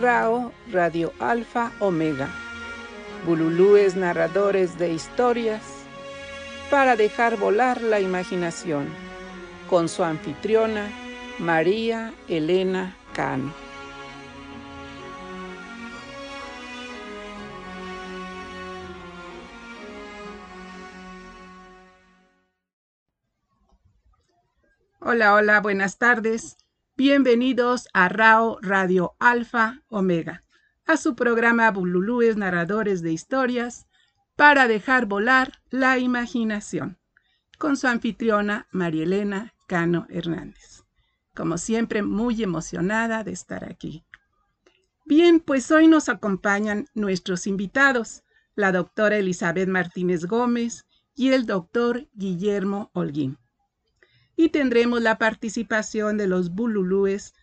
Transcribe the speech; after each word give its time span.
RAO 0.00 0.52
Radio 0.72 1.12
Alfa 1.18 1.72
Omega. 1.78 2.28
Bululúes 3.26 3.96
narradores 3.96 4.78
de 4.78 4.92
historias 4.94 5.60
para 6.70 6.96
dejar 6.96 7.36
volar 7.36 7.82
la 7.82 8.00
imaginación. 8.00 8.88
Con 9.68 9.90
su 9.90 10.02
anfitriona, 10.02 10.88
María 11.38 12.14
Elena 12.28 12.96
Cano. 13.12 13.52
Hola, 25.00 25.34
hola, 25.34 25.60
buenas 25.60 25.98
tardes. 25.98 26.56
Bienvenidos 27.02 27.88
a 27.94 28.10
RAO 28.10 28.58
Radio 28.60 29.16
Alfa 29.18 29.80
Omega, 29.88 30.42
a 30.84 30.98
su 30.98 31.16
programa 31.16 31.70
Bululúes 31.70 32.36
Narradores 32.36 33.00
de 33.00 33.10
Historias 33.10 33.86
para 34.36 34.68
dejar 34.68 35.06
volar 35.06 35.62
la 35.70 35.96
imaginación, 35.96 36.98
con 37.56 37.78
su 37.78 37.86
anfitriona 37.86 38.68
Marielena 38.70 39.54
Cano 39.66 40.06
Hernández. 40.10 40.84
Como 41.34 41.56
siempre, 41.56 42.02
muy 42.02 42.42
emocionada 42.42 43.24
de 43.24 43.32
estar 43.32 43.64
aquí. 43.64 44.04
Bien, 45.06 45.40
pues 45.40 45.70
hoy 45.70 45.88
nos 45.88 46.10
acompañan 46.10 46.84
nuestros 46.92 47.46
invitados, 47.46 48.24
la 48.54 48.72
doctora 48.72 49.16
Elizabeth 49.16 49.70
Martínez 49.70 50.26
Gómez 50.26 50.84
y 51.14 51.30
el 51.32 51.46
doctor 51.46 52.10
Guillermo 52.12 52.90
Holguín 52.92 53.38
y 54.40 54.48
tendremos 54.48 55.02
la 55.02 55.18
participación 55.18 56.16
de 56.16 56.26
los 56.26 56.54
bululúes 56.54 57.34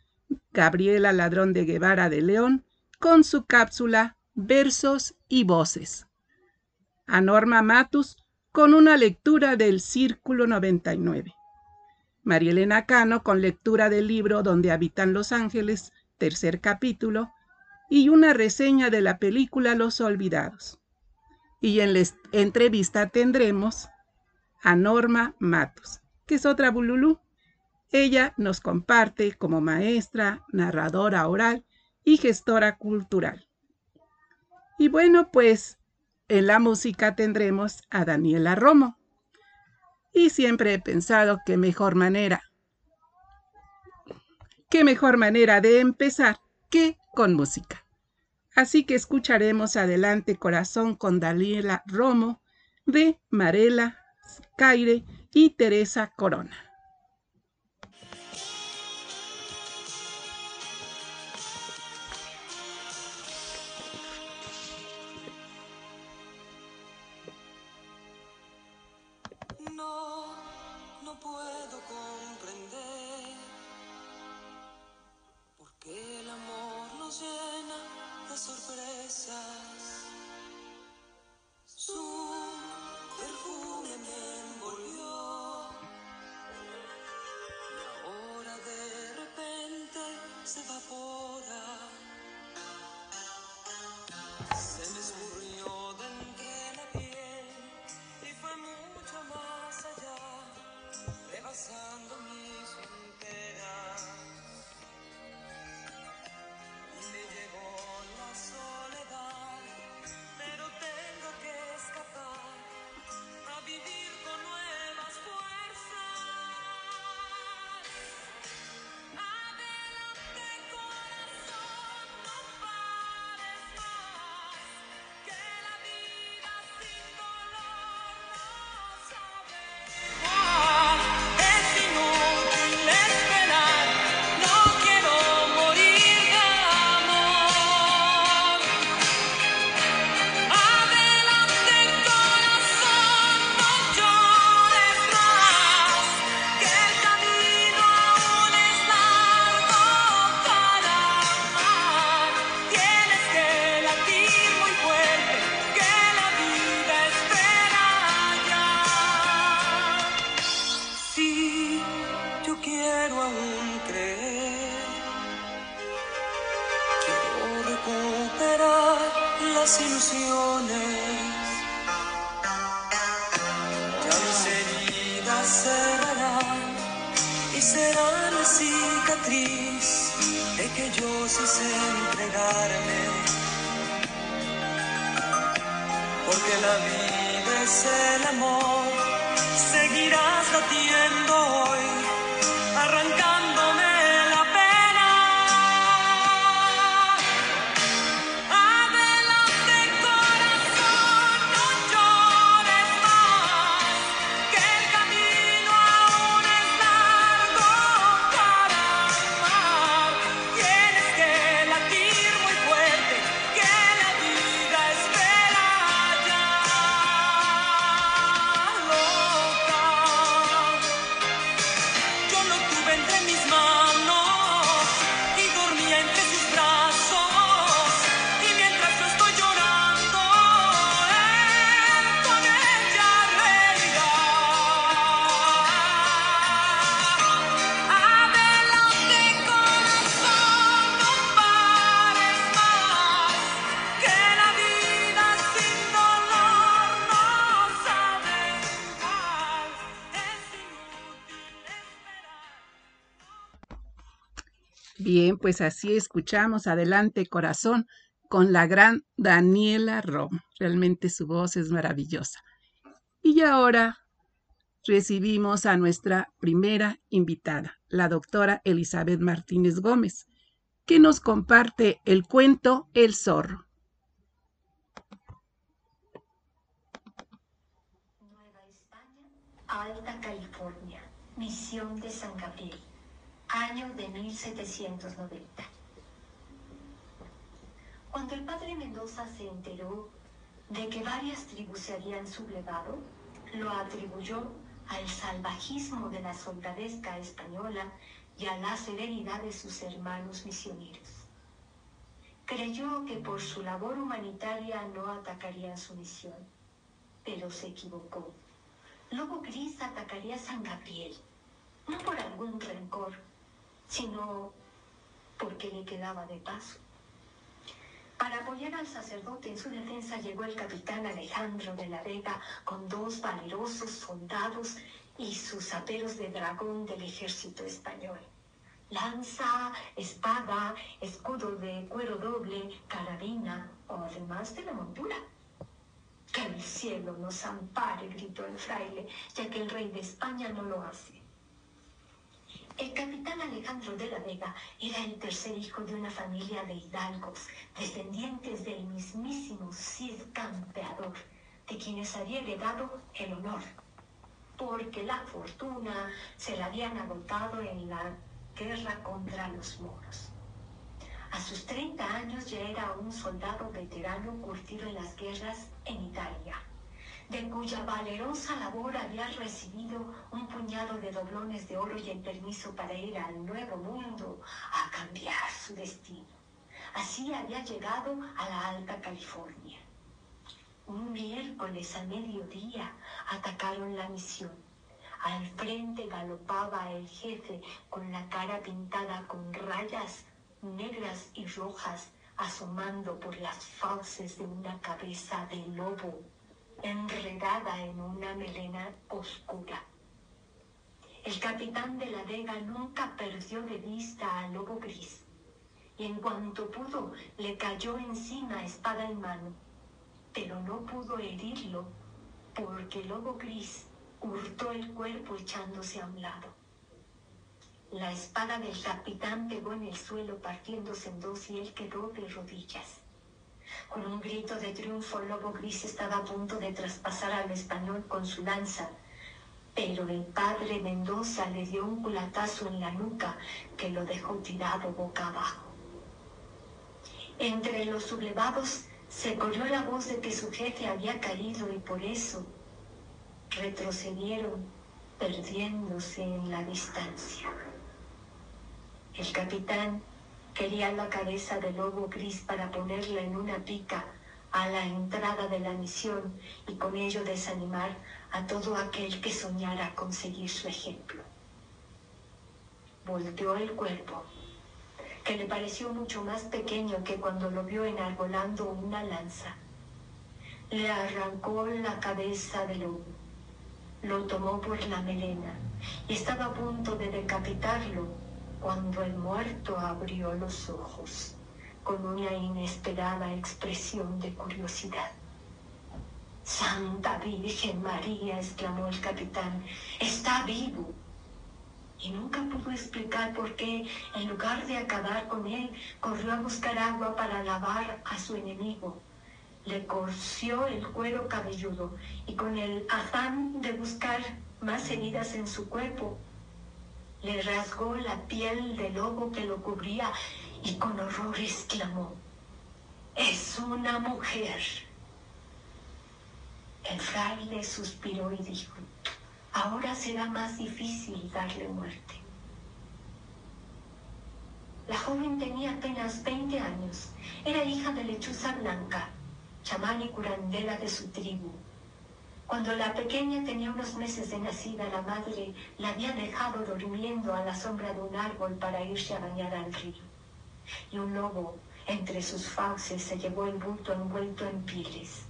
Gabriela 0.51 1.13
Ladrón 1.13 1.53
de 1.53 1.63
Guevara 1.63 2.09
de 2.09 2.23
León 2.23 2.65
con 2.97 3.23
su 3.23 3.45
cápsula 3.45 4.17
Versos 4.33 5.15
y 5.27 5.43
Voces. 5.43 6.07
A 7.05 7.21
Norma 7.21 7.61
Matus 7.61 8.17
con 8.51 8.73
una 8.73 8.97
lectura 8.97 9.57
del 9.57 9.79
Círculo 9.79 10.47
99. 10.47 11.35
María 12.23 12.49
Elena 12.49 12.87
Cano 12.87 13.21
con 13.21 13.41
lectura 13.41 13.91
del 13.91 14.07
libro 14.07 14.41
Donde 14.41 14.71
habitan 14.71 15.13
los 15.13 15.31
ángeles, 15.31 15.93
tercer 16.17 16.61
capítulo, 16.61 17.31
y 17.91 18.09
una 18.09 18.33
reseña 18.33 18.89
de 18.89 19.01
la 19.01 19.19
película 19.19 19.75
Los 19.75 20.01
Olvidados. 20.01 20.79
Y 21.61 21.79
en 21.81 21.93
la 21.93 22.01
entrevista 22.31 23.09
tendremos 23.09 23.87
a 24.63 24.75
Norma 24.75 25.35
Matus 25.37 26.01
que 26.27 26.35
es 26.35 26.45
otra 26.45 26.69
Bululú. 26.69 27.19
Ella 27.91 28.33
nos 28.37 28.59
comparte 28.59 29.33
como 29.33 29.61
maestra, 29.61 30.45
narradora 30.51 31.27
oral 31.27 31.65
y 32.03 32.17
gestora 32.17 32.77
cultural. 32.77 33.47
Y 34.77 34.89
bueno, 34.89 35.31
pues 35.31 35.79
en 36.27 36.45
la 36.45 36.59
música 36.59 37.15
tendremos 37.15 37.81
a 37.89 38.05
Daniela 38.05 38.55
Romo. 38.55 38.97
Y 40.13 40.29
siempre 40.29 40.73
he 40.73 40.79
pensado 40.79 41.39
que 41.45 41.57
mejor 41.57 41.95
manera, 41.95 42.41
qué 44.69 44.83
mejor 44.83 45.17
manera 45.17 45.61
de 45.61 45.79
empezar 45.79 46.39
que 46.69 46.97
con 47.13 47.33
música. 47.33 47.85
Así 48.55 48.83
que 48.83 48.95
escucharemos 48.95 49.75
adelante 49.77 50.35
Corazón 50.35 50.95
con 50.95 51.19
Daniela 51.19 51.83
Romo 51.85 52.41
de 52.85 53.19
Marela 53.29 53.99
Caire 54.57 55.05
y 55.37 55.51
Teresa 55.51 56.11
Corona. 56.15 56.66
Pues 255.47 255.61
así 255.61 255.95
escuchamos 255.95 256.67
Adelante 256.67 257.25
Corazón 257.25 257.87
con 258.27 258.51
la 258.51 258.67
gran 258.67 259.05
Daniela 259.15 260.01
Rom. 260.01 260.41
Realmente 260.59 261.09
su 261.09 261.25
voz 261.25 261.55
es 261.55 261.71
maravillosa. 261.71 262.41
Y 263.21 263.39
ahora 263.39 263.97
recibimos 264.85 265.65
a 265.65 265.77
nuestra 265.77 266.33
primera 266.41 266.99
invitada, 267.07 267.79
la 267.87 268.09
doctora 268.09 268.61
Elizabeth 268.65 269.21
Martínez 269.21 269.79
Gómez, 269.79 270.27
que 270.85 270.99
nos 270.99 271.21
comparte 271.21 272.01
el 272.03 272.23
cuento 272.23 272.89
El 272.93 273.15
zorro. 273.15 273.65
Nueva 278.19 278.65
España, 278.69 279.29
Alta 279.67 280.19
California, 280.19 281.01
Misión 281.37 282.01
de 282.01 282.09
San 282.09 282.35
Gabriel 282.35 282.86
año 283.49 283.89
de 283.95 284.09
1790. 284.09 285.63
Cuando 288.11 288.35
el 288.35 288.43
padre 288.43 288.75
Mendoza 288.75 289.25
se 289.25 289.47
enteró 289.47 290.09
de 290.69 290.89
que 290.89 291.01
varias 291.01 291.45
tribus 291.47 291.79
se 291.79 291.93
habían 291.93 292.27
sublevado, 292.27 292.97
lo 293.53 293.69
atribuyó 293.69 294.51
al 294.89 295.07
salvajismo 295.07 296.09
de 296.09 296.21
la 296.21 296.33
soldadesca 296.33 297.17
española 297.17 297.85
y 298.37 298.47
a 298.47 298.57
la 298.57 298.75
severidad 298.75 299.41
de 299.41 299.53
sus 299.53 299.81
hermanos 299.81 300.45
misioneros. 300.45 301.09
Creyó 302.45 303.05
que 303.05 303.15
por 303.15 303.39
su 303.39 303.61
labor 303.61 303.97
humanitaria 303.97 304.85
no 304.93 305.09
atacarían 305.09 305.77
su 305.77 305.95
misión, 305.95 306.35
pero 307.23 307.49
se 307.49 307.67
equivocó. 307.67 308.31
Lobo 309.11 309.39
Gris 309.41 309.81
atacaría 309.81 310.35
a 310.35 310.39
San 310.39 310.63
Gabriel, 310.63 311.15
no 311.87 311.97
por 311.99 312.19
algún 312.19 312.59
rencor, 312.59 313.26
sino 313.87 314.51
porque 315.37 315.69
le 315.69 315.85
quedaba 315.85 316.25
de 316.25 316.37
paso. 316.37 316.79
Para 318.17 318.37
apoyar 318.39 318.73
al 318.73 318.87
sacerdote 318.87 319.49
en 319.49 319.57
su 319.57 319.69
defensa 319.69 320.17
llegó 320.17 320.43
el 320.43 320.55
capitán 320.55 321.05
Alejandro 321.05 321.75
de 321.75 321.87
la 321.87 322.01
Vega 322.01 322.41
con 322.63 322.89
dos 322.89 323.21
valerosos 323.21 323.91
soldados 323.91 324.77
y 325.19 325.33
sus 325.35 325.73
aperos 325.73 326.17
de 326.17 326.29
dragón 326.29 326.85
del 326.85 327.03
ejército 327.03 327.63
español. 327.63 328.19
Lanza, 328.89 329.71
espada, 329.95 330.73
escudo 331.01 331.57
de 331.57 331.85
cuero 331.89 332.17
doble, 332.17 332.81
carabina 332.87 333.69
o 333.87 333.95
además 333.95 334.55
de 334.55 334.63
la 334.63 334.73
montura. 334.73 335.15
Que 336.31 336.43
el 336.43 336.61
cielo 336.61 337.13
nos 337.17 337.45
ampare, 337.45 338.07
gritó 338.09 338.45
el 338.45 338.57
fraile, 338.57 339.07
ya 339.35 339.49
que 339.49 339.61
el 339.61 339.69
rey 339.69 339.89
de 339.89 339.99
España 339.99 340.49
no 340.49 340.63
lo 340.63 340.81
hace. 340.81 341.16
El 342.77 342.93
capitán 342.93 343.41
Alejandro 343.41 343.97
de 343.97 344.07
la 344.07 344.19
Vega 344.19 344.53
era 344.79 345.03
el 345.03 345.17
tercer 345.17 345.57
hijo 345.57 345.81
de 345.83 345.95
una 345.95 346.11
familia 346.11 346.63
de 346.63 346.75
hidalgos, 346.75 347.47
descendientes 347.75 348.65
del 348.65 348.83
mismísimo 348.85 349.73
Cid 349.73 350.31
Campeador, 350.31 351.15
de 351.67 351.77
quienes 351.79 352.15
había 352.15 352.39
heredado 352.41 353.01
el 353.15 353.33
honor, 353.33 353.63
porque 354.59 355.01
la 355.01 355.25
fortuna 355.25 356.11
se 356.35 356.55
la 356.55 356.67
habían 356.67 356.95
agotado 356.99 357.61
en 357.61 357.89
la 357.89 358.15
guerra 358.55 359.01
contra 359.01 359.47
los 359.47 359.79
moros. 359.79 360.29
A 361.31 361.41
sus 361.41 361.65
30 361.65 362.05
años 362.05 362.47
ya 362.47 362.59
era 362.59 362.91
un 362.91 363.11
soldado 363.11 363.71
veterano 363.71 364.39
curtido 364.39 364.87
en 364.87 364.93
las 364.93 365.15
guerras 365.15 365.71
en 365.85 366.03
Italia 366.03 366.66
de 367.29 367.49
cuya 367.49 367.83
valerosa 367.83 368.55
labor 368.55 368.95
había 368.95 369.27
recibido 369.27 370.13
un 370.31 370.47
puñado 370.47 370.97
de 370.97 371.11
doblones 371.11 371.67
de 371.67 371.75
oro 371.75 371.97
y 371.97 372.09
el 372.09 372.19
permiso 372.19 372.73
para 372.73 372.93
ir 372.93 373.17
al 373.17 373.45
nuevo 373.45 373.75
mundo 373.75 374.41
a 374.71 374.89
cambiar 374.91 375.51
su 375.51 375.75
destino. 375.75 376.25
Así 376.93 377.33
había 377.33 377.63
llegado 377.65 378.17
a 378.37 378.49
la 378.49 378.67
Alta 378.69 379.01
California. 379.01 379.77
Un 380.87 381.11
miércoles 381.11 381.97
a 381.97 382.03
mediodía 382.03 382.93
atacaron 383.29 383.97
la 383.97 384.07
misión. 384.07 384.51
Al 385.21 385.45
frente 385.47 386.07
galopaba 386.07 386.89
el 386.91 387.05
jefe 387.09 387.59
con 387.89 388.09
la 388.09 388.25
cara 388.29 388.61
pintada 388.61 389.27
con 389.27 389.53
rayas 389.53 390.23
negras 390.61 391.29
y 391.33 391.45
rojas 391.45 392.07
asomando 392.37 393.19
por 393.19 393.35
las 393.37 393.57
fauces 393.65 394.37
de 394.37 394.45
una 394.45 394.79
cabeza 394.79 395.45
de 395.47 395.57
lobo 395.75 396.21
enredada 396.83 397.83
en 397.83 397.99
una 397.99 398.35
melena 398.35 398.89
oscura. 399.09 399.83
El 401.23 401.39
capitán 401.39 401.97
de 401.97 402.07
la 402.07 402.23
Vega 402.23 402.59
nunca 402.61 403.13
perdió 403.17 403.61
de 403.63 403.77
vista 403.77 404.39
al 404.39 404.53
lobo 404.53 404.79
gris 404.79 405.25
y 405.97 406.05
en 406.05 406.15
cuanto 406.15 406.69
pudo 406.71 407.11
le 407.37 407.57
cayó 407.57 407.97
encima 407.97 408.63
espada 408.63 409.09
en 409.09 409.19
mano, 409.19 409.53
pero 410.33 410.61
no 410.61 410.85
pudo 410.85 411.17
herirlo 411.17 411.87
porque 412.53 413.01
el 413.01 413.09
lobo 413.09 413.37
gris 413.37 413.87
hurtó 414.21 414.71
el 414.71 414.93
cuerpo 414.93 415.35
echándose 415.35 416.01
a 416.01 416.05
un 416.05 416.21
lado. 416.21 416.47
La 417.91 418.11
espada 418.11 418.59
del 418.59 418.81
capitán 418.81 419.47
pegó 419.47 419.73
en 419.73 419.83
el 419.83 419.95
suelo 419.95 420.37
partiéndose 420.41 421.09
en 421.09 421.19
dos 421.19 421.49
y 421.49 421.59
él 421.59 421.73
quedó 421.73 422.09
de 422.09 422.27
rodillas. 422.29 423.01
Con 423.89 424.05
un 424.05 424.19
grito 424.19 424.55
de 424.55 424.71
triunfo, 424.73 425.19
Lobo 425.19 425.51
Gris 425.53 425.85
estaba 425.85 426.17
a 426.17 426.25
punto 426.25 426.57
de 426.57 426.71
traspasar 426.73 427.31
al 427.31 427.51
español 427.51 428.05
con 428.07 428.25
su 428.25 428.43
lanza, 428.43 428.89
pero 429.75 430.07
el 430.07 430.23
padre 430.23 430.79
Mendoza 430.79 431.49
le 431.49 431.65
dio 431.65 431.85
un 431.85 432.01
culatazo 432.01 432.67
en 432.67 432.79
la 432.79 432.91
nuca 432.91 433.37
que 433.77 433.89
lo 433.89 434.05
dejó 434.05 434.35
tirado 434.35 434.91
boca 434.91 435.27
abajo. 435.27 435.63
Entre 437.39 437.85
los 437.85 438.03
sublevados 438.03 438.85
se 439.09 439.35
corrió 439.35 439.65
la 439.65 439.83
voz 439.83 440.09
de 440.09 440.19
que 440.19 440.31
su 440.31 440.51
jefe 440.51 440.87
había 440.87 441.19
caído 441.19 441.71
y 441.71 441.77
por 441.77 442.03
eso 442.03 442.45
retrocedieron 443.51 444.65
perdiéndose 445.19 446.23
en 446.23 446.49
la 446.49 446.63
distancia. 446.63 447.47
El 449.15 449.31
capitán 449.31 450.01
Quería 450.57 450.91
la 450.91 451.07
cabeza 451.07 451.59
del 451.59 451.77
lobo 451.77 452.07
gris 452.07 452.41
para 452.41 452.71
ponerla 452.71 453.21
en 453.21 453.35
una 453.35 453.63
pica 453.63 454.03
a 454.51 454.67
la 454.67 454.83
entrada 454.83 455.47
de 455.47 455.59
la 455.59 455.73
misión 455.73 456.33
y 456.67 456.73
con 456.77 456.97
ello 456.97 457.23
desanimar 457.23 457.95
a 458.31 458.47
todo 458.47 458.75
aquel 458.75 459.21
que 459.21 459.31
soñara 459.31 459.93
conseguir 459.93 460.49
su 460.49 460.67
ejemplo. 460.67 461.21
Volteó 463.05 463.55
el 463.55 463.73
cuerpo, 463.73 464.23
que 465.23 465.37
le 465.37 465.45
pareció 465.45 465.93
mucho 465.93 466.23
más 466.23 466.41
pequeño 466.41 467.03
que 467.03 467.17
cuando 467.17 467.51
lo 467.51 467.63
vio 467.63 467.85
enarbolando 467.85 468.65
una 468.67 469.03
lanza. 469.03 469.55
Le 470.71 470.89
arrancó 470.89 471.67
la 471.67 471.99
cabeza 471.99 472.65
del 472.65 472.79
lobo, 472.79 473.05
lo 474.01 474.25
tomó 474.25 474.59
por 474.59 474.83
la 474.87 475.01
melena 475.03 475.53
y 476.07 476.13
estaba 476.13 476.45
a 476.45 476.53
punto 476.55 476.95
de 476.95 477.11
decapitarlo 477.11 478.26
cuando 478.61 479.03
el 479.03 479.15
muerto 479.15 479.77
abrió 479.77 480.33
los 480.33 480.69
ojos 480.69 481.35
con 481.83 482.05
una 482.05 482.33
inesperada 482.33 483.33
expresión 483.33 484.19
de 484.19 484.33
curiosidad. 484.33 485.11
Santa 486.43 487.17
Virgen 487.19 487.81
María, 487.81 488.37
exclamó 488.37 488.87
el 488.87 488.99
capitán, 488.99 489.63
está 489.99 490.43
vivo. 490.45 490.93
Y 491.99 492.11
nunca 492.11 492.41
pudo 492.43 492.71
explicar 492.71 493.33
por 493.33 493.55
qué, 493.55 493.87
en 494.15 494.29
lugar 494.29 494.65
de 494.67 494.77
acabar 494.77 495.27
con 495.27 495.47
él, 495.47 495.71
corrió 495.99 496.33
a 496.33 496.41
buscar 496.41 496.77
agua 496.77 497.15
para 497.15 497.43
lavar 497.43 498.01
a 498.05 498.17
su 498.17 498.35
enemigo. 498.35 499.01
Le 499.65 499.85
corció 499.85 500.67
el 500.67 500.87
cuero 500.87 501.27
cabelludo 501.27 501.95
y 502.25 502.35
con 502.35 502.57
el 502.57 502.85
afán 502.89 503.61
de 503.61 503.73
buscar 503.73 504.21
más 504.61 504.89
heridas 504.89 505.35
en 505.35 505.47
su 505.47 505.67
cuerpo, 505.67 506.17
le 507.27 507.41
rasgó 507.41 507.93
la 507.95 508.15
piel 508.27 508.77
de 508.77 508.89
lobo 508.91 509.29
que 509.33 509.43
lo 509.45 509.57
cubría 509.57 510.13
y 510.63 510.75
con 510.75 510.97
horror 510.97 511.37
exclamó, 511.37 512.15
es 513.17 513.59
una 513.59 513.99
mujer. 513.99 514.61
El 516.89 516.99
fraile 517.01 517.61
suspiró 517.65 518.31
y 518.31 518.37
dijo, 518.37 518.77
ahora 519.51 519.93
será 519.93 520.27
más 520.27 520.57
difícil 520.57 521.29
darle 521.33 521.67
muerte. 521.67 522.15
La 524.87 524.97
joven 524.97 525.37
tenía 525.37 525.71
apenas 525.71 526.23
20 526.23 526.57
años, 526.61 527.09
era 527.43 527.61
hija 527.65 527.91
de 527.91 528.05
lechuza 528.05 528.53
blanca, 528.53 529.09
chamán 529.63 530.01
y 530.01 530.07
curandera 530.09 530.77
de 530.77 530.87
su 530.87 531.09
tribu 531.09 531.51
cuando 532.47 532.73
la 532.75 532.93
pequeña 532.93 533.43
tenía 533.43 533.69
unos 533.71 533.95
meses 533.95 534.31
de 534.31 534.39
nacida, 534.39 534.87
la 534.87 535.01
madre 535.01 535.53
la 535.77 535.89
había 535.89 536.13
dejado 536.13 536.63
durmiendo 536.63 537.33
a 537.33 537.43
la 537.43 537.53
sombra 537.53 537.93
de 537.93 538.01
un 538.01 538.15
árbol 538.15 538.53
para 538.55 538.81
irse 538.83 539.13
a 539.13 539.19
bañar 539.19 539.53
al 539.53 539.73
río. 539.73 540.01
Y 540.89 540.97
un 540.97 541.13
lobo 541.13 541.57
entre 541.87 542.21
sus 542.21 542.47
fauces 542.47 543.03
se 543.03 543.19
llevó 543.19 543.47
el 543.47 543.57
bulto 543.57 543.91
envuelto 543.91 544.47
en 544.47 544.63
pieles. 544.63 545.23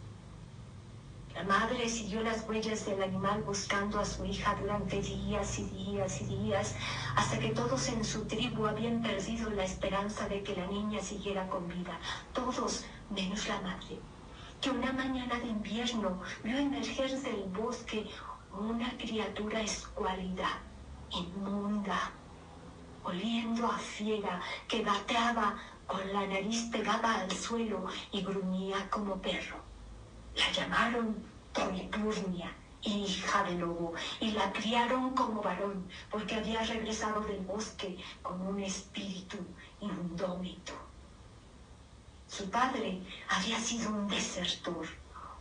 La 1.33 1.43
madre 1.43 1.89
siguió 1.89 2.21
las 2.21 2.47
huellas 2.47 2.85
del 2.85 3.01
animal 3.01 3.41
buscando 3.43 3.99
a 3.99 4.05
su 4.05 4.23
hija 4.23 4.55
durante 4.61 5.01
días 5.01 5.57
y 5.57 5.63
días 5.65 6.21
y 6.21 6.25
días, 6.25 6.75
hasta 7.15 7.39
que 7.39 7.49
todos 7.49 7.89
en 7.89 8.03
su 8.03 8.25
tribu 8.25 8.67
habían 8.67 9.01
perdido 9.01 9.49
la 9.49 9.63
esperanza 9.63 10.27
de 10.27 10.43
que 10.43 10.55
la 10.55 10.67
niña 10.67 10.99
siguiera 11.01 11.47
con 11.49 11.67
vida. 11.67 11.99
Todos 12.33 12.85
menos 13.09 13.47
la 13.47 13.61
madre, 13.61 13.99
que 14.61 14.69
una 14.71 14.91
mañana 14.91 15.35
de 15.39 15.47
invierno 15.47 16.21
vio 16.43 16.57
emerger 16.57 17.11
del 17.21 17.43
bosque 17.49 18.07
una 18.51 18.89
criatura 18.97 19.61
escuálida, 19.61 20.59
inmunda, 21.11 22.11
oliendo 23.03 23.67
a 23.67 23.77
fiera, 23.77 24.41
que 24.67 24.83
gateaba 24.83 25.55
con 25.85 26.11
la 26.11 26.25
nariz 26.25 26.69
pegada 26.71 27.21
al 27.21 27.31
suelo 27.31 27.85
y 28.11 28.23
gruñía 28.23 28.89
como 28.89 29.21
perro. 29.21 29.57
La 30.35 30.51
llamaron 30.51 31.15
Toriturnia, 31.53 32.51
hija 32.81 33.43
de 33.43 33.55
lobo, 33.55 33.93
y 34.19 34.31
la 34.31 34.51
criaron 34.51 35.11
como 35.11 35.41
varón, 35.41 35.87
porque 36.09 36.35
había 36.35 36.63
regresado 36.63 37.21
del 37.21 37.39
bosque 37.41 37.97
con 38.23 38.41
un 38.41 38.59
espíritu 38.59 39.37
indómito. 39.79 40.86
Su 42.27 42.49
padre 42.49 43.01
había 43.29 43.57
sido 43.57 43.89
un 43.89 44.07
desertor, 44.07 44.85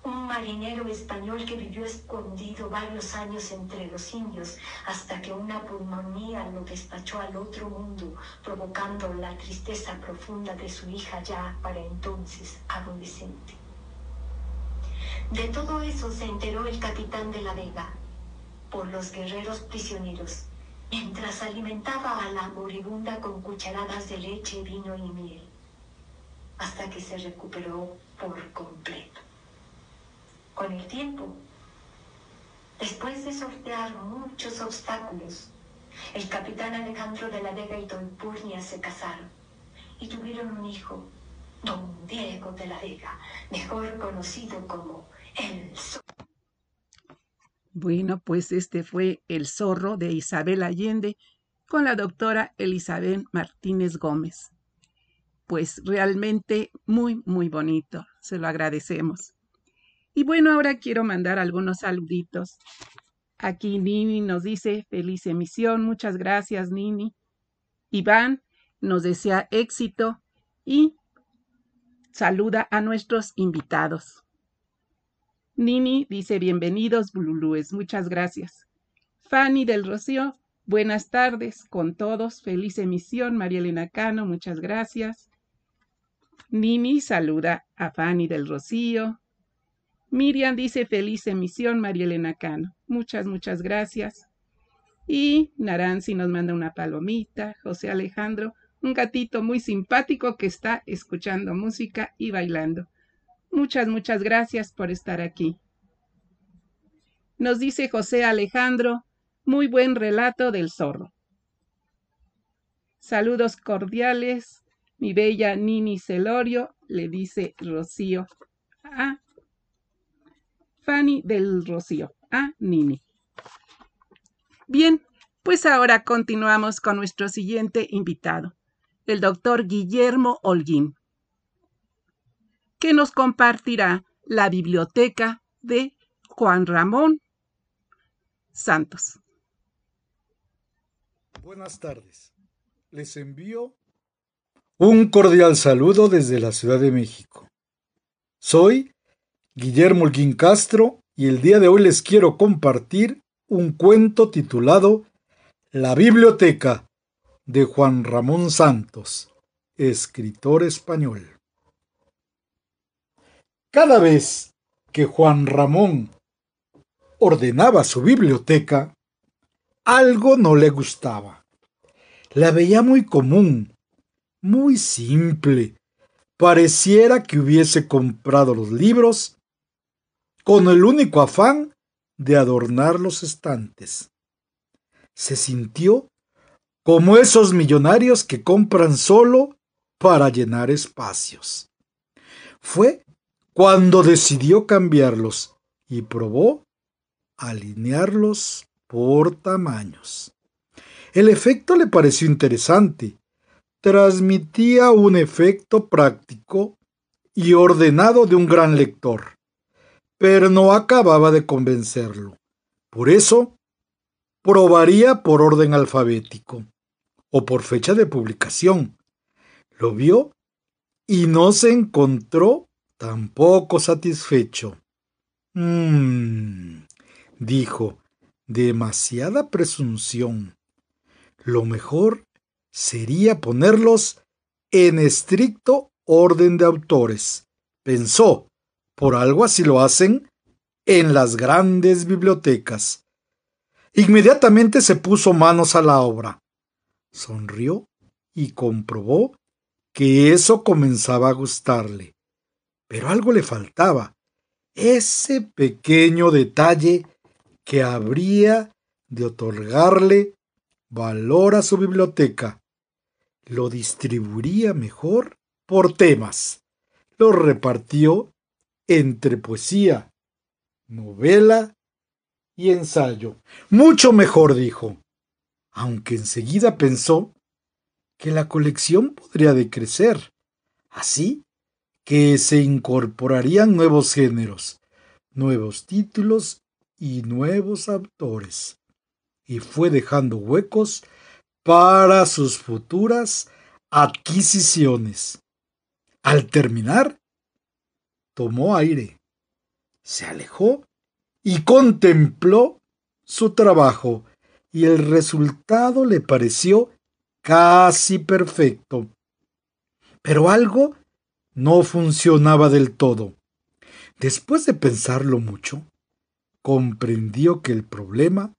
un 0.04 0.26
marinero 0.26 0.86
español 0.86 1.44
que 1.44 1.56
vivió 1.56 1.84
escondido 1.84 2.70
varios 2.70 3.14
años 3.16 3.50
entre 3.50 3.88
los 3.88 4.14
indios 4.14 4.56
hasta 4.86 5.20
que 5.20 5.32
una 5.32 5.60
pulmonía 5.62 6.48
lo 6.50 6.60
despachó 6.62 7.20
al 7.20 7.36
otro 7.36 7.68
mundo, 7.68 8.14
provocando 8.44 9.12
la 9.14 9.36
tristeza 9.36 9.98
profunda 10.00 10.54
de 10.54 10.68
su 10.68 10.88
hija 10.88 11.20
ya 11.24 11.56
para 11.60 11.80
entonces 11.80 12.60
adolescente. 12.68 13.54
De 15.32 15.48
todo 15.48 15.82
eso 15.82 16.12
se 16.12 16.24
enteró 16.24 16.68
el 16.68 16.78
capitán 16.78 17.32
de 17.32 17.42
la 17.42 17.54
Vega 17.54 17.90
por 18.70 18.86
los 18.86 19.10
guerreros 19.10 19.58
prisioneros, 19.58 20.44
mientras 20.90 21.42
alimentaba 21.42 22.24
a 22.24 22.30
la 22.30 22.48
moribunda 22.48 23.20
con 23.20 23.42
cucharadas 23.42 24.08
de 24.08 24.18
leche, 24.18 24.62
vino 24.62 24.96
y 24.96 25.10
miel, 25.10 25.45
hasta 26.58 26.88
que 26.90 27.00
se 27.00 27.18
recuperó 27.18 27.96
por 28.20 28.52
completo. 28.52 29.20
Con 30.54 30.72
el 30.72 30.86
tiempo, 30.86 31.34
después 32.80 33.24
de 33.24 33.32
sortear 33.32 33.94
muchos 33.96 34.60
obstáculos, 34.60 35.50
el 36.14 36.28
capitán 36.28 36.74
Alejandro 36.74 37.28
de 37.30 37.42
la 37.42 37.52
Vega 37.52 37.78
y 37.78 37.86
Don 37.86 38.08
Purnia 38.10 38.60
se 38.60 38.80
casaron 38.80 39.28
y 40.00 40.08
tuvieron 40.08 40.58
un 40.58 40.66
hijo, 40.66 41.06
Don 41.62 42.06
Diego 42.06 42.52
de 42.52 42.66
la 42.66 42.80
Vega, 42.80 43.18
mejor 43.50 43.98
conocido 43.98 44.66
como 44.66 45.08
el 45.36 45.76
Zorro. 45.76 46.02
Bueno, 47.72 48.20
pues 48.20 48.52
este 48.52 48.82
fue 48.82 49.22
El 49.28 49.46
Zorro 49.46 49.98
de 49.98 50.10
Isabel 50.10 50.62
Allende 50.62 51.18
con 51.68 51.84
la 51.84 51.94
doctora 51.94 52.54
Elizabeth 52.56 53.24
Martínez 53.32 53.98
Gómez. 53.98 54.50
Pues 55.46 55.80
realmente 55.84 56.70
muy, 56.86 57.22
muy 57.24 57.48
bonito. 57.48 58.04
Se 58.20 58.38
lo 58.38 58.48
agradecemos. 58.48 59.32
Y 60.14 60.24
bueno, 60.24 60.52
ahora 60.52 60.78
quiero 60.78 61.04
mandar 61.04 61.38
algunos 61.38 61.78
saluditos. 61.78 62.58
Aquí 63.38 63.78
Nini 63.78 64.20
nos 64.20 64.42
dice 64.42 64.86
feliz 64.88 65.26
emisión. 65.26 65.82
Muchas 65.82 66.16
gracias, 66.16 66.70
Nini. 66.70 67.14
Iván 67.90 68.42
nos 68.80 69.02
desea 69.02 69.46
éxito 69.50 70.22
y 70.64 70.96
saluda 72.12 72.66
a 72.70 72.80
nuestros 72.80 73.32
invitados. 73.36 74.24
Nini 75.54 76.06
dice 76.08 76.38
bienvenidos, 76.38 77.12
Bululúes. 77.12 77.72
Muchas 77.72 78.08
gracias. 78.08 78.66
Fanny 79.20 79.64
del 79.64 79.84
Rocío, 79.84 80.34
buenas 80.64 81.10
tardes 81.10 81.64
con 81.64 81.94
todos. 81.94 82.42
Feliz 82.42 82.78
emisión, 82.78 83.36
María 83.36 83.58
Elena 83.58 83.88
Cano. 83.88 84.24
Muchas 84.24 84.60
gracias. 84.60 85.30
Nini 86.50 87.00
saluda 87.00 87.66
a 87.76 87.90
Fanny 87.90 88.28
del 88.28 88.46
Rocío. 88.46 89.20
Miriam 90.10 90.56
dice 90.56 90.86
feliz 90.86 91.26
emisión, 91.26 91.80
María 91.80 92.04
Elena 92.04 92.34
Cano. 92.34 92.74
Muchas, 92.86 93.26
muchas 93.26 93.62
gracias. 93.62 94.28
Y 95.06 95.52
Naranzi 95.56 96.14
nos 96.14 96.28
manda 96.28 96.54
una 96.54 96.72
palomita. 96.72 97.56
José 97.62 97.90
Alejandro, 97.90 98.54
un 98.80 98.94
gatito 98.94 99.42
muy 99.42 99.60
simpático 99.60 100.36
que 100.36 100.46
está 100.46 100.82
escuchando 100.86 101.54
música 101.54 102.14
y 102.18 102.30
bailando. 102.30 102.88
Muchas, 103.50 103.88
muchas 103.88 104.22
gracias 104.22 104.72
por 104.72 104.90
estar 104.90 105.20
aquí. 105.20 105.56
Nos 107.38 107.58
dice 107.58 107.88
José 107.88 108.24
Alejandro, 108.24 109.04
muy 109.44 109.66
buen 109.66 109.94
relato 109.94 110.50
del 110.50 110.70
zorro. 110.70 111.12
Saludos 112.98 113.56
cordiales, 113.56 114.64
mi 114.98 115.12
bella 115.12 115.54
Nini 115.54 115.98
Celorio, 115.98 116.74
le 116.88 117.08
dice 117.08 117.54
Rocío. 117.58 118.26
Ah, 118.82 119.20
Fanny 120.82 121.22
del 121.24 121.64
Rocío. 121.66 122.14
Ah, 122.30 122.50
Nini. 122.58 123.00
Bien, 124.66 125.02
pues 125.42 125.66
ahora 125.66 126.02
continuamos 126.02 126.80
con 126.80 126.96
nuestro 126.96 127.28
siguiente 127.28 127.86
invitado, 127.90 128.54
el 129.06 129.20
doctor 129.20 129.66
Guillermo 129.66 130.40
Holguín, 130.42 130.94
que 132.78 132.92
nos 132.92 133.12
compartirá 133.12 134.04
la 134.24 134.48
biblioteca 134.48 135.42
de 135.60 135.96
Juan 136.28 136.66
Ramón 136.66 137.20
Santos. 138.52 139.20
Buenas 141.42 141.78
tardes. 141.78 142.34
Les 142.90 143.16
envío 143.16 143.75
un 144.78 145.08
cordial 145.08 145.56
saludo 145.56 146.08
desde 146.08 146.38
la 146.38 146.52
Ciudad 146.52 146.78
de 146.78 146.90
México. 146.90 147.48
Soy 148.38 148.92
Guillermo 149.54 150.04
Holguín 150.04 150.34
Castro 150.34 151.00
y 151.16 151.28
el 151.28 151.40
día 151.40 151.60
de 151.60 151.68
hoy 151.68 151.82
les 151.82 152.02
quiero 152.02 152.36
compartir 152.36 153.22
un 153.48 153.72
cuento 153.72 154.30
titulado 154.30 155.04
La 155.72 155.94
Biblioteca 155.94 156.84
de 157.46 157.64
Juan 157.64 158.04
Ramón 158.04 158.50
Santos, 158.50 159.32
escritor 159.78 160.62
español. 160.62 161.38
Cada 163.72 163.98
vez 163.98 164.52
que 164.92 165.06
Juan 165.06 165.46
Ramón 165.46 166.10
ordenaba 167.18 167.82
su 167.82 168.02
biblioteca, 168.02 168.92
algo 169.86 170.36
no 170.36 170.54
le 170.54 170.68
gustaba. 170.68 171.46
La 172.34 172.50
veía 172.50 172.82
muy 172.82 173.06
común, 173.06 173.75
muy 174.46 174.76
simple. 174.76 175.76
Pareciera 176.38 177.22
que 177.22 177.38
hubiese 177.38 177.88
comprado 177.88 178.54
los 178.54 178.70
libros 178.70 179.36
con 180.44 180.68
el 180.68 180.84
único 180.84 181.20
afán 181.20 181.72
de 182.18 182.36
adornar 182.36 183.00
los 183.00 183.22
estantes. 183.22 184.10
Se 185.14 185.34
sintió 185.34 186.08
como 186.84 187.16
esos 187.16 187.52
millonarios 187.52 188.22
que 188.22 188.42
compran 188.42 188.96
solo 188.96 189.56
para 189.98 190.28
llenar 190.28 190.70
espacios. 190.70 191.68
Fue 192.60 193.02
cuando 193.54 194.02
decidió 194.02 194.66
cambiarlos 194.66 195.56
y 195.88 196.02
probó 196.02 196.64
alinearlos 197.38 198.66
por 198.86 199.34
tamaños. 199.36 200.32
El 201.12 201.28
efecto 201.28 201.76
le 201.76 201.86
pareció 201.86 202.26
interesante. 202.26 203.16
Transmitía 203.86 204.90
un 204.90 205.14
efecto 205.14 205.88
práctico 205.88 206.76
y 207.34 207.52
ordenado 207.52 208.26
de 208.26 208.34
un 208.34 208.46
gran 208.46 208.74
lector 208.74 209.36
pero 210.18 210.48
no 210.50 210.72
acababa 210.72 211.30
de 211.30 211.46
convencerlo. 211.46 212.38
Por 212.90 213.08
eso, 213.08 213.56
probaría 214.42 215.22
por 215.22 215.42
orden 215.42 215.74
alfabético 215.74 216.64
o 217.30 217.44
por 217.44 217.62
fecha 217.62 217.94
de 217.94 218.06
publicación. 218.06 218.96
Lo 219.78 219.94
vio 219.94 220.32
y 221.06 221.26
no 221.26 221.52
se 221.52 221.72
encontró 221.72 222.66
tampoco 222.98 223.78
satisfecho. 223.78 224.78
Mmm, 225.54 226.84
dijo, 227.38 227.98
demasiada 228.46 229.50
presunción. 229.50 230.54
Lo 231.44 231.64
mejor 231.64 232.24
sería 232.76 233.40
ponerlos 233.40 234.22
en 234.70 234.98
estricto 234.98 235.92
orden 236.04 236.58
de 236.58 236.66
autores, 236.66 237.46
pensó, 237.82 238.48
por 238.94 239.14
algo 239.14 239.44
así 239.44 239.64
lo 239.64 239.80
hacen 239.80 240.28
en 240.84 241.14
las 241.14 241.36
grandes 241.36 242.04
bibliotecas. 242.04 243.06
Inmediatamente 243.94 244.82
se 244.82 244.96
puso 244.96 245.32
manos 245.32 245.74
a 245.74 245.80
la 245.80 246.00
obra. 246.02 246.38
Sonrió 247.10 247.86
y 248.34 248.50
comprobó 248.50 249.34
que 249.94 250.34
eso 250.34 250.62
comenzaba 250.62 251.30
a 251.30 251.32
gustarle. 251.32 252.14
Pero 252.88 253.08
algo 253.08 253.32
le 253.32 253.42
faltaba. 253.42 254.12
ese 254.74 255.40
pequeño 255.40 256.30
detalle 256.30 257.06
que 257.64 257.82
habría 257.82 258.70
de 259.08 259.24
otorgarle 259.24 260.34
valor 260.90 261.54
a 261.54 261.62
su 261.62 261.78
biblioteca. 261.78 262.60
Lo 263.46 263.70
distribuiría 263.70 264.74
mejor 264.74 265.36
por 265.66 265.96
temas. 265.96 266.64
Lo 267.16 267.32
repartió 267.32 268.32
entre 268.88 269.36
poesía, 269.36 270.10
novela 270.88 271.74
y 272.56 272.70
ensayo. 272.70 273.36
Mucho 273.70 274.12
mejor, 274.12 274.54
dijo, 274.54 274.96
aunque 275.72 276.16
enseguida 276.16 276.76
pensó 276.76 277.32
que 278.18 278.30
la 278.30 278.48
colección 278.48 279.14
podría 279.14 279.54
decrecer. 279.54 280.32
Así 280.90 281.44
que 282.04 282.38
se 282.38 282.62
incorporarían 282.62 283.76
nuevos 283.76 284.14
géneros, 284.14 284.80
nuevos 285.32 285.86
títulos 285.86 286.62
y 286.98 287.22
nuevos 287.22 287.88
autores, 287.88 288.78
y 289.44 289.58
fue 289.58 289.90
dejando 289.90 290.36
huecos 290.36 291.04
para 291.66 292.26
sus 292.26 292.58
futuras 292.58 293.50
adquisiciones. 293.90 295.42
Al 296.22 296.46
terminar, 296.46 297.18
tomó 298.34 298.76
aire, 298.76 299.18
se 300.04 300.26
alejó 300.26 300.84
y 301.42 301.62
contempló 301.62 302.78
su 303.24 303.50
trabajo, 303.50 304.24
y 304.70 304.84
el 304.84 305.10
resultado 305.10 306.04
le 306.04 306.20
pareció 306.20 306.90
casi 307.42 308.20
perfecto. 308.20 309.08
Pero 310.22 310.50
algo 310.50 310.94
no 311.54 311.82
funcionaba 311.82 312.68
del 312.68 312.92
todo. 312.92 313.34
Después 314.20 314.66
de 314.66 314.74
pensarlo 314.74 315.40
mucho, 315.40 315.82
comprendió 316.62 317.60
que 317.60 317.72
el 317.72 317.82
problema 317.82 318.52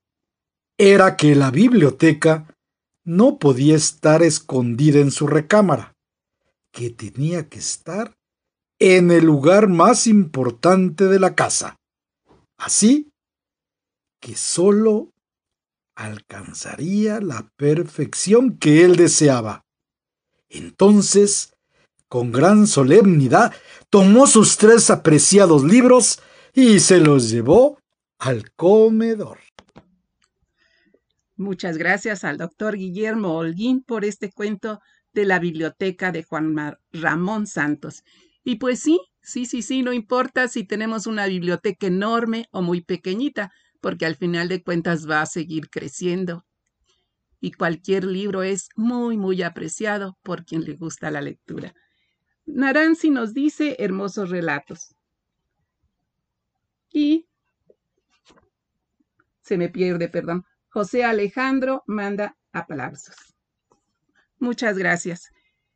era 0.77 1.15
que 1.15 1.35
la 1.35 1.51
biblioteca 1.51 2.53
no 3.07 3.39
podía 3.39 3.75
estar 3.75 4.21
escondida 4.21 4.99
en 4.99 5.09
su 5.09 5.25
recámara, 5.25 5.95
que 6.71 6.89
tenía 6.89 7.49
que 7.49 7.57
estar 7.57 8.13
en 8.79 9.09
el 9.09 9.25
lugar 9.25 9.67
más 9.67 10.05
importante 10.05 11.05
de 11.05 11.19
la 11.19 11.33
casa. 11.33 11.77
Así 12.59 13.09
que 14.19 14.35
sólo 14.35 15.11
alcanzaría 15.95 17.19
la 17.21 17.49
perfección 17.57 18.57
que 18.57 18.83
él 18.83 18.95
deseaba. 18.95 19.63
Entonces 20.49 21.57
con 22.09 22.31
gran 22.31 22.67
solemnidad, 22.67 23.53
tomó 23.89 24.27
sus 24.27 24.57
tres 24.57 24.89
apreciados 24.89 25.63
libros 25.63 26.21
y 26.53 26.79
se 26.79 26.99
los 26.99 27.29
llevó 27.29 27.79
al 28.19 28.51
comedor. 28.55 29.39
Muchas 31.37 31.77
gracias 31.77 32.23
al 32.23 32.37
doctor 32.37 32.75
Guillermo 32.75 33.37
Holguín 33.37 33.83
por 33.83 34.03
este 34.03 34.31
cuento 34.31 34.81
de 35.13 35.23
la 35.25 35.37
biblioteca 35.37 36.11
de 36.11 36.23
Juan 36.23 36.55
Ramón 36.91 37.45
Santos. 37.45 38.03
Y 38.43 38.55
pues 38.55 38.79
sí, 38.79 38.99
sí, 39.21 39.45
sí, 39.45 39.61
sí, 39.61 39.83
no 39.83 39.93
importa 39.93 40.47
si 40.47 40.63
tenemos 40.63 41.05
una 41.05 41.27
biblioteca 41.27 41.85
enorme 41.85 42.47
o 42.51 42.63
muy 42.63 42.81
pequeñita, 42.81 43.51
porque 43.81 44.07
al 44.07 44.15
final 44.15 44.47
de 44.47 44.63
cuentas 44.63 45.07
va 45.07 45.21
a 45.21 45.27
seguir 45.27 45.69
creciendo. 45.69 46.43
Y 47.39 47.51
cualquier 47.51 48.05
libro 48.05 48.41
es 48.41 48.69
muy, 48.75 49.15
muy 49.15 49.43
apreciado 49.43 50.17
por 50.23 50.43
quien 50.43 50.63
le 50.63 50.73
gusta 50.73 51.11
la 51.11 51.21
lectura. 51.21 51.75
Naranzi 52.47 53.11
nos 53.11 53.35
dice 53.35 53.75
hermosos 53.77 54.31
relatos. 54.31 54.95
Y 56.91 57.27
se 59.43 59.55
me 59.55 59.69
pierde, 59.69 60.09
perdón. 60.09 60.43
José 60.77 61.03
Alejandro 61.03 61.81
manda 61.87 62.37
aplausos. 62.53 63.15
Muchas 64.37 64.77
gracias. 64.77 65.31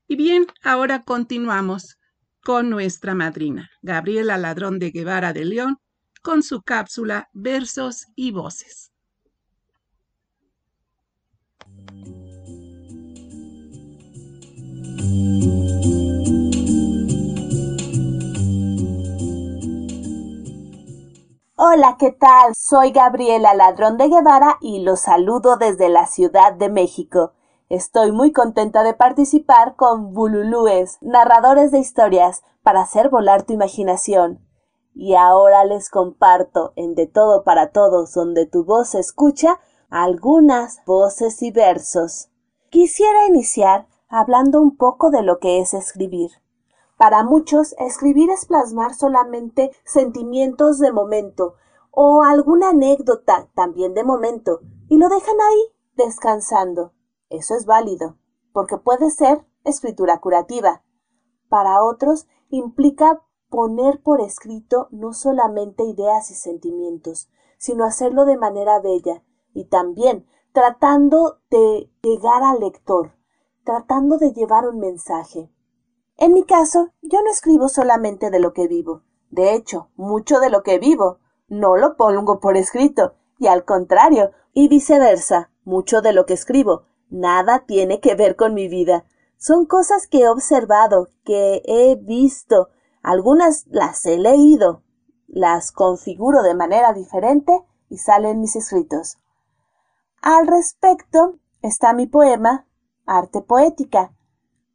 Y 0.08 0.16
bien, 0.16 0.46
ahora 0.62 1.02
continuamos 1.02 1.98
con 2.44 2.70
nuestra 2.70 3.16
madrina, 3.16 3.72
Gabriela 3.82 4.38
Ladrón 4.38 4.78
de 4.78 4.92
Guevara 4.92 5.34
de 5.34 5.46
León, 5.46 5.80
con 6.22 6.44
su 6.44 6.62
cápsula 6.62 7.30
Versos 7.34 8.10
y 8.16 8.30
Voces. 8.30 8.92
Hola, 21.63 21.95
¿qué 22.00 22.12
tal? 22.12 22.54
Soy 22.58 22.89
Gabriela 22.89 23.54
Ladrón 23.54 23.95
de 23.97 24.10
Guevara 24.10 24.58
y 24.62 24.80
los 24.80 25.02
saludo 25.02 25.58
desde 25.58 25.89
la 25.89 26.08
Ciudad 26.08 26.54
de 26.54 26.69
México. 26.69 27.34
Estoy 27.69 28.12
muy 28.12 28.32
contenta 28.32 28.82
de 28.82 28.95
participar 28.95 29.76
con 29.76 30.12
Bululúes, 30.12 30.97
narradores 31.02 31.69
de 31.69 31.78
historias, 31.78 32.41
para 32.63 32.82
hacer 32.82 33.10
volar 33.10 33.43
tu 33.43 33.54
imaginación. 33.54 34.43
Y 34.95 35.13
ahora 35.13 35.63
les 35.63 35.91
comparto 35.91 36.74
en 36.76 36.95
De 36.95 37.06
Todo 37.06 37.43
para 37.43 37.69
Todos, 37.69 38.12
donde 38.12 38.47
tu 38.47 38.65
voz 38.65 38.89
se 38.89 39.00
escucha, 39.00 39.60
algunas 39.91 40.84
voces 40.88 41.43
y 41.43 41.52
versos. 41.52 42.32
Quisiera 42.71 43.28
iniciar 43.28 43.86
hablando 44.10 44.60
un 44.60 44.78
poco 44.78 45.12
de 45.12 45.21
lo 45.21 45.38
que 45.38 45.60
es 45.60 45.76
escribir. 45.76 46.32
Para 47.02 47.24
muchos, 47.24 47.74
escribir 47.80 48.30
es 48.30 48.46
plasmar 48.46 48.94
solamente 48.94 49.72
sentimientos 49.84 50.78
de 50.78 50.92
momento 50.92 51.56
o 51.90 52.22
alguna 52.22 52.70
anécdota 52.70 53.50
también 53.56 53.96
de 53.96 54.04
momento 54.04 54.60
y 54.88 55.00
lo 55.00 55.10
dejan 55.10 55.42
ahí 55.42 55.74
descansando. 55.96 56.94
Eso 57.32 57.56
es 57.56 57.66
válido, 57.66 58.20
porque 58.54 58.78
puede 58.78 59.10
ser 59.10 59.48
escritura 59.64 60.20
curativa. 60.20 60.84
Para 61.50 61.84
otros 61.84 62.28
implica 62.50 63.24
poner 63.50 64.04
por 64.04 64.22
escrito 64.22 64.88
no 64.92 65.14
solamente 65.14 65.84
ideas 65.84 66.30
y 66.30 66.36
sentimientos, 66.36 67.32
sino 67.58 67.84
hacerlo 67.84 68.26
de 68.26 68.38
manera 68.38 68.80
bella 68.80 69.24
y 69.56 69.66
también 69.66 70.28
tratando 70.54 71.40
de 71.50 71.92
llegar 72.04 72.44
al 72.44 72.60
lector, 72.60 73.14
tratando 73.64 74.20
de 74.20 74.34
llevar 74.34 74.70
un 74.70 74.78
mensaje. 74.78 75.50
En 76.21 76.34
mi 76.34 76.43
caso, 76.43 76.91
yo 77.01 77.19
no 77.23 77.31
escribo 77.31 77.67
solamente 77.67 78.29
de 78.29 78.39
lo 78.39 78.53
que 78.53 78.67
vivo. 78.67 79.01
De 79.31 79.55
hecho, 79.55 79.89
mucho 79.95 80.39
de 80.39 80.51
lo 80.51 80.62
que 80.62 80.77
vivo 80.77 81.17
no 81.47 81.77
lo 81.77 81.97
pongo 81.97 82.39
por 82.39 82.57
escrito, 82.57 83.15
y 83.39 83.47
al 83.47 83.65
contrario, 83.65 84.29
y 84.53 84.67
viceversa, 84.67 85.49
mucho 85.63 86.03
de 86.03 86.13
lo 86.13 86.27
que 86.27 86.36
escribo 86.36 86.84
nada 87.10 87.65
tiene 87.65 87.99
que 87.99 88.13
ver 88.13 88.36
con 88.36 88.53
mi 88.53 88.67
vida. 88.67 89.03
Son 89.38 89.65
cosas 89.65 90.05
que 90.05 90.19
he 90.19 90.29
observado, 90.29 91.07
que 91.25 91.63
he 91.65 91.95
visto, 91.95 92.69
algunas 93.01 93.65
las 93.65 94.05
he 94.05 94.19
leído, 94.19 94.84
las 95.27 95.71
configuro 95.71 96.43
de 96.43 96.53
manera 96.53 96.93
diferente 96.93 97.65
y 97.89 97.97
salen 97.97 98.41
mis 98.41 98.55
escritos. 98.55 99.17
Al 100.21 100.45
respecto 100.45 101.39
está 101.63 101.93
mi 101.93 102.05
poema 102.05 102.67
Arte 103.07 103.41
Poética, 103.41 104.13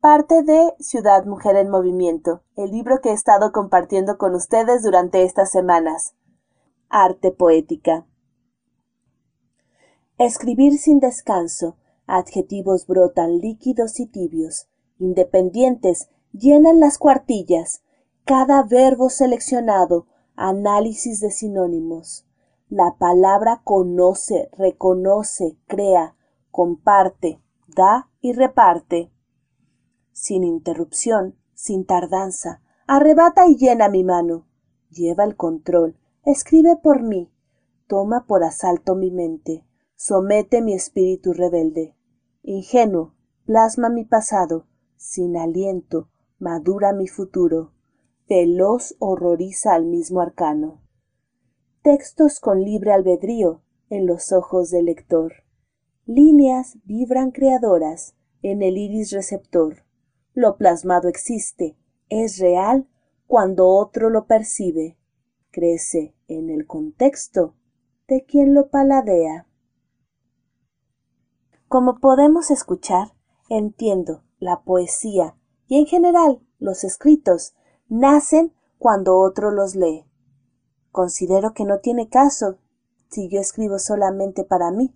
parte 0.07 0.45
de 0.45 0.73
Ciudad 0.79 1.25
Mujer 1.25 1.57
en 1.57 1.69
Movimiento, 1.69 2.45
el 2.55 2.71
libro 2.71 3.01
que 3.01 3.09
he 3.09 3.13
estado 3.13 3.51
compartiendo 3.51 4.19
con 4.19 4.37
ustedes 4.37 4.85
durante 4.85 5.25
estas 5.25 5.51
semanas. 5.51 6.15
Arte 6.89 7.33
poética. 7.33 8.07
Escribir 10.17 10.79
sin 10.79 11.01
descanso. 11.01 11.77
Adjetivos 12.07 12.87
brotan 12.87 13.39
líquidos 13.39 13.99
y 13.99 14.07
tibios, 14.07 14.69
independientes, 15.01 16.09
llenan 16.31 16.79
las 16.79 16.99
cuartillas. 16.99 17.83
Cada 18.25 18.63
verbo 18.63 19.11
seleccionado, 19.11 20.07
análisis 20.37 21.19
de 21.19 21.33
sinónimos. 21.33 22.25
La 22.69 22.95
palabra 22.97 23.61
conoce, 23.65 24.51
reconoce, 24.53 25.59
crea, 25.67 26.15
comparte, 26.53 27.41
da 27.67 28.09
y 28.21 28.35
reparte 28.35 29.11
sin 30.17 30.45
interrupción, 30.45 31.37
sin 31.53 31.85
tardanza, 31.85 32.63
arrebata 32.87 33.47
y 33.49 33.57
llena 33.57 33.91
mi 33.91 34.03
mano, 34.03 34.47
lleva 34.89 35.25
el 35.25 35.37
control, 35.37 35.99
escribe 36.25 36.77
por 36.83 37.03
mí, 37.03 37.31
toma 37.87 38.25
por 38.27 38.43
asalto 38.43 38.95
mi 38.95 39.11
mente, 39.11 39.67
somete 39.95 40.63
mi 40.63 40.73
espíritu 40.73 41.35
rebelde. 41.35 41.95
Ingenuo, 42.43 43.15
plasma 43.45 43.91
mi 43.91 44.07
pasado, 44.07 44.67
sin 44.97 45.37
aliento, 45.37 46.09
madura 46.39 46.95
mi 46.95 47.09
futuro, 47.09 47.75
veloz 48.27 48.97
horroriza 48.99 49.75
al 49.75 49.85
mismo 49.85 50.23
arcano. 50.23 50.81
Textos 51.83 52.41
con 52.41 52.65
libre 52.65 52.93
albedrío 52.93 53.61
en 53.91 54.07
los 54.07 54.33
ojos 54.33 54.71
del 54.71 54.87
lector. 54.87 55.45
Líneas 56.07 56.79
vibran 56.85 57.33
creadoras 57.33 58.17
en 58.41 58.63
el 58.63 58.79
iris 58.79 59.13
receptor. 59.13 59.86
Lo 60.37 60.59
plasmado 60.59 61.09
existe, 61.09 61.79
es 62.11 62.39
real 62.39 62.87
cuando 63.27 63.69
otro 63.69 64.11
lo 64.11 64.27
percibe. 64.27 64.99
crece 65.51 66.15
en 66.29 66.51
el 66.51 66.67
contexto 66.67 67.55
de 68.07 68.27
quien 68.27 68.53
lo 68.53 68.69
paladea. 68.69 69.47
Como 71.69 72.01
podemos 72.01 72.51
escuchar, 72.51 73.15
entiendo, 73.49 74.25
la 74.39 74.63
poesía 74.63 75.39
y 75.69 75.79
en 75.79 75.87
general 75.87 76.47
los 76.59 76.85
escritos 76.85 77.55
nacen 77.89 78.53
cuando 78.77 79.19
otro 79.19 79.51
los 79.51 79.75
lee. 79.75 80.05
Considero 80.93 81.55
que 81.55 81.65
no 81.65 81.79
tiene 81.79 82.11
caso 82.11 82.59
si 83.09 83.31
yo 83.31 83.41
escribo 83.41 83.79
solamente 83.79 84.45
para 84.45 84.71
mí, 84.71 84.95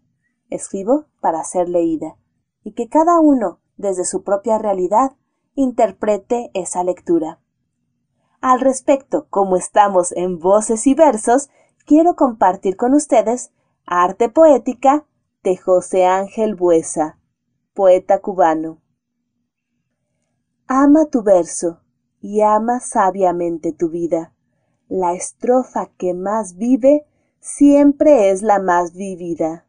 escribo 0.50 1.06
para 1.22 1.42
ser 1.44 1.70
leída, 1.70 2.18
y 2.62 2.74
que 2.74 2.90
cada 2.90 3.20
uno, 3.20 3.60
desde 3.78 4.04
su 4.04 4.22
propia 4.22 4.58
realidad, 4.58 5.12
interprete 5.60 6.50
esa 6.54 6.82
lectura. 6.82 7.40
Al 8.40 8.60
respecto, 8.60 9.26
como 9.28 9.56
estamos 9.56 10.12
en 10.12 10.38
voces 10.38 10.86
y 10.86 10.94
versos, 10.94 11.50
quiero 11.84 12.16
compartir 12.16 12.76
con 12.76 12.94
ustedes 12.94 13.52
Arte 13.84 14.28
Poética 14.30 15.06
de 15.42 15.56
José 15.56 16.06
Ángel 16.06 16.54
Buesa, 16.54 17.18
poeta 17.74 18.20
cubano. 18.20 18.80
Ama 20.66 21.06
tu 21.06 21.22
verso 21.22 21.80
y 22.20 22.40
ama 22.40 22.80
sabiamente 22.80 23.72
tu 23.72 23.90
vida. 23.90 24.32
La 24.88 25.12
estrofa 25.12 25.90
que 25.98 26.14
más 26.14 26.56
vive 26.56 27.06
siempre 27.40 28.30
es 28.30 28.42
la 28.42 28.58
más 28.58 28.94
vivida. 28.94 29.66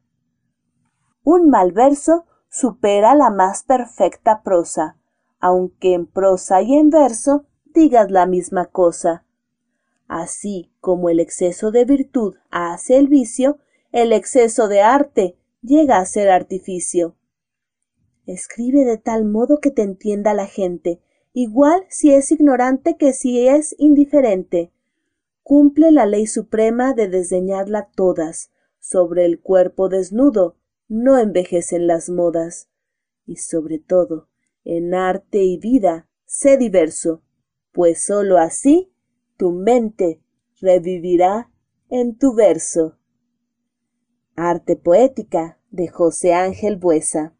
Un 1.23 1.49
mal 1.49 1.71
verso 1.71 2.25
supera 2.49 3.15
la 3.15 3.29
más 3.29 3.63
perfecta 3.63 4.41
prosa, 4.43 4.97
aunque 5.41 5.93
en 5.93 6.05
prosa 6.05 6.61
y 6.61 6.75
en 6.75 6.89
verso 6.89 7.45
digas 7.65 8.11
la 8.11 8.25
misma 8.27 8.67
cosa. 8.67 9.25
Así 10.07 10.71
como 10.79 11.09
el 11.09 11.19
exceso 11.19 11.71
de 11.71 11.85
virtud 11.85 12.35
hace 12.49 12.97
el 12.97 13.07
vicio, 13.07 13.57
el 13.91 14.13
exceso 14.13 14.67
de 14.67 14.81
arte 14.81 15.35
llega 15.61 15.97
a 15.97 16.05
ser 16.05 16.29
artificio. 16.29 17.15
Escribe 18.25 18.85
de 18.85 18.97
tal 18.97 19.25
modo 19.25 19.59
que 19.59 19.71
te 19.71 19.81
entienda 19.81 20.33
la 20.33 20.45
gente, 20.45 21.01
igual 21.33 21.85
si 21.89 22.13
es 22.13 22.31
ignorante 22.31 22.97
que 22.97 23.13
si 23.13 23.47
es 23.47 23.75
indiferente. 23.79 24.71
Cumple 25.43 25.91
la 25.91 26.05
ley 26.05 26.27
suprema 26.27 26.93
de 26.93 27.07
desdeñarla 27.07 27.89
todas. 27.95 28.51
Sobre 28.79 29.25
el 29.25 29.39
cuerpo 29.39 29.89
desnudo 29.89 30.55
no 30.87 31.17
envejecen 31.17 31.87
las 31.87 32.09
modas. 32.09 32.69
Y 33.25 33.37
sobre 33.37 33.79
todo, 33.79 34.27
en 34.63 34.93
arte 34.93 35.43
y 35.43 35.57
vida, 35.57 36.07
sé 36.25 36.57
diverso, 36.57 37.23
pues 37.71 38.03
sólo 38.03 38.37
así 38.37 38.93
tu 39.37 39.51
mente 39.51 40.21
revivirá 40.59 41.51
en 41.89 42.17
tu 42.17 42.33
verso. 42.33 42.97
Arte 44.35 44.75
poética 44.75 45.59
de 45.71 45.87
José 45.87 46.33
Ángel 46.33 46.77
Buesa. 46.77 47.35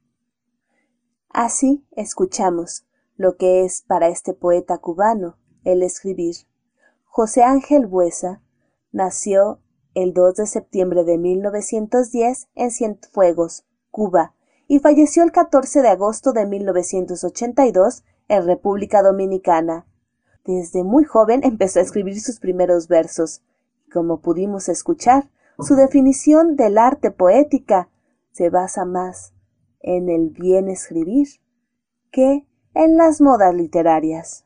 Así 1.30 1.86
escuchamos 1.92 2.86
lo 3.16 3.38
que 3.38 3.64
es 3.64 3.84
para 3.84 4.10
este 4.10 4.34
poeta 4.34 4.80
cubano 4.80 5.38
el 5.64 5.84
escribir. 5.84 6.36
José 7.06 7.44
Ángel 7.44 7.88
Buesa 7.88 8.42
nació 8.92 9.62
el 9.94 10.14
2 10.14 10.36
de 10.36 10.48
septiembre 10.48 11.04
de 11.04 11.18
1910 11.18 12.48
en 12.56 12.72
Cienfuegos, 12.72 13.66
Cuba, 13.90 14.34
y 14.72 14.80
falleció 14.80 15.24
el 15.24 15.34
14 15.34 15.82
de 15.82 15.90
agosto 15.90 16.32
de 16.32 16.46
1982 16.46 18.06
en 18.30 18.46
República 18.46 19.04
Dominicana. 19.04 19.86
Desde 20.46 20.86
muy 20.86 21.04
joven 21.04 21.42
empezó 21.44 21.80
a 21.80 21.82
escribir 21.82 22.22
sus 22.22 22.40
primeros 22.40 22.88
versos, 22.88 23.44
como 23.92 24.22
pudimos 24.22 24.70
escuchar, 24.70 25.30
su 25.60 25.76
definición 25.76 26.56
del 26.56 26.78
arte 26.78 27.12
poética 27.12 27.90
se 28.32 28.50
basa 28.50 28.86
más 28.86 29.34
en 29.82 30.08
el 30.08 30.30
bien 30.30 30.70
escribir 30.70 31.28
que 32.10 32.48
en 32.74 32.96
las 32.96 33.20
modas 33.20 33.54
literarias. 33.54 34.46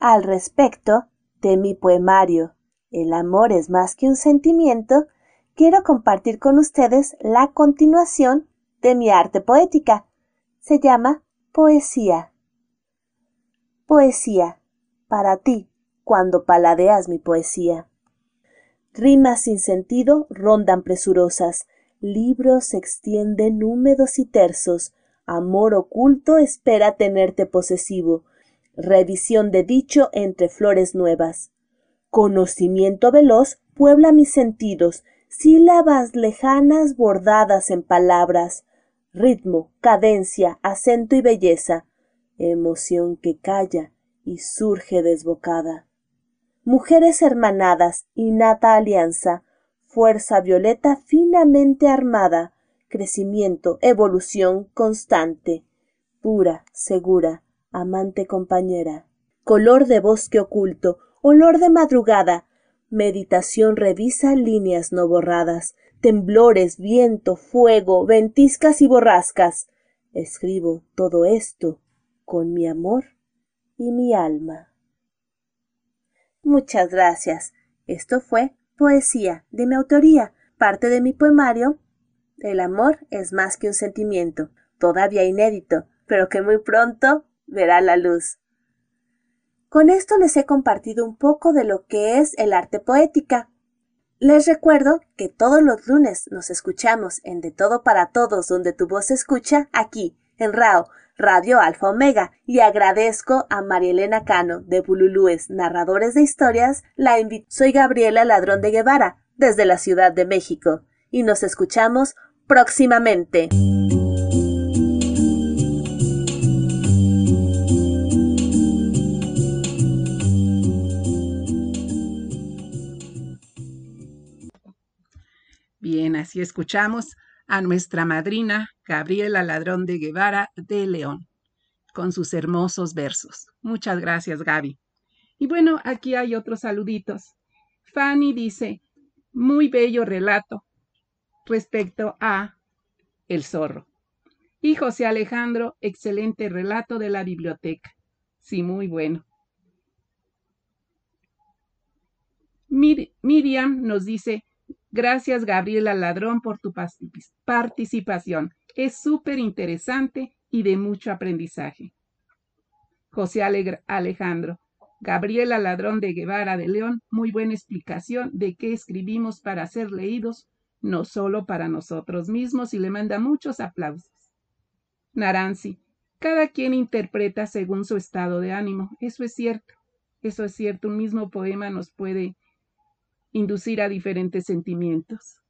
Al 0.00 0.24
respecto 0.24 1.04
de 1.40 1.56
mi 1.56 1.76
poemario 1.76 2.56
El 2.90 3.12
amor 3.12 3.52
es 3.52 3.70
más 3.70 3.94
que 3.94 4.08
un 4.08 4.16
sentimiento, 4.16 5.06
quiero 5.54 5.82
compartir 5.82 6.38
con 6.38 6.58
ustedes 6.58 7.16
la 7.20 7.52
continuación 7.52 8.48
de 8.80 8.94
mi 8.94 9.10
arte 9.10 9.40
poética. 9.40 10.06
Se 10.60 10.80
llama 10.80 11.22
Poesía. 11.52 12.32
Poesía, 13.86 14.60
para 15.08 15.36
ti, 15.36 15.68
cuando 16.04 16.44
paladeas 16.44 17.08
mi 17.08 17.18
poesía. 17.18 17.88
Rimas 18.92 19.42
sin 19.42 19.58
sentido 19.58 20.26
rondan 20.30 20.82
presurosas, 20.82 21.66
libros 22.00 22.66
se 22.66 22.78
extienden 22.78 23.62
húmedos 23.62 24.18
y 24.18 24.26
tersos, 24.26 24.92
amor 25.26 25.74
oculto 25.74 26.38
espera 26.38 26.96
tenerte 26.96 27.46
posesivo, 27.46 28.24
revisión 28.74 29.50
de 29.50 29.62
dicho 29.62 30.08
entre 30.12 30.48
flores 30.48 30.94
nuevas. 30.94 31.52
Conocimiento 32.10 33.12
veloz 33.12 33.60
puebla 33.74 34.12
mis 34.12 34.32
sentidos, 34.32 35.04
sílabas 35.38 36.14
lejanas 36.14 36.94
bordadas 36.94 37.70
en 37.70 37.82
palabras, 37.82 38.66
ritmo, 39.14 39.72
cadencia, 39.80 40.58
acento 40.62 41.16
y 41.16 41.22
belleza, 41.22 41.86
emoción 42.36 43.16
que 43.16 43.38
calla 43.38 43.92
y 44.24 44.38
surge 44.38 45.02
desbocada. 45.02 45.86
Mujeres 46.64 47.22
hermanadas, 47.22 48.06
innata 48.14 48.74
alianza, 48.74 49.42
fuerza 49.86 50.42
violeta 50.42 50.96
finamente 50.96 51.88
armada, 51.88 52.52
crecimiento, 52.88 53.78
evolución 53.80 54.68
constante, 54.74 55.64
pura, 56.20 56.64
segura, 56.72 57.42
amante 57.72 58.26
compañera, 58.26 59.06
color 59.44 59.86
de 59.86 59.98
bosque 60.00 60.40
oculto, 60.40 60.98
olor 61.22 61.58
de 61.58 61.70
madrugada, 61.70 62.46
meditación 62.92 63.76
revisa 63.76 64.36
líneas 64.36 64.92
no 64.92 65.08
borradas, 65.08 65.74
temblores, 66.02 66.78
viento, 66.78 67.36
fuego, 67.36 68.04
ventiscas 68.04 68.82
y 68.82 68.86
borrascas. 68.86 69.68
Escribo 70.12 70.84
todo 70.94 71.24
esto 71.24 71.80
con 72.26 72.52
mi 72.52 72.68
amor 72.68 73.04
y 73.78 73.92
mi 73.92 74.12
alma. 74.12 74.72
Muchas 76.42 76.90
gracias. 76.90 77.54
Esto 77.86 78.20
fue 78.20 78.54
Poesía 78.76 79.46
de 79.50 79.66
mi 79.66 79.74
autoría, 79.74 80.34
parte 80.58 80.88
de 80.88 81.00
mi 81.00 81.12
poemario 81.12 81.78
El 82.38 82.60
amor 82.60 83.06
es 83.10 83.32
más 83.32 83.56
que 83.56 83.68
un 83.68 83.74
sentimiento, 83.74 84.50
todavía 84.78 85.24
inédito, 85.24 85.86
pero 86.06 86.28
que 86.28 86.42
muy 86.42 86.58
pronto 86.58 87.24
verá 87.46 87.80
la 87.80 87.96
luz. 87.96 88.38
Con 89.72 89.88
esto 89.88 90.18
les 90.18 90.36
he 90.36 90.44
compartido 90.44 91.06
un 91.06 91.16
poco 91.16 91.54
de 91.54 91.64
lo 91.64 91.86
que 91.86 92.18
es 92.18 92.34
el 92.36 92.52
arte 92.52 92.78
poética. 92.78 93.48
Les 94.18 94.44
recuerdo 94.44 95.00
que 95.16 95.30
todos 95.30 95.62
los 95.62 95.86
lunes 95.86 96.28
nos 96.30 96.50
escuchamos 96.50 97.22
en 97.24 97.40
De 97.40 97.52
Todo 97.52 97.82
para 97.82 98.10
Todos, 98.10 98.48
donde 98.48 98.74
tu 98.74 98.86
voz 98.86 99.06
se 99.06 99.14
escucha, 99.14 99.70
aquí, 99.72 100.14
en 100.36 100.52
RAO, 100.52 100.90
Radio 101.16 101.58
Alfa 101.58 101.88
Omega, 101.88 102.32
y 102.44 102.60
agradezco 102.60 103.46
a 103.48 103.62
Marielena 103.62 104.26
Cano, 104.26 104.60
de 104.60 104.82
Bululúes, 104.82 105.48
Narradores 105.48 106.12
de 106.12 106.20
Historias, 106.20 106.82
la 106.94 107.18
invito. 107.18 107.46
Soy 107.48 107.72
Gabriela 107.72 108.26
Ladrón 108.26 108.60
de 108.60 108.72
Guevara, 108.72 109.24
desde 109.36 109.64
la 109.64 109.78
Ciudad 109.78 110.12
de 110.12 110.26
México, 110.26 110.82
y 111.10 111.22
nos 111.22 111.42
escuchamos 111.42 112.14
próximamente. 112.46 113.48
Bien, 126.02 126.16
así 126.16 126.40
escuchamos 126.40 127.14
a 127.46 127.60
nuestra 127.60 128.04
madrina 128.04 128.70
Gabriela 128.84 129.44
Ladrón 129.44 129.86
de 129.86 129.98
Guevara 129.98 130.50
de 130.56 130.84
León, 130.88 131.28
con 131.94 132.10
sus 132.10 132.34
hermosos 132.34 132.92
versos. 132.92 133.46
Muchas 133.60 134.00
gracias, 134.00 134.42
Gaby. 134.42 134.80
Y 135.38 135.46
bueno, 135.46 135.78
aquí 135.84 136.16
hay 136.16 136.34
otros 136.34 136.58
saluditos. 136.58 137.36
Fanny 137.94 138.32
dice, 138.32 138.82
muy 139.32 139.68
bello 139.68 140.04
relato 140.04 140.64
respecto 141.46 142.16
a 142.18 142.56
El 143.28 143.44
zorro. 143.44 143.86
Y 144.60 144.74
José 144.74 145.06
Alejandro, 145.06 145.76
excelente 145.80 146.48
relato 146.48 146.98
de 146.98 147.10
la 147.10 147.22
biblioteca. 147.22 147.92
Sí, 148.40 148.64
muy 148.64 148.88
bueno. 148.88 149.24
Miriam 152.68 153.82
nos 153.82 154.04
dice, 154.04 154.42
Gracias, 154.92 155.46
Gabriela 155.46 155.94
Ladrón, 155.94 156.42
por 156.42 156.58
tu 156.58 156.74
participación. 157.44 158.54
Es 158.74 159.00
súper 159.00 159.38
interesante 159.38 160.36
y 160.50 160.62
de 160.62 160.76
mucho 160.76 161.10
aprendizaje. 161.10 161.94
José 163.10 163.42
Alejandro, 163.86 164.60
Gabriela 165.00 165.58
Ladrón 165.58 166.00
de 166.00 166.12
Guevara 166.12 166.58
de 166.58 166.68
León, 166.68 167.00
muy 167.10 167.32
buena 167.32 167.54
explicación 167.54 168.30
de 168.34 168.54
qué 168.54 168.74
escribimos 168.74 169.40
para 169.40 169.66
ser 169.66 169.90
leídos, 169.90 170.46
no 170.82 171.06
solo 171.06 171.46
para 171.46 171.68
nosotros 171.68 172.28
mismos, 172.28 172.74
y 172.74 172.78
le 172.78 172.90
manda 172.90 173.18
muchos 173.18 173.60
aplausos. 173.60 174.12
Naranzi, 175.14 175.78
cada 176.18 176.48
quien 176.48 176.74
interpreta 176.74 177.46
según 177.46 177.86
su 177.86 177.96
estado 177.96 178.40
de 178.40 178.52
ánimo, 178.52 178.90
eso 179.00 179.24
es 179.24 179.34
cierto, 179.34 179.74
eso 180.20 180.44
es 180.44 180.54
cierto, 180.54 180.88
un 180.88 180.98
mismo 180.98 181.30
poema 181.30 181.70
nos 181.70 181.90
puede 181.90 182.36
inducir 183.32 183.80
a 183.80 183.88
diferentes 183.88 184.44
sentimientos. 184.44 185.40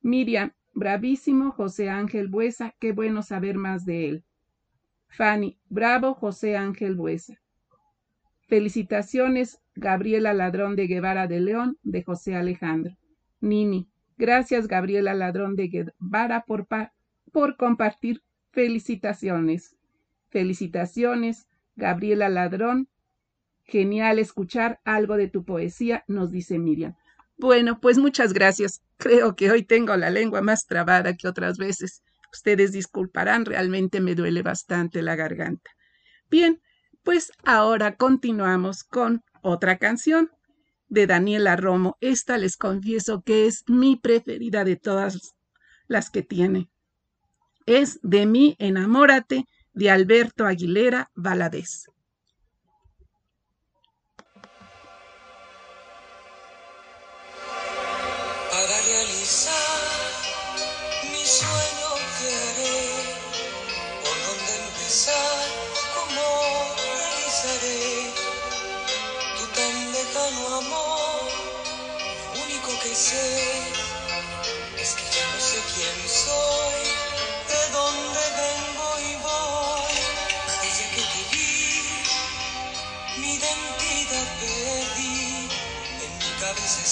Miriam, 0.00 0.52
bravísimo 0.72 1.52
José 1.52 1.90
Ángel 1.90 2.28
Buesa, 2.28 2.74
qué 2.78 2.92
bueno 2.92 3.22
saber 3.22 3.56
más 3.56 3.84
de 3.84 4.08
él. 4.08 4.24
Fanny, 5.08 5.58
bravo 5.68 6.14
José 6.14 6.56
Ángel 6.56 6.96
Buesa. 6.96 7.38
Felicitaciones, 8.48 9.60
Gabriela 9.74 10.32
Ladrón 10.34 10.76
de 10.76 10.86
Guevara 10.86 11.26
de 11.26 11.40
León, 11.40 11.78
de 11.82 12.02
José 12.02 12.34
Alejandro. 12.34 12.96
Nini, 13.40 13.88
gracias 14.16 14.68
Gabriela 14.68 15.14
Ladrón 15.14 15.56
de 15.56 15.68
Guevara 15.68 16.44
por, 16.46 16.66
por 17.32 17.56
compartir. 17.56 18.22
Felicitaciones. 18.50 19.76
Felicitaciones, 20.28 21.48
Gabriela 21.76 22.28
Ladrón. 22.28 22.88
Genial 23.64 24.18
escuchar 24.18 24.80
algo 24.84 25.16
de 25.16 25.28
tu 25.28 25.44
poesía, 25.44 26.04
nos 26.06 26.30
dice 26.30 26.58
Miriam. 26.58 26.94
Bueno, 27.38 27.80
pues 27.80 27.98
muchas 27.98 28.32
gracias. 28.32 28.82
Creo 28.98 29.34
que 29.34 29.50
hoy 29.50 29.62
tengo 29.64 29.96
la 29.96 30.10
lengua 30.10 30.42
más 30.42 30.66
trabada 30.66 31.16
que 31.16 31.28
otras 31.28 31.58
veces. 31.58 32.02
Ustedes 32.32 32.72
disculparán, 32.72 33.44
realmente 33.44 34.00
me 34.00 34.14
duele 34.14 34.42
bastante 34.42 35.02
la 35.02 35.16
garganta. 35.16 35.70
Bien, 36.30 36.60
pues 37.02 37.32
ahora 37.44 37.96
continuamos 37.96 38.84
con 38.84 39.22
otra 39.42 39.78
canción 39.78 40.30
de 40.88 41.06
Daniela 41.06 41.56
Romo. 41.56 41.96
Esta 42.00 42.38
les 42.38 42.56
confieso 42.56 43.22
que 43.22 43.46
es 43.46 43.64
mi 43.66 43.96
preferida 43.96 44.64
de 44.64 44.76
todas 44.76 45.34
las 45.88 46.10
que 46.10 46.22
tiene. 46.22 46.70
Es 47.66 47.98
De 48.02 48.26
mí 48.26 48.56
enamórate 48.58 49.46
de 49.72 49.90
Alberto 49.90 50.46
Aguilera 50.46 51.10
Valadez. 51.14 51.86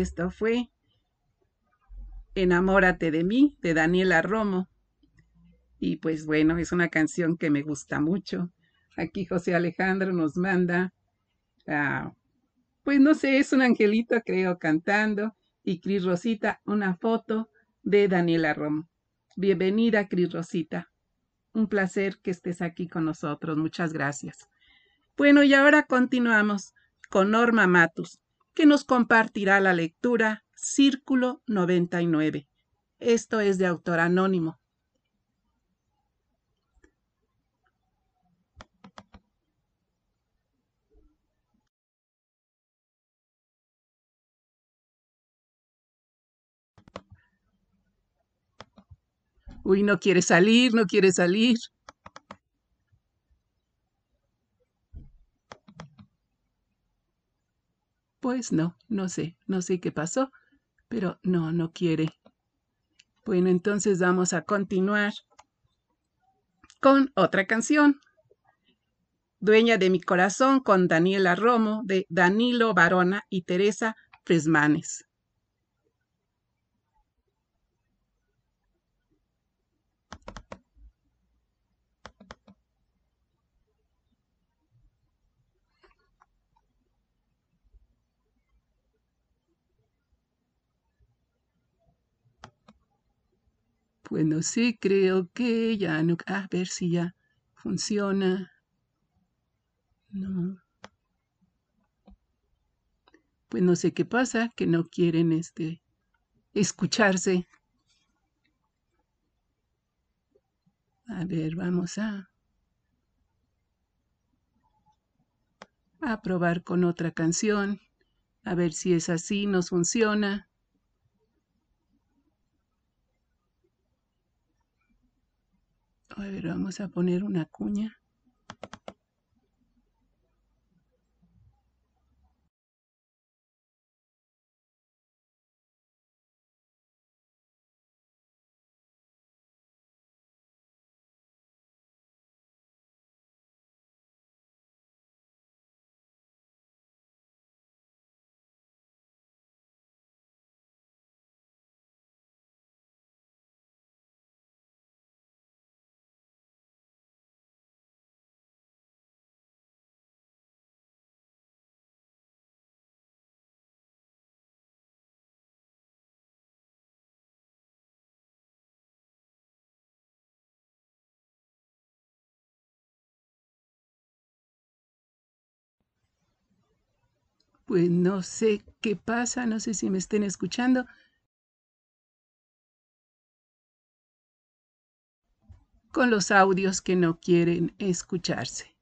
esto 0.00 0.30
fue 0.30 0.70
Enamórate 2.34 3.10
de 3.10 3.24
mí, 3.24 3.56
de 3.60 3.74
Daniela 3.74 4.22
Romo. 4.22 4.68
Y 5.78 5.96
pues 5.96 6.26
bueno, 6.26 6.58
es 6.58 6.72
una 6.72 6.88
canción 6.88 7.36
que 7.36 7.50
me 7.50 7.62
gusta 7.62 8.00
mucho. 8.00 8.52
Aquí 8.96 9.24
José 9.24 9.54
Alejandro 9.54 10.12
nos 10.12 10.36
manda, 10.36 10.92
pues 12.84 13.00
no 13.00 13.14
sé, 13.14 13.38
es 13.38 13.52
un 13.52 13.62
angelito 13.62 14.20
creo 14.24 14.58
cantando. 14.58 15.36
Y 15.62 15.80
Cris 15.80 16.04
Rosita, 16.04 16.60
una 16.64 16.96
foto 16.96 17.50
de 17.82 18.08
Daniela 18.08 18.54
Romo. 18.54 18.88
Bienvenida, 19.36 20.08
Cris 20.08 20.32
Rosita. 20.32 20.90
Un 21.52 21.66
placer 21.66 22.18
que 22.22 22.30
estés 22.30 22.62
aquí 22.62 22.88
con 22.88 23.04
nosotros. 23.04 23.56
Muchas 23.56 23.92
gracias. 23.92 24.48
Bueno, 25.16 25.42
y 25.42 25.52
ahora 25.52 25.82
continuamos 25.82 26.74
con 27.10 27.32
Norma 27.32 27.66
Matus, 27.66 28.20
que 28.54 28.66
nos 28.66 28.84
compartirá 28.84 29.60
la 29.60 29.72
lectura 29.72 30.44
Círculo 30.54 31.42
99. 31.46 32.48
Esto 32.98 33.40
es 33.40 33.58
de 33.58 33.66
autor 33.66 34.00
anónimo. 34.00 34.60
Uy, 49.64 49.82
no 49.82 49.98
quiere 50.00 50.22
salir, 50.22 50.74
no 50.74 50.86
quiere 50.86 51.12
salir. 51.12 51.56
Pues 58.20 58.52
no, 58.52 58.76
no 58.88 59.08
sé, 59.08 59.36
no 59.46 59.62
sé 59.62 59.80
qué 59.80 59.92
pasó, 59.92 60.30
pero 60.88 61.18
no, 61.22 61.52
no 61.52 61.72
quiere. 61.72 62.10
Bueno, 63.24 63.48
entonces 63.48 63.98
vamos 63.98 64.32
a 64.32 64.42
continuar 64.42 65.14
con 66.80 67.12
otra 67.16 67.46
canción. 67.46 67.98
Dueña 69.38 69.78
de 69.78 69.88
mi 69.88 70.00
corazón 70.00 70.60
con 70.60 70.86
Daniela 70.86 71.34
Romo 71.34 71.80
de 71.84 72.06
Danilo 72.10 72.74
Barona 72.74 73.24
y 73.30 73.42
Teresa 73.42 73.96
Fresmanes. 74.24 75.06
Pues 94.10 94.26
no 94.26 94.42
sé, 94.42 94.76
creo 94.80 95.30
que 95.32 95.78
ya 95.78 96.02
no. 96.02 96.16
A 96.26 96.48
ver 96.50 96.66
si 96.66 96.90
ya 96.90 97.14
funciona. 97.54 98.50
No. 100.10 100.60
Pues 103.48 103.62
no 103.62 103.76
sé 103.76 103.94
qué 103.94 104.04
pasa, 104.04 104.50
que 104.56 104.66
no 104.66 104.88
quieren 104.88 105.30
este 105.30 105.80
escucharse. 106.54 107.46
A 111.06 111.24
ver, 111.24 111.54
vamos 111.54 111.96
a, 111.96 112.30
a 116.00 116.20
probar 116.20 116.64
con 116.64 116.82
otra 116.82 117.12
canción. 117.12 117.78
A 118.42 118.56
ver 118.56 118.72
si 118.72 118.92
es 118.92 119.08
así, 119.08 119.46
nos 119.46 119.68
funciona. 119.68 120.49
A 126.16 126.22
ver, 126.22 126.46
vamos 126.46 126.80
a 126.80 126.88
poner 126.88 127.24
una 127.24 127.46
cuña. 127.46 127.99
Pues 177.70 177.88
no 177.88 178.24
sé 178.24 178.64
qué 178.80 178.96
pasa, 178.96 179.46
no 179.46 179.60
sé 179.60 179.74
si 179.74 179.90
me 179.90 179.98
estén 179.98 180.24
escuchando. 180.24 180.86
Con 185.92 186.10
los 186.10 186.32
audios 186.32 186.82
que 186.82 186.96
no 186.96 187.20
quieren 187.20 187.76
escucharse. 187.78 188.74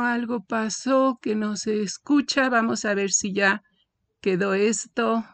Algo 0.00 0.44
pasó 0.44 1.18
que 1.22 1.34
no 1.34 1.56
se 1.56 1.82
escucha. 1.82 2.48
Vamos 2.48 2.84
a 2.84 2.94
ver 2.94 3.10
si 3.12 3.32
ya 3.32 3.62
quedó 4.20 4.54
esto. 4.54 5.24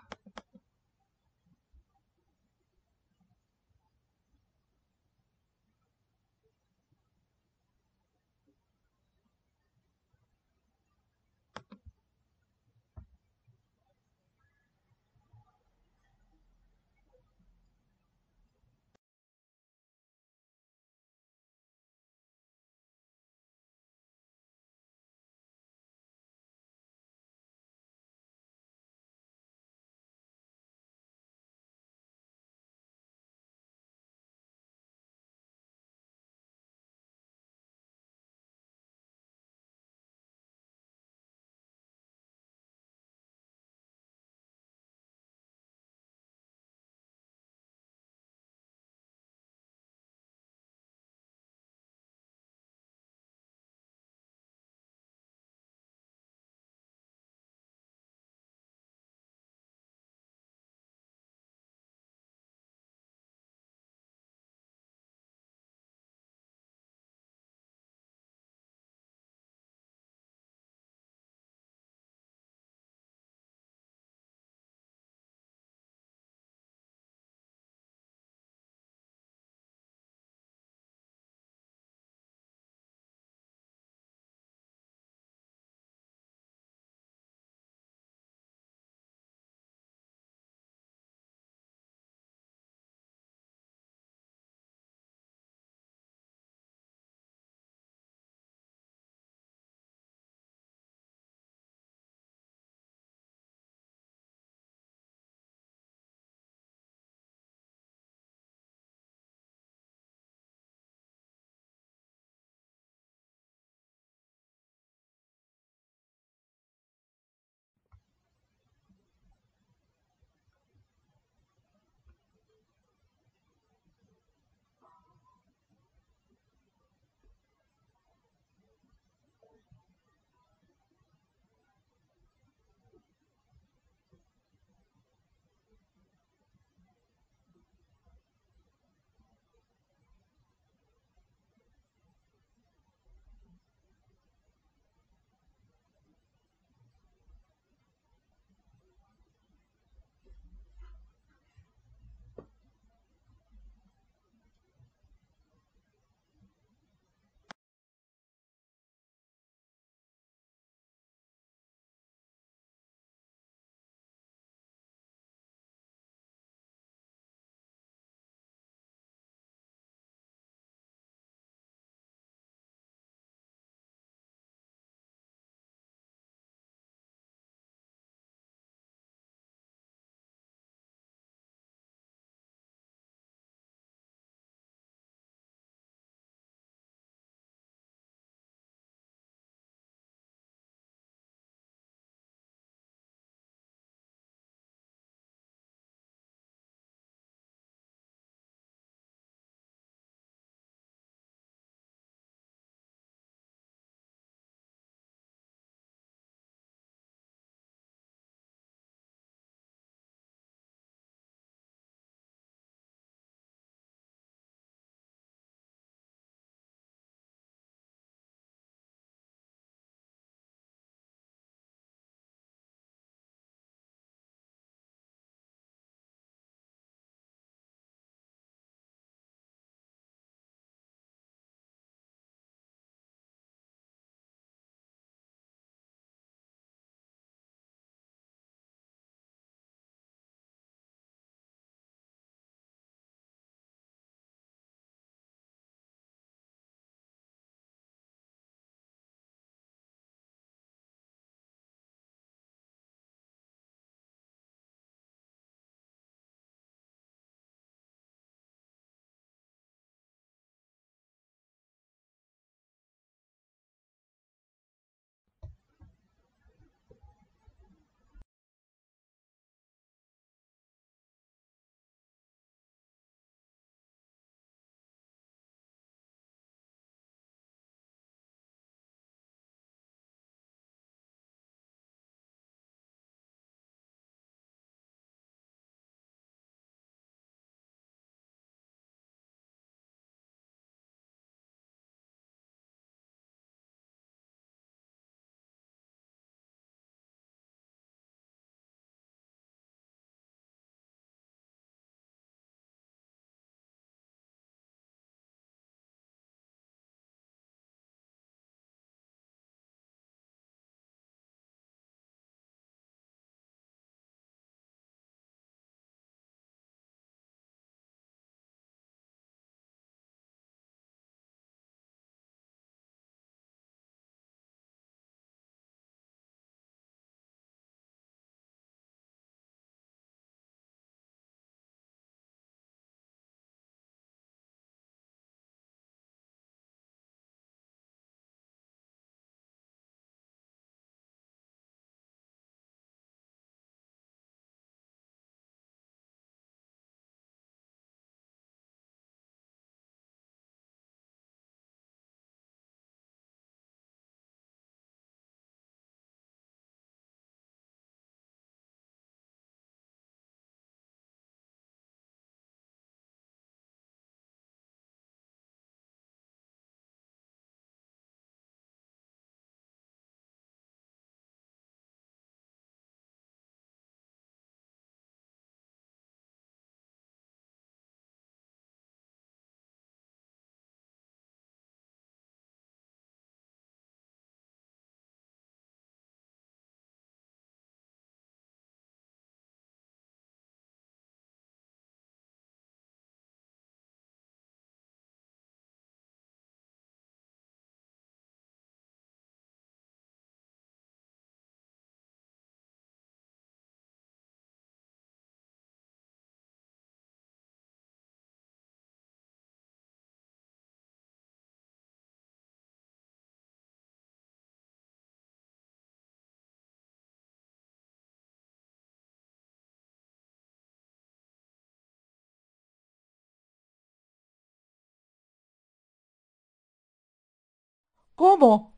¿Cómo? 428.20 428.74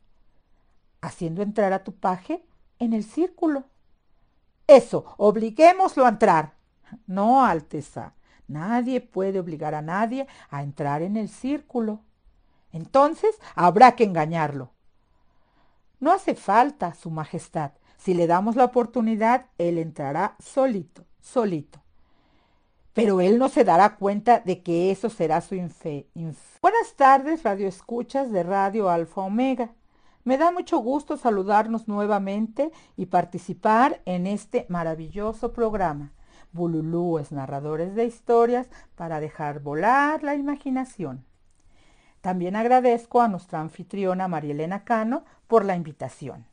Haciendo 1.01 1.43
entrar 1.43 1.73
a 1.73 1.83
tu 1.83 1.97
paje 1.97 2.45
en 2.79 2.93
el 2.93 3.03
círculo. 3.03 3.65
Eso, 4.69 5.17
obliguémoslo 5.17 6.07
a 6.07 6.11
entrar. 6.11 6.55
No, 7.09 7.45
Alteza, 7.45 8.15
nadie 8.47 9.01
puede 9.01 9.41
obligar 9.41 9.75
a 9.75 9.83
nadie 9.83 10.29
a 10.49 10.63
entrar 10.63 11.03
en 11.03 11.17
el 11.17 11.29
círculo. 11.29 12.03
Entonces 12.71 13.37
habrá 13.57 13.97
que 13.97 14.05
engañarlo. 14.05 14.71
No 15.99 16.13
hace 16.13 16.37
falta, 16.37 16.95
Su 16.95 17.11
Majestad. 17.11 17.73
Si 17.99 18.15
le 18.15 18.29
damos 18.29 18.55
la 18.55 18.67
oportunidad, 18.67 19.47
él 19.59 19.79
entrará 19.79 20.37
solito, 20.39 21.05
solito. 21.21 21.83
Pero 22.95 23.23
él 23.23 23.39
no 23.39 23.49
se 23.49 23.65
dará 23.65 23.97
cuenta 23.97 24.41
de 24.41 24.63
que 24.63 24.91
eso 24.91 25.09
será 25.09 25.41
su 25.41 25.55
infe. 25.55 26.09
Buenas 26.61 26.95
tardes, 26.95 27.43
Radio 27.43 27.67
Escuchas 27.67 28.31
de 28.31 28.43
Radio 28.43 28.91
Alfa 28.91 29.23
Omega. 29.23 29.71
Me 30.25 30.37
da 30.37 30.53
mucho 30.53 30.79
gusto 30.79 31.17
saludarnos 31.17 31.89
nuevamente 31.89 32.71
y 32.97 33.07
participar 33.07 34.03
en 34.05 34.27
este 34.27 34.67
maravilloso 34.69 35.55
programa. 35.55 36.13
Bululúes, 36.53 37.33
narradores 37.33 37.95
de 37.95 38.05
historias 38.05 38.69
para 38.95 39.21
dejar 39.21 39.61
volar 39.61 40.23
la 40.23 40.35
imaginación. 40.35 41.25
También 42.21 42.57
agradezco 42.57 43.23
a 43.23 43.29
nuestra 43.29 43.61
anfitriona 43.61 44.29
Marielena 44.29 44.85
Cano 44.85 45.25
por 45.49 45.65
la 45.65 45.77
invitación. 45.77 46.45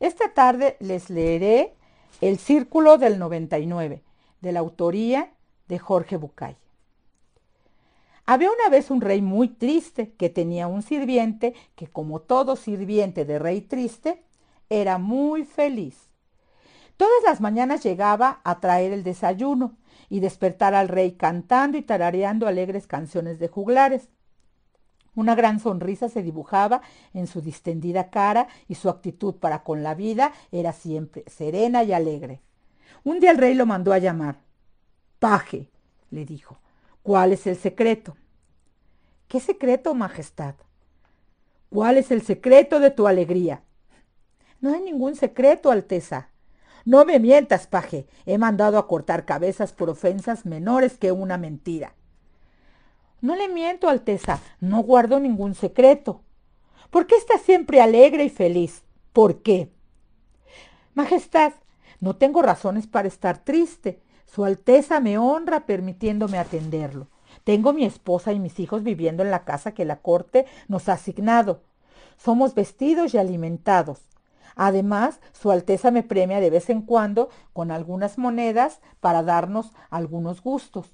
Esta 0.00 0.34
tarde 0.34 0.76
les 0.80 1.10
leeré 1.10 1.76
El 2.20 2.38
Círculo 2.38 2.98
del 2.98 3.20
99, 3.20 4.02
de 4.42 4.52
la 4.52 4.60
autoría 4.60 5.32
de 5.68 5.78
Jorge 5.78 6.16
Bucay. 6.18 6.56
Había 8.26 8.50
una 8.50 8.68
vez 8.68 8.90
un 8.90 9.00
rey 9.00 9.20
muy 9.20 9.48
triste 9.48 10.12
que 10.12 10.28
tenía 10.28 10.68
un 10.68 10.82
sirviente 10.82 11.54
que, 11.74 11.86
como 11.88 12.20
todo 12.20 12.56
sirviente 12.56 13.24
de 13.24 13.38
rey 13.38 13.62
triste, 13.62 14.22
era 14.68 14.98
muy 14.98 15.44
feliz. 15.44 16.10
Todas 16.96 17.22
las 17.24 17.40
mañanas 17.40 17.82
llegaba 17.82 18.40
a 18.44 18.60
traer 18.60 18.92
el 18.92 19.02
desayuno 19.02 19.76
y 20.08 20.20
despertar 20.20 20.74
al 20.74 20.88
rey 20.88 21.12
cantando 21.12 21.78
y 21.78 21.82
tarareando 21.82 22.46
alegres 22.46 22.86
canciones 22.86 23.38
de 23.38 23.48
juglares. 23.48 24.08
Una 25.14 25.34
gran 25.34 25.58
sonrisa 25.58 26.08
se 26.08 26.22
dibujaba 26.22 26.80
en 27.12 27.26
su 27.26 27.42
distendida 27.42 28.08
cara 28.10 28.46
y 28.68 28.76
su 28.76 28.88
actitud 28.88 29.34
para 29.34 29.62
con 29.62 29.82
la 29.82 29.94
vida 29.94 30.32
era 30.52 30.72
siempre 30.72 31.24
serena 31.26 31.82
y 31.82 31.92
alegre. 31.92 32.40
Un 33.04 33.20
día 33.20 33.30
el 33.30 33.38
rey 33.38 33.54
lo 33.54 33.66
mandó 33.66 33.92
a 33.92 33.98
llamar. 33.98 34.40
Paje, 35.18 35.70
le 36.10 36.24
dijo, 36.24 36.58
¿cuál 37.02 37.32
es 37.32 37.46
el 37.46 37.56
secreto? 37.56 38.16
¿Qué 39.28 39.40
secreto, 39.40 39.94
Majestad? 39.94 40.54
¿Cuál 41.70 41.96
es 41.96 42.10
el 42.10 42.22
secreto 42.22 42.80
de 42.80 42.90
tu 42.90 43.06
alegría? 43.06 43.62
No 44.60 44.74
hay 44.74 44.80
ningún 44.80 45.16
secreto, 45.16 45.70
Alteza. 45.70 46.28
No 46.84 47.04
me 47.04 47.18
mientas, 47.18 47.66
paje. 47.66 48.06
He 48.26 48.38
mandado 48.38 48.78
a 48.78 48.86
cortar 48.86 49.24
cabezas 49.24 49.72
por 49.72 49.88
ofensas 49.88 50.44
menores 50.44 50.98
que 50.98 51.12
una 51.12 51.38
mentira. 51.38 51.94
No 53.20 53.36
le 53.36 53.48
miento, 53.48 53.88
Alteza, 53.88 54.40
no 54.60 54.82
guardo 54.82 55.20
ningún 55.20 55.54
secreto. 55.54 56.22
¿Por 56.90 57.06
qué 57.06 57.14
está 57.14 57.38
siempre 57.38 57.80
alegre 57.80 58.24
y 58.24 58.30
feliz? 58.30 58.82
¿Por 59.12 59.42
qué? 59.42 59.70
Majestad, 60.94 61.52
no 62.02 62.16
tengo 62.16 62.42
razones 62.42 62.88
para 62.88 63.06
estar 63.06 63.38
triste. 63.44 64.02
Su 64.26 64.44
Alteza 64.44 64.98
me 64.98 65.18
honra 65.18 65.66
permitiéndome 65.66 66.36
atenderlo. 66.36 67.06
Tengo 67.44 67.72
mi 67.72 67.84
esposa 67.84 68.32
y 68.32 68.40
mis 68.40 68.58
hijos 68.58 68.82
viviendo 68.82 69.22
en 69.22 69.30
la 69.30 69.44
casa 69.44 69.72
que 69.72 69.84
la 69.84 70.00
corte 70.00 70.46
nos 70.66 70.88
ha 70.88 70.94
asignado. 70.94 71.62
Somos 72.16 72.56
vestidos 72.56 73.14
y 73.14 73.18
alimentados. 73.18 74.00
Además, 74.56 75.20
Su 75.32 75.52
Alteza 75.52 75.92
me 75.92 76.02
premia 76.02 76.40
de 76.40 76.50
vez 76.50 76.70
en 76.70 76.82
cuando 76.82 77.28
con 77.52 77.70
algunas 77.70 78.18
monedas 78.18 78.80
para 78.98 79.22
darnos 79.22 79.70
algunos 79.88 80.42
gustos. 80.42 80.88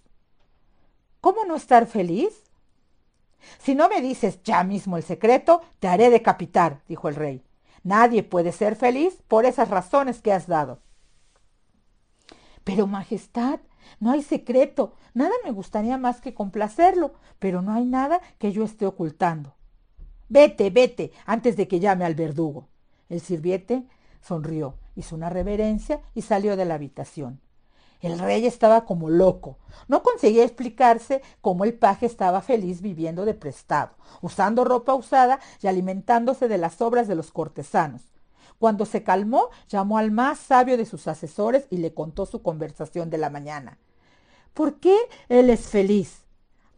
¿Cómo 1.22 1.46
no 1.46 1.56
estar 1.56 1.86
feliz? 1.86 2.44
Si 3.59 3.74
no 3.74 3.88
me 3.88 4.02
dices 4.02 4.42
ya 4.42 4.62
mismo 4.62 4.98
el 4.98 5.02
secreto, 5.04 5.62
te 5.80 5.88
haré 5.88 6.11
decapitar, 6.11 6.82
dijo 6.86 7.09
el 7.09 7.14
rey. 7.14 7.42
Nadie 7.82 8.22
puede 8.24 8.52
ser 8.52 8.76
feliz 8.76 9.22
por 9.26 9.46
esas 9.46 9.70
razones 9.70 10.20
que 10.20 10.34
has 10.34 10.46
dado. 10.46 10.80
Pero, 12.69 12.87
Majestad, 12.87 13.61
no 13.99 14.11
hay 14.11 14.23
secreto. 14.23 14.93
Nada 15.14 15.33
me 15.43 15.53
gustaría 15.53 15.97
más 15.97 16.21
que 16.21 16.35
complacerlo, 16.35 17.14
pero 17.39 17.62
no 17.62 17.73
hay 17.73 17.87
nada 17.87 18.21
que 18.37 18.53
yo 18.53 18.62
esté 18.62 18.85
ocultando. 18.85 19.55
Vete, 20.29 20.69
vete, 20.69 21.12
antes 21.25 21.57
de 21.57 21.66
que 21.66 21.81
llame 21.81 22.05
al 22.05 22.14
verdugo. 22.14 22.69
El 23.09 23.23
sirviente 23.23 23.87
sonrió, 24.21 24.75
hizo 24.97 25.16
una 25.16 25.31
reverencia 25.31 26.03
y 26.14 26.21
salió 26.21 26.59
de 26.59 26.66
la 26.66 26.75
habitación. 26.75 27.41
El 28.03 28.19
rey 28.19 28.45
estaba 28.45 28.85
como 28.85 29.09
loco. 29.09 29.57
No 29.89 30.03
conseguía 30.03 30.45
explicarse 30.45 31.23
cómo 31.41 31.64
el 31.64 31.73
paje 31.73 32.05
estaba 32.05 32.43
feliz 32.43 32.83
viviendo 32.83 33.25
de 33.25 33.33
prestado, 33.33 33.93
usando 34.21 34.64
ropa 34.64 34.95
usada 34.95 35.41
y 35.62 35.69
alimentándose 35.69 36.49
de 36.49 36.59
las 36.59 36.83
obras 36.83 37.09
de 37.09 37.14
los 37.14 37.33
cortesanos. 37.33 38.03
Cuando 38.59 38.86
se 38.86 39.02
calmó, 39.02 39.50
llamó 39.68 39.98
al 39.98 40.11
más 40.11 40.38
sabio 40.38 40.76
de 40.76 40.86
sus 40.86 41.06
asesores 41.06 41.66
y 41.70 41.78
le 41.78 41.94
contó 41.94 42.26
su 42.26 42.42
conversación 42.42 43.11
de 43.11 43.18
la 43.18 43.30
mañana. 43.30 43.78
¿Por 44.54 44.80
qué 44.80 44.96
él 45.28 45.50
es 45.50 45.68
feliz? 45.68 46.22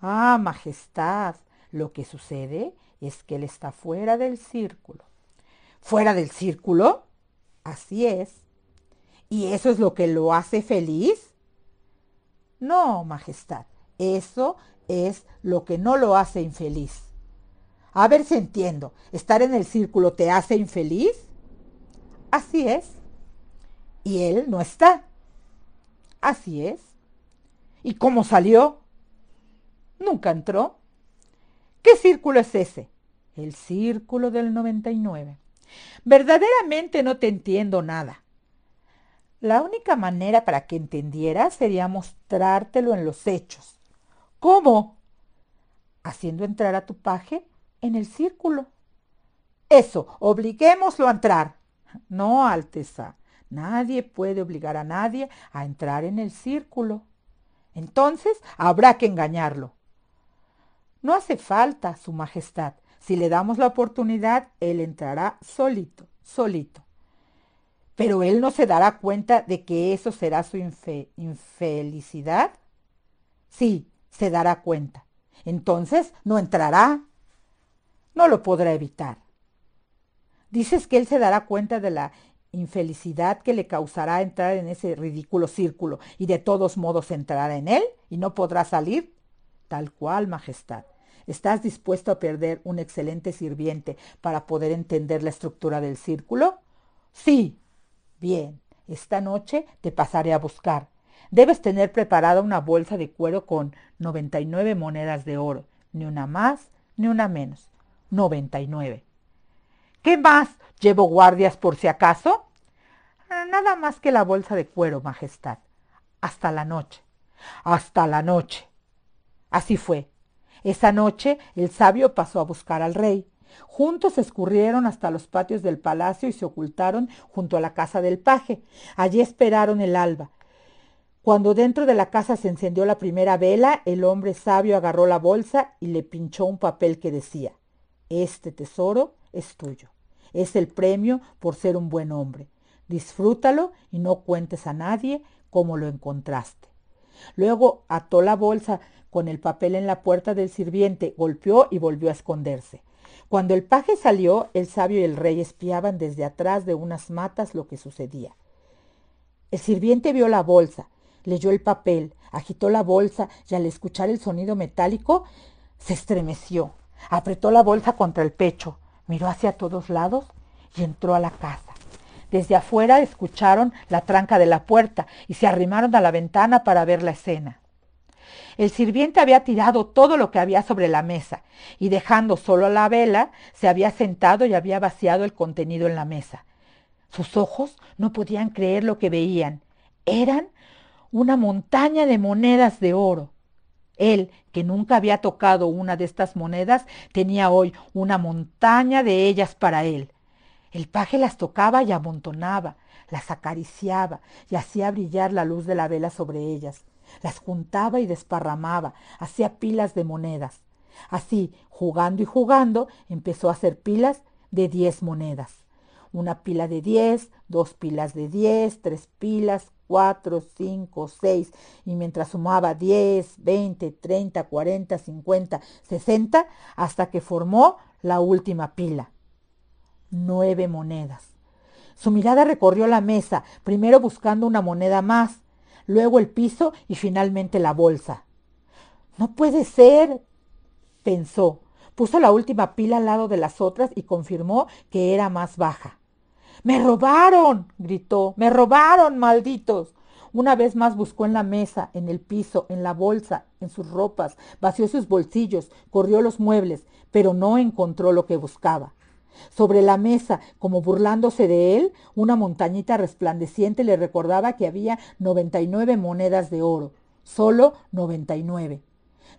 Ah, 0.00 0.38
Majestad, 0.40 1.36
lo 1.72 1.92
que 1.92 2.04
sucede 2.04 2.74
es 3.00 3.22
que 3.22 3.36
él 3.36 3.44
está 3.44 3.72
fuera 3.72 4.18
del 4.18 4.36
círculo. 4.36 5.04
¿Fuera 5.80 6.12
del 6.12 6.30
círculo? 6.30 7.04
Así 7.64 8.06
es. 8.06 8.30
¿Y 9.30 9.46
eso 9.46 9.70
es 9.70 9.78
lo 9.78 9.94
que 9.94 10.06
lo 10.06 10.34
hace 10.34 10.60
feliz? 10.60 11.30
No, 12.58 13.04
Majestad, 13.04 13.64
eso 13.96 14.56
es 14.88 15.24
lo 15.42 15.64
que 15.64 15.78
no 15.78 15.96
lo 15.96 16.16
hace 16.16 16.42
infeliz. 16.42 17.04
A 17.92 18.06
ver 18.08 18.24
si 18.24 18.34
entiendo, 18.34 18.92
¿estar 19.12 19.40
en 19.40 19.54
el 19.54 19.64
círculo 19.64 20.12
te 20.12 20.30
hace 20.30 20.56
infeliz? 20.56 21.12
Así 22.30 22.68
es. 22.68 22.92
Y 24.04 24.22
él 24.24 24.44
no 24.48 24.60
está. 24.60 25.04
Así 26.20 26.66
es. 26.66 26.80
¿Y 27.82 27.94
cómo 27.94 28.24
salió? 28.24 28.80
Nunca 29.98 30.30
entró. 30.30 30.78
¿Qué 31.82 31.96
círculo 31.96 32.40
es 32.40 32.54
ese? 32.54 32.88
El 33.36 33.54
círculo 33.54 34.30
del 34.30 34.52
99. 34.52 35.38
Verdaderamente 36.04 37.02
no 37.02 37.18
te 37.18 37.28
entiendo 37.28 37.82
nada. 37.82 38.22
La 39.40 39.62
única 39.62 39.96
manera 39.96 40.44
para 40.44 40.66
que 40.66 40.76
entendieras 40.76 41.54
sería 41.54 41.88
mostrártelo 41.88 42.94
en 42.94 43.04
los 43.06 43.26
hechos. 43.26 43.80
¿Cómo? 44.38 44.98
Haciendo 46.02 46.44
entrar 46.44 46.74
a 46.74 46.84
tu 46.84 46.94
paje 46.94 47.46
en 47.80 47.94
el 47.94 48.04
círculo. 48.04 48.66
Eso, 49.70 50.16
obliguémoslo 50.18 51.08
a 51.08 51.12
entrar. 51.12 51.59
No, 52.09 52.47
Alteza, 52.47 53.16
nadie 53.49 54.03
puede 54.03 54.43
obligar 54.43 54.76
a 54.76 54.84
nadie 54.84 55.28
a 55.53 55.64
entrar 55.64 56.05
en 56.05 56.18
el 56.18 56.30
círculo. 56.30 57.03
Entonces 57.74 58.41
habrá 58.57 58.99
que 58.99 59.07
engañarlo. 59.07 59.74
No 61.03 61.14
hace 61.14 61.36
falta, 61.36 61.97
Su 61.97 62.12
Majestad. 62.12 62.74
Si 62.99 63.16
le 63.16 63.28
damos 63.28 63.59
la 63.59 63.66
oportunidad, 63.66 64.49
él 64.61 64.80
entrará 64.80 65.38
solito, 65.41 66.07
solito 66.22 66.82
pero 68.01 68.22
él 68.22 68.41
no 68.41 68.51
se 68.51 68.64
dará 68.64 68.97
cuenta 68.97 69.43
de 69.43 69.62
que 69.66 69.93
eso 69.93 70.11
será 70.11 70.43
su 70.43 70.57
infelicidad. 70.57 72.53
Sí, 73.51 73.91
se 74.09 74.30
dará 74.30 74.62
cuenta. 74.62 75.05
Entonces 75.45 76.14
no 76.24 76.38
entrará. 76.38 77.03
No 78.14 78.26
lo 78.26 78.43
podrá 78.43 78.72
evitar. 78.72 79.18
Dices 80.51 80.86
que 80.86 80.96
él 80.96 81.07
se 81.07 81.18
dará 81.18 81.46
cuenta 81.46 81.80
de 81.80 81.90
la 81.90 82.12
infelicidad 82.53 83.42
que 83.42 83.55
le 83.55 83.66
causará 83.66 84.22
entrar 84.22 84.57
en 84.57 84.68
ese 84.68 84.96
ridículo 84.96 85.46
círculo 85.46 86.01
y 86.18 86.26
de 86.26 86.38
todos 86.38 86.76
modos 86.76 87.11
entrará 87.11 87.57
en 87.57 87.68
él 87.68 87.84
y 88.09 88.16
no 88.16 88.34
podrá 88.34 88.64
salir. 88.64 89.14
Tal 89.68 89.92
cual, 89.92 90.26
Majestad. 90.26 90.84
¿Estás 91.26 91.62
dispuesto 91.62 92.11
a 92.11 92.18
perder 92.18 92.61
un 92.64 92.80
excelente 92.80 93.32
sirviente 93.32 93.96
para 94.20 94.46
poder 94.46 94.72
entender 94.72 95.22
la 95.22 95.30
estructura 95.30 95.80
del 95.80 95.96
círculo? 95.96 96.59
Sí, 97.12 97.61
Bien, 98.20 98.61
esta 98.86 99.22
noche 99.22 99.66
te 99.80 99.92
pasaré 99.92 100.34
a 100.34 100.38
buscar. 100.38 100.88
Debes 101.30 101.62
tener 101.62 101.90
preparada 101.90 102.42
una 102.42 102.61
bolsa 102.61 102.98
de 102.98 103.11
cuero 103.11 103.46
con 103.46 103.74
99 103.98 104.74
monedas 104.74 105.24
de 105.24 105.38
oro, 105.38 105.64
ni 105.92 106.05
una 106.05 106.26
más 106.26 106.70
ni 106.98 107.09
una 107.09 107.26
menos. 107.28 107.70
99. 108.11 109.05
¿Qué 110.03 110.16
más? 110.16 110.48
¿Llevo 110.80 111.05
guardias 111.05 111.59
por 111.59 111.76
si 111.76 111.86
acaso? 111.86 112.46
Nada 113.28 113.76
más 113.76 114.01
que 114.01 114.11
la 114.11 114.24
bolsa 114.24 114.57
de 114.57 114.66
cuero, 114.66 115.03
Majestad. 115.03 115.59
Hasta 116.22 116.51
la 116.51 116.64
noche. 116.64 117.03
Hasta 117.64 118.07
la 118.07 118.22
noche. 118.22 118.66
Así 119.51 119.76
fue. 119.76 120.11
Esa 120.64 120.92
noche 120.92 121.38
el 121.55 121.70
sabio 121.70 122.14
pasó 122.14 122.40
a 122.40 122.44
buscar 122.44 122.80
al 122.80 122.94
rey. 122.94 123.28
Juntos 123.66 124.16
escurrieron 124.16 124.86
hasta 124.86 125.11
los 125.11 125.26
patios 125.26 125.62
del 125.62 125.78
palacio 125.78 126.28
y 126.28 126.32
se 126.32 126.44
ocultaron 126.44 127.09
junto 127.28 127.57
a 127.57 127.61
la 127.61 127.74
casa 127.74 128.01
del 128.01 128.18
paje. 128.18 128.62
Allí 128.96 129.20
esperaron 129.20 129.80
el 129.80 129.96
alba. 129.96 130.30
Cuando 131.22 131.53
dentro 131.53 131.84
de 131.84 131.94
la 131.94 132.09
casa 132.09 132.36
se 132.36 132.48
encendió 132.48 132.86
la 132.86 132.98
primera 132.98 133.36
vela, 133.36 133.82
el 133.84 134.05
hombre 134.05 134.32
sabio 134.32 134.76
agarró 134.76 135.07
la 135.07 135.18
bolsa 135.18 135.74
y 135.78 135.88
le 135.88 136.03
pinchó 136.03 136.46
un 136.46 136.59
papel 136.59 136.98
que 136.98 137.11
decía, 137.11 137.53
Este 138.09 138.53
tesoro 138.53 139.16
es 139.32 139.56
tuyo. 139.56 139.88
Es 140.32 140.56
el 140.56 140.68
premio 140.68 141.20
por 141.38 141.54
ser 141.54 141.76
un 141.76 141.88
buen 141.88 142.12
hombre. 142.12 142.48
Disfrútalo 142.88 143.72
y 143.90 143.98
no 143.98 144.20
cuentes 144.20 144.66
a 144.66 144.72
nadie 144.72 145.22
cómo 145.50 145.76
lo 145.76 145.88
encontraste. 145.88 146.68
Luego 147.36 147.84
ató 147.88 148.22
la 148.22 148.36
bolsa 148.36 148.80
con 149.10 149.28
el 149.28 149.40
papel 149.40 149.74
en 149.74 149.86
la 149.86 150.02
puerta 150.02 150.34
del 150.34 150.48
sirviente, 150.48 151.14
golpeó 151.16 151.68
y 151.70 151.78
volvió 151.78 152.08
a 152.08 152.12
esconderse. 152.12 152.82
Cuando 153.28 153.54
el 153.54 153.62
paje 153.62 153.96
salió, 153.96 154.48
el 154.54 154.66
sabio 154.66 155.00
y 155.00 155.04
el 155.04 155.16
rey 155.16 155.40
espiaban 155.40 155.98
desde 155.98 156.24
atrás 156.24 156.66
de 156.66 156.74
unas 156.74 157.10
matas 157.10 157.54
lo 157.54 157.66
que 157.66 157.76
sucedía. 157.76 158.34
El 159.50 159.58
sirviente 159.58 160.12
vio 160.12 160.28
la 160.28 160.42
bolsa, 160.42 160.88
leyó 161.24 161.50
el 161.50 161.60
papel, 161.60 162.14
agitó 162.30 162.70
la 162.70 162.82
bolsa 162.82 163.28
y 163.48 163.54
al 163.54 163.66
escuchar 163.66 164.10
el 164.10 164.20
sonido 164.20 164.56
metálico 164.56 165.24
se 165.78 165.94
estremeció. 165.94 166.74
Apretó 167.08 167.50
la 167.50 167.62
bolsa 167.62 167.96
contra 167.96 168.22
el 168.22 168.32
pecho, 168.32 168.78
miró 169.11 169.28
hacia 169.28 169.52
todos 169.52 169.90
lados 169.90 170.24
y 170.76 170.84
entró 170.84 171.14
a 171.14 171.20
la 171.20 171.30
casa. 171.30 171.72
Desde 172.30 172.54
afuera 172.54 173.00
escucharon 173.00 173.72
la 173.88 174.02
tranca 174.02 174.38
de 174.38 174.46
la 174.46 174.62
puerta 174.62 175.08
y 175.26 175.34
se 175.34 175.48
arrimaron 175.48 175.94
a 175.96 176.00
la 176.00 176.12
ventana 176.12 176.62
para 176.62 176.84
ver 176.84 177.02
la 177.02 177.11
escena. 177.11 177.58
El 178.56 178.70
sirviente 178.70 179.18
había 179.18 179.42
tirado 179.42 179.86
todo 179.86 180.16
lo 180.16 180.30
que 180.30 180.38
había 180.38 180.62
sobre 180.62 180.86
la 180.86 181.02
mesa 181.02 181.42
y 181.80 181.88
dejando 181.88 182.36
solo 182.36 182.68
la 182.68 182.88
vela, 182.88 183.32
se 183.52 183.68
había 183.68 183.90
sentado 183.90 184.46
y 184.46 184.54
había 184.54 184.78
vaciado 184.78 185.24
el 185.24 185.32
contenido 185.32 185.88
en 185.88 185.96
la 185.96 186.04
mesa. 186.04 186.44
Sus 187.11 187.36
ojos 187.36 187.76
no 187.98 188.12
podían 188.12 188.50
creer 188.50 188.84
lo 188.84 188.98
que 188.98 189.11
veían. 189.11 189.61
Eran 190.06 190.48
una 191.11 191.36
montaña 191.36 192.06
de 192.06 192.18
monedas 192.18 192.78
de 192.78 192.94
oro. 192.94 193.30
Él, 194.01 194.30
que 194.51 194.64
nunca 194.64 194.96
había 194.96 195.18
tocado 195.18 195.66
una 195.66 195.96
de 195.96 196.05
estas 196.05 196.34
monedas, 196.34 196.86
tenía 197.12 197.51
hoy 197.51 197.74
una 197.92 198.16
montaña 198.16 199.03
de 199.03 199.28
ellas 199.28 199.55
para 199.55 199.84
él. 199.84 200.11
El 200.72 200.88
paje 200.88 201.18
las 201.18 201.36
tocaba 201.36 201.82
y 201.82 201.92
amontonaba, 201.92 202.76
las 203.11 203.30
acariciaba 203.30 204.20
y 204.48 204.57
hacía 204.57 204.90
brillar 204.90 205.32
la 205.34 205.44
luz 205.44 205.66
de 205.66 205.74
la 205.74 205.86
vela 205.86 206.09
sobre 206.09 206.40
ellas. 206.40 206.84
Las 207.22 207.38
juntaba 207.38 208.01
y 208.01 208.07
desparramaba, 208.07 208.94
hacía 209.18 209.59
pilas 209.59 209.94
de 209.94 210.05
monedas. 210.05 210.61
Así, 211.11 211.53
jugando 211.68 212.22
y 212.22 212.24
jugando, 212.24 212.88
empezó 213.09 213.51
a 213.51 213.53
hacer 213.53 213.78
pilas 213.78 214.22
de 214.51 214.68
diez 214.68 215.03
monedas. 215.03 215.64
Una 216.12 216.42
pila 216.42 216.68
de 216.68 216.82
diez, 216.82 217.30
dos 217.48 217.74
pilas 217.74 218.14
de 218.14 218.28
diez, 218.28 218.82
tres 218.82 219.08
pilas, 219.18 219.70
cuatro, 219.86 220.40
cinco, 220.56 221.08
seis, 221.08 221.52
y 221.84 221.94
mientras 221.94 222.28
sumaba 222.28 222.74
diez, 222.74 223.34
veinte, 223.38 223.92
treinta, 223.92 224.44
cuarenta, 224.44 224.98
cincuenta, 224.98 225.61
sesenta, 225.82 226.46
hasta 226.76 227.11
que 227.11 227.20
formó 227.20 227.76
la 228.02 228.20
última 228.20 228.74
pila 228.74 229.12
nueve 230.11 230.66
monedas. 230.66 231.22
Su 231.94 232.11
mirada 232.11 232.44
recorrió 232.44 232.88
la 232.88 233.00
mesa, 233.00 233.44
primero 233.62 234.00
buscando 234.00 234.46
una 234.46 234.61
moneda 234.61 235.02
más, 235.02 235.40
luego 235.86 236.18
el 236.18 236.28
piso 236.28 236.72
y 236.88 236.96
finalmente 236.96 237.61
la 237.61 237.72
bolsa. 237.72 238.24
No 239.18 239.36
puede 239.36 239.64
ser, 239.64 240.20
pensó. 241.04 241.61
Puso 241.94 242.18
la 242.18 242.32
última 242.32 242.74
pila 242.74 242.96
al 242.96 243.04
lado 243.04 243.28
de 243.28 243.36
las 243.36 243.61
otras 243.61 243.90
y 243.94 244.02
confirmó 244.02 244.66
que 244.90 245.14
era 245.14 245.28
más 245.28 245.56
baja. 245.56 245.99
¡Me 246.62 246.82
robaron! 246.82 247.72
gritó. 247.78 248.34
¡Me 248.36 248.50
robaron, 248.50 249.18
malditos! 249.18 249.94
Una 250.32 250.54
vez 250.54 250.76
más 250.76 250.96
buscó 250.96 251.26
en 251.26 251.32
la 251.32 251.42
mesa, 251.42 251.90
en 251.94 252.08
el 252.08 252.20
piso, 252.20 252.66
en 252.68 252.82
la 252.82 252.92
bolsa, 252.94 253.46
en 253.61 253.68
sus 253.68 253.90
ropas, 253.90 254.36
vació 254.61 254.86
sus 254.86 255.08
bolsillos, 255.08 255.70
corrió 255.90 256.22
los 256.22 256.38
muebles, 256.38 256.84
pero 257.11 257.34
no 257.34 257.58
encontró 257.58 258.12
lo 258.12 258.26
que 258.26 258.36
buscaba. 258.36 258.92
Sobre 259.50 259.82
la 259.82 259.96
mesa, 259.96 260.40
como 260.58 260.82
burlándose 260.82 261.48
de 261.48 261.76
él, 261.76 261.92
una 262.14 262.36
montañita 262.36 262.96
resplandeciente 262.96 263.82
le 263.82 263.96
recordaba 263.96 264.52
que 264.52 264.66
había 264.66 264.98
noventa 265.18 265.61
y 265.61 265.66
nueve 265.66 265.96
monedas 265.96 266.50
de 266.50 266.62
oro. 266.62 266.92
Solo 267.24 267.74
noventa 267.90 268.36
y 268.36 268.42
nueve. 268.42 268.82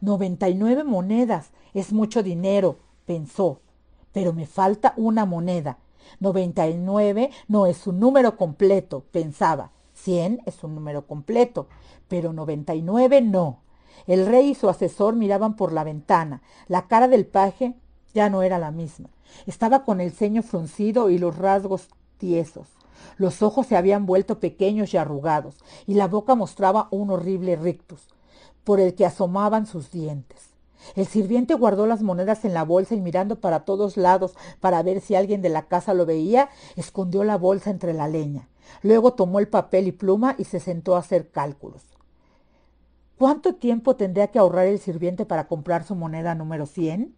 Noventa 0.01 0.49
y 0.49 0.55
nueve 0.55 0.83
monedas. 0.83 1.51
Es 1.73 1.93
mucho 1.93 2.23
dinero, 2.23 2.77
pensó. 3.05 3.59
Pero 4.11 4.33
me 4.33 4.45
falta 4.45 4.93
una 4.97 5.25
moneda. 5.25 5.77
Noventa 6.19 6.67
y 6.67 6.77
nueve 6.77 7.31
no 7.47 7.65
es 7.65 7.87
un 7.87 7.99
número 7.99 8.37
completo, 8.37 9.03
pensaba. 9.11 9.71
Cien 9.93 10.41
es 10.45 10.63
un 10.63 10.75
número 10.75 11.05
completo, 11.05 11.67
pero 12.07 12.33
noventa 12.33 12.75
y 12.75 12.81
nueve 12.81 13.21
no. 13.21 13.59
El 14.07 14.25
rey 14.25 14.49
y 14.49 14.55
su 14.55 14.69
asesor 14.69 15.15
miraban 15.15 15.55
por 15.55 15.73
la 15.73 15.83
ventana. 15.83 16.41
La 16.67 16.87
cara 16.87 17.07
del 17.07 17.25
paje 17.25 17.75
ya 18.13 18.29
no 18.29 18.41
era 18.41 18.57
la 18.57 18.71
misma. 18.71 19.09
Estaba 19.45 19.83
con 19.83 20.01
el 20.01 20.11
ceño 20.11 20.43
fruncido 20.43 21.09
y 21.09 21.17
los 21.17 21.37
rasgos 21.37 21.87
tiesos. 22.17 22.67
Los 23.17 23.41
ojos 23.41 23.67
se 23.67 23.75
habían 23.75 24.05
vuelto 24.05 24.39
pequeños 24.39 24.93
y 24.93 24.97
arrugados, 24.97 25.55
y 25.87 25.95
la 25.95 26.07
boca 26.07 26.35
mostraba 26.35 26.87
un 26.91 27.09
horrible 27.09 27.55
rictus, 27.55 28.07
por 28.63 28.79
el 28.79 28.95
que 28.95 29.05
asomaban 29.05 29.65
sus 29.65 29.91
dientes. 29.91 30.50
El 30.95 31.07
sirviente 31.07 31.53
guardó 31.53 31.87
las 31.87 32.01
monedas 32.01 32.45
en 32.45 32.53
la 32.53 32.63
bolsa 32.63 32.95
y 32.95 33.01
mirando 33.01 33.39
para 33.39 33.65
todos 33.65 33.97
lados 33.97 34.35
para 34.59 34.81
ver 34.83 35.01
si 35.01 35.15
alguien 35.15 35.41
de 35.41 35.49
la 35.49 35.63
casa 35.63 35.93
lo 35.93 36.05
veía, 36.05 36.49
escondió 36.75 37.23
la 37.23 37.37
bolsa 37.37 37.69
entre 37.69 37.93
la 37.93 38.07
leña. 38.07 38.47
Luego 38.81 39.13
tomó 39.13 39.39
el 39.39 39.47
papel 39.47 39.87
y 39.87 39.91
pluma 39.91 40.35
y 40.37 40.45
se 40.45 40.59
sentó 40.59 40.95
a 40.95 40.99
hacer 40.99 41.29
cálculos. 41.29 41.83
¿Cuánto 43.17 43.55
tiempo 43.55 43.95
tendría 43.95 44.27
que 44.27 44.39
ahorrar 44.39 44.65
el 44.65 44.79
sirviente 44.79 45.25
para 45.25 45.47
comprar 45.47 45.83
su 45.83 45.95
moneda 45.95 46.33
número 46.33 46.65
cien? 46.65 47.15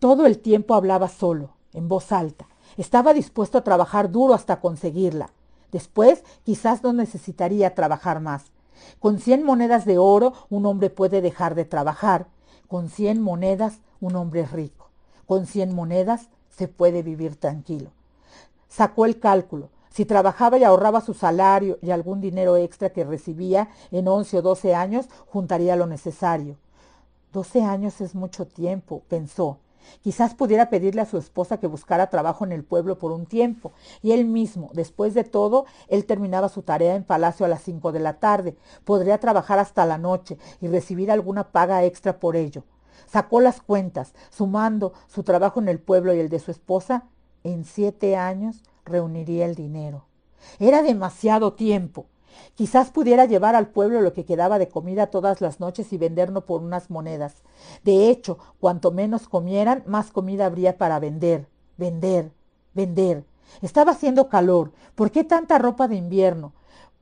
Todo 0.00 0.26
el 0.26 0.38
tiempo 0.38 0.74
hablaba 0.74 1.08
solo, 1.08 1.50
en 1.72 1.88
voz 1.88 2.10
alta. 2.10 2.48
Estaba 2.76 3.12
dispuesto 3.12 3.58
a 3.58 3.64
trabajar 3.64 4.10
duro 4.10 4.34
hasta 4.34 4.60
conseguirla. 4.60 5.30
Después 5.70 6.24
quizás 6.42 6.82
no 6.82 6.92
necesitaría 6.92 7.74
trabajar 7.74 8.20
más. 8.20 8.50
Con 8.98 9.18
cien 9.18 9.42
monedas 9.42 9.84
de 9.84 9.98
oro 9.98 10.32
un 10.50 10.66
hombre 10.66 10.90
puede 10.90 11.20
dejar 11.22 11.54
de 11.54 11.64
trabajar. 11.64 12.26
Con 12.68 12.88
cien 12.88 13.20
monedas 13.20 13.80
un 14.00 14.16
hombre 14.16 14.42
es 14.42 14.52
rico. 14.52 14.90
Con 15.26 15.46
cien 15.46 15.74
monedas 15.74 16.28
se 16.50 16.68
puede 16.68 17.02
vivir 17.02 17.36
tranquilo. 17.36 17.90
Sacó 18.68 19.06
el 19.06 19.18
cálculo. 19.18 19.68
Si 19.90 20.04
trabajaba 20.04 20.56
y 20.58 20.64
ahorraba 20.64 21.00
su 21.00 21.14
salario 21.14 21.78
y 21.82 21.90
algún 21.90 22.20
dinero 22.20 22.56
extra 22.56 22.90
que 22.90 23.04
recibía 23.04 23.68
en 23.90 24.06
once 24.06 24.38
o 24.38 24.42
doce 24.42 24.74
años, 24.74 25.08
juntaría 25.26 25.74
lo 25.74 25.86
necesario. 25.86 26.56
Doce 27.32 27.62
años 27.62 28.00
es 28.00 28.14
mucho 28.14 28.46
tiempo, 28.46 29.02
pensó. 29.08 29.58
Quizás 30.02 30.34
pudiera 30.34 30.70
pedirle 30.70 31.02
a 31.02 31.06
su 31.06 31.18
esposa 31.18 31.58
que 31.58 31.66
buscara 31.66 32.10
trabajo 32.10 32.44
en 32.44 32.52
el 32.52 32.64
pueblo 32.64 32.98
por 32.98 33.12
un 33.12 33.26
tiempo, 33.26 33.72
y 34.02 34.12
él 34.12 34.24
mismo, 34.24 34.70
después 34.72 35.14
de 35.14 35.24
todo, 35.24 35.66
él 35.88 36.04
terminaba 36.04 36.48
su 36.48 36.62
tarea 36.62 36.94
en 36.94 37.04
palacio 37.04 37.46
a 37.46 37.48
las 37.48 37.62
cinco 37.62 37.92
de 37.92 38.00
la 38.00 38.18
tarde, 38.18 38.56
podría 38.84 39.18
trabajar 39.18 39.58
hasta 39.58 39.86
la 39.86 39.98
noche 39.98 40.38
y 40.60 40.68
recibir 40.68 41.10
alguna 41.10 41.52
paga 41.52 41.84
extra 41.84 42.18
por 42.18 42.36
ello. 42.36 42.64
Sacó 43.06 43.40
las 43.40 43.60
cuentas, 43.60 44.14
sumando 44.30 44.92
su 45.08 45.22
trabajo 45.22 45.60
en 45.60 45.68
el 45.68 45.80
pueblo 45.80 46.14
y 46.14 46.20
el 46.20 46.28
de 46.28 46.38
su 46.38 46.50
esposa, 46.50 47.04
en 47.42 47.64
siete 47.64 48.16
años 48.16 48.62
reuniría 48.84 49.46
el 49.46 49.54
dinero. 49.54 50.04
Era 50.58 50.82
demasiado 50.82 51.54
tiempo. 51.54 52.06
Quizás 52.54 52.90
pudiera 52.90 53.24
llevar 53.24 53.54
al 53.54 53.68
pueblo 53.68 54.00
lo 54.00 54.12
que 54.12 54.24
quedaba 54.24 54.58
de 54.58 54.68
comida 54.68 55.08
todas 55.08 55.40
las 55.40 55.60
noches 55.60 55.92
y 55.92 55.98
venderlo 55.98 56.44
por 56.44 56.62
unas 56.62 56.90
monedas. 56.90 57.42
De 57.84 58.10
hecho, 58.10 58.38
cuanto 58.58 58.90
menos 58.90 59.28
comieran, 59.28 59.82
más 59.86 60.10
comida 60.10 60.46
habría 60.46 60.78
para 60.78 60.98
vender, 60.98 61.48
vender, 61.76 62.32
vender. 62.74 63.24
Estaba 63.62 63.92
haciendo 63.92 64.28
calor. 64.28 64.72
¿Por 64.94 65.10
qué 65.10 65.24
tanta 65.24 65.58
ropa 65.58 65.88
de 65.88 65.96
invierno? 65.96 66.52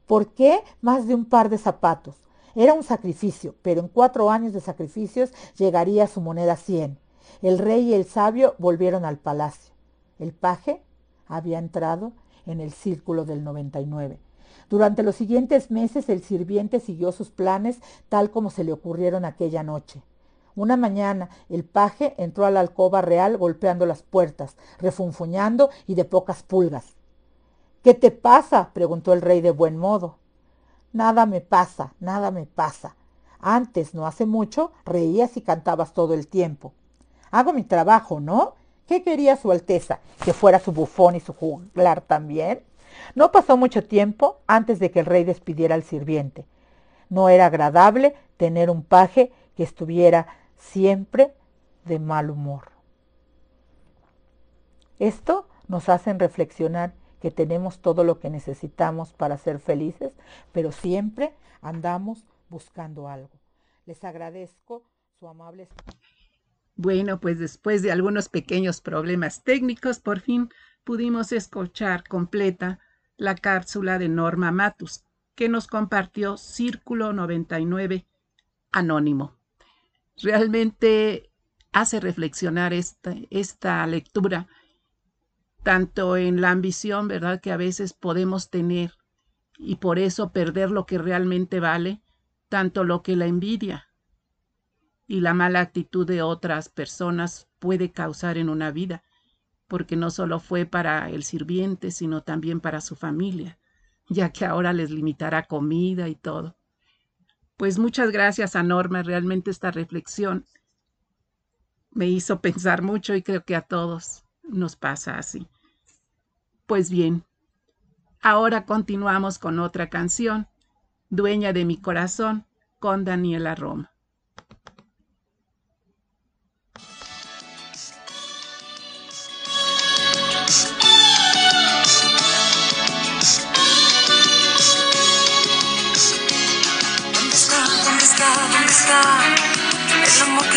¿Por 0.06 0.28
qué 0.32 0.62
más 0.80 1.06
de 1.06 1.14
un 1.14 1.24
par 1.24 1.48
de 1.48 1.58
zapatos? 1.58 2.16
Era 2.54 2.72
un 2.72 2.82
sacrificio, 2.82 3.54
pero 3.62 3.80
en 3.80 3.88
cuatro 3.88 4.30
años 4.30 4.52
de 4.52 4.60
sacrificios 4.60 5.32
llegaría 5.56 6.06
su 6.06 6.20
moneda 6.20 6.56
cien. 6.56 6.98
El 7.42 7.58
rey 7.58 7.90
y 7.90 7.94
el 7.94 8.04
sabio 8.04 8.54
volvieron 8.58 9.04
al 9.04 9.18
palacio. 9.18 9.74
El 10.18 10.32
paje 10.32 10.82
había 11.26 11.58
entrado 11.58 12.12
en 12.46 12.60
el 12.60 12.72
círculo 12.72 13.24
del 13.24 13.44
noventa 13.44 13.80
y 13.80 13.86
nueve. 13.86 14.18
Durante 14.68 15.02
los 15.02 15.16
siguientes 15.16 15.70
meses 15.70 16.08
el 16.08 16.22
sirviente 16.22 16.80
siguió 16.80 17.12
sus 17.12 17.30
planes 17.30 17.78
tal 18.08 18.30
como 18.30 18.50
se 18.50 18.64
le 18.64 18.72
ocurrieron 18.72 19.24
aquella 19.24 19.62
noche. 19.62 20.02
Una 20.54 20.76
mañana 20.76 21.30
el 21.48 21.64
paje 21.64 22.14
entró 22.18 22.44
a 22.44 22.50
la 22.50 22.60
alcoba 22.60 23.00
real 23.00 23.36
golpeando 23.36 23.86
las 23.86 24.02
puertas, 24.02 24.56
refunfuñando 24.78 25.70
y 25.86 25.94
de 25.94 26.04
pocas 26.04 26.42
pulgas. 26.42 26.96
¿Qué 27.82 27.94
te 27.94 28.10
pasa? 28.10 28.70
preguntó 28.72 29.12
el 29.12 29.22
rey 29.22 29.40
de 29.40 29.52
buen 29.52 29.76
modo. 29.76 30.16
Nada 30.92 31.26
me 31.26 31.40
pasa, 31.40 31.94
nada 32.00 32.30
me 32.30 32.44
pasa. 32.44 32.96
Antes, 33.40 33.94
no 33.94 34.06
hace 34.06 34.26
mucho, 34.26 34.72
reías 34.84 35.36
y 35.36 35.42
cantabas 35.42 35.92
todo 35.94 36.12
el 36.12 36.26
tiempo. 36.26 36.72
Hago 37.30 37.52
mi 37.52 37.62
trabajo, 37.62 38.20
¿no? 38.20 38.54
¿Qué 38.86 39.02
quería 39.02 39.36
Su 39.36 39.52
Alteza? 39.52 40.00
¿Que 40.24 40.32
fuera 40.32 40.58
su 40.58 40.72
bufón 40.72 41.14
y 41.14 41.20
su 41.20 41.34
juglar 41.34 42.00
también? 42.00 42.64
No 43.14 43.32
pasó 43.32 43.56
mucho 43.56 43.84
tiempo 43.84 44.40
antes 44.46 44.78
de 44.78 44.90
que 44.90 45.00
el 45.00 45.06
rey 45.06 45.24
despidiera 45.24 45.74
al 45.74 45.82
sirviente. 45.82 46.46
No 47.08 47.28
era 47.28 47.46
agradable 47.46 48.14
tener 48.36 48.70
un 48.70 48.82
paje 48.82 49.32
que 49.56 49.62
estuviera 49.62 50.26
siempre 50.56 51.34
de 51.84 51.98
mal 51.98 52.30
humor. 52.30 52.70
Esto 54.98 55.48
nos 55.68 55.88
hace 55.88 56.12
reflexionar 56.14 56.92
que 57.20 57.30
tenemos 57.30 57.80
todo 57.80 58.04
lo 58.04 58.20
que 58.20 58.30
necesitamos 58.30 59.12
para 59.12 59.38
ser 59.38 59.58
felices, 59.58 60.12
pero 60.52 60.72
siempre 60.72 61.34
andamos 61.60 62.26
buscando 62.48 63.08
algo. 63.08 63.38
Les 63.86 64.04
agradezco 64.04 64.84
su 65.18 65.28
amable... 65.28 65.68
Bueno, 66.80 67.18
pues 67.18 67.40
después 67.40 67.82
de 67.82 67.90
algunos 67.90 68.28
pequeños 68.28 68.80
problemas 68.80 69.42
técnicos, 69.42 69.98
por 69.98 70.20
fin 70.20 70.48
pudimos 70.84 71.32
escuchar 71.32 72.06
completa 72.06 72.78
la 73.18 73.34
cápsula 73.34 73.98
de 73.98 74.08
Norma 74.08 74.50
Matus, 74.52 75.04
que 75.34 75.48
nos 75.48 75.66
compartió 75.66 76.38
Círculo 76.38 77.12
99 77.12 78.06
Anónimo. 78.72 79.36
Realmente 80.16 81.30
hace 81.72 82.00
reflexionar 82.00 82.72
esta, 82.72 83.14
esta 83.30 83.86
lectura, 83.86 84.48
tanto 85.62 86.16
en 86.16 86.40
la 86.40 86.50
ambición, 86.50 87.08
¿verdad?, 87.08 87.40
que 87.40 87.52
a 87.52 87.56
veces 87.56 87.92
podemos 87.92 88.50
tener 88.50 88.94
y 89.58 89.76
por 89.76 89.98
eso 89.98 90.32
perder 90.32 90.70
lo 90.70 90.86
que 90.86 90.98
realmente 90.98 91.60
vale, 91.60 92.00
tanto 92.48 92.84
lo 92.84 93.02
que 93.02 93.16
la 93.16 93.26
envidia 93.26 93.88
y 95.08 95.20
la 95.20 95.34
mala 95.34 95.60
actitud 95.60 96.06
de 96.06 96.22
otras 96.22 96.68
personas 96.68 97.48
puede 97.58 97.90
causar 97.90 98.38
en 98.38 98.48
una 98.48 98.70
vida, 98.70 99.02
porque 99.68 99.96
no 99.96 100.10
solo 100.10 100.40
fue 100.40 100.66
para 100.66 101.10
el 101.10 101.22
sirviente, 101.22 101.90
sino 101.90 102.22
también 102.22 102.60
para 102.60 102.80
su 102.80 102.96
familia, 102.96 103.58
ya 104.08 104.32
que 104.32 104.46
ahora 104.46 104.72
les 104.72 104.90
limitará 104.90 105.44
comida 105.44 106.08
y 106.08 106.14
todo. 106.14 106.56
Pues 107.56 107.78
muchas 107.78 108.10
gracias 108.10 108.56
a 108.56 108.62
Norma, 108.62 109.02
realmente 109.02 109.50
esta 109.50 109.70
reflexión 109.70 110.46
me 111.90 112.06
hizo 112.06 112.40
pensar 112.40 112.82
mucho 112.82 113.14
y 113.14 113.22
creo 113.22 113.44
que 113.44 113.56
a 113.56 113.62
todos 113.62 114.24
nos 114.42 114.76
pasa 114.76 115.18
así. 115.18 115.46
Pues 116.66 116.90
bien, 116.90 117.24
ahora 118.20 118.64
continuamos 118.64 119.38
con 119.38 119.58
otra 119.58 119.88
canción, 119.88 120.48
Dueña 121.10 121.52
de 121.52 121.64
mi 121.64 121.80
corazón, 121.80 122.46
con 122.78 123.04
Daniela 123.04 123.54
Roma. 123.54 123.90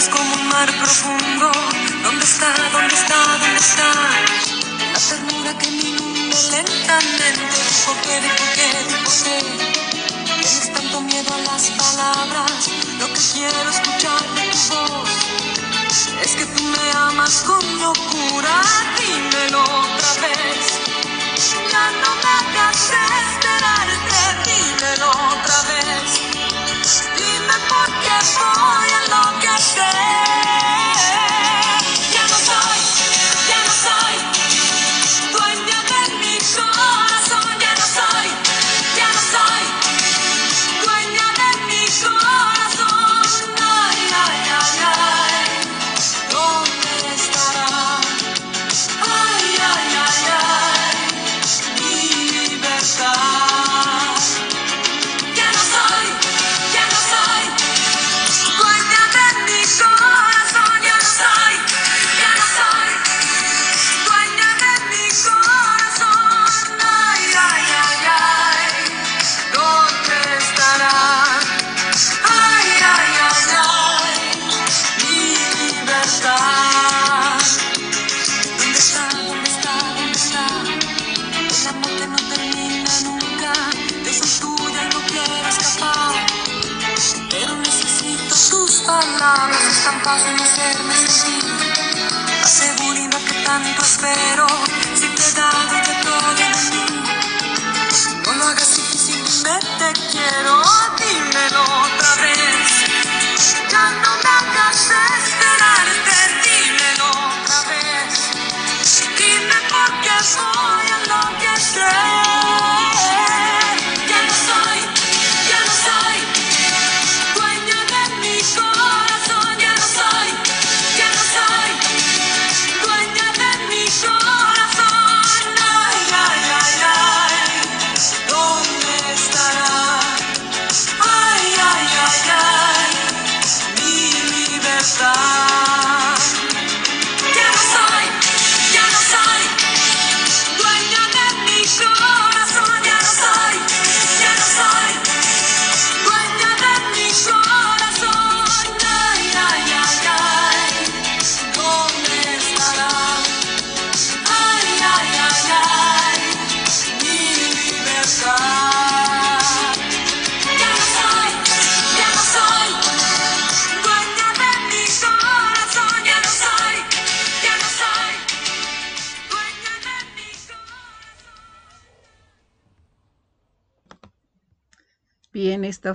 Es 0.02 0.10
como 0.10 0.34
un 0.34 0.48
mar 0.48 0.70
profundo. 0.80 1.52
¿Dónde 2.04 2.26
está? 2.26 2.50
¿Dónde 2.72 2.96
está? 2.96 3.18
¿Dónde 3.44 3.60
está? 3.60 3.90
La 4.94 5.00
ternura 5.10 5.58
que 5.60 5.70
me 5.70 5.84
inunda 5.92 6.38
lentamente. 6.56 7.60
¿Por 7.86 7.98
qué? 8.06 8.18
¿Por 8.40 8.50
qué? 8.58 8.70
¿Por 9.06 9.14
qué? 9.24 9.38
Tienes 10.26 10.74
tanto 10.74 11.02
miedo 11.02 11.34
a 11.34 11.38
las 11.50 11.64
palabras. 11.84 12.52
Lo 13.00 13.08
que 13.14 13.22
quiero 13.34 13.70
escuchar 13.70 14.22
de 14.36 14.44
tu 14.52 14.60
voz 14.74 15.10
es 16.24 16.32
que 16.36 16.46
tú 16.46 16.64
me 16.64 16.86
amas 17.08 17.44
con 17.46 17.64
locura. 17.80 18.56
Dímelo 18.98 19.62
otra 19.62 20.12
vez. 20.24 20.66
Ya 21.72 21.86
no 22.02 22.12
me 22.22 22.30
hagas 22.40 22.82
esperarte. 23.22 24.20
Dímelo 24.50 25.10
otra 25.10 25.46
vez. 25.46 25.51
Dime 28.24 28.38
por 28.38 29.40
qué 29.42 29.48
voy 29.48 29.48
a 29.48 30.11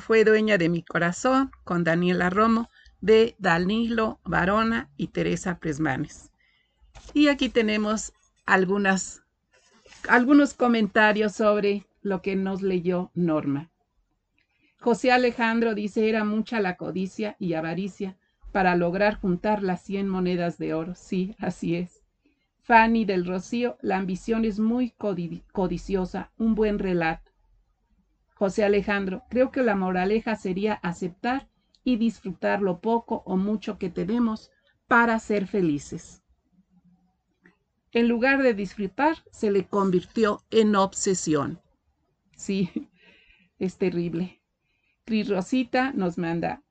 fue 0.07 0.23
Dueña 0.23 0.57
de 0.57 0.69
mi 0.69 0.85
Corazón 0.85 1.51
con 1.65 1.83
Daniela 1.83 2.31
Romo 2.31 2.71
de 3.01 3.35
Danilo 3.41 4.21
Varona 4.23 4.89
y 4.97 5.09
Teresa 5.09 5.59
Presmanes. 5.59 6.31
Y 7.13 7.27
aquí 7.27 7.49
tenemos 7.49 8.13
algunas, 8.45 9.25
algunos 10.09 10.55
comentarios 10.55 11.33
sobre 11.33 11.89
lo 12.03 12.23
que 12.23 12.37
nos 12.37 12.63
leyó 12.63 13.11
Norma. 13.15 13.73
José 14.79 15.11
Alejandro 15.11 15.75
dice, 15.75 16.09
era 16.09 16.23
mucha 16.23 16.61
la 16.61 16.77
codicia 16.77 17.35
y 17.41 17.55
avaricia 17.55 18.17
para 18.53 18.77
lograr 18.77 19.19
juntar 19.19 19.61
las 19.61 19.83
cien 19.83 20.07
monedas 20.07 20.57
de 20.57 20.73
oro. 20.73 20.95
Sí, 20.95 21.35
así 21.41 21.75
es. 21.75 22.05
Fanny 22.63 23.07
del 23.07 23.27
Rocío, 23.27 23.77
la 23.83 23.97
ambición 23.97 24.45
es 24.45 24.61
muy 24.61 24.91
codiciosa, 25.53 26.31
un 26.39 26.55
buen 26.55 26.79
relato. 26.79 27.26
José 28.37 28.65
Alejandro, 28.65 29.25
creo 29.31 29.51
que 29.51 29.63
la 29.63 29.75
moraleja 29.75 30.37
sería 30.37 30.75
aceptar 30.75 31.49
y 31.83 31.97
disfrutar 31.97 32.61
lo 32.61 32.81
poco 32.81 33.23
o 33.25 33.37
mucho 33.37 33.79
que 33.79 33.89
tenemos 33.89 34.51
para 34.87 35.19
ser 35.19 35.47
felices. 35.47 36.23
En 37.93 38.09
lugar 38.09 38.43
de 38.43 38.53
disfrutar, 38.53 39.17
se 39.33 39.51
le 39.51 39.67
convirtió 39.67 40.43
en 40.51 40.77
obsesión. 40.77 41.61
Sí, 42.37 42.71
es 43.59 43.79
terrible. 43.79 44.43
Cris 45.05 45.29
Rosita 45.29 45.93
nos 45.93 46.19
manda 46.19 46.63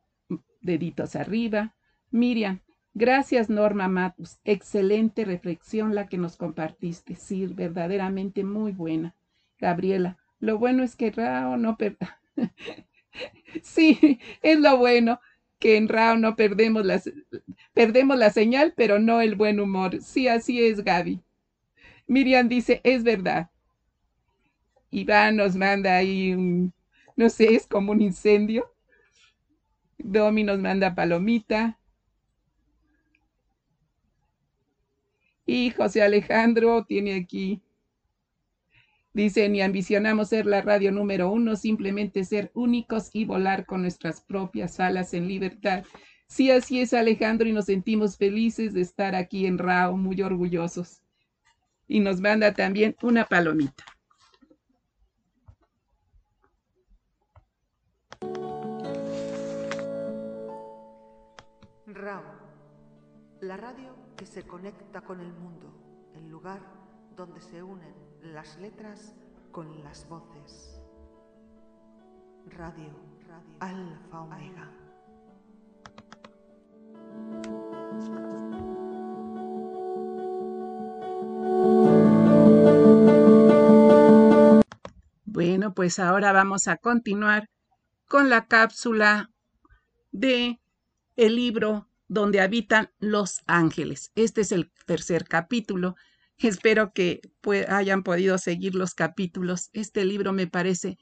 deditos 0.62 1.16
arriba. 1.16 1.76
Miriam, 2.12 2.62
Gracias, 2.98 3.50
Norma 3.50 3.90
Matus. 3.90 4.38
Excelente 4.46 5.26
reflexión 5.26 5.96
la 5.96 6.08
que 6.08 6.18
nos 6.18 6.38
compartiste. 6.38 7.16
Sí, 7.16 7.46
verdaderamente 7.46 8.46
muy 8.46 8.72
buena. 8.72 9.18
Gabriela, 9.60 10.18
lo 10.40 10.58
bueno 10.58 10.84
es 10.84 10.96
que 10.96 11.12
Rao 11.12 11.58
no 11.58 11.78
per... 11.78 11.98
sí, 13.64 14.20
es 14.42 14.60
lo 14.60 14.78
bueno 14.78 15.20
que 15.60 15.78
en 15.78 15.88
Rao 15.88 16.18
no 16.18 16.36
perdemos 16.36 16.86
la, 16.86 17.02
perdemos 17.74 18.18
la 18.18 18.30
señal, 18.30 18.74
pero 18.76 19.00
no 19.00 19.22
el 19.22 19.36
buen 19.36 19.60
humor. 19.60 20.02
Sí, 20.02 20.28
así 20.28 20.64
es, 20.64 20.84
Gaby. 20.84 21.22
Miriam 22.08 22.48
dice, 22.50 22.82
es 22.84 23.04
verdad. 23.04 23.50
Iván 24.92 25.38
nos 25.38 25.56
manda 25.56 25.96
ahí 25.98 26.34
un, 26.34 26.74
no 27.16 27.30
sé, 27.30 27.56
es 27.56 27.68
como 27.68 27.92
un 27.92 28.02
incendio. 28.02 28.72
Domi 29.98 30.44
nos 30.44 30.60
manda 30.60 30.94
palomita. 30.96 31.80
Y 35.46 35.70
José 35.72 36.02
Alejandro 36.02 36.86
tiene 36.86 37.16
aquí, 37.16 37.62
dice, 39.16 39.48
ni 39.48 39.62
ambicionamos 39.62 40.30
ser 40.30 40.46
la 40.46 40.62
radio 40.62 40.92
número 40.92 41.32
uno, 41.32 41.56
simplemente 41.56 42.26
ser 42.26 42.52
únicos 42.54 43.10
y 43.14 43.24
volar 43.24 43.66
con 43.66 43.82
nuestras 43.82 44.22
propias 44.22 44.80
alas 44.80 45.14
en 45.14 45.28
libertad. 45.28 45.86
Sí, 46.28 46.52
así 46.52 46.82
es 46.82 46.94
Alejandro 46.94 47.48
y 47.48 47.54
nos 47.54 47.66
sentimos 47.66 48.18
felices 48.18 48.74
de 48.74 48.82
estar 48.82 49.16
aquí 49.16 49.46
en 49.46 49.58
RAO, 49.58 49.96
muy 49.96 50.22
orgullosos. 50.22 51.02
Y 51.88 52.02
nos 52.02 52.20
manda 52.20 52.54
también 52.54 52.96
una 53.04 53.26
palomita. 53.26 53.86
RAO, 61.88 62.24
la 63.40 63.56
radio 63.56 63.96
que 64.18 64.26
se 64.26 64.44
conecta 64.44 65.02
con 65.02 65.22
el 65.22 65.32
mundo, 65.32 66.12
el 66.16 66.28
lugar 66.28 66.60
donde 67.16 67.40
se 67.40 67.64
unen 67.64 68.05
las 68.34 68.58
letras 68.58 69.14
con 69.52 69.84
las 69.84 70.08
voces. 70.08 70.82
Radio, 72.48 72.90
Radio 73.28 73.56
Alfa 73.60 74.22
Omega. 74.22 74.72
Bueno, 85.26 85.74
pues 85.74 86.00
ahora 86.00 86.32
vamos 86.32 86.68
a 86.68 86.78
continuar 86.78 87.50
con 88.08 88.30
la 88.30 88.48
cápsula 88.48 89.32
de 90.12 90.60
el 91.16 91.36
libro 91.36 91.90
donde 92.08 92.42
habitan 92.42 92.92
los 93.00 93.42
ángeles. 93.48 94.12
Este 94.16 94.42
es 94.42 94.52
el 94.52 94.72
tercer 94.86 95.26
capítulo. 95.26 95.96
Espero 96.38 96.92
que 96.94 97.22
hayan 97.70 98.04
podido 98.04 98.38
seguir 98.38 98.76
los 98.76 98.94
capítulos. 98.94 99.70
Este 99.74 100.04
libro 100.06 100.34
me 100.34 100.48
parece 100.48 100.98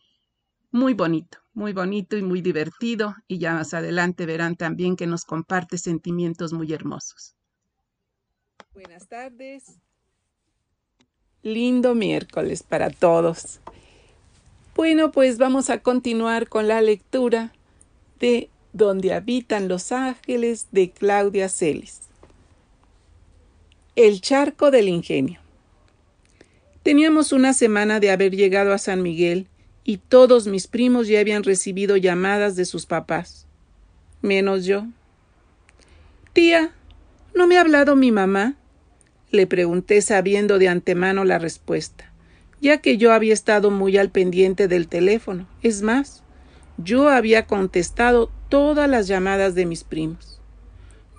muy 0.72 0.94
bonito, 0.94 1.40
muy 1.54 1.74
bonito 1.74 2.18
y 2.18 2.24
muy 2.24 2.42
divertido 2.42 3.16
y 3.28 3.40
ya 3.40 3.54
más 3.54 3.74
adelante 3.74 4.26
verán 4.26 4.56
también 4.56 4.96
que 4.96 5.08
nos 5.08 5.26
comparte 5.26 5.78
sentimientos 5.78 6.54
muy 6.54 6.72
hermosos. 6.74 7.36
Buenas 8.74 9.08
tardes. 9.08 9.80
Lindo 11.44 11.94
miércoles 11.94 12.64
para 12.64 12.90
todos. 12.90 13.60
Bueno, 14.76 15.12
pues 15.12 15.38
vamos 15.38 15.70
a 15.70 15.80
continuar 15.84 16.50
con 16.50 16.68
la 16.68 16.82
lectura 16.82 17.54
de 18.20 18.50
donde 18.72 19.14
habitan 19.14 19.68
los 19.68 19.92
ángeles 19.92 20.68
de 20.72 20.90
Claudia 20.90 21.50
Celis. 21.50 22.02
El 23.96 24.22
charco 24.22 24.72
del 24.72 24.90
ingenio. 24.90 25.40
Teníamos 26.82 27.32
una 27.32 27.54
semana 27.54 28.00
de 28.00 28.10
haber 28.10 28.36
llegado 28.36 28.74
a 28.74 28.80
San 28.80 29.04
Miguel 29.04 29.48
y 29.84 29.98
todos 29.98 30.48
mis 30.48 30.66
primos 30.66 31.08
ya 31.08 31.20
habían 31.20 31.44
recibido 31.44 31.96
llamadas 31.96 32.56
de 32.56 32.66
sus 32.66 32.88
papás, 32.88 33.46
menos 34.24 34.66
yo. 34.66 34.88
Tía, 36.34 36.74
¿no 37.36 37.46
me 37.46 37.58
ha 37.58 37.62
hablado 37.62 37.96
mi 37.96 38.12
mamá? 38.12 38.56
Le 39.30 39.46
pregunté 39.46 40.02
sabiendo 40.02 40.58
de 40.58 40.70
antemano 40.70 41.24
la 41.24 41.38
respuesta, 41.38 42.12
ya 42.62 42.80
que 42.80 42.98
yo 42.98 43.14
había 43.14 43.34
estado 43.34 43.70
muy 43.70 43.98
al 43.98 44.10
pendiente 44.10 44.68
del 44.68 44.88
teléfono. 44.88 45.48
Es 45.62 45.84
más, 45.84 46.24
yo 46.80 47.10
había 47.10 47.46
contestado 47.46 48.32
todas 48.50 48.90
las 48.90 49.08
llamadas 49.08 49.54
de 49.54 49.68
mis 49.68 49.84
primos. 49.84 50.42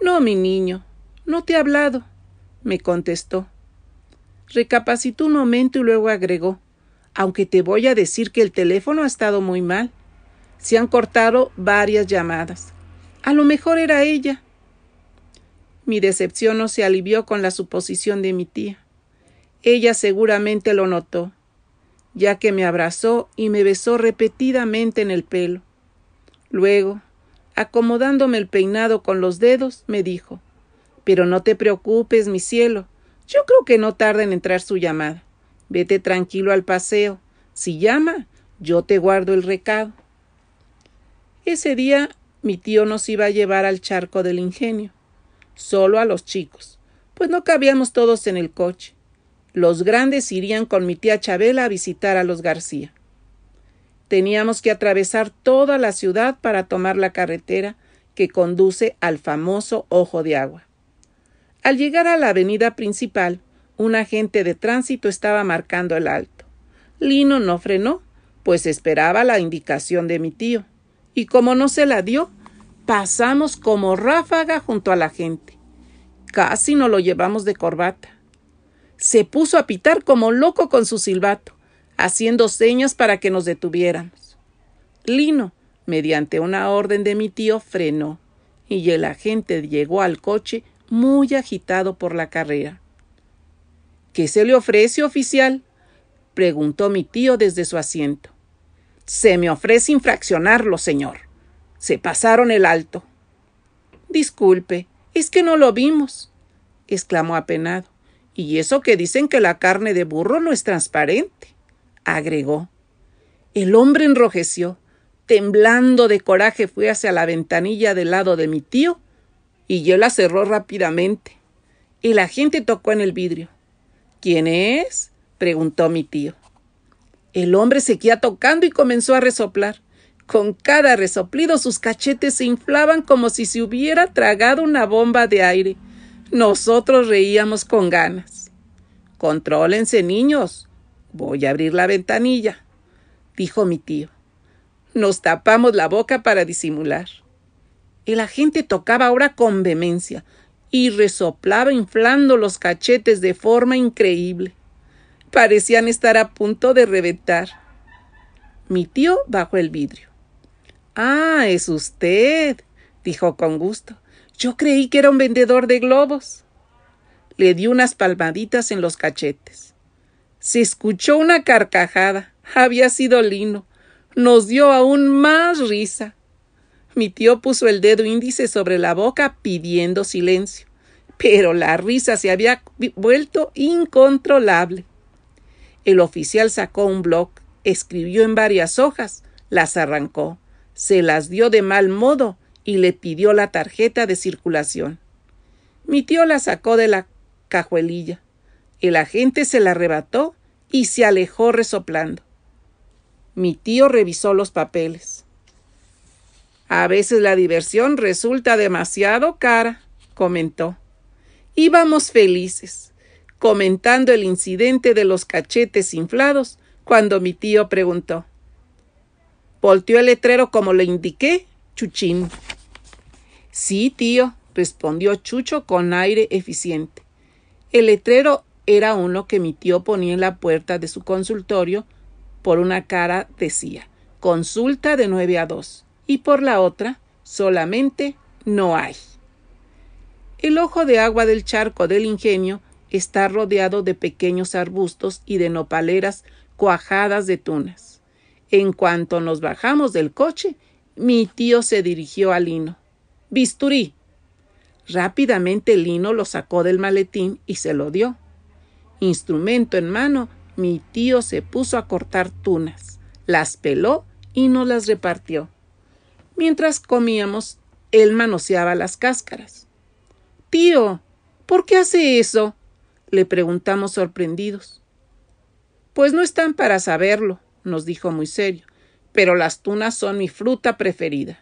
No, 0.02 0.20
mi 0.20 0.34
niño, 0.34 0.84
no 1.24 1.44
te 1.44 1.52
he 1.52 1.56
hablado, 1.56 2.04
me 2.64 2.80
contestó. 2.80 3.46
Recapacitó 4.48 5.26
un 5.26 5.32
momento 5.32 5.78
y 5.78 5.82
luego 5.82 6.08
agregó 6.08 6.58
aunque 7.14 7.46
te 7.46 7.62
voy 7.62 7.86
a 7.86 7.94
decir 7.94 8.32
que 8.32 8.42
el 8.42 8.52
teléfono 8.52 9.04
ha 9.04 9.06
estado 9.06 9.40
muy 9.40 9.62
mal. 9.62 9.90
Se 10.58 10.76
han 10.76 10.88
cortado 10.88 11.52
varias 11.56 12.06
llamadas. 12.06 12.72
A 13.22 13.32
lo 13.32 13.44
mejor 13.44 13.78
era 13.78 14.02
ella. 14.02 14.42
Mi 15.86 16.00
decepción 16.00 16.58
no 16.58 16.68
se 16.68 16.84
alivió 16.84 17.24
con 17.24 17.42
la 17.42 17.50
suposición 17.50 18.22
de 18.22 18.32
mi 18.32 18.46
tía. 18.46 18.78
Ella 19.62 19.94
seguramente 19.94 20.74
lo 20.74 20.86
notó, 20.86 21.32
ya 22.14 22.38
que 22.38 22.52
me 22.52 22.64
abrazó 22.64 23.28
y 23.36 23.48
me 23.48 23.62
besó 23.62 23.96
repetidamente 23.96 25.02
en 25.02 25.10
el 25.10 25.24
pelo. 25.24 25.62
Luego, 26.50 27.00
acomodándome 27.54 28.38
el 28.38 28.48
peinado 28.48 29.02
con 29.02 29.20
los 29.20 29.38
dedos, 29.38 29.84
me 29.86 30.02
dijo 30.02 30.40
Pero 31.04 31.26
no 31.26 31.42
te 31.42 31.54
preocupes, 31.54 32.28
mi 32.28 32.40
cielo. 32.40 32.88
Yo 33.26 33.44
creo 33.46 33.64
que 33.64 33.78
no 33.78 33.94
tarda 33.94 34.22
en 34.22 34.32
entrar 34.32 34.60
su 34.60 34.76
llamada. 34.76 35.22
Vete 35.68 35.98
tranquilo 35.98 36.52
al 36.52 36.64
paseo. 36.64 37.20
Si 37.52 37.78
llama, 37.78 38.26
yo 38.58 38.82
te 38.82 38.98
guardo 38.98 39.34
el 39.34 39.42
recado. 39.42 39.92
Ese 41.44 41.76
día 41.76 42.08
mi 42.44 42.58
tío 42.58 42.84
nos 42.84 43.08
iba 43.08 43.24
a 43.24 43.30
llevar 43.30 43.64
al 43.64 43.80
charco 43.80 44.22
del 44.22 44.38
ingenio, 44.38 44.92
solo 45.54 45.98
a 45.98 46.04
los 46.04 46.24
chicos, 46.24 46.78
pues 47.14 47.30
no 47.30 47.42
cabíamos 47.42 47.92
todos 47.92 48.26
en 48.26 48.36
el 48.36 48.50
coche. 48.50 48.94
Los 49.54 49.82
grandes 49.82 50.30
irían 50.30 50.66
con 50.66 50.84
mi 50.84 50.94
tía 50.94 51.18
Chabela 51.20 51.64
a 51.64 51.68
visitar 51.68 52.18
a 52.18 52.24
los 52.24 52.42
García. 52.42 52.92
Teníamos 54.08 54.60
que 54.60 54.70
atravesar 54.70 55.30
toda 55.30 55.78
la 55.78 55.92
ciudad 55.92 56.38
para 56.40 56.66
tomar 56.66 56.96
la 56.96 57.12
carretera 57.12 57.76
que 58.14 58.28
conduce 58.28 58.96
al 59.00 59.18
famoso 59.18 59.86
Ojo 59.88 60.22
de 60.22 60.36
Agua. 60.36 60.66
Al 61.64 61.78
llegar 61.78 62.06
a 62.06 62.16
la 62.16 62.28
avenida 62.28 62.76
principal, 62.76 63.40
un 63.76 63.96
agente 63.96 64.44
de 64.44 64.54
tránsito 64.54 65.08
estaba 65.08 65.42
marcando 65.42 65.96
el 65.96 66.06
alto. 66.06 66.44
Lino 67.00 67.40
no 67.40 67.58
frenó, 67.58 68.02
pues 68.42 68.66
esperaba 68.66 69.24
la 69.24 69.40
indicación 69.40 70.06
de 70.06 70.18
mi 70.18 70.30
tío. 70.30 70.64
Y 71.14 71.26
como 71.26 71.54
no 71.54 71.68
se 71.68 71.86
la 71.86 72.02
dio, 72.02 72.30
pasamos 72.86 73.56
como 73.56 73.96
ráfaga 73.96 74.60
junto 74.60 74.92
a 74.92 74.96
la 74.96 75.08
gente. 75.08 75.58
Casi 76.26 76.74
no 76.74 76.88
lo 76.88 77.00
llevamos 77.00 77.44
de 77.44 77.56
corbata. 77.56 78.10
Se 78.98 79.24
puso 79.24 79.58
a 79.58 79.66
pitar 79.66 80.04
como 80.04 80.30
loco 80.30 80.68
con 80.68 80.86
su 80.86 80.98
silbato 80.98 81.54
haciendo 81.96 82.48
señas 82.48 82.94
para 82.94 83.18
que 83.18 83.30
nos 83.30 83.44
detuviéramos. 83.44 84.36
Lino, 85.04 85.52
mediante 85.86 86.40
una 86.40 86.70
orden 86.70 87.04
de 87.04 87.14
mi 87.14 87.28
tío, 87.28 87.60
frenó, 87.60 88.18
y 88.68 88.90
el 88.90 89.04
agente 89.04 89.66
llegó 89.68 90.02
al 90.02 90.20
coche 90.20 90.64
muy 90.90 91.34
agitado 91.34 91.96
por 91.96 92.14
la 92.14 92.30
carrera. 92.30 92.80
¿Qué 94.12 94.28
se 94.28 94.44
le 94.44 94.54
ofrece, 94.54 95.02
oficial? 95.02 95.62
preguntó 96.34 96.90
mi 96.90 97.04
tío 97.04 97.36
desde 97.36 97.64
su 97.64 97.76
asiento. 97.76 98.30
Se 99.06 99.38
me 99.38 99.50
ofrece 99.50 99.92
infraccionarlo, 99.92 100.78
señor. 100.78 101.18
Se 101.78 101.98
pasaron 101.98 102.50
el 102.50 102.64
alto. 102.64 103.04
Disculpe, 104.08 104.86
es 105.12 105.30
que 105.30 105.42
no 105.42 105.56
lo 105.56 105.72
vimos, 105.72 106.30
exclamó 106.88 107.36
apenado. 107.36 107.86
Y 108.34 108.58
eso 108.58 108.80
que 108.80 108.96
dicen 108.96 109.28
que 109.28 109.40
la 109.40 109.58
carne 109.58 109.94
de 109.94 110.04
burro 110.04 110.40
no 110.40 110.52
es 110.52 110.64
transparente 110.64 111.54
agregó. 112.04 112.68
El 113.54 113.74
hombre 113.74 114.04
enrojeció, 114.04 114.78
temblando 115.26 116.08
de 116.08 116.20
coraje 116.20 116.68
fue 116.68 116.90
hacia 116.90 117.12
la 117.12 117.26
ventanilla 117.26 117.94
del 117.94 118.10
lado 118.10 118.36
de 118.36 118.48
mi 118.48 118.60
tío 118.60 119.00
y 119.66 119.82
yo 119.82 119.96
la 119.96 120.10
cerró 120.10 120.44
rápidamente. 120.44 121.36
Y 122.02 122.14
la 122.14 122.28
gente 122.28 122.60
tocó 122.60 122.92
en 122.92 123.00
el 123.00 123.12
vidrio. 123.12 123.48
¿Quién 124.20 124.46
es? 124.46 125.10
preguntó 125.38 125.88
mi 125.88 126.04
tío. 126.04 126.34
El 127.32 127.54
hombre 127.54 127.80
seguía 127.80 128.20
tocando 128.20 128.66
y 128.66 128.70
comenzó 128.70 129.14
a 129.14 129.20
resoplar. 129.20 129.80
Con 130.26 130.54
cada 130.54 130.96
resoplido 130.96 131.58
sus 131.58 131.78
cachetes 131.78 132.34
se 132.34 132.44
inflaban 132.44 133.02
como 133.02 133.28
si 133.28 133.44
se 133.44 133.62
hubiera 133.62 134.12
tragado 134.12 134.62
una 134.62 134.86
bomba 134.86 135.26
de 135.26 135.42
aire. 135.42 135.76
Nosotros 136.30 137.08
reíamos 137.08 137.64
con 137.64 137.90
ganas. 137.90 138.50
Contrólense, 139.18 140.02
niños. 140.02 140.68
Voy 141.12 141.44
a 141.46 141.50
abrir 141.50 141.74
la 141.74 141.86
ventanilla, 141.86 142.64
dijo 143.36 143.64
mi 143.64 143.78
tío. 143.78 144.08
Nos 144.94 145.22
tapamos 145.22 145.74
la 145.74 145.88
boca 145.88 146.22
para 146.22 146.44
disimular. 146.44 147.06
El 148.06 148.20
agente 148.20 148.62
tocaba 148.62 149.06
ahora 149.06 149.34
con 149.34 149.62
vehemencia 149.62 150.24
y 150.70 150.90
resoplaba 150.90 151.72
inflando 151.72 152.36
los 152.36 152.58
cachetes 152.58 153.20
de 153.20 153.34
forma 153.34 153.76
increíble. 153.76 154.54
Parecían 155.30 155.88
estar 155.88 156.16
a 156.16 156.30
punto 156.30 156.74
de 156.74 156.86
reventar. 156.86 157.48
Mi 158.68 158.86
tío 158.86 159.18
bajó 159.26 159.56
el 159.56 159.70
vidrio. 159.70 160.08
Ah, 160.94 161.46
es 161.48 161.68
usted, 161.68 162.60
dijo 163.04 163.36
con 163.36 163.58
gusto. 163.58 163.96
Yo 164.36 164.56
creí 164.56 164.88
que 164.88 164.98
era 164.98 165.10
un 165.10 165.18
vendedor 165.18 165.66
de 165.66 165.78
globos. 165.78 166.44
Le 167.36 167.54
dio 167.54 167.70
unas 167.70 167.94
palmaditas 167.94 168.70
en 168.70 168.80
los 168.80 168.96
cachetes. 168.96 169.74
Se 170.38 170.60
escuchó 170.60 171.16
una 171.16 171.42
carcajada. 171.42 172.32
Había 172.54 172.90
sido 172.90 173.22
Lino. 173.22 173.66
Nos 174.14 174.46
dio 174.46 174.72
aún 174.72 175.08
más 175.08 175.68
risa. 175.68 176.14
Mi 176.94 177.10
tío 177.10 177.40
puso 177.40 177.66
el 177.68 177.80
dedo 177.80 178.04
índice 178.04 178.48
sobre 178.48 178.78
la 178.78 178.94
boca 178.94 179.36
pidiendo 179.42 180.04
silencio, 180.04 180.66
pero 181.16 181.52
la 181.52 181.76
risa 181.76 182.16
se 182.16 182.30
había 182.30 182.62
vuelto 182.96 183.50
incontrolable. 183.54 184.84
El 185.84 186.00
oficial 186.00 186.50
sacó 186.50 186.86
un 186.86 187.02
bloc, 187.02 187.40
escribió 187.64 188.22
en 188.22 188.34
varias 188.34 188.78
hojas, 188.78 189.24
las 189.50 189.76
arrancó 189.76 190.38
se 190.74 191.02
las 191.02 191.30
dio 191.30 191.50
de 191.50 191.62
mal 191.62 191.88
modo 191.88 192.36
y 192.64 192.78
le 192.78 192.92
pidió 192.92 193.32
la 193.32 193.50
tarjeta 193.50 194.06
de 194.06 194.16
circulación. 194.16 194.98
Mi 195.86 196.02
tío 196.02 196.24
la 196.24 196.38
sacó 196.40 196.76
de 196.76 196.88
la 196.88 197.06
cajuelilla. 197.48 198.20
El 198.80 198.96
agente 198.96 199.44
se 199.44 199.60
la 199.60 199.70
arrebató 199.70 200.34
y 200.70 200.86
se 200.86 201.04
alejó 201.04 201.52
resoplando. 201.52 202.22
Mi 203.34 203.54
tío 203.54 203.88
revisó 203.88 204.34
los 204.34 204.50
papeles. 204.50 205.23
A 206.76 206.88
veces 206.88 207.22
la 207.22 207.36
diversión 207.36 207.96
resulta 207.96 208.56
demasiado 208.56 209.36
cara, 209.36 209.80
comentó. 210.12 210.76
Íbamos 211.54 212.10
felices, 212.10 212.92
comentando 213.38 214.12
el 214.12 214.24
incidente 214.24 214.92
de 214.92 215.04
los 215.04 215.24
cachetes 215.24 215.94
inflados, 215.94 216.58
cuando 216.82 217.20
mi 217.20 217.32
tío 217.32 217.68
preguntó 217.68 218.24
Volteó 219.62 220.00
el 220.00 220.06
letrero 220.06 220.50
como 220.50 220.72
le 220.72 220.82
indiqué, 220.82 221.46
Chuchín. 221.76 222.28
Sí, 223.52 223.94
tío, 223.96 224.34
respondió 224.52 225.14
Chucho 225.14 225.66
con 225.66 225.92
aire 225.94 226.26
eficiente. 226.32 227.02
El 227.70 227.86
letrero 227.86 228.42
era 228.66 228.94
uno 228.94 229.28
que 229.28 229.38
mi 229.38 229.52
tío 229.52 229.84
ponía 229.84 230.12
en 230.12 230.20
la 230.20 230.38
puerta 230.38 230.80
de 230.80 230.88
su 230.88 231.04
consultorio. 231.04 231.86
Por 232.42 232.58
una 232.58 232.88
cara 232.88 233.28
decía 233.38 233.88
consulta 234.18 234.96
de 234.96 235.06
nueve 235.06 235.38
a 235.38 235.46
dos 235.46 235.83
y 236.06 236.18
por 236.18 236.42
la 236.42 236.60
otra 236.60 237.00
solamente 237.22 238.16
no 238.44 238.76
hay. 238.76 238.94
El 240.38 240.58
ojo 240.58 240.84
de 240.84 240.98
agua 240.98 241.24
del 241.26 241.44
charco 241.44 241.88
del 241.88 242.04
ingenio 242.04 242.60
está 242.90 243.28
rodeado 243.28 243.82
de 243.82 243.94
pequeños 243.94 244.54
arbustos 244.54 245.22
y 245.24 245.38
de 245.38 245.48
nopaleras 245.48 246.24
cuajadas 246.56 247.26
de 247.26 247.38
tunas. 247.38 248.00
En 248.50 248.72
cuanto 248.72 249.20
nos 249.20 249.40
bajamos 249.40 249.92
del 249.92 250.12
coche, 250.12 250.56
mi 250.96 251.26
tío 251.26 251.62
se 251.62 251.82
dirigió 251.82 252.32
a 252.32 252.40
Lino. 252.40 252.76
Bisturí. 253.30 253.94
Rápidamente 254.86 255.76
Lino 255.76 256.12
lo 256.12 256.24
sacó 256.24 256.62
del 256.62 256.78
maletín 256.78 257.40
y 257.46 257.56
se 257.56 257.74
lo 257.74 257.90
dio. 257.90 258.16
Instrumento 259.00 259.76
en 259.76 259.90
mano, 259.90 260.28
mi 260.56 260.80
tío 260.92 261.22
se 261.22 261.42
puso 261.42 261.78
a 261.78 261.88
cortar 261.88 262.30
tunas, 262.30 263.00
las 263.26 263.56
peló 263.56 264.04
y 264.34 264.48
nos 264.48 264.68
las 264.68 264.86
repartió. 264.86 265.48
Mientras 266.36 266.80
comíamos, 266.80 267.58
él 267.92 268.12
manoseaba 268.12 268.74
las 268.74 268.96
cáscaras. 268.96 269.66
Tío, 270.50 271.00
¿por 271.46 271.64
qué 271.66 271.76
hace 271.76 272.18
eso? 272.18 272.54
le 273.10 273.24
preguntamos 273.24 273.92
sorprendidos. 273.92 274.82
Pues 275.92 276.12
no 276.12 276.22
están 276.22 276.54
para 276.54 276.80
saberlo, 276.80 277.38
nos 277.62 277.84
dijo 277.84 278.10
muy 278.10 278.26
serio, 278.26 278.66
pero 279.12 279.36
las 279.36 279.60
tunas 279.60 279.94
son 279.94 280.18
mi 280.18 280.28
fruta 280.28 280.76
preferida. 280.76 281.40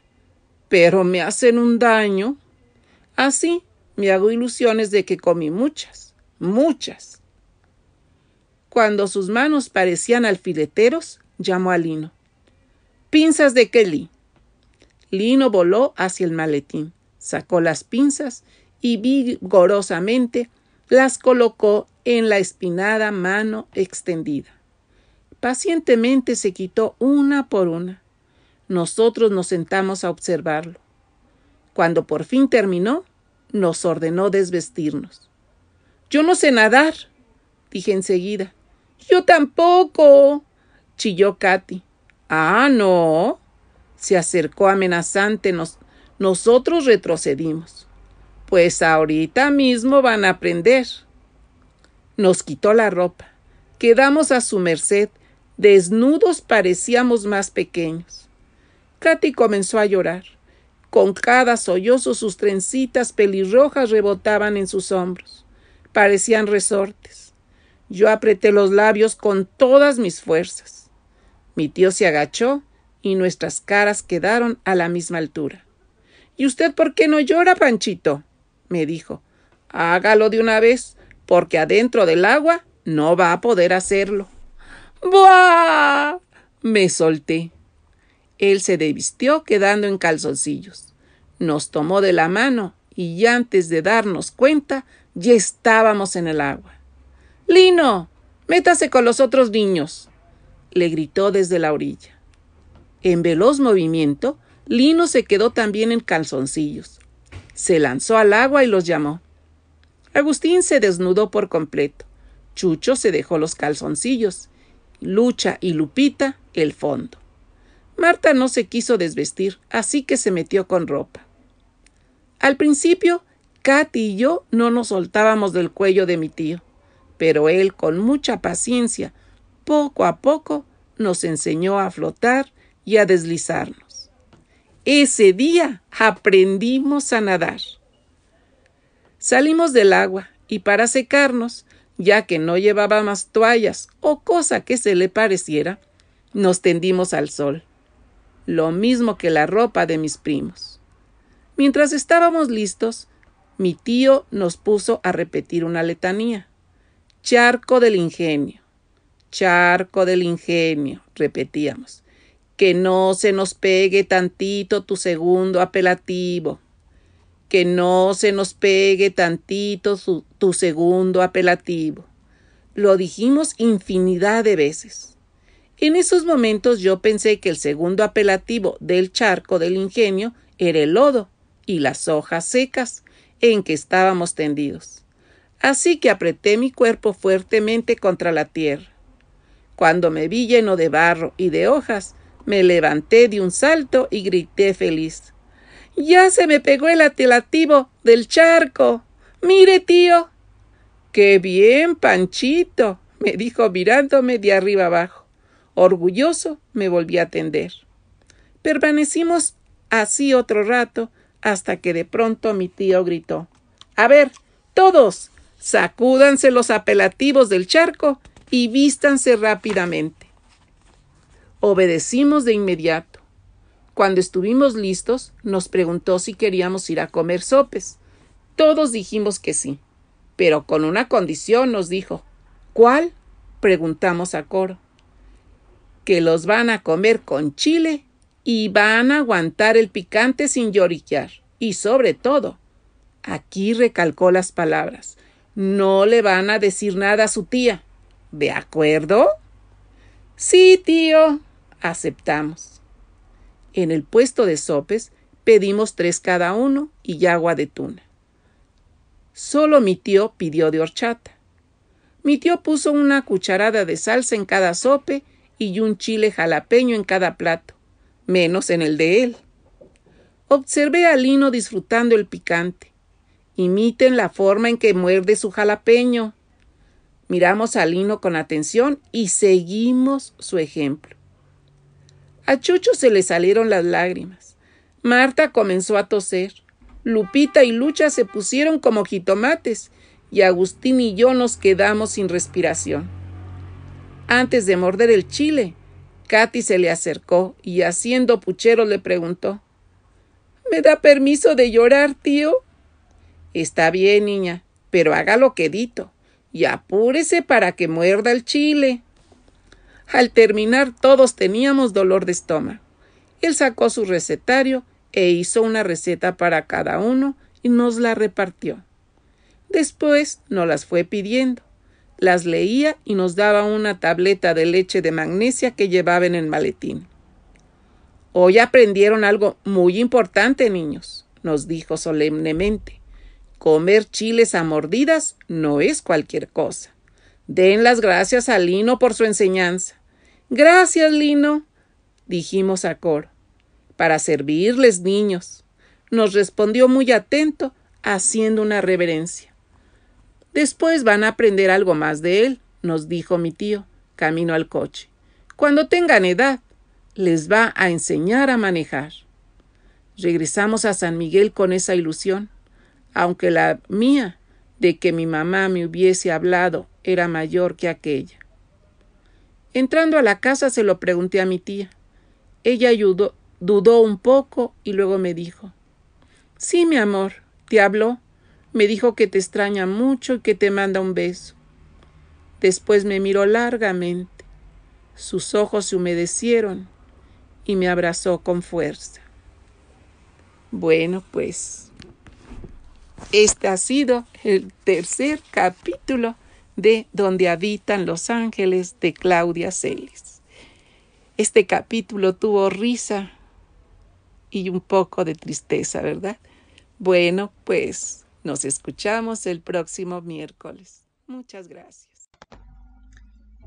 Pero 0.69 1.05
me 1.05 1.23
hacen 1.23 1.59
un 1.59 1.79
daño. 1.79 2.37
Así 3.17 3.63
me 3.97 4.13
hago 4.13 4.31
ilusiones 4.31 4.91
de 4.91 5.05
que 5.05 5.17
comí 5.17 5.51
muchas, 5.51 6.15
muchas. 6.39 7.21
Cuando 8.69 9.07
sus 9.07 9.29
manos 9.29 9.69
parecían 9.69 10.25
alfileteros, 10.25 11.21
llamó 11.39 11.71
a 11.71 11.79
Lino. 11.79 12.13
Pinzas 13.11 13.53
de 13.55 13.71
Kelly. 13.71 14.09
Lino 15.13 15.51
voló 15.51 15.93
hacia 15.99 16.25
el 16.25 16.33
maletín, 16.33 16.95
sacó 17.19 17.61
las 17.61 17.85
pinzas 17.85 18.45
y 18.81 18.97
vigorosamente 18.97 20.49
las 20.89 21.19
colocó 21.19 21.87
en 22.07 22.31
la 22.31 22.39
espinada 22.39 23.13
mano 23.13 23.69
extendida. 23.75 24.49
Pacientemente 25.39 26.35
se 26.35 26.53
quitó 26.53 26.97
una 26.99 27.51
por 27.51 27.69
una. 27.69 28.01
Nosotros 28.69 29.31
nos 29.31 29.49
sentamos 29.49 30.03
a 30.03 30.09
observarlo. 30.09 30.81
Cuando 31.75 32.07
por 32.07 32.25
fin 32.25 32.49
terminó, 32.49 33.05
nos 33.53 33.85
ordenó 33.85 34.31
desvestirnos. 34.31 35.29
Yo 36.09 36.23
no 36.23 36.35
sé 36.35 36.53
nadar, 36.53 36.95
dije 37.71 37.93
enseguida. 37.93 38.55
Yo 39.11 39.25
tampoco, 39.25 40.43
chilló 40.97 41.39
Katy. 41.39 41.83
Ah, 42.31 42.71
no. 42.71 43.42
Se 44.03 44.17
acercó 44.17 44.67
amenazante. 44.67 45.55
nosotros 46.19 46.87
retrocedimos. 46.87 47.87
Pues 48.47 48.83
ahorita 48.83 49.53
mismo 49.53 50.03
van 50.03 50.25
a 50.25 50.31
aprender. 50.31 50.89
Nos 52.17 52.43
quitó 52.43 52.75
la 52.75 52.91
ropa. 52.91 53.29
Quedamos 53.79 54.33
a 54.33 54.41
su 54.41 54.59
merced 54.59 55.09
Desnudos 55.57 56.41
parecíamos 56.41 57.27
más 57.27 57.53
pequeños. 57.53 58.29
Katy 58.99 59.33
comenzó 59.33 59.79
a 59.79 59.87
llorar. 59.87 60.25
Con 60.91 61.13
cada 61.13 61.57
sollozo 61.57 62.15
sus 62.15 62.37
trencitas 62.37 63.13
pelirrojas 63.13 63.91
rebotaban 63.91 64.57
en 64.57 64.67
sus 64.67 64.91
hombros. 64.91 65.45
Parecían 65.93 66.49
resortes. 66.49 67.35
Yo 67.89 68.11
apreté 68.11 68.51
los 68.51 68.73
labios 68.73 69.15
con 69.15 69.47
todas 69.47 70.01
mis 70.01 70.21
fuerzas. 70.21 70.91
Mi 71.55 71.69
tío 71.69 71.93
se 71.93 72.09
agachó 72.09 72.65
y 73.03 73.17
nuestras 73.17 73.61
caras 73.61 74.03
quedaron 74.03 74.59
a 74.65 74.75
la 74.75 74.89
misma 74.89 75.19
altura. 75.19 75.65
¿Y 76.37 76.47
usted 76.47 76.75
por 76.75 76.95
qué 76.95 77.09
no 77.09 77.21
llora, 77.21 77.55
Panchito? 77.55 78.23
me 78.69 78.87
dijo. 78.87 79.23
Hágalo 79.69 80.31
de 80.31 80.41
una 80.41 80.61
vez, 80.61 80.97
porque 81.27 81.59
adentro 81.59 82.07
del 82.07 82.25
agua 82.25 82.65
no 82.85 83.17
va 83.17 83.33
a 83.33 83.41
poder 83.41 83.73
hacerlo. 83.73 84.29
¡Buah! 85.03 86.19
Me 86.63 86.89
solté. 86.89 87.51
Él 88.39 88.61
se 88.61 88.79
desvistió 88.79 89.45
quedando 89.45 89.87
en 89.87 89.99
calzoncillos. 89.99 90.95
Nos 91.39 91.71
tomó 91.71 92.01
de 92.01 92.13
la 92.13 92.29
mano 92.29 92.75
y 92.95 93.27
antes 93.27 93.69
de 93.69 93.83
darnos 93.83 94.31
cuenta 94.31 94.85
ya 95.15 95.33
estábamos 95.33 96.17
en 96.17 96.29
el 96.29 96.41
agua. 96.41 96.75
Lino, 97.47 98.09
métase 98.49 98.91
con 98.91 99.05
los 99.05 99.21
otros 99.21 99.51
niños, 99.51 100.09
le 100.71 100.89
gritó 100.89 101.31
desde 101.33 101.59
la 101.59 101.73
orilla. 101.73 102.19
En 103.03 103.23
veloz 103.23 103.61
movimiento, 103.61 104.39
Lino 104.67 105.07
se 105.07 105.25
quedó 105.25 105.51
también 105.51 105.93
en 105.93 106.01
calzoncillos. 106.01 107.01
Se 107.55 107.79
lanzó 107.79 108.17
al 108.17 108.33
agua 108.33 108.65
y 108.65 108.67
los 108.67 108.85
llamó. 108.85 109.21
Agustín 110.15 110.63
se 110.63 110.81
desnudó 110.81 111.31
por 111.31 111.49
completo. 111.49 112.05
Chucho 112.55 112.97
se 112.97 113.11
dejó 113.11 113.39
los 113.39 113.55
calzoncillos 113.55 114.49
Lucha 115.03 115.59
y 115.61 115.73
Lupita 115.73 116.39
el 116.55 116.73
fondo. 116.73 117.19
Marta 117.97 118.35
no 118.35 118.49
se 118.49 118.67
quiso 118.67 118.99
desvestir, 118.99 119.59
así 119.69 120.03
que 120.03 120.17
se 120.17 120.31
metió 120.31 120.69
con 120.69 120.87
ropa. 120.87 121.27
Al 122.39 122.57
principio, 122.57 123.25
Katy 123.63 124.01
y 124.01 124.17
yo 124.17 124.45
no 124.51 124.71
nos 124.71 124.89
soltábamos 124.89 125.53
del 125.53 125.71
cuello 125.71 126.07
de 126.07 126.17
mi 126.17 126.29
tío, 126.29 126.63
pero 127.19 127.49
él, 127.49 127.75
con 127.75 127.99
mucha 127.99 128.41
paciencia, 128.41 129.13
poco 129.65 130.05
a 130.05 130.19
poco, 130.19 130.65
nos 130.99 131.25
enseñó 131.25 131.79
a 131.79 131.91
flotar 131.91 132.53
y 132.85 132.97
a 132.97 133.07
deslizarnos. 133.07 134.11
Ese 134.85 135.33
día 135.33 135.83
aprendimos 135.91 137.13
a 137.13 137.21
nadar. 137.21 137.61
Salimos 139.19 139.73
del 139.73 139.93
agua 139.93 140.31
y 140.49 140.61
para 140.61 140.89
secarnos, 140.89 141.65
ya 141.99 142.27
que 142.27 142.39
no 142.39 142.59
llevábamos 142.59 143.27
toallas 143.27 143.89
o 144.01 144.21
cosa 144.21 144.63
que 144.63 144.77
se 144.77 144.97
le 144.97 145.09
pareciera, 145.09 145.79
nos 146.33 146.61
tendimos 146.63 147.15
al 147.15 147.29
sol, 147.31 147.63
lo 148.47 148.73
mismo 148.73 149.17
que 149.17 149.31
la 149.31 149.47
ropa 149.47 149.87
de 149.87 149.99
mis 149.99 150.19
primos. 150.19 150.81
Mientras 151.57 151.93
estábamos 151.93 152.51
listos, 152.51 153.07
mi 153.59 153.75
tío 153.75 154.27
nos 154.31 154.57
puso 154.57 155.01
a 155.05 155.13
repetir 155.13 155.65
una 155.65 155.83
letanía. 155.83 156.49
Charco 157.23 157.79
del 157.79 157.95
ingenio, 157.95 158.61
charco 159.31 160.05
del 160.05 160.25
ingenio, 160.25 161.03
repetíamos. 161.15 162.02
Que 162.63 162.75
no 162.75 163.15
se 163.15 163.33
nos 163.33 163.55
pegue 163.55 164.05
tantito 164.05 164.85
tu 164.85 164.95
segundo 164.95 165.61
apelativo. 165.61 166.61
Que 167.49 167.65
no 167.65 168.15
se 168.15 168.31
nos 168.31 168.55
pegue 168.55 169.11
tantito 169.11 169.99
tu 170.39 170.53
segundo 170.53 171.23
apelativo. 171.23 172.05
Lo 172.77 172.97
dijimos 172.97 173.55
infinidad 173.59 174.45
de 174.45 174.55
veces. 174.55 175.17
En 175.77 175.97
esos 175.97 176.25
momentos 176.25 176.79
yo 176.79 177.01
pensé 177.01 177.41
que 177.41 177.49
el 177.49 177.57
segundo 177.57 178.05
apelativo 178.05 178.77
del 178.79 179.11
charco 179.11 179.59
del 179.59 179.75
ingenio 179.75 180.33
era 180.59 180.79
el 180.79 180.93
lodo 180.93 181.29
y 181.67 181.81
las 181.81 182.07
hojas 182.07 182.45
secas 182.45 183.03
en 183.41 183.65
que 183.65 183.73
estábamos 183.73 184.37
tendidos. 184.37 185.03
Así 185.59 185.97
que 185.97 186.11
apreté 186.11 186.57
mi 186.59 186.71
cuerpo 186.71 187.13
fuertemente 187.13 187.97
contra 187.97 188.31
la 188.31 188.45
tierra. 188.45 188.93
Cuando 189.75 190.13
me 190.13 190.29
vi 190.29 190.47
lleno 190.47 190.77
de 190.77 190.91
barro 190.91 191.35
y 191.37 191.51
de 191.51 191.67
hojas, 191.67 192.15
me 192.47 192.63
levanté 192.63 193.29
de 193.29 193.41
un 193.41 193.51
salto 193.51 194.09
y 194.11 194.23
grité 194.23 194.75
feliz. 194.75 195.33
Ya 195.97 196.31
se 196.31 196.47
me 196.47 196.61
pegó 196.61 196.89
el 196.89 197.01
apelativo 197.01 197.91
del 198.03 198.29
charco. 198.29 199.03
Mire, 199.43 199.81
tío. 199.81 200.31
Qué 201.13 201.39
bien, 201.39 201.97
Panchito, 201.97 202.99
me 203.19 203.33
dijo 203.33 203.69
mirándome 203.69 204.39
de 204.39 204.55
arriba 204.55 204.87
abajo. 204.87 205.27
Orgulloso 205.75 206.59
me 206.73 206.89
volví 206.89 207.19
a 207.19 207.29
tender. 207.29 207.73
Permanecimos 208.63 209.55
así 209.91 210.33
otro 210.33 210.63
rato 210.63 211.11
hasta 211.43 211.77
que 211.77 211.93
de 211.93 212.05
pronto 212.05 212.55
mi 212.55 212.69
tío 212.69 213.05
gritó 213.05 213.49
A 213.97 214.09
ver, 214.09 214.31
todos, 214.75 215.31
sacúdanse 215.59 216.51
los 216.51 216.71
apelativos 216.71 217.49
del 217.49 217.67
charco 217.67 218.21
y 218.51 218.69
vístanse 218.69 219.37
rápidamente. 219.37 220.22
Obedecimos 221.65 222.45
de 222.45 222.55
inmediato. 222.55 223.21
Cuando 223.95 224.19
estuvimos 224.19 224.75
listos, 224.75 225.33
nos 225.45 225.69
preguntó 225.69 226.19
si 226.19 226.35
queríamos 226.35 226.91
ir 226.91 226.99
a 226.99 227.07
comer 227.07 227.41
sopes. 227.41 227.99
Todos 228.57 228.91
dijimos 228.91 229.39
que 229.39 229.55
sí, 229.55 229.79
pero 230.35 230.67
con 230.67 230.85
una 230.85 231.07
condición 231.07 231.71
nos 231.71 231.89
dijo. 231.89 232.25
¿Cuál? 232.73 233.13
preguntamos 233.61 234.35
a 234.35 234.43
coro. 234.43 234.77
Que 236.05 236.21
los 236.21 236.47
van 236.47 236.69
a 236.69 236.83
comer 236.83 237.21
con 237.21 237.55
chile 237.55 238.03
y 238.43 238.67
van 238.67 239.13
a 239.13 239.19
aguantar 239.19 239.77
el 239.77 239.89
picante 239.89 240.49
sin 240.49 240.73
lloriquear. 240.73 241.31
Y 241.61 241.75
sobre 241.75 242.13
todo, 242.13 242.59
aquí 243.23 243.73
recalcó 243.73 244.33
las 244.33 244.51
palabras, 244.51 245.17
no 245.55 246.07
le 246.07 246.23
van 246.23 246.51
a 246.51 246.59
decir 246.59 246.97
nada 246.97 247.23
a 247.23 247.29
su 247.29 247.45
tía. 247.45 247.85
¿De 248.33 248.51
acuerdo? 248.51 249.29
Sí, 250.35 250.83
tío, 250.85 251.39
aceptamos. 251.83 252.81
En 253.75 253.91
el 253.91 254.03
puesto 254.03 254.47
de 254.47 254.57
sopes 254.57 255.13
pedimos 255.45 255.95
tres 255.95 256.21
cada 256.21 256.55
uno 256.55 256.91
y 257.03 257.27
agua 257.27 257.55
de 257.55 257.67
tuna. 257.67 258.03
Solo 259.33 259.81
mi 259.81 259.97
tío 259.97 260.35
pidió 260.37 260.71
de 260.71 260.81
horchata. 260.81 261.33
Mi 262.23 262.39
tío 262.39 262.63
puso 262.63 262.93
una 262.93 263.23
cucharada 263.25 263.85
de 263.85 263.97
salsa 263.97 264.35
en 264.37 264.47
cada 264.47 264.75
sope 264.75 265.25
y 265.59 265.81
un 265.81 265.99
chile 265.99 266.31
jalapeño 266.31 266.95
en 266.95 267.05
cada 267.05 267.37
plato 267.37 267.75
menos 268.27 268.71
en 268.71 268.83
el 268.83 268.97
de 268.97 269.23
él. 269.23 269.37
Observé 270.49 271.07
a 271.07 271.17
Lino 271.17 271.51
disfrutando 271.51 272.15
el 272.15 272.27
picante. 272.27 272.93
Imiten 273.57 274.17
la 274.17 274.29
forma 274.29 274.69
en 274.69 274.79
que 274.79 274.95
muerde 274.95 275.37
su 275.37 275.51
jalapeño. 275.51 276.35
Miramos 277.29 277.77
a 277.77 277.87
Lino 277.87 278.21
con 278.21 278.37
atención 278.37 279.01
y 279.13 279.29
seguimos 279.29 280.35
su 280.39 280.59
ejemplo. 280.59 281.17
A 282.47 282.59
Chucho 282.59 282.95
se 282.95 283.11
le 283.11 283.23
salieron 283.23 283.71
las 283.71 283.85
lágrimas. 283.85 284.57
Marta 285.03 285.53
comenzó 285.53 285.97
a 285.97 286.09
toser. 286.09 286.55
Lupita 287.05 287.65
y 287.65 287.73
Lucha 287.73 288.11
se 288.11 288.25
pusieron 288.25 288.79
como 288.79 289.05
jitomates 289.05 289.91
y 290.31 290.43
Agustín 290.43 291.01
y 291.01 291.15
yo 291.15 291.35
nos 291.35 291.57
quedamos 291.57 292.13
sin 292.13 292.29
respiración. 292.29 293.09
Antes 294.29 294.67
de 294.67 294.77
morder 294.77 295.11
el 295.11 295.29
chile, 295.29 295.75
Katy 296.29 296.63
se 296.63 296.79
le 296.79 296.91
acercó 296.91 297.55
y 297.63 297.83
haciendo 297.83 298.41
puchero 298.41 298.85
le 298.85 298.99
preguntó 298.99 299.61
¿Me 300.71 300.81
da 300.81 301.03
permiso 301.03 301.55
de 301.55 301.71
llorar, 301.71 302.15
tío? 302.15 302.55
Está 303.53 303.91
bien, 303.91 304.25
niña, 304.25 304.65
pero 304.91 305.13
hágalo 305.13 305.55
quedito 305.55 306.11
y 306.53 306.65
apúrese 306.65 307.43
para 307.43 307.73
que 307.73 307.89
muerda 307.89 308.33
el 308.33 308.45
chile. 308.45 309.03
Al 310.13 310.31
terminar 310.31 310.93
todos 310.99 311.35
teníamos 311.35 311.93
dolor 311.93 312.27
de 312.27 312.33
estómago. 312.33 312.81
Él 313.41 313.55
sacó 313.55 313.91
su 313.91 314.05
recetario 314.05 314.85
e 315.13 315.31
hizo 315.31 315.63
una 315.63 315.83
receta 315.83 316.37
para 316.37 316.67
cada 316.67 316.99
uno 317.01 317.37
y 317.63 317.69
nos 317.69 317.99
la 317.99 318.15
repartió. 318.15 318.85
Después 319.69 320.41
nos 320.49 320.67
las 320.67 320.85
fue 320.87 321.05
pidiendo 321.05 321.63
las 322.23 322.45
leía 322.45 322.97
y 323.05 323.17
nos 323.17 323.35
daba 323.35 323.65
una 323.65 323.99
tableta 323.99 324.55
de 324.55 324.65
leche 324.65 325.03
de 325.03 325.11
magnesia 325.11 325.73
que 325.73 325.89
llevaba 325.89 326.25
en 326.25 326.37
el 326.37 326.47
maletín. 326.47 327.09
Hoy 328.33 328.59
aprendieron 328.59 329.25
algo 329.25 329.57
muy 329.65 329.99
importante, 329.99 330.71
niños, 330.71 331.27
nos 331.43 331.67
dijo 331.67 331.97
solemnemente. 331.97 333.01
Comer 333.59 334.05
chiles 334.05 334.55
a 334.55 334.63
mordidas 334.63 335.35
no 335.49 335.81
es 335.81 336.01
cualquier 336.01 336.47
cosa. 336.47 336.95
Den 337.49 337.83
las 337.83 338.01
gracias 338.01 338.49
a 338.49 338.61
Lino 338.61 339.01
por 339.01 339.15
su 339.15 339.25
enseñanza. 339.25 339.97
Gracias, 340.55 341.11
Lino, 341.11 341.65
dijimos 342.27 342.85
a 342.85 342.97
coro. 342.97 343.31
Para 343.97 344.19
servirles, 344.19 345.01
niños, 345.01 345.65
nos 346.11 346.35
respondió 346.35 346.89
muy 346.89 347.11
atento, 347.11 347.73
haciendo 348.03 348.61
una 348.61 348.83
reverencia. 348.83 349.55
Después 350.53 351.05
van 351.05 351.25
a 351.25 351.29
aprender 351.29 351.71
algo 351.71 351.95
más 351.95 352.21
de 352.21 352.45
él, 352.45 352.61
nos 352.83 353.09
dijo 353.09 353.39
mi 353.39 353.51
tío, 353.51 353.87
camino 354.15 354.53
al 354.53 354.69
coche. 354.69 355.09
Cuando 355.57 355.89
tengan 355.89 356.27
edad, 356.27 356.61
les 357.15 357.51
va 357.51 357.73
a 357.75 357.89
enseñar 357.89 358.51
a 358.51 358.59
manejar. 358.59 359.15
Regresamos 360.19 360.85
a 360.85 360.93
San 360.93 361.17
Miguel 361.17 361.53
con 361.53 361.73
esa 361.73 361.95
ilusión, 361.95 362.51
aunque 363.15 363.51
la 363.51 363.81
mía 363.89 364.37
de 364.81 364.99
que 364.99 365.13
mi 365.13 365.25
mamá 365.25 365.71
me 365.71 365.87
hubiese 365.87 366.31
hablado 366.31 366.89
era 367.05 367.27
mayor 367.27 367.75
que 367.75 367.89
aquella. 367.89 368.42
Entrando 369.75 370.19
a 370.19 370.23
la 370.23 370.41
casa 370.41 370.71
se 370.71 370.83
lo 370.83 371.01
pregunté 371.01 371.41
a 371.41 371.47
mi 371.47 371.59
tía. 371.59 371.91
Ella 372.65 372.91
ayudó, 372.91 373.35
dudó 373.61 374.01
un 374.01 374.19
poco 374.19 374.75
y 374.85 374.93
luego 374.93 375.19
me 375.19 375.35
dijo 375.35 375.73
Sí, 376.59 376.87
mi 376.87 376.97
amor, 376.97 377.33
¿te 377.69 377.81
habló? 377.81 378.21
Me 378.73 378.87
dijo 378.87 379.15
que 379.15 379.27
te 379.27 379.39
extraña 379.39 379.87
mucho 379.87 380.35
y 380.35 380.41
que 380.41 380.55
te 380.55 380.71
manda 380.71 381.01
un 381.01 381.15
beso. 381.15 381.55
Después 382.61 383.05
me 383.05 383.19
miró 383.19 383.47
largamente. 383.47 384.45
Sus 385.15 385.55
ojos 385.55 385.87
se 385.87 385.97
humedecieron 385.97 386.89
y 387.65 387.77
me 387.77 387.89
abrazó 387.89 388.39
con 388.39 388.63
fuerza. 388.63 389.21
Bueno, 390.71 391.23
pues 391.33 391.91
este 393.33 393.69
ha 393.69 393.77
sido 393.77 394.27
el 394.45 394.73
tercer 394.85 395.41
capítulo 395.51 396.35
de 396.77 397.07
Donde 397.13 397.49
habitan 397.49 398.07
los 398.07 398.31
ángeles 398.31 398.97
de 399.01 399.13
Claudia 399.13 399.71
Celis. 399.71 400.41
Este 401.37 401.67
capítulo 401.67 402.35
tuvo 402.35 402.71
risa 402.71 403.33
y 404.51 404.69
un 404.69 404.81
poco 404.81 405.25
de 405.25 405.35
tristeza, 405.35 406.03
¿verdad? 406.03 406.39
Bueno, 406.99 407.53
pues 407.65 408.27
nos 408.45 408.65
escuchamos 408.65 409.47
el 409.47 409.61
próximo 409.61 410.21
miércoles. 410.21 411.05
Muchas 411.27 411.69
gracias. 411.69 412.31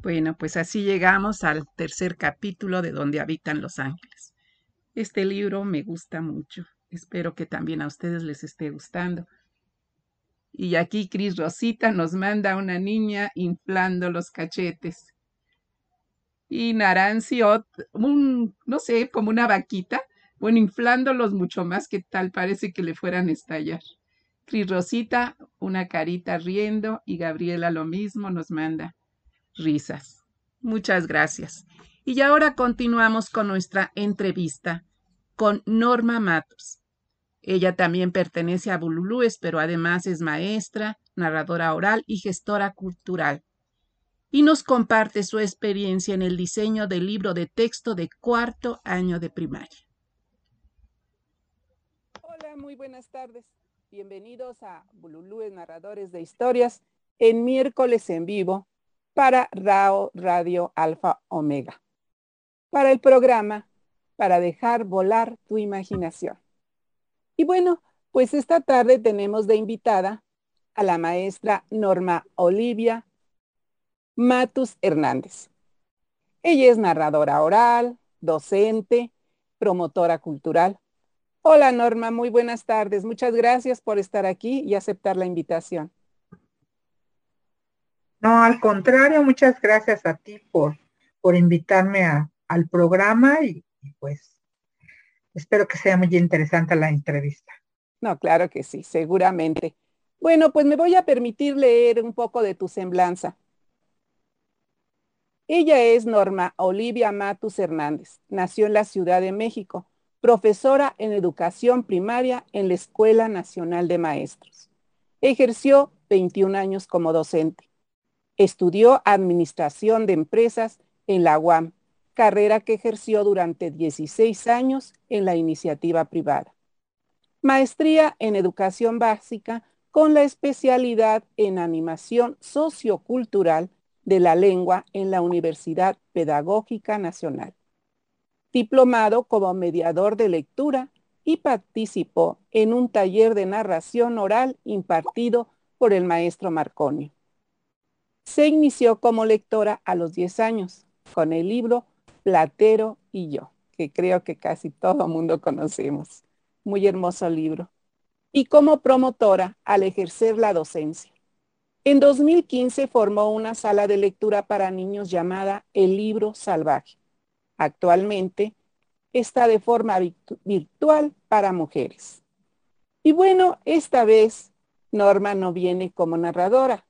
Bueno, 0.01 0.37
pues 0.37 0.55
así 0.55 0.83
llegamos 0.83 1.43
al 1.43 1.67
tercer 1.75 2.15
capítulo 2.17 2.81
de 2.81 2.91
Donde 2.91 3.19
habitan 3.19 3.61
los 3.61 3.79
ángeles. 3.79 4.35
Este 4.93 5.25
libro 5.25 5.65
me 5.65 5.81
gusta 5.81 6.21
mucho. 6.21 6.65
Espero 6.89 7.33
que 7.33 7.45
también 7.45 7.81
a 7.81 7.87
ustedes 7.87 8.23
les 8.23 8.43
esté 8.43 8.69
gustando. 8.69 9.27
Y 10.57 10.75
aquí 10.75 11.09
Cris 11.09 11.35
Rosita 11.35 11.91
nos 11.91 12.13
manda 12.13 12.55
una 12.55 12.79
niña 12.79 13.29
inflando 13.35 14.09
los 14.09 14.31
cachetes. 14.31 15.13
Y 16.47 16.73
Naranci, 16.73 17.41
un, 17.91 18.55
no 18.65 18.79
sé, 18.79 19.09
como 19.09 19.31
una 19.31 19.47
vaquita, 19.47 20.01
bueno, 20.37 20.57
inflándolos 20.57 21.33
mucho 21.33 21.65
más 21.65 21.89
que 21.89 22.01
tal 22.01 22.31
parece 22.31 22.71
que 22.71 22.83
le 22.83 22.95
fueran 22.95 23.27
a 23.27 23.33
estallar. 23.33 23.81
Cris 24.45 24.69
Rosita, 24.69 25.35
una 25.59 25.87
carita 25.87 26.37
riendo 26.37 27.01
y 27.05 27.17
Gabriela 27.17 27.69
lo 27.69 27.83
mismo 27.83 28.29
nos 28.29 28.49
manda 28.49 28.95
risas. 29.55 30.23
Muchas 30.61 31.07
gracias. 31.07 31.65
Y 32.05 32.21
ahora 32.21 32.55
continuamos 32.55 33.29
con 33.29 33.47
nuestra 33.47 33.91
entrevista 33.95 34.85
con 35.35 35.63
Norma 35.65 36.19
Matos. 36.19 36.79
Ella 37.47 37.75
también 37.75 38.11
pertenece 38.11 38.71
a 38.71 38.79
Bululúes, 38.79 39.37
pero 39.37 39.59
además 39.59 40.07
es 40.07 40.19
maestra, 40.19 40.97
narradora 41.15 41.75
oral 41.75 42.03
y 42.07 42.17
gestora 42.17 42.73
cultural. 42.73 43.43
Y 44.31 44.41
nos 44.41 44.63
comparte 44.63 45.21
su 45.21 45.37
experiencia 45.37 46.15
en 46.15 46.23
el 46.23 46.37
diseño 46.37 46.87
del 46.87 47.05
libro 47.05 47.35
de 47.35 47.45
texto 47.45 47.93
de 47.93 48.09
cuarto 48.19 48.81
año 48.83 49.19
de 49.19 49.29
primaria. 49.29 49.77
Hola, 52.23 52.55
muy 52.57 52.73
buenas 52.73 53.09
tardes. 53.09 53.45
Bienvenidos 53.91 54.63
a 54.63 54.83
Bululúes 54.93 55.53
Narradores 55.53 56.11
de 56.11 56.21
Historias 56.21 56.81
en 57.19 57.45
miércoles 57.45 58.09
en 58.09 58.25
vivo 58.25 58.67
para 59.13 59.49
RAO 59.51 60.09
Radio 60.15 60.73
Alfa 60.75 61.21
Omega. 61.27 61.79
Para 62.71 62.91
el 62.91 62.99
programa, 62.99 63.69
para 64.15 64.39
dejar 64.39 64.83
volar 64.83 65.37
tu 65.47 65.59
imaginación. 65.59 66.39
Y 67.37 67.43
bueno, 67.43 67.81
pues 68.11 68.33
esta 68.33 68.61
tarde 68.61 68.97
tenemos 68.97 69.45
de 69.47 69.55
invitada 69.55 70.23
a 70.73 70.83
la 70.83 70.97
maestra 70.97 71.65
Norma 71.69 72.25
Olivia 72.35 73.05
Matus 74.15 74.77
Hernández. 74.81 75.49
Ella 76.43 76.71
es 76.71 76.77
narradora 76.77 77.41
oral, 77.41 77.97
docente, 78.21 79.11
promotora 79.57 80.19
cultural. 80.19 80.79
Hola 81.41 81.71
Norma, 81.71 82.11
muy 82.11 82.29
buenas 82.29 82.65
tardes. 82.65 83.03
Muchas 83.03 83.35
gracias 83.35 83.81
por 83.81 83.99
estar 83.99 84.25
aquí 84.25 84.61
y 84.61 84.75
aceptar 84.75 85.17
la 85.17 85.25
invitación. 85.25 85.91
No, 88.21 88.41
al 88.41 88.59
contrario, 88.59 89.21
muchas 89.23 89.59
gracias 89.61 90.05
a 90.05 90.15
ti 90.15 90.39
por, 90.51 90.77
por 91.19 91.35
invitarme 91.35 92.05
al 92.47 92.67
programa 92.69 93.43
y, 93.43 93.63
y 93.81 93.91
pues 93.99 94.34
espero 95.35 95.67
que 95.67 95.77
sea 95.77 95.97
muy 95.97 96.15
interesante 96.15 96.75
la 96.75 96.89
entrevista. 96.89 97.53
No, 98.01 98.17
claro 98.17 98.49
que 98.49 98.63
sí, 98.63 98.83
seguramente. 98.83 99.75
Bueno, 100.19 100.51
pues 100.51 100.65
me 100.65 100.75
voy 100.75 100.95
a 100.95 101.05
permitir 101.05 101.55
leer 101.55 102.03
un 102.03 102.13
poco 102.13 102.41
de 102.41 102.55
tu 102.55 102.67
semblanza. 102.67 103.37
Ella 105.47 105.79
es 105.81 106.05
Norma 106.07 106.55
Olivia 106.57 107.11
Matus 107.11 107.59
Hernández. 107.59 108.19
Nació 108.29 108.65
en 108.65 108.73
la 108.73 108.83
Ciudad 108.83 109.21
de 109.21 109.31
México, 109.31 109.85
profesora 110.19 110.95
en 110.97 111.11
educación 111.11 111.83
primaria 111.83 112.45
en 112.51 112.67
la 112.67 112.73
Escuela 112.73 113.27
Nacional 113.27 113.87
de 113.87 113.99
Maestros. 113.99 114.71
Ejerció 115.21 115.91
21 116.09 116.57
años 116.57 116.87
como 116.87 117.13
docente. 117.13 117.69
Estudió 118.37 119.01
Administración 119.05 120.07
de 120.07 120.13
Empresas 120.13 120.79
en 121.05 121.23
la 121.23 121.37
UAM, 121.37 121.73
carrera 122.15 122.61
que 122.61 122.73
ejerció 122.73 123.23
durante 123.23 123.69
16 123.69 124.47
años 124.47 124.93
en 125.09 125.25
la 125.25 125.35
iniciativa 125.35 126.05
privada. 126.05 126.55
Maestría 127.43 128.15
en 128.17 128.35
Educación 128.35 128.97
Básica 128.97 129.61
con 129.91 130.15
la 130.15 130.23
especialidad 130.23 131.23
en 131.37 131.59
Animación 131.59 132.37
Sociocultural 132.39 133.69
de 134.03 134.19
la 134.19 134.35
Lengua 134.35 134.85
en 134.93 135.11
la 135.11 135.21
Universidad 135.21 135.97
Pedagógica 136.11 136.97
Nacional. 136.97 137.53
Diplomado 138.51 139.25
como 139.25 139.53
mediador 139.53 140.17
de 140.17 140.29
lectura 140.29 140.89
y 141.23 141.37
participó 141.37 142.39
en 142.51 142.73
un 142.73 142.89
taller 142.89 143.35
de 143.35 143.45
narración 143.45 144.17
oral 144.17 144.57
impartido 144.63 145.49
por 145.77 145.93
el 145.93 146.03
maestro 146.03 146.51
Marconio. 146.51 147.11
Se 148.25 148.47
inició 148.47 148.99
como 148.99 149.25
lectora 149.25 149.81
a 149.85 149.95
los 149.95 150.13
10 150.13 150.39
años 150.39 150.85
con 151.13 151.33
el 151.33 151.47
libro 151.47 151.85
Platero 152.25 152.97
y 153.11 153.29
yo, 153.29 153.51
que 153.77 153.91
creo 153.91 154.23
que 154.23 154.35
casi 154.35 154.71
todo 154.71 155.07
mundo 155.07 155.41
conocemos. 155.41 156.23
Muy 156.63 156.87
hermoso 156.87 157.29
libro. 157.29 157.69
Y 158.31 158.45
como 158.45 158.81
promotora 158.81 159.59
al 159.63 159.83
ejercer 159.83 160.35
la 160.39 160.51
docencia. 160.51 161.11
En 161.83 161.99
2015 161.99 162.87
formó 162.87 163.31
una 163.31 163.53
sala 163.53 163.85
de 163.85 163.97
lectura 163.97 164.47
para 164.47 164.71
niños 164.71 165.11
llamada 165.11 165.67
El 165.75 165.97
Libro 165.97 166.33
Salvaje. 166.33 166.97
Actualmente 167.57 168.55
está 169.13 169.47
de 169.47 169.59
forma 169.59 169.99
virtual 170.45 171.13
para 171.27 171.53
mujeres. 171.53 172.23
Y 173.03 173.11
bueno, 173.11 173.59
esta 173.65 174.03
vez 174.03 174.51
Norma 174.91 175.35
no 175.35 175.53
viene 175.53 175.91
como 175.91 176.17
narradora, 176.17 176.87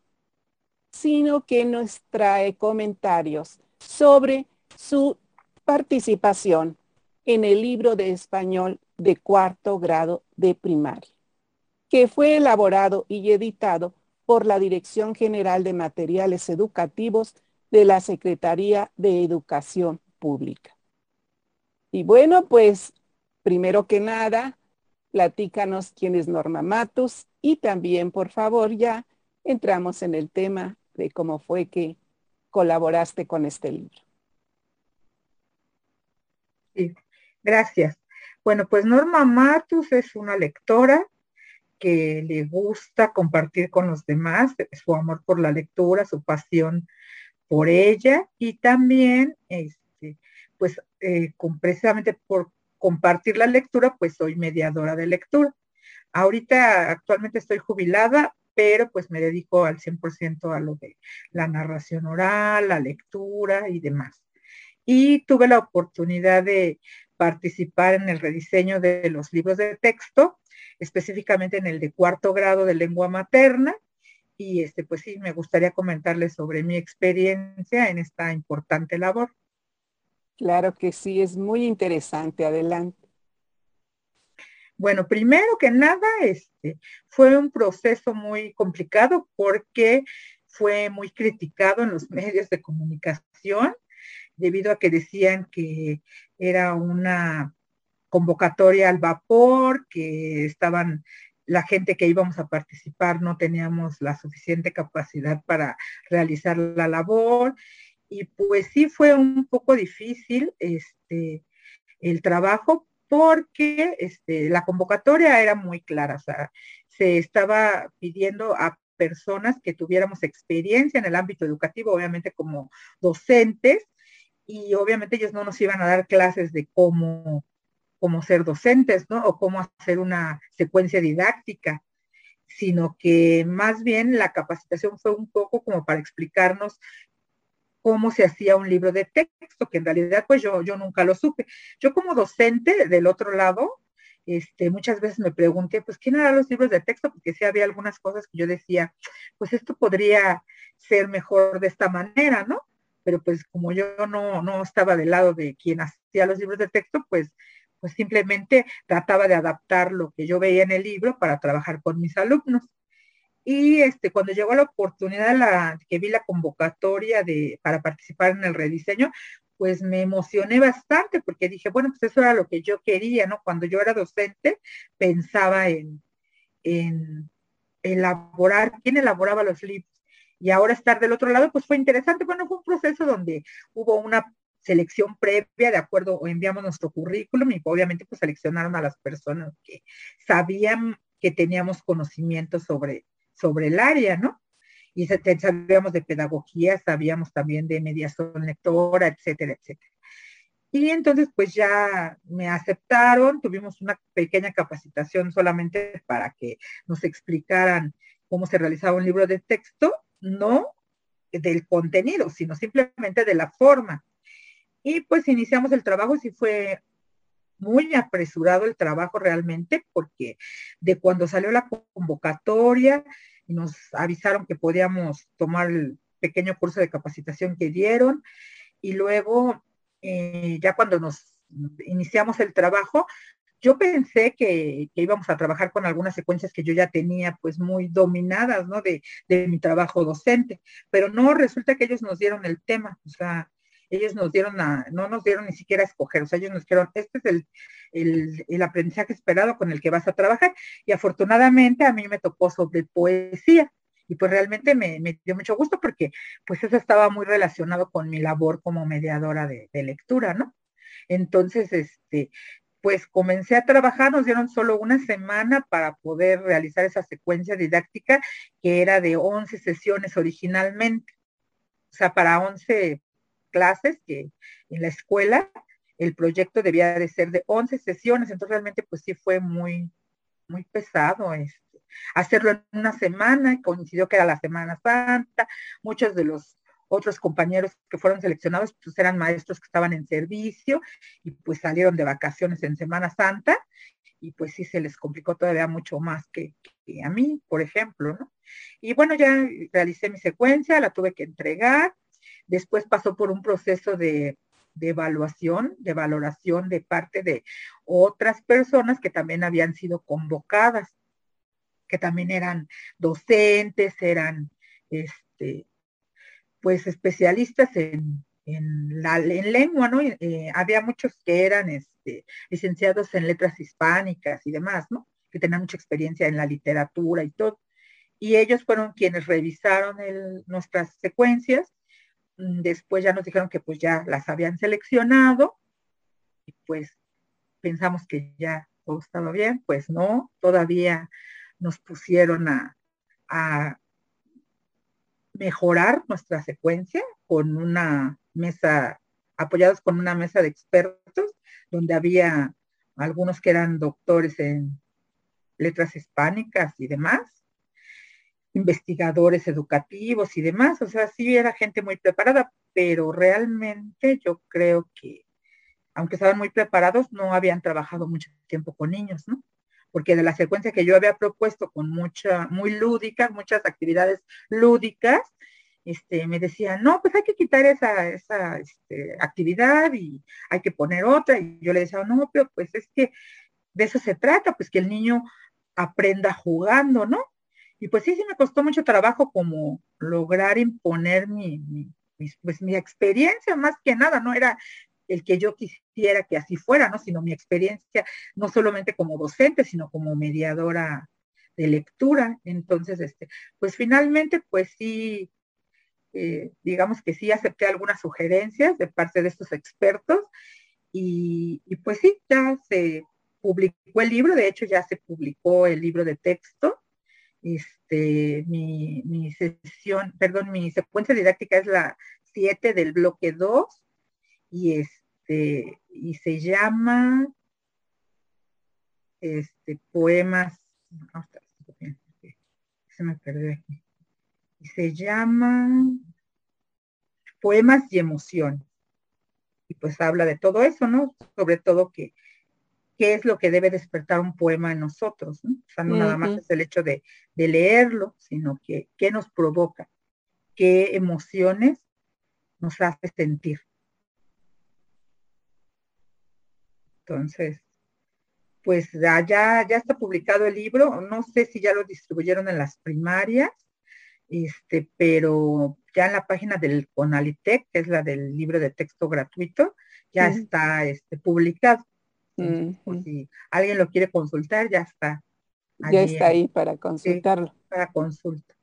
sino 0.94 1.45
que 1.45 1.66
nos 1.66 1.99
trae 2.10 2.56
comentarios 2.56 3.60
sobre 3.80 4.48
su 4.78 5.18
participación 5.66 6.78
en 7.26 7.44
el 7.44 7.62
libro 7.62 7.96
de 7.96 8.12
español 8.12 8.80
de 8.98 9.18
cuarto 9.18 9.80
grado 9.80 10.24
de 10.36 10.56
primaria, 10.56 11.12
que 11.90 12.08
fue 12.08 12.38
elaborado 12.38 13.06
y 13.10 13.32
editado 13.32 13.94
por 14.26 14.46
la 14.46 14.60
Dirección 14.60 15.16
General 15.16 15.64
de 15.64 15.74
Materiales 15.74 16.50
Educativos 16.50 17.36
de 17.72 17.86
la 17.86 18.00
Secretaría 18.00 18.92
de 18.96 19.24
Educación 19.24 20.00
Pública. 20.20 20.78
Y 21.92 22.04
bueno, 22.04 22.48
pues 22.48 22.94
primero 23.44 23.88
que 23.88 24.00
nada, 24.00 24.58
platícanos 25.12 25.92
quién 25.94 26.16
es 26.16 26.28
Norma 26.28 26.62
Matus 26.62 27.28
y 27.42 27.58
también, 27.58 28.12
por 28.12 28.30
favor, 28.30 28.72
ya 28.72 29.06
entramos 29.44 30.02
en 30.02 30.16
el 30.16 30.30
tema 30.30 30.78
de 30.94 31.12
cómo 31.12 31.40
fue 31.40 31.68
que 31.68 31.98
colaboraste 32.50 33.28
con 33.28 33.46
este 33.46 33.72
libro. 33.72 34.05
Gracias. 37.43 37.97
Bueno, 38.43 38.68
pues 38.68 38.85
Norma 38.85 39.26
Matus 39.26 39.91
es 39.91 40.15
una 40.15 40.38
lectora 40.38 41.06
que 41.80 42.23
le 42.26 42.45
gusta 42.45 43.11
compartir 43.11 43.69
con 43.69 43.88
los 43.88 44.06
demás 44.06 44.53
su 44.72 44.95
amor 44.95 45.23
por 45.26 45.39
la 45.39 45.52
lectura, 45.52 46.06
su 46.06 46.23
pasión 46.23 46.88
por 47.47 47.69
ella 47.69 48.27
y 48.38 48.57
también, 48.57 49.35
este, 49.49 50.18
pues, 50.57 50.81
eh, 51.02 51.34
precisamente 51.61 52.18
por 52.27 52.52
compartir 52.77 53.38
la 53.38 53.47
lectura, 53.47 53.95
pues 53.97 54.15
soy 54.15 54.35
mediadora 54.35 54.95
de 54.95 55.07
lectura. 55.07 55.53
Ahorita 56.14 56.91
actualmente 56.91 57.39
estoy 57.39 57.57
jubilada, 57.57 58.35
pero 58.53 58.89
pues 58.89 59.11
me 59.11 59.19
dedico 59.19 59.65
al 59.65 59.80
100% 59.80 60.53
a 60.53 60.60
lo 60.60 60.76
de 60.76 60.97
la 61.31 61.47
narración 61.47 62.06
oral, 62.06 62.69
la 62.69 62.80
lectura 62.80 63.69
y 63.69 63.80
demás. 63.80 64.23
Y 64.86 65.26
tuve 65.26 65.48
la 65.48 65.60
oportunidad 65.60 66.44
de 66.44 66.80
participar 67.18 67.95
en 67.95 68.10
el 68.10 68.20
rediseño 68.20 68.80
de 68.80 69.10
los 69.10 69.34
libros 69.34 69.57
de 69.57 69.78
texto, 69.78 70.40
específicamente 70.80 71.57
en 71.57 71.68
el 71.68 71.80
de 71.80 71.91
cuarto 71.91 72.34
grado 72.34 72.66
de 72.66 72.76
lengua 72.76 73.07
materna. 73.07 73.76
Y 74.38 74.62
este, 74.62 74.84
pues 74.84 75.02
sí, 75.02 75.18
me 75.20 75.32
gustaría 75.32 75.72
comentarles 75.72 76.34
sobre 76.34 76.64
mi 76.64 76.76
experiencia 76.76 77.90
en 77.90 77.98
esta 77.98 78.34
importante 78.34 78.98
labor. 78.98 79.34
Claro 80.38 80.76
que 80.76 80.91
sí, 80.91 81.22
es 81.22 81.38
muy 81.38 81.66
interesante. 81.66 82.45
Adelante. 82.45 83.06
Bueno, 84.78 85.07
primero 85.07 85.57
que 85.57 85.72
nada, 85.72 86.07
este 86.22 86.78
fue 87.07 87.38
un 87.38 87.49
proceso 87.49 88.14
muy 88.14 88.53
complicado 88.53 89.30
porque 89.38 90.03
fue 90.48 90.90
muy 90.90 91.12
criticado 91.12 91.84
en 91.84 91.91
los 91.91 92.10
medios 92.12 92.49
de 92.49 92.62
comunicación 92.62 93.74
debido 94.36 94.72
a 94.72 94.80
que 94.80 94.90
decían 94.90 95.48
que 95.52 96.02
era 96.38 96.74
una 96.74 97.56
convocatoria 98.10 98.90
al 98.90 98.99
vapor, 98.99 99.88
que 99.90 100.45
estaban 100.45 101.03
la 101.48 101.64
gente 101.64 101.95
que 101.95 102.07
íbamos 102.07 102.40
a 102.40 102.48
participar 102.48 103.22
no 103.22 103.38
teníamos 103.38 104.02
la 104.02 104.18
suficiente 104.18 104.74
capacidad 104.74 105.44
para 105.45 105.78
realizar 106.10 106.57
la 106.57 106.88
labor. 106.88 107.56
Y 108.10 108.26
pues 108.26 108.68
sí 108.74 108.90
fue 108.90 109.14
un 109.14 109.45
poco 109.48 109.76
difícil 109.76 110.53
este 110.60 111.44
el 111.99 112.22
trabajo 112.22 112.88
porque 113.07 113.95
este, 113.99 114.49
la 114.49 114.64
convocatoria 114.64 115.41
era 115.41 115.56
muy 115.56 115.82
clara, 115.82 116.16
o 116.16 116.20
sea, 116.20 116.52
se 116.88 117.18
estaba 117.18 117.91
pidiendo 117.99 118.56
a 118.56 118.80
personas 118.98 119.57
que 119.64 119.74
tuviéramos 119.74 120.24
experiencia 120.24 120.99
en 120.99 121.06
el 121.06 121.16
ámbito 121.16 121.45
educativo, 121.45 121.94
obviamente 121.94 122.32
como 122.32 122.72
docentes, 123.02 123.86
y 124.45 124.73
obviamente 124.76 125.15
ellos 125.15 125.34
no 125.34 125.43
nos 125.43 125.59
iban 125.61 125.81
a 125.81 125.88
dar 125.88 126.07
clases 126.07 126.53
de 126.53 126.67
cómo, 126.73 127.45
cómo 127.99 128.22
ser 128.22 128.43
docentes, 128.43 129.09
¿no? 129.09 129.23
O 129.23 129.38
cómo 129.38 129.59
hacer 129.59 129.99
una 129.99 130.39
secuencia 130.51 131.01
didáctica, 131.01 131.84
sino 132.47 132.95
que 132.99 133.45
más 133.45 133.84
bien 133.84 134.17
la 134.17 134.31
capacitación 134.34 134.97
fue 134.99 135.13
un 135.15 135.30
poco 135.30 135.63
como 135.63 135.84
para 135.85 135.99
explicarnos 135.99 136.80
cómo 137.81 138.11
se 138.11 138.26
hacía 138.26 138.55
un 138.55 138.69
libro 138.69 138.91
de 138.91 139.05
texto, 139.05 139.69
que 139.69 139.77
en 139.77 139.85
realidad 139.85 140.26
pues 140.27 140.41
yo, 140.41 140.61
yo 140.61 140.77
nunca 140.77 141.03
lo 141.03 141.15
supe. 141.15 141.45
Yo 141.80 141.93
como 141.93 142.15
docente 142.15 142.88
del 142.88 143.07
otro 143.07 143.31
lado, 143.35 143.80
este, 144.26 144.72
muchas 144.72 144.99
veces 145.01 145.19
me 145.19 145.31
pregunté, 145.31 145.81
pues, 145.81 145.99
¿quién 145.99 146.15
hará 146.15 146.31
los 146.31 146.49
libros 146.49 146.69
de 146.72 146.81
texto? 146.81 147.11
Porque 147.11 147.34
sí 147.34 147.45
había 147.45 147.63
algunas 147.63 147.99
cosas 147.99 148.26
que 148.27 148.39
yo 148.39 148.47
decía, 148.47 148.93
pues 149.38 149.53
esto 149.53 149.76
podría 149.76 150.43
ser 150.77 151.07
mejor 151.07 151.59
de 151.59 151.67
esta 151.67 151.89
manera, 151.89 152.43
¿no? 152.43 152.61
Pero 153.06 153.23
pues 153.23 153.45
como 153.45 153.72
yo 153.72 153.86
no, 154.07 154.41
no 154.41 154.64
estaba 154.64 154.98
del 154.98 155.11
lado 155.11 155.34
de 155.34 155.56
quien 155.56 155.80
hacía 155.82 156.26
los 156.26 156.40
libros 156.40 156.57
de 156.60 156.68
texto, 156.68 157.06
pues, 157.10 157.30
pues 157.80 157.94
simplemente 157.94 158.65
trataba 158.88 159.27
de 159.27 159.36
adaptar 159.36 159.91
lo 159.91 160.11
que 160.18 160.27
yo 160.27 160.40
veía 160.40 160.64
en 160.64 160.72
el 160.72 160.84
libro 160.84 161.18
para 161.19 161.40
trabajar 161.40 161.82
con 161.84 162.02
mis 162.02 162.18
alumnos. 162.18 162.64
Y 163.45 163.82
este, 163.82 164.11
cuando 164.11 164.34
llegó 164.34 164.56
la 164.56 164.64
oportunidad, 164.64 165.38
la, 165.38 165.80
que 165.88 165.99
vi 165.99 166.10
la 166.10 166.23
convocatoria 166.26 167.23
de, 167.23 167.60
para 167.61 167.82
participar 167.82 168.32
en 168.32 168.44
el 168.44 168.56
rediseño, 168.56 169.11
pues 169.57 169.84
me 169.84 170.02
emocioné 170.02 170.60
bastante 170.60 171.22
porque 171.22 171.48
dije, 171.48 171.69
bueno, 171.69 171.90
pues 171.90 172.11
eso 172.11 172.22
era 172.22 172.34
lo 172.34 172.48
que 172.48 172.61
yo 172.64 172.82
quería, 172.84 173.27
¿no? 173.27 173.40
Cuando 173.44 173.68
yo 173.68 173.80
era 173.80 173.94
docente, 173.94 174.60
pensaba 174.98 175.69
en, 175.69 176.02
en 176.64 177.30
elaborar, 177.84 178.73
quién 178.84 178.98
elaboraba 178.98 179.44
los 179.44 179.61
libros. 179.64 179.94
Y 180.45 180.51
ahora 180.51 180.73
estar 180.73 180.99
del 180.99 181.11
otro 181.11 181.27
lado, 181.31 181.51
pues 181.51 181.65
fue 181.65 181.76
interesante. 181.76 182.23
Bueno, 182.23 182.47
fue 182.47 182.57
un 182.57 182.63
proceso 182.63 183.03
donde 183.03 183.43
hubo 183.73 183.99
una 183.99 184.31
selección 184.59 185.17
previa, 185.17 185.72
de 185.72 185.77
acuerdo, 185.77 186.19
o 186.19 186.27
enviamos 186.27 186.61
nuestro 186.61 186.91
currículum 186.91 187.51
y 187.51 187.61
obviamente 187.63 188.05
pues 188.05 188.19
seleccionaron 188.19 188.76
a 188.76 188.81
las 188.84 188.95
personas 188.99 189.55
que 189.63 189.81
sabían 190.27 190.97
que 191.19 191.31
teníamos 191.31 191.81
conocimiento 191.81 192.59
sobre, 192.59 193.07
sobre 193.34 193.69
el 193.69 193.80
área, 193.80 194.17
¿no? 194.17 194.39
y 194.93 195.07
sabíamos 195.07 195.91
de 195.93 196.03
pedagogía, 196.03 196.77
sabíamos 196.77 197.34
también 197.34 197.67
de 197.67 197.81
mediación 197.81 198.45
lectora, 198.45 199.07
etcétera, 199.07 199.53
etcétera. 199.53 199.91
Y 200.72 200.91
entonces 200.91 201.27
pues 201.35 201.55
ya 201.55 202.19
me 202.23 202.49
aceptaron, 202.49 203.41
tuvimos 203.41 203.81
una 203.81 203.99
pequeña 204.13 204.53
capacitación 204.53 205.31
solamente 205.31 206.03
para 206.05 206.35
que 206.38 206.59
nos 206.85 207.03
explicaran 207.03 207.95
cómo 208.30 208.45
se 208.45 208.59
realizaba 208.59 208.97
un 208.97 209.05
libro 209.05 209.26
de 209.26 209.39
texto, 209.39 209.91
no 210.22 210.68
del 211.32 211.68
contenido, 211.68 212.30
sino 212.30 212.56
simplemente 212.56 213.26
de 213.26 213.36
la 213.36 213.52
forma. 213.52 214.06
Y 214.84 215.02
pues 215.02 215.28
iniciamos 215.28 215.72
el 215.72 215.84
trabajo, 215.84 216.18
sí 216.18 216.32
fue 216.32 216.82
muy 217.58 217.96
apresurado 217.96 218.66
el 218.66 218.76
trabajo 218.76 219.20
realmente, 219.20 219.86
porque 219.94 220.38
de 220.80 221.00
cuando 221.00 221.28
salió 221.28 221.52
la 221.52 221.68
convocatoria, 221.94 223.04
nos 223.48 223.76
avisaron 223.94 224.46
que 224.46 224.56
podíamos 224.56 225.28
tomar 225.38 225.70
el 225.70 225.98
pequeño 226.20 226.58
curso 226.58 226.80
de 226.80 226.90
capacitación 226.90 227.56
que 227.56 227.70
dieron 227.70 228.24
y 228.82 228.94
luego 228.94 229.64
eh, 230.02 230.60
ya 230.62 230.76
cuando 230.76 231.00
nos 231.00 231.40
iniciamos 231.86 232.40
el 232.40 232.54
trabajo, 232.54 233.08
yo 233.66 233.80
pensé 233.80 234.36
que, 234.38 234.90
íbamos 234.94 235.28
a 235.28 235.38
trabajar 235.38 235.72
con 235.72 235.88
algunas 235.88 236.14
secuencias 236.14 236.54
que 236.54 236.64
yo 236.64 236.72
ya 236.74 236.92
tenía 236.92 237.38
pues 237.42 237.60
muy 237.60 237.88
dominadas, 237.88 238.68
¿no? 238.68 238.82
De, 238.84 239.02
de 239.28 239.48
mi 239.48 239.60
trabajo 239.60 240.06
docente, 240.06 240.62
pero 240.92 241.10
no, 241.10 241.34
resulta 241.34 241.74
que 241.76 241.86
ellos 241.86 242.04
nos 242.04 242.20
dieron 242.20 242.46
el 242.46 242.62
tema, 242.62 243.00
o 243.04 243.10
sea, 243.10 243.50
ellos 243.90 244.14
nos 244.14 244.32
dieron 244.32 244.62
a, 244.62 244.86
no 244.92 245.10
nos 245.10 245.24
dieron 245.24 245.46
ni 245.46 245.54
siquiera 245.54 245.82
a 245.82 245.88
escoger, 245.88 246.22
o 246.22 246.28
sea, 246.28 246.38
ellos 246.38 246.52
nos 246.52 246.62
dijeron, 246.62 246.90
este 246.94 247.18
es 247.18 247.26
el, 247.26 247.48
el, 248.48 248.62
aprendizaje 248.62 249.14
esperado 249.14 249.58
con 249.58 249.72
el 249.72 249.82
que 249.82 249.90
vas 249.90 250.08
a 250.08 250.14
trabajar. 250.14 250.54
Y 250.86 250.92
afortunadamente 250.92 251.86
a 251.86 251.94
mí 251.94 252.08
me 252.08 252.20
tocó 252.20 252.50
sobre 252.50 252.84
poesía. 252.84 253.72
Y 254.08 254.16
pues 254.16 254.32
realmente 254.32 254.76
me, 254.76 255.00
dio 255.24 255.36
mucho 255.36 255.56
gusto 255.56 255.80
porque 255.82 256.12
pues 256.46 256.64
eso 256.64 256.78
estaba 256.78 257.10
muy 257.10 257.26
relacionado 257.26 257.90
con 257.90 258.10
mi 258.10 258.20
labor 258.20 258.62
como 258.62 258.86
mediadora 258.86 259.48
de 259.48 259.84
lectura, 259.84 260.34
¿no? 260.34 260.54
Entonces, 261.08 261.72
este, 261.74 262.32
pues 262.86 263.07
comencé 263.07 263.56
a 263.56 263.66
trabajar, 263.66 264.12
nos 264.12 264.26
dieron 264.26 264.48
solo 264.48 264.78
una 264.78 264.99
semana 264.99 265.66
para 265.70 265.95
poder 265.95 266.44
realizar 266.44 266.86
esa 266.86 267.02
secuencia 267.02 267.56
didáctica 267.56 268.22
que 268.62 268.84
era 268.84 269.02
de 269.02 269.16
11 269.16 269.57
sesiones 269.57 270.16
originalmente. 270.18 271.12
O 271.91 271.95
sea, 271.95 272.14
para 272.14 272.38
11 272.38 273.02
clases 273.49 273.98
que 274.06 274.30
en 274.70 274.82
la 274.84 274.90
escuela 274.90 275.49
el 275.98 276.14
proyecto 276.14 276.62
debía 276.62 276.94
de 276.99 277.07
ser 277.07 277.32
de 277.32 277.44
11 277.48 277.80
sesiones, 277.80 278.30
entonces 278.30 278.52
realmente 278.52 278.84
pues 278.84 279.02
sí 279.02 279.16
fue 279.16 279.40
muy, 279.40 279.91
muy 280.48 280.64
pesado 280.66 281.34
este, 281.34 281.82
hacerlo 282.14 282.52
en 282.52 282.64
una 282.72 282.91
semana, 282.91 283.64
coincidió 283.64 284.07
que 284.07 284.18
era 284.18 284.26
la 284.26 284.40
Semana 284.40 284.80
Santa, 284.84 285.48
muchos 285.82 286.14
de 286.14 286.26
los 286.26 286.60
otros 286.95 287.19
compañeros 287.19 287.72
que 287.89 287.97
fueron 287.97 288.22
seleccionados 288.22 288.76
pues 288.84 288.97
eran 288.97 289.17
maestros 289.17 289.59
que 289.59 289.65
estaban 289.65 289.93
en 289.93 290.07
servicio 290.07 290.81
y 291.23 291.31
pues 291.31 291.59
salieron 291.59 291.95
de 291.95 292.03
vacaciones 292.03 292.63
en 292.63 292.76
Semana 292.76 293.09
Santa 293.09 293.57
y 294.19 294.31
pues 294.31 294.53
sí 294.53 294.65
se 294.65 294.81
les 294.81 294.97
complicó 294.97 295.35
todavía 295.35 295.67
mucho 295.67 295.99
más 295.99 296.26
que, 296.31 296.55
a 297.03 297.09
mí, 297.09 297.41
por 297.47 297.61
ejemplo. 297.61 298.17
Y 298.81 298.93
bueno, 298.93 299.13
ya 299.13 299.47
realicé 299.72 300.09
mi 300.09 300.17
secuencia, 300.17 300.80
la 300.80 300.89
tuve 300.89 301.13
que 301.13 301.23
entregar, 301.23 301.93
Después 302.47 302.85
pasó 302.85 303.15
por 303.15 303.31
un 303.31 303.41
proceso 303.41 303.97
de, 303.97 304.38
evaluación, 304.80 305.76
de 305.80 305.93
valoración 305.93 306.69
de 306.69 306.81
parte 306.81 307.23
de 307.23 307.43
otras 307.85 308.41
personas 308.41 308.99
que 308.99 309.09
también 309.09 309.43
habían 309.43 309.73
sido 309.73 310.01
convocadas, 310.01 310.95
que 311.88 311.97
también 311.97 312.31
eran 312.31 312.67
docentes, 312.97 313.95
eran 314.01 314.51
este, 314.89 315.65
pues 316.66 316.88
especialistas 316.88 317.70
en, 317.76 318.26
la 318.46 319.18
en 319.18 319.52
lengua, 319.52 319.88
¿no? 319.90 320.02
Eh, 320.02 320.52
había 320.56 320.82
muchos 320.82 321.16
que 321.24 321.46
eran 321.46 321.70
este, 321.70 322.26
licenciados 322.50 323.14
en 323.14 323.28
letras 323.28 323.60
hispánicas 323.60 324.42
y 324.46 324.52
demás, 324.52 324.88
¿no? 324.90 325.08
Que 325.30 325.38
tenían 325.38 325.62
mucha 325.62 325.78
experiencia 325.78 326.28
en 326.28 326.38
la 326.38 326.48
literatura 326.48 327.24
y 327.24 327.30
todo. 327.30 327.60
Y 328.18 328.38
ellos 328.38 328.64
fueron 328.64 328.94
quienes 328.94 329.28
revisaron 329.28 329.98
nuestras 330.48 330.98
secuencias 331.00 331.76
Mm, 332.38 332.62
después 332.62 333.04
ya 333.04 333.14
nos 333.14 333.26
dijeron 333.26 333.50
que 333.50 333.60
pues 333.60 333.80
ya 333.80 334.04
las 334.08 334.28
habían 334.30 334.58
seleccionado 334.58 335.58
y 336.46 336.54
pues 336.66 336.98
pensamos 337.62 338.06
que 338.08 338.36
ya 338.38 338.70
todo 338.86 339.00
estaba 339.00 339.32
bien, 339.32 339.64
pues 339.66 339.90
no, 339.90 340.32
todavía 340.42 341.10
nos 341.60 341.80
pusieron 341.80 342.48
a 342.48 343.80
mejorar 345.38 346.03
nuestra 346.07 346.41
secuencia 346.41 347.03
con 347.28 347.57
una 347.57 348.18
mesa, 348.34 348.99
apoyados 349.38 349.82
con 349.82 349.99
una 349.99 350.16
mesa 350.16 350.41
de 350.41 350.48
expertos, 350.48 351.32
donde 351.70 351.94
había 351.94 352.53
algunos 352.95 353.41
que 353.41 353.49
eran 353.49 353.80
doctores 353.80 354.40
en 354.40 354.82
letras 355.57 355.95
hispánicas 355.95 356.74
y 356.80 356.88
demás, 356.88 357.44
investigadores 358.53 359.48
educativos 359.48 360.38
y 360.38 360.41
demás, 360.41 360.82
o 360.82 360.88
sea, 360.88 361.07
sí 361.07 361.36
era 361.36 361.52
gente 361.52 361.82
muy 361.82 361.98
preparada, 361.98 362.53
pero 362.74 363.12
realmente 363.12 364.20
yo 364.24 364.41
creo 364.48 364.90
que, 364.99 365.26
aunque 365.94 366.16
estaban 366.16 366.38
muy 366.38 366.49
preparados, 366.49 367.12
no 367.12 367.34
habían 367.34 367.62
trabajado 367.62 368.07
mucho 368.07 368.32
tiempo 368.48 368.74
con 368.74 368.91
niños. 368.91 369.26
Porque 369.95 370.17
de 370.17 370.23
la 370.23 370.35
secuencia 370.35 370.73
que 370.73 370.84
yo 370.84 370.97
había 370.97 371.15
propuesto 371.15 371.72
con 371.72 371.89
mucha, 371.89 372.47
muy 372.47 372.72
lúdicas, 372.72 373.31
muchas 373.31 373.61
actividades 373.63 374.22
lúdicas, 374.49 375.22
este, 375.85 376.27
me 376.27 376.38
decían, 376.38 376.84
no, 376.84 377.01
pues 377.01 377.15
hay 377.15 377.23
que 377.23 377.34
quitar 377.34 377.65
esa, 377.65 378.09
esa 378.09 378.57
este, 378.57 379.15
actividad 379.22 379.93
y 379.93 380.22
hay 380.49 380.59
que 380.59 380.72
poner 380.73 381.05
otra. 381.05 381.39
Y 381.39 381.59
yo 381.61 381.72
le 381.72 381.80
decía, 381.80 382.03
no, 382.03 382.30
pero 382.34 382.51
pues 382.53 382.76
es 382.76 382.89
que 382.93 383.13
de 383.73 383.84
eso 383.85 383.97
se 383.97 384.15
trata, 384.15 384.51
pues 384.51 384.69
que 384.69 384.80
el 384.80 384.89
niño 384.89 385.23
aprenda 385.77 386.34
jugando, 386.34 387.05
¿no? 387.05 387.23
Y 387.80 387.88
pues 387.88 388.03
sí, 388.03 388.15
sí 388.15 388.23
me 388.27 388.35
costó 388.35 388.65
mucho 388.65 388.84
trabajo 388.84 389.31
como 389.31 389.81
lograr 389.97 390.57
imponer 390.57 391.30
mi, 391.30 391.63
pues, 392.41 392.61
mi 392.61 392.76
experiencia 392.76 393.55
más 393.55 393.76
que 393.81 393.95
nada, 393.95 394.19
no 394.19 394.34
era 394.34 394.57
el 395.07 395.23
que 395.23 395.38
yo 395.38 395.56
quisiera 395.56 396.23
que 396.23 396.38
así 396.38 396.56
fuera, 396.56 396.90
¿no? 396.90 396.98
Sino 396.98 397.22
mi 397.22 397.32
experiencia, 397.34 398.06
no 398.36 398.49
solamente 398.49 398.94
como 398.94 399.18
docente, 399.18 399.64
sino 399.64 399.90
como 399.90 400.15
mediadora 400.15 401.10
de 401.57 401.68
lectura. 401.68 402.40
Entonces, 402.44 402.99
este, 402.99 403.27
pues 403.60 403.76
finalmente, 403.76 404.41
pues 404.49 404.73
sí, 404.77 405.30
eh, 406.14 406.52
digamos 406.64 407.02
que 407.02 407.14
sí 407.14 407.32
acepté 407.32 407.65
algunas 407.68 408.02
sugerencias 408.02 408.77
de 408.77 408.88
parte 408.88 409.22
de 409.22 409.30
estos 409.30 409.52
expertos 409.52 410.19
y, 410.91 411.61
pues 411.84 411.99
sí, 411.99 412.22
ya 412.30 412.57
se 412.69 413.03
publicó 413.41 414.02
el 414.02 414.10
libro, 414.10 414.34
de 414.34 414.48
hecho 414.48 414.65
ya 414.65 414.82
se 414.84 414.98
publicó 414.98 415.68
el 415.68 415.82
libro 415.82 416.06
de 416.06 416.15
texto 416.15 416.80
este, 417.45 418.44
mi, 418.48 419.03
mi 419.06 419.32
sesión, 419.32 420.14
perdón, 420.18 420.52
mi 420.52 420.72
secuencia 420.72 421.14
didáctica 421.14 421.60
es 421.60 421.68
la 421.68 421.95
7 422.34 422.73
del 422.73 422.91
bloque 422.91 423.34
2 423.34 423.65
y 424.49 424.80
este, 424.80 425.80
y 425.89 426.13
se 426.15 426.39
llama 426.39 427.27
este, 429.22 429.80
poemas, 429.91 430.61
se 432.89 433.03
me 433.03 433.17
perdió 433.17 433.53
aquí, 433.53 433.84
y 434.59 434.67
se 434.67 434.93
llama 434.93 435.69
Poemas 437.41 437.91
y 437.91 437.99
Emoción. 437.99 438.65
Y 439.67 439.76
pues 439.76 439.99
habla 439.99 440.26
de 440.26 440.38
todo 440.38 440.63
eso, 440.63 440.88
¿no? 440.88 441.15
Sobre 441.35 441.57
todo 441.57 441.91
que 441.91 442.13
qué 442.97 443.13
es 443.13 443.26
lo 443.26 443.38
que 443.38 443.51
debe 443.51 443.69
despertar 443.69 444.19
un 444.19 444.35
poema 444.35 444.72
en 444.72 444.80
nosotros, 444.80 445.43
¿no? 445.43 445.51
O 445.51 445.69
sea, 445.73 445.84
no 445.84 445.97
nada 445.97 446.17
más 446.17 446.38
es 446.38 446.49
el 446.49 446.61
hecho 446.61 446.81
de, 446.81 447.03
de 447.35 447.47
leerlo, 447.47 448.15
sino 448.17 448.59
que 448.63 448.89
qué 448.97 449.11
nos 449.11 449.30
provoca, 449.30 449.89
qué 450.55 450.95
emociones 450.95 451.80
nos 452.59 452.80
hace 452.80 453.09
sentir. 453.09 453.59
Entonces, 457.07 457.61
pues 458.64 458.90
ya, 458.94 459.23
ya 459.27 459.77
está 459.77 459.98
publicado 459.98 460.48
el 460.48 460.56
libro, 460.56 460.99
no 461.02 461.22
sé 461.22 461.45
si 461.45 461.61
ya 461.61 461.73
lo 461.73 461.84
distribuyeron 461.84 462.49
en 462.49 462.57
las 462.57 462.77
primarias, 462.80 463.52
este, 464.27 464.90
pero 464.98 465.77
ya 465.95 466.07
en 466.07 466.14
la 466.14 466.26
página 466.26 466.57
del 466.57 466.90
Conalitec, 466.94 467.68
que 467.72 467.80
es 467.80 467.88
la 467.88 468.02
del 468.02 468.36
libro 468.36 468.60
de 468.60 468.72
texto 468.72 469.07
gratuito, 469.07 469.76
ya 470.11 470.27
está 470.27 470.86
este, 470.86 471.18
publicado. 471.18 471.86
si 472.36 473.30
alguien 473.52 473.77
lo 473.77 473.88
quiere 473.90 474.10
consultar, 474.10 474.69
ya 474.69 474.82
está. 474.82 475.22
Ya 475.91 476.02
está 476.02 476.27
ahí 476.27 476.48
para 476.48 476.77
consultarlo. 476.77 477.53
para 477.68 477.91
consulta. 477.91 478.56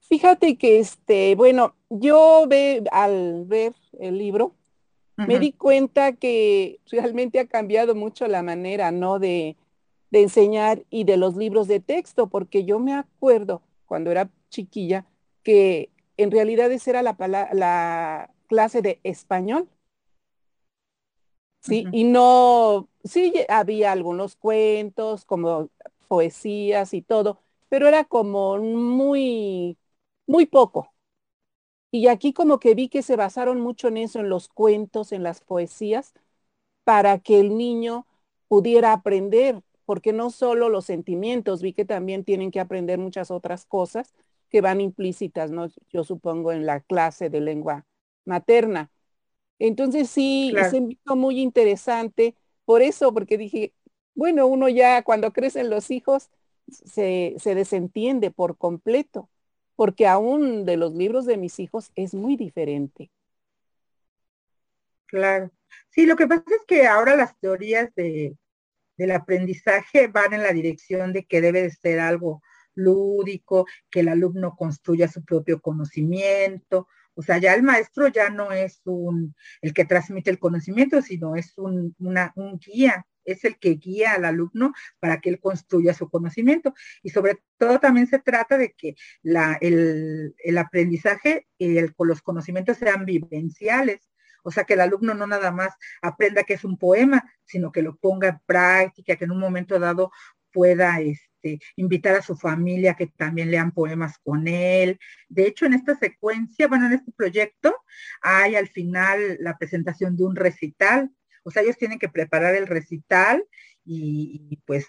Fíjate 0.00 0.56
que 0.56 0.80
este, 0.80 1.34
bueno, 1.34 1.76
yo 1.90 2.46
ve, 2.48 2.82
al 2.90 3.44
ver 3.46 3.74
el 4.00 4.16
libro, 4.18 4.56
me 5.26 5.38
di 5.38 5.52
cuenta 5.52 6.12
que 6.12 6.80
realmente 6.90 7.40
ha 7.40 7.46
cambiado 7.46 7.94
mucho 7.94 8.26
la 8.28 8.42
manera, 8.42 8.90
¿no? 8.92 9.18
De, 9.18 9.56
de 10.10 10.22
enseñar 10.22 10.84
y 10.90 11.04
de 11.04 11.16
los 11.16 11.36
libros 11.36 11.68
de 11.68 11.80
texto, 11.80 12.28
porque 12.28 12.64
yo 12.64 12.78
me 12.78 12.94
acuerdo 12.94 13.62
cuando 13.86 14.10
era 14.10 14.30
chiquilla 14.50 15.06
que 15.42 15.90
en 16.16 16.30
realidad 16.30 16.70
esa 16.72 16.90
era 16.90 17.02
la, 17.02 17.16
la 17.52 18.30
clase 18.48 18.82
de 18.82 19.00
español. 19.04 19.68
Sí, 21.60 21.88
y 21.90 22.04
no, 22.04 22.88
sí 23.04 23.32
había 23.48 23.92
algunos 23.92 24.36
cuentos, 24.36 25.24
como 25.24 25.70
poesías 26.08 26.94
y 26.94 27.02
todo, 27.02 27.42
pero 27.68 27.86
era 27.88 28.04
como 28.04 28.58
muy, 28.58 29.76
muy 30.26 30.46
poco. 30.46 30.92
Y 31.90 32.08
aquí 32.08 32.32
como 32.32 32.58
que 32.58 32.74
vi 32.74 32.88
que 32.88 33.02
se 33.02 33.16
basaron 33.16 33.60
mucho 33.60 33.88
en 33.88 33.96
eso, 33.96 34.20
en 34.20 34.28
los 34.28 34.48
cuentos, 34.48 35.12
en 35.12 35.22
las 35.22 35.40
poesías, 35.40 36.12
para 36.84 37.18
que 37.18 37.40
el 37.40 37.56
niño 37.56 38.06
pudiera 38.48 38.92
aprender, 38.92 39.62
porque 39.86 40.12
no 40.12 40.30
solo 40.30 40.68
los 40.68 40.84
sentimientos, 40.86 41.62
vi 41.62 41.72
que 41.72 41.84
también 41.84 42.24
tienen 42.24 42.50
que 42.50 42.60
aprender 42.60 42.98
muchas 42.98 43.30
otras 43.30 43.64
cosas 43.64 44.14
que 44.50 44.60
van 44.60 44.80
implícitas, 44.80 45.50
¿no? 45.50 45.68
Yo 45.90 46.04
supongo 46.04 46.52
en 46.52 46.66
la 46.66 46.80
clase 46.80 47.30
de 47.30 47.40
lengua 47.40 47.86
materna. 48.24 48.90
Entonces 49.58 50.10
sí, 50.10 50.56
es 50.58 50.74
muy 51.06 51.40
interesante, 51.40 52.36
por 52.64 52.82
eso, 52.82 53.12
porque 53.14 53.38
dije, 53.38 53.74
bueno, 54.14 54.46
uno 54.46 54.68
ya 54.68 55.02
cuando 55.02 55.32
crecen 55.32 55.70
los 55.70 55.90
hijos 55.90 56.30
se, 56.68 57.34
se 57.38 57.54
desentiende 57.54 58.30
por 58.30 58.56
completo 58.58 59.28
porque 59.78 60.08
aún 60.08 60.64
de 60.66 60.76
los 60.76 60.92
libros 60.92 61.24
de 61.24 61.36
mis 61.36 61.60
hijos 61.60 61.92
es 61.94 62.12
muy 62.12 62.34
diferente. 62.36 63.12
Claro. 65.06 65.52
Sí, 65.90 66.04
lo 66.04 66.16
que 66.16 66.26
pasa 66.26 66.42
es 66.46 66.64
que 66.66 66.88
ahora 66.88 67.14
las 67.14 67.38
teorías 67.38 67.94
de, 67.94 68.36
del 68.96 69.12
aprendizaje 69.12 70.08
van 70.08 70.34
en 70.34 70.42
la 70.42 70.52
dirección 70.52 71.12
de 71.12 71.26
que 71.26 71.40
debe 71.40 71.62
de 71.62 71.70
ser 71.70 72.00
algo 72.00 72.42
lúdico, 72.74 73.66
que 73.88 74.00
el 74.00 74.08
alumno 74.08 74.56
construya 74.56 75.06
su 75.06 75.24
propio 75.24 75.60
conocimiento. 75.60 76.88
O 77.14 77.22
sea, 77.22 77.38
ya 77.38 77.54
el 77.54 77.62
maestro 77.62 78.08
ya 78.08 78.30
no 78.30 78.50
es 78.50 78.80
un, 78.84 79.36
el 79.62 79.72
que 79.74 79.84
transmite 79.84 80.28
el 80.28 80.40
conocimiento, 80.40 81.00
sino 81.02 81.36
es 81.36 81.56
un, 81.56 81.94
una, 82.00 82.32
un 82.34 82.58
guía 82.58 83.06
es 83.28 83.44
el 83.44 83.58
que 83.58 83.70
guía 83.74 84.14
al 84.14 84.24
alumno 84.24 84.72
para 85.00 85.20
que 85.20 85.28
él 85.30 85.40
construya 85.40 85.94
su 85.94 86.08
conocimiento. 86.08 86.74
Y 87.02 87.10
sobre 87.10 87.38
todo 87.58 87.78
también 87.78 88.06
se 88.06 88.18
trata 88.18 88.58
de 88.58 88.72
que 88.72 88.96
el, 89.22 90.58
aprendizaje 90.58 91.46
y 91.58 91.78
los 91.80 92.22
conocimientos 92.22 92.78
sean 92.78 93.04
vivenciales. 93.04 94.10
O 94.42 94.50
sea, 94.50 94.64
que 94.64 94.74
el 94.74 94.80
alumno 94.80 95.14
no 95.14 95.26
nada 95.26 95.50
más 95.50 95.74
aprenda 96.00 96.44
que 96.44 96.54
es 96.54 96.64
un 96.64 96.78
poema, 96.78 97.30
sino 97.44 97.70
que 97.70 97.82
lo 97.82 97.96
ponga 97.96 98.28
en 98.28 98.38
práctica, 98.46 99.16
que 99.16 99.24
en 99.24 99.32
un 99.32 99.40
momento 99.40 99.78
dado 99.78 100.10
pueda 100.52 101.00
este, 101.00 101.60
invitar 101.76 102.14
a 102.14 102.22
su 102.22 102.36
familia 102.36 102.94
que 102.94 103.08
también 103.08 103.50
lean 103.50 103.72
poemas 103.72 104.18
con 104.18 104.48
él. 104.48 104.98
De 105.28 105.46
hecho, 105.46 105.66
en 105.66 105.74
esta 105.74 105.96
secuencia, 105.96 106.68
bueno, 106.68 106.86
en 106.86 106.94
este 106.94 107.12
proyecto, 107.12 107.76
hay 108.22 108.56
al 108.56 108.68
final 108.68 109.36
la 109.40 109.58
presentación 109.58 110.16
de 110.16 110.24
un 110.24 110.36
recital 110.36 111.10
o 111.48 111.50
sea, 111.50 111.62
ellos 111.62 111.78
tienen 111.78 111.98
que 111.98 112.10
preparar 112.10 112.54
el 112.54 112.66
recital 112.66 113.44
y, 113.84 114.60
pues 114.66 114.86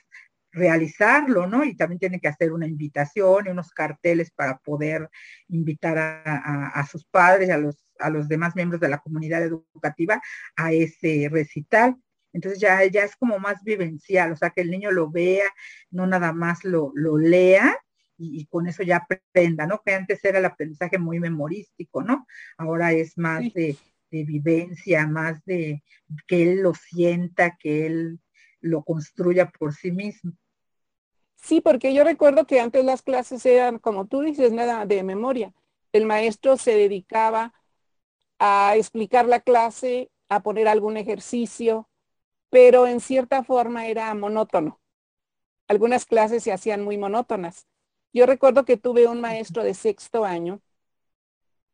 realizarlo, 0.51 1.47
¿no? 1.47 1.63
Y 1.63 1.75
también 1.75 1.99
tienen 1.99 2.19
que 2.19 2.27
hacer 2.27 2.51
una 2.51 2.67
invitación 2.67 3.45
y 3.45 3.49
unos 3.49 3.71
carteles 3.71 4.31
para 4.31 4.57
poder 4.57 5.09
invitar 5.47 5.97
a, 5.97 6.87
sus 6.89 7.05
padres, 7.05 7.49
a 7.51 7.57
los, 7.57 7.85
a 7.99 8.09
los 8.09 8.27
demás 8.27 8.55
miembros 8.55 8.81
de 8.81 8.89
la 8.89 8.97
comunidad 8.97 9.43
educativa 9.43 10.21
a 10.55 10.73
ese 10.73 11.29
recital. 11.31 11.95
Entonces 12.33 12.59
ya, 12.59 12.83
ya 12.85 13.03
es 13.03 13.15
como 13.15 13.39
más 13.39 13.63
vivencial, 13.63 14.31
o 14.31 14.35
sea, 14.35 14.49
que 14.49 14.61
el 14.61 14.71
niño 14.71 14.91
lo 14.91 15.09
vea, 15.09 15.45
no 15.91 16.07
nada 16.07 16.33
más 16.33 16.63
lo, 16.63 16.91
lo 16.95 17.17
lea 17.17 17.77
y, 18.17 18.45
con 18.47 18.67
eso 18.67 18.83
ya 18.83 18.97
aprenda, 18.97 19.65
¿no? 19.65 19.81
Que 19.85 19.93
antes 19.93 20.23
era 20.25 20.39
el 20.39 20.45
aprendizaje 20.45 20.97
muy 20.97 21.19
memorístico, 21.19 22.03
¿no? 22.03 22.27
Ahora 22.57 22.91
es 22.91 23.17
más 23.17 23.41
de, 23.53 23.77
de 24.11 24.23
vivencia, 24.23 25.07
más 25.07 25.43
de 25.45 25.83
que 26.27 26.43
él 26.43 26.61
lo 26.61 26.73
sienta, 26.73 27.57
que 27.57 27.85
él 27.85 28.19
lo 28.61 28.83
construya 28.83 29.49
por 29.49 29.73
sí 29.73 29.91
mismo. 29.91 30.33
Sí, 31.35 31.61
porque 31.61 31.93
yo 31.93 32.03
recuerdo 32.03 32.45
que 32.45 32.59
antes 32.59 32.83
las 32.83 33.01
clases 33.01 33.45
eran, 33.45 33.79
como 33.79 34.05
tú 34.07 34.21
dices, 34.21 34.51
nada 34.51 34.85
de 34.85 35.03
memoria. 35.03 35.53
El 35.93 36.05
maestro 36.05 36.57
se 36.57 36.73
dedicaba 36.75 37.53
a 38.39 38.75
explicar 38.75 39.25
la 39.25 39.39
clase, 39.39 40.11
a 40.27 40.41
poner 40.41 40.67
algún 40.67 40.97
ejercicio, 40.97 41.89
pero 42.49 42.87
en 42.87 42.99
cierta 42.99 43.43
forma 43.43 43.87
era 43.87 44.13
monótono. 44.13 44.79
Algunas 45.67 46.05
clases 46.05 46.43
se 46.43 46.51
hacían 46.51 46.83
muy 46.83 46.97
monótonas. 46.97 47.67
Yo 48.11 48.25
recuerdo 48.25 48.65
que 48.65 48.77
tuve 48.77 49.07
un 49.07 49.21
maestro 49.21 49.63
de 49.63 49.73
sexto 49.73 50.25
año 50.25 50.61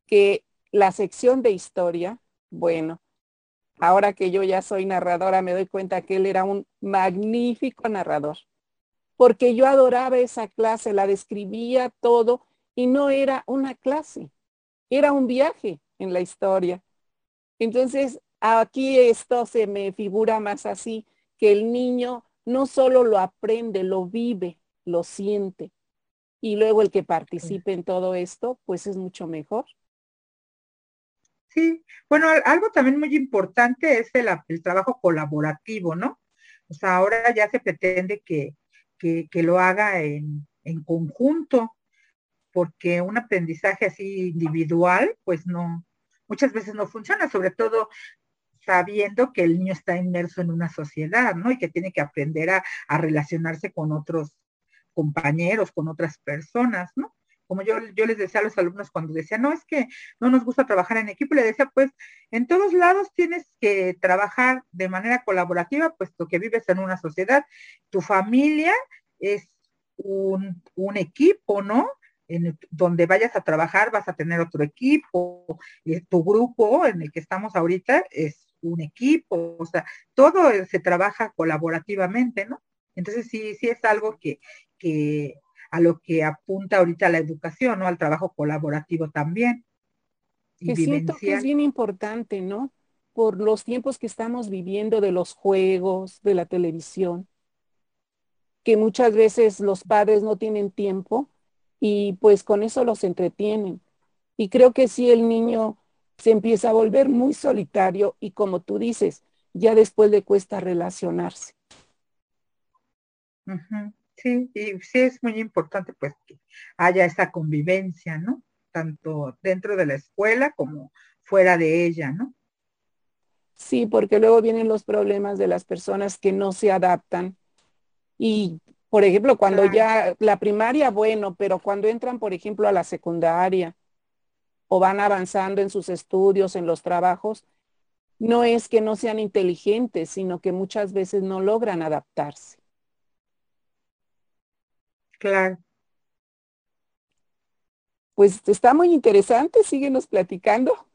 que 0.06 0.44
la 0.72 0.92
sección 0.92 1.42
de 1.42 1.52
historia 1.52 2.20
bueno, 2.56 3.02
ahora 3.80 4.14
que 4.14 4.32
yo 4.32 4.44
ya 4.44 4.62
soy 4.62 4.86
narradora, 4.86 5.42
me 5.42 5.54
doy 5.54 5.68
cuenta 5.68 6.02
que 6.02 6.18
él 6.18 6.26
era 6.26 6.44
un 6.44 6.68
magnífico 6.82 7.90
narrador, 7.90 8.38
porque 9.18 9.56
yo 9.56 9.68
adoraba 9.68 10.18
esa 10.18 10.48
clase, 10.48 10.94
la 10.94 11.08
describía 11.08 11.92
todo 12.02 12.46
y 12.76 12.88
no 12.88 13.10
era 13.10 13.44
una 13.48 13.76
clase, 13.76 14.32
era 14.90 15.14
un 15.14 15.28
viaje 15.28 15.82
en 16.00 16.14
la 16.14 16.22
historia. 16.22 16.84
Entonces, 17.60 18.20
aquí 18.40 19.00
esto 19.00 19.46
se 19.46 19.68
me 19.68 19.94
figura 19.94 20.40
más 20.40 20.66
así, 20.66 21.06
que 21.38 21.52
el 21.52 21.72
niño 21.72 22.26
no 22.46 22.66
solo 22.68 23.04
lo 23.04 23.20
aprende, 23.20 23.84
lo 23.84 24.06
vive, 24.06 24.60
lo 24.86 25.04
siente. 25.04 25.72
Y 26.42 26.56
luego 26.58 26.82
el 26.82 26.92
que 26.92 27.04
participe 27.04 27.74
en 27.74 27.84
todo 27.84 28.16
esto, 28.16 28.60
pues 28.66 28.88
es 28.88 28.98
mucho 28.98 29.28
mejor. 29.28 29.66
Sí, 31.56 31.86
bueno, 32.10 32.28
algo 32.44 32.70
también 32.72 33.00
muy 33.00 33.16
importante 33.16 34.00
es 34.00 34.10
el, 34.14 34.28
trabajo 34.62 35.00
colaborativo, 35.02 35.96
¿no? 35.96 36.20
O 36.68 36.74
sea, 36.74 36.98
ahora 36.98 37.34
ya 37.34 37.50
se 37.50 37.62
pretende 37.62 38.22
que, 38.26 38.56
lo 39.42 39.60
haga 39.60 40.02
en, 40.02 40.46
en, 40.66 40.84
conjunto, 40.84 41.74
porque 42.52 43.00
un 43.02 43.18
aprendizaje 43.18 43.86
así 43.86 44.30
individual, 44.32 45.16
pues 45.24 45.48
no, 45.48 45.86
muchas 46.28 46.52
veces 46.52 46.76
no 46.76 46.88
funciona, 46.88 47.30
sobre 47.30 47.52
todo 47.52 47.88
sabiendo 48.66 49.32
que 49.32 49.44
el 49.44 49.58
niño 49.60 49.74
está 49.74 49.96
inmerso 49.96 50.42
en 50.42 50.52
una 50.52 50.70
sociedad, 50.70 51.36
¿no? 51.36 51.52
Y 51.52 51.58
que 51.58 51.70
tiene 51.70 51.94
que 51.94 52.02
aprender 52.02 52.50
a, 52.50 52.66
a 52.90 52.98
relacionarse 52.98 53.72
con 53.72 53.94
otros 53.94 54.38
compañeros, 54.94 55.72
con 55.72 55.88
otras 55.88 56.18
personas, 56.18 56.92
¿no? 56.98 57.15
Como 57.48 57.62
yo, 57.62 57.76
yo 57.96 58.06
les 58.06 58.18
decía 58.18 58.42
a 58.42 58.44
los 58.44 58.58
alumnos 58.58 58.92
cuando 58.92 59.14
decía, 59.14 59.38
no, 59.38 59.52
es 59.52 59.66
que 59.66 59.88
no 60.20 60.30
nos 60.30 60.44
gusta 60.44 60.66
trabajar 60.66 60.98
en 60.98 61.10
equipo, 61.10 61.36
le 61.36 61.44
decía, 61.44 61.72
pues 61.74 61.92
en 62.32 62.48
todos 62.48 62.74
lados 62.74 63.10
tienes 63.16 63.52
que 63.60 63.96
trabajar 64.00 64.64
de 64.72 64.90
manera 64.90 65.24
colaborativa, 65.24 65.96
puesto 65.96 66.28
que 66.28 66.40
vives 66.40 66.68
en 66.70 66.80
una 66.80 66.98
sociedad, 66.98 67.46
tu 67.90 68.02
familia 68.02 68.74
es 69.20 69.50
un, 69.98 70.62
equipo, 70.96 71.62
¿no? 71.62 71.90
En 72.28 72.58
donde 72.72 73.06
vayas 73.06 73.36
a 73.36 73.42
trabajar 73.42 73.92
vas 73.92 74.08
a 74.08 74.16
tener 74.16 74.40
otro 74.40 74.64
equipo, 74.64 75.60
tu 76.10 76.24
grupo 76.24 76.86
en 76.86 77.02
el 77.02 77.12
que 77.12 77.20
estamos 77.20 77.56
ahorita 77.56 78.04
es 78.10 78.54
un 78.62 78.82
equipo, 78.82 79.56
o 79.60 79.66
sea, 79.66 79.86
todo 80.14 80.52
se 80.66 80.80
trabaja 80.80 81.32
colaborativamente, 81.36 82.46
¿no? 82.46 82.62
Entonces 82.96 83.28
sí, 83.28 83.56
sí 83.56 83.70
es 83.70 83.84
algo 83.84 84.18
que, 84.20 84.40
que 84.80 85.36
a 85.76 85.80
lo 85.80 86.00
que 86.00 86.24
apunta 86.24 86.78
ahorita 86.78 87.10
la 87.10 87.18
educación, 87.18 87.80
¿no? 87.80 87.88
Al 87.88 87.98
trabajo 87.98 88.34
colaborativo 88.34 89.10
también. 89.10 89.66
Que 90.60 90.76
siento 90.76 91.16
que 91.20 91.34
es 91.34 91.44
bien 91.44 91.60
importante, 91.60 92.42
¿no? 92.42 92.72
por 93.16 93.40
los 93.40 93.64
tiempos 93.64 93.98
que 93.98 94.08
estamos 94.08 94.50
viviendo 94.50 95.00
de 95.00 95.14
los 95.14 95.34
juegos, 95.34 96.22
de 96.22 96.34
la 96.34 96.46
televisión, 96.46 97.30
que 98.62 98.76
muchas 98.76 99.16
veces 99.16 99.62
los 99.62 99.86
padres 99.86 100.22
no 100.22 100.36
tienen 100.36 100.70
tiempo 100.70 101.30
y 101.80 102.18
pues 102.20 102.44
con 102.44 102.62
eso 102.62 102.84
los 102.84 103.06
entretienen. 103.06 103.80
Y 104.36 104.50
creo 104.50 104.74
que 104.74 104.90
si 104.90 105.12
el 105.12 105.30
niño 105.30 105.78
se 106.18 106.32
empieza 106.32 106.72
a 106.72 106.74
volver 106.74 107.08
muy 107.08 107.34
solitario 107.34 108.18
y 108.20 108.32
como 108.32 108.60
tú 108.60 108.80
dices, 108.80 109.24
ya 109.54 109.76
después 109.76 110.12
le 110.12 110.22
cuesta 110.22 110.60
relacionarse. 110.60 111.54
Sí, 114.18 114.50
y 114.54 114.80
sí 114.80 115.00
es 115.00 115.22
muy 115.22 115.40
importante 115.40 115.94
pues 115.94 116.14
que 116.26 116.40
haya 116.78 117.06
esa 117.06 117.32
convivencia, 117.32 118.18
¿no? 118.18 118.42
Tanto 118.72 119.38
dentro 119.42 119.76
de 119.76 119.86
la 119.86 119.96
escuela 119.96 120.52
como 120.56 120.92
fuera 121.24 121.58
de 121.58 121.86
ella, 121.86 122.12
¿no? 122.12 122.34
Sí, 123.56 123.86
porque 123.86 124.20
luego 124.20 124.42
vienen 124.42 124.68
los 124.68 124.84
problemas 124.84 125.38
de 125.38 125.48
las 125.48 125.64
personas 125.64 126.18
que 126.18 126.32
no 126.32 126.52
se 126.52 126.72
adaptan. 126.72 127.38
Y, 128.18 128.60
por 128.90 129.04
ejemplo, 129.04 129.38
cuando 129.38 129.66
ya 129.66 130.16
la 130.20 130.40
primaria, 130.40 130.92
bueno, 130.92 131.36
pero 131.36 131.60
cuando 131.60 131.88
entran, 131.88 132.20
por 132.20 132.34
ejemplo, 132.34 132.68
a 132.68 132.74
la 132.74 132.84
secundaria 132.84 133.76
o 134.68 134.80
van 134.80 135.00
avanzando 135.00 135.62
en 135.62 135.70
sus 135.70 135.90
estudios, 135.90 136.56
en 136.56 136.66
los 136.66 136.82
trabajos, 136.82 137.46
no 138.20 138.44
es 138.44 138.70
que 138.70 138.82
no 138.82 138.96
sean 138.96 139.20
inteligentes, 139.20 140.10
sino 140.10 140.40
que 140.40 140.52
muchas 140.52 140.94
veces 140.94 141.24
no 141.24 141.40
logran 141.40 141.82
adaptarse. 141.82 142.58
Claro. 145.20 145.58
Pues 148.16 148.42
está 148.48 148.74
muy 148.74 148.94
interesante, 148.94 149.64
síguenos 149.64 150.08
platicando. 150.08 150.88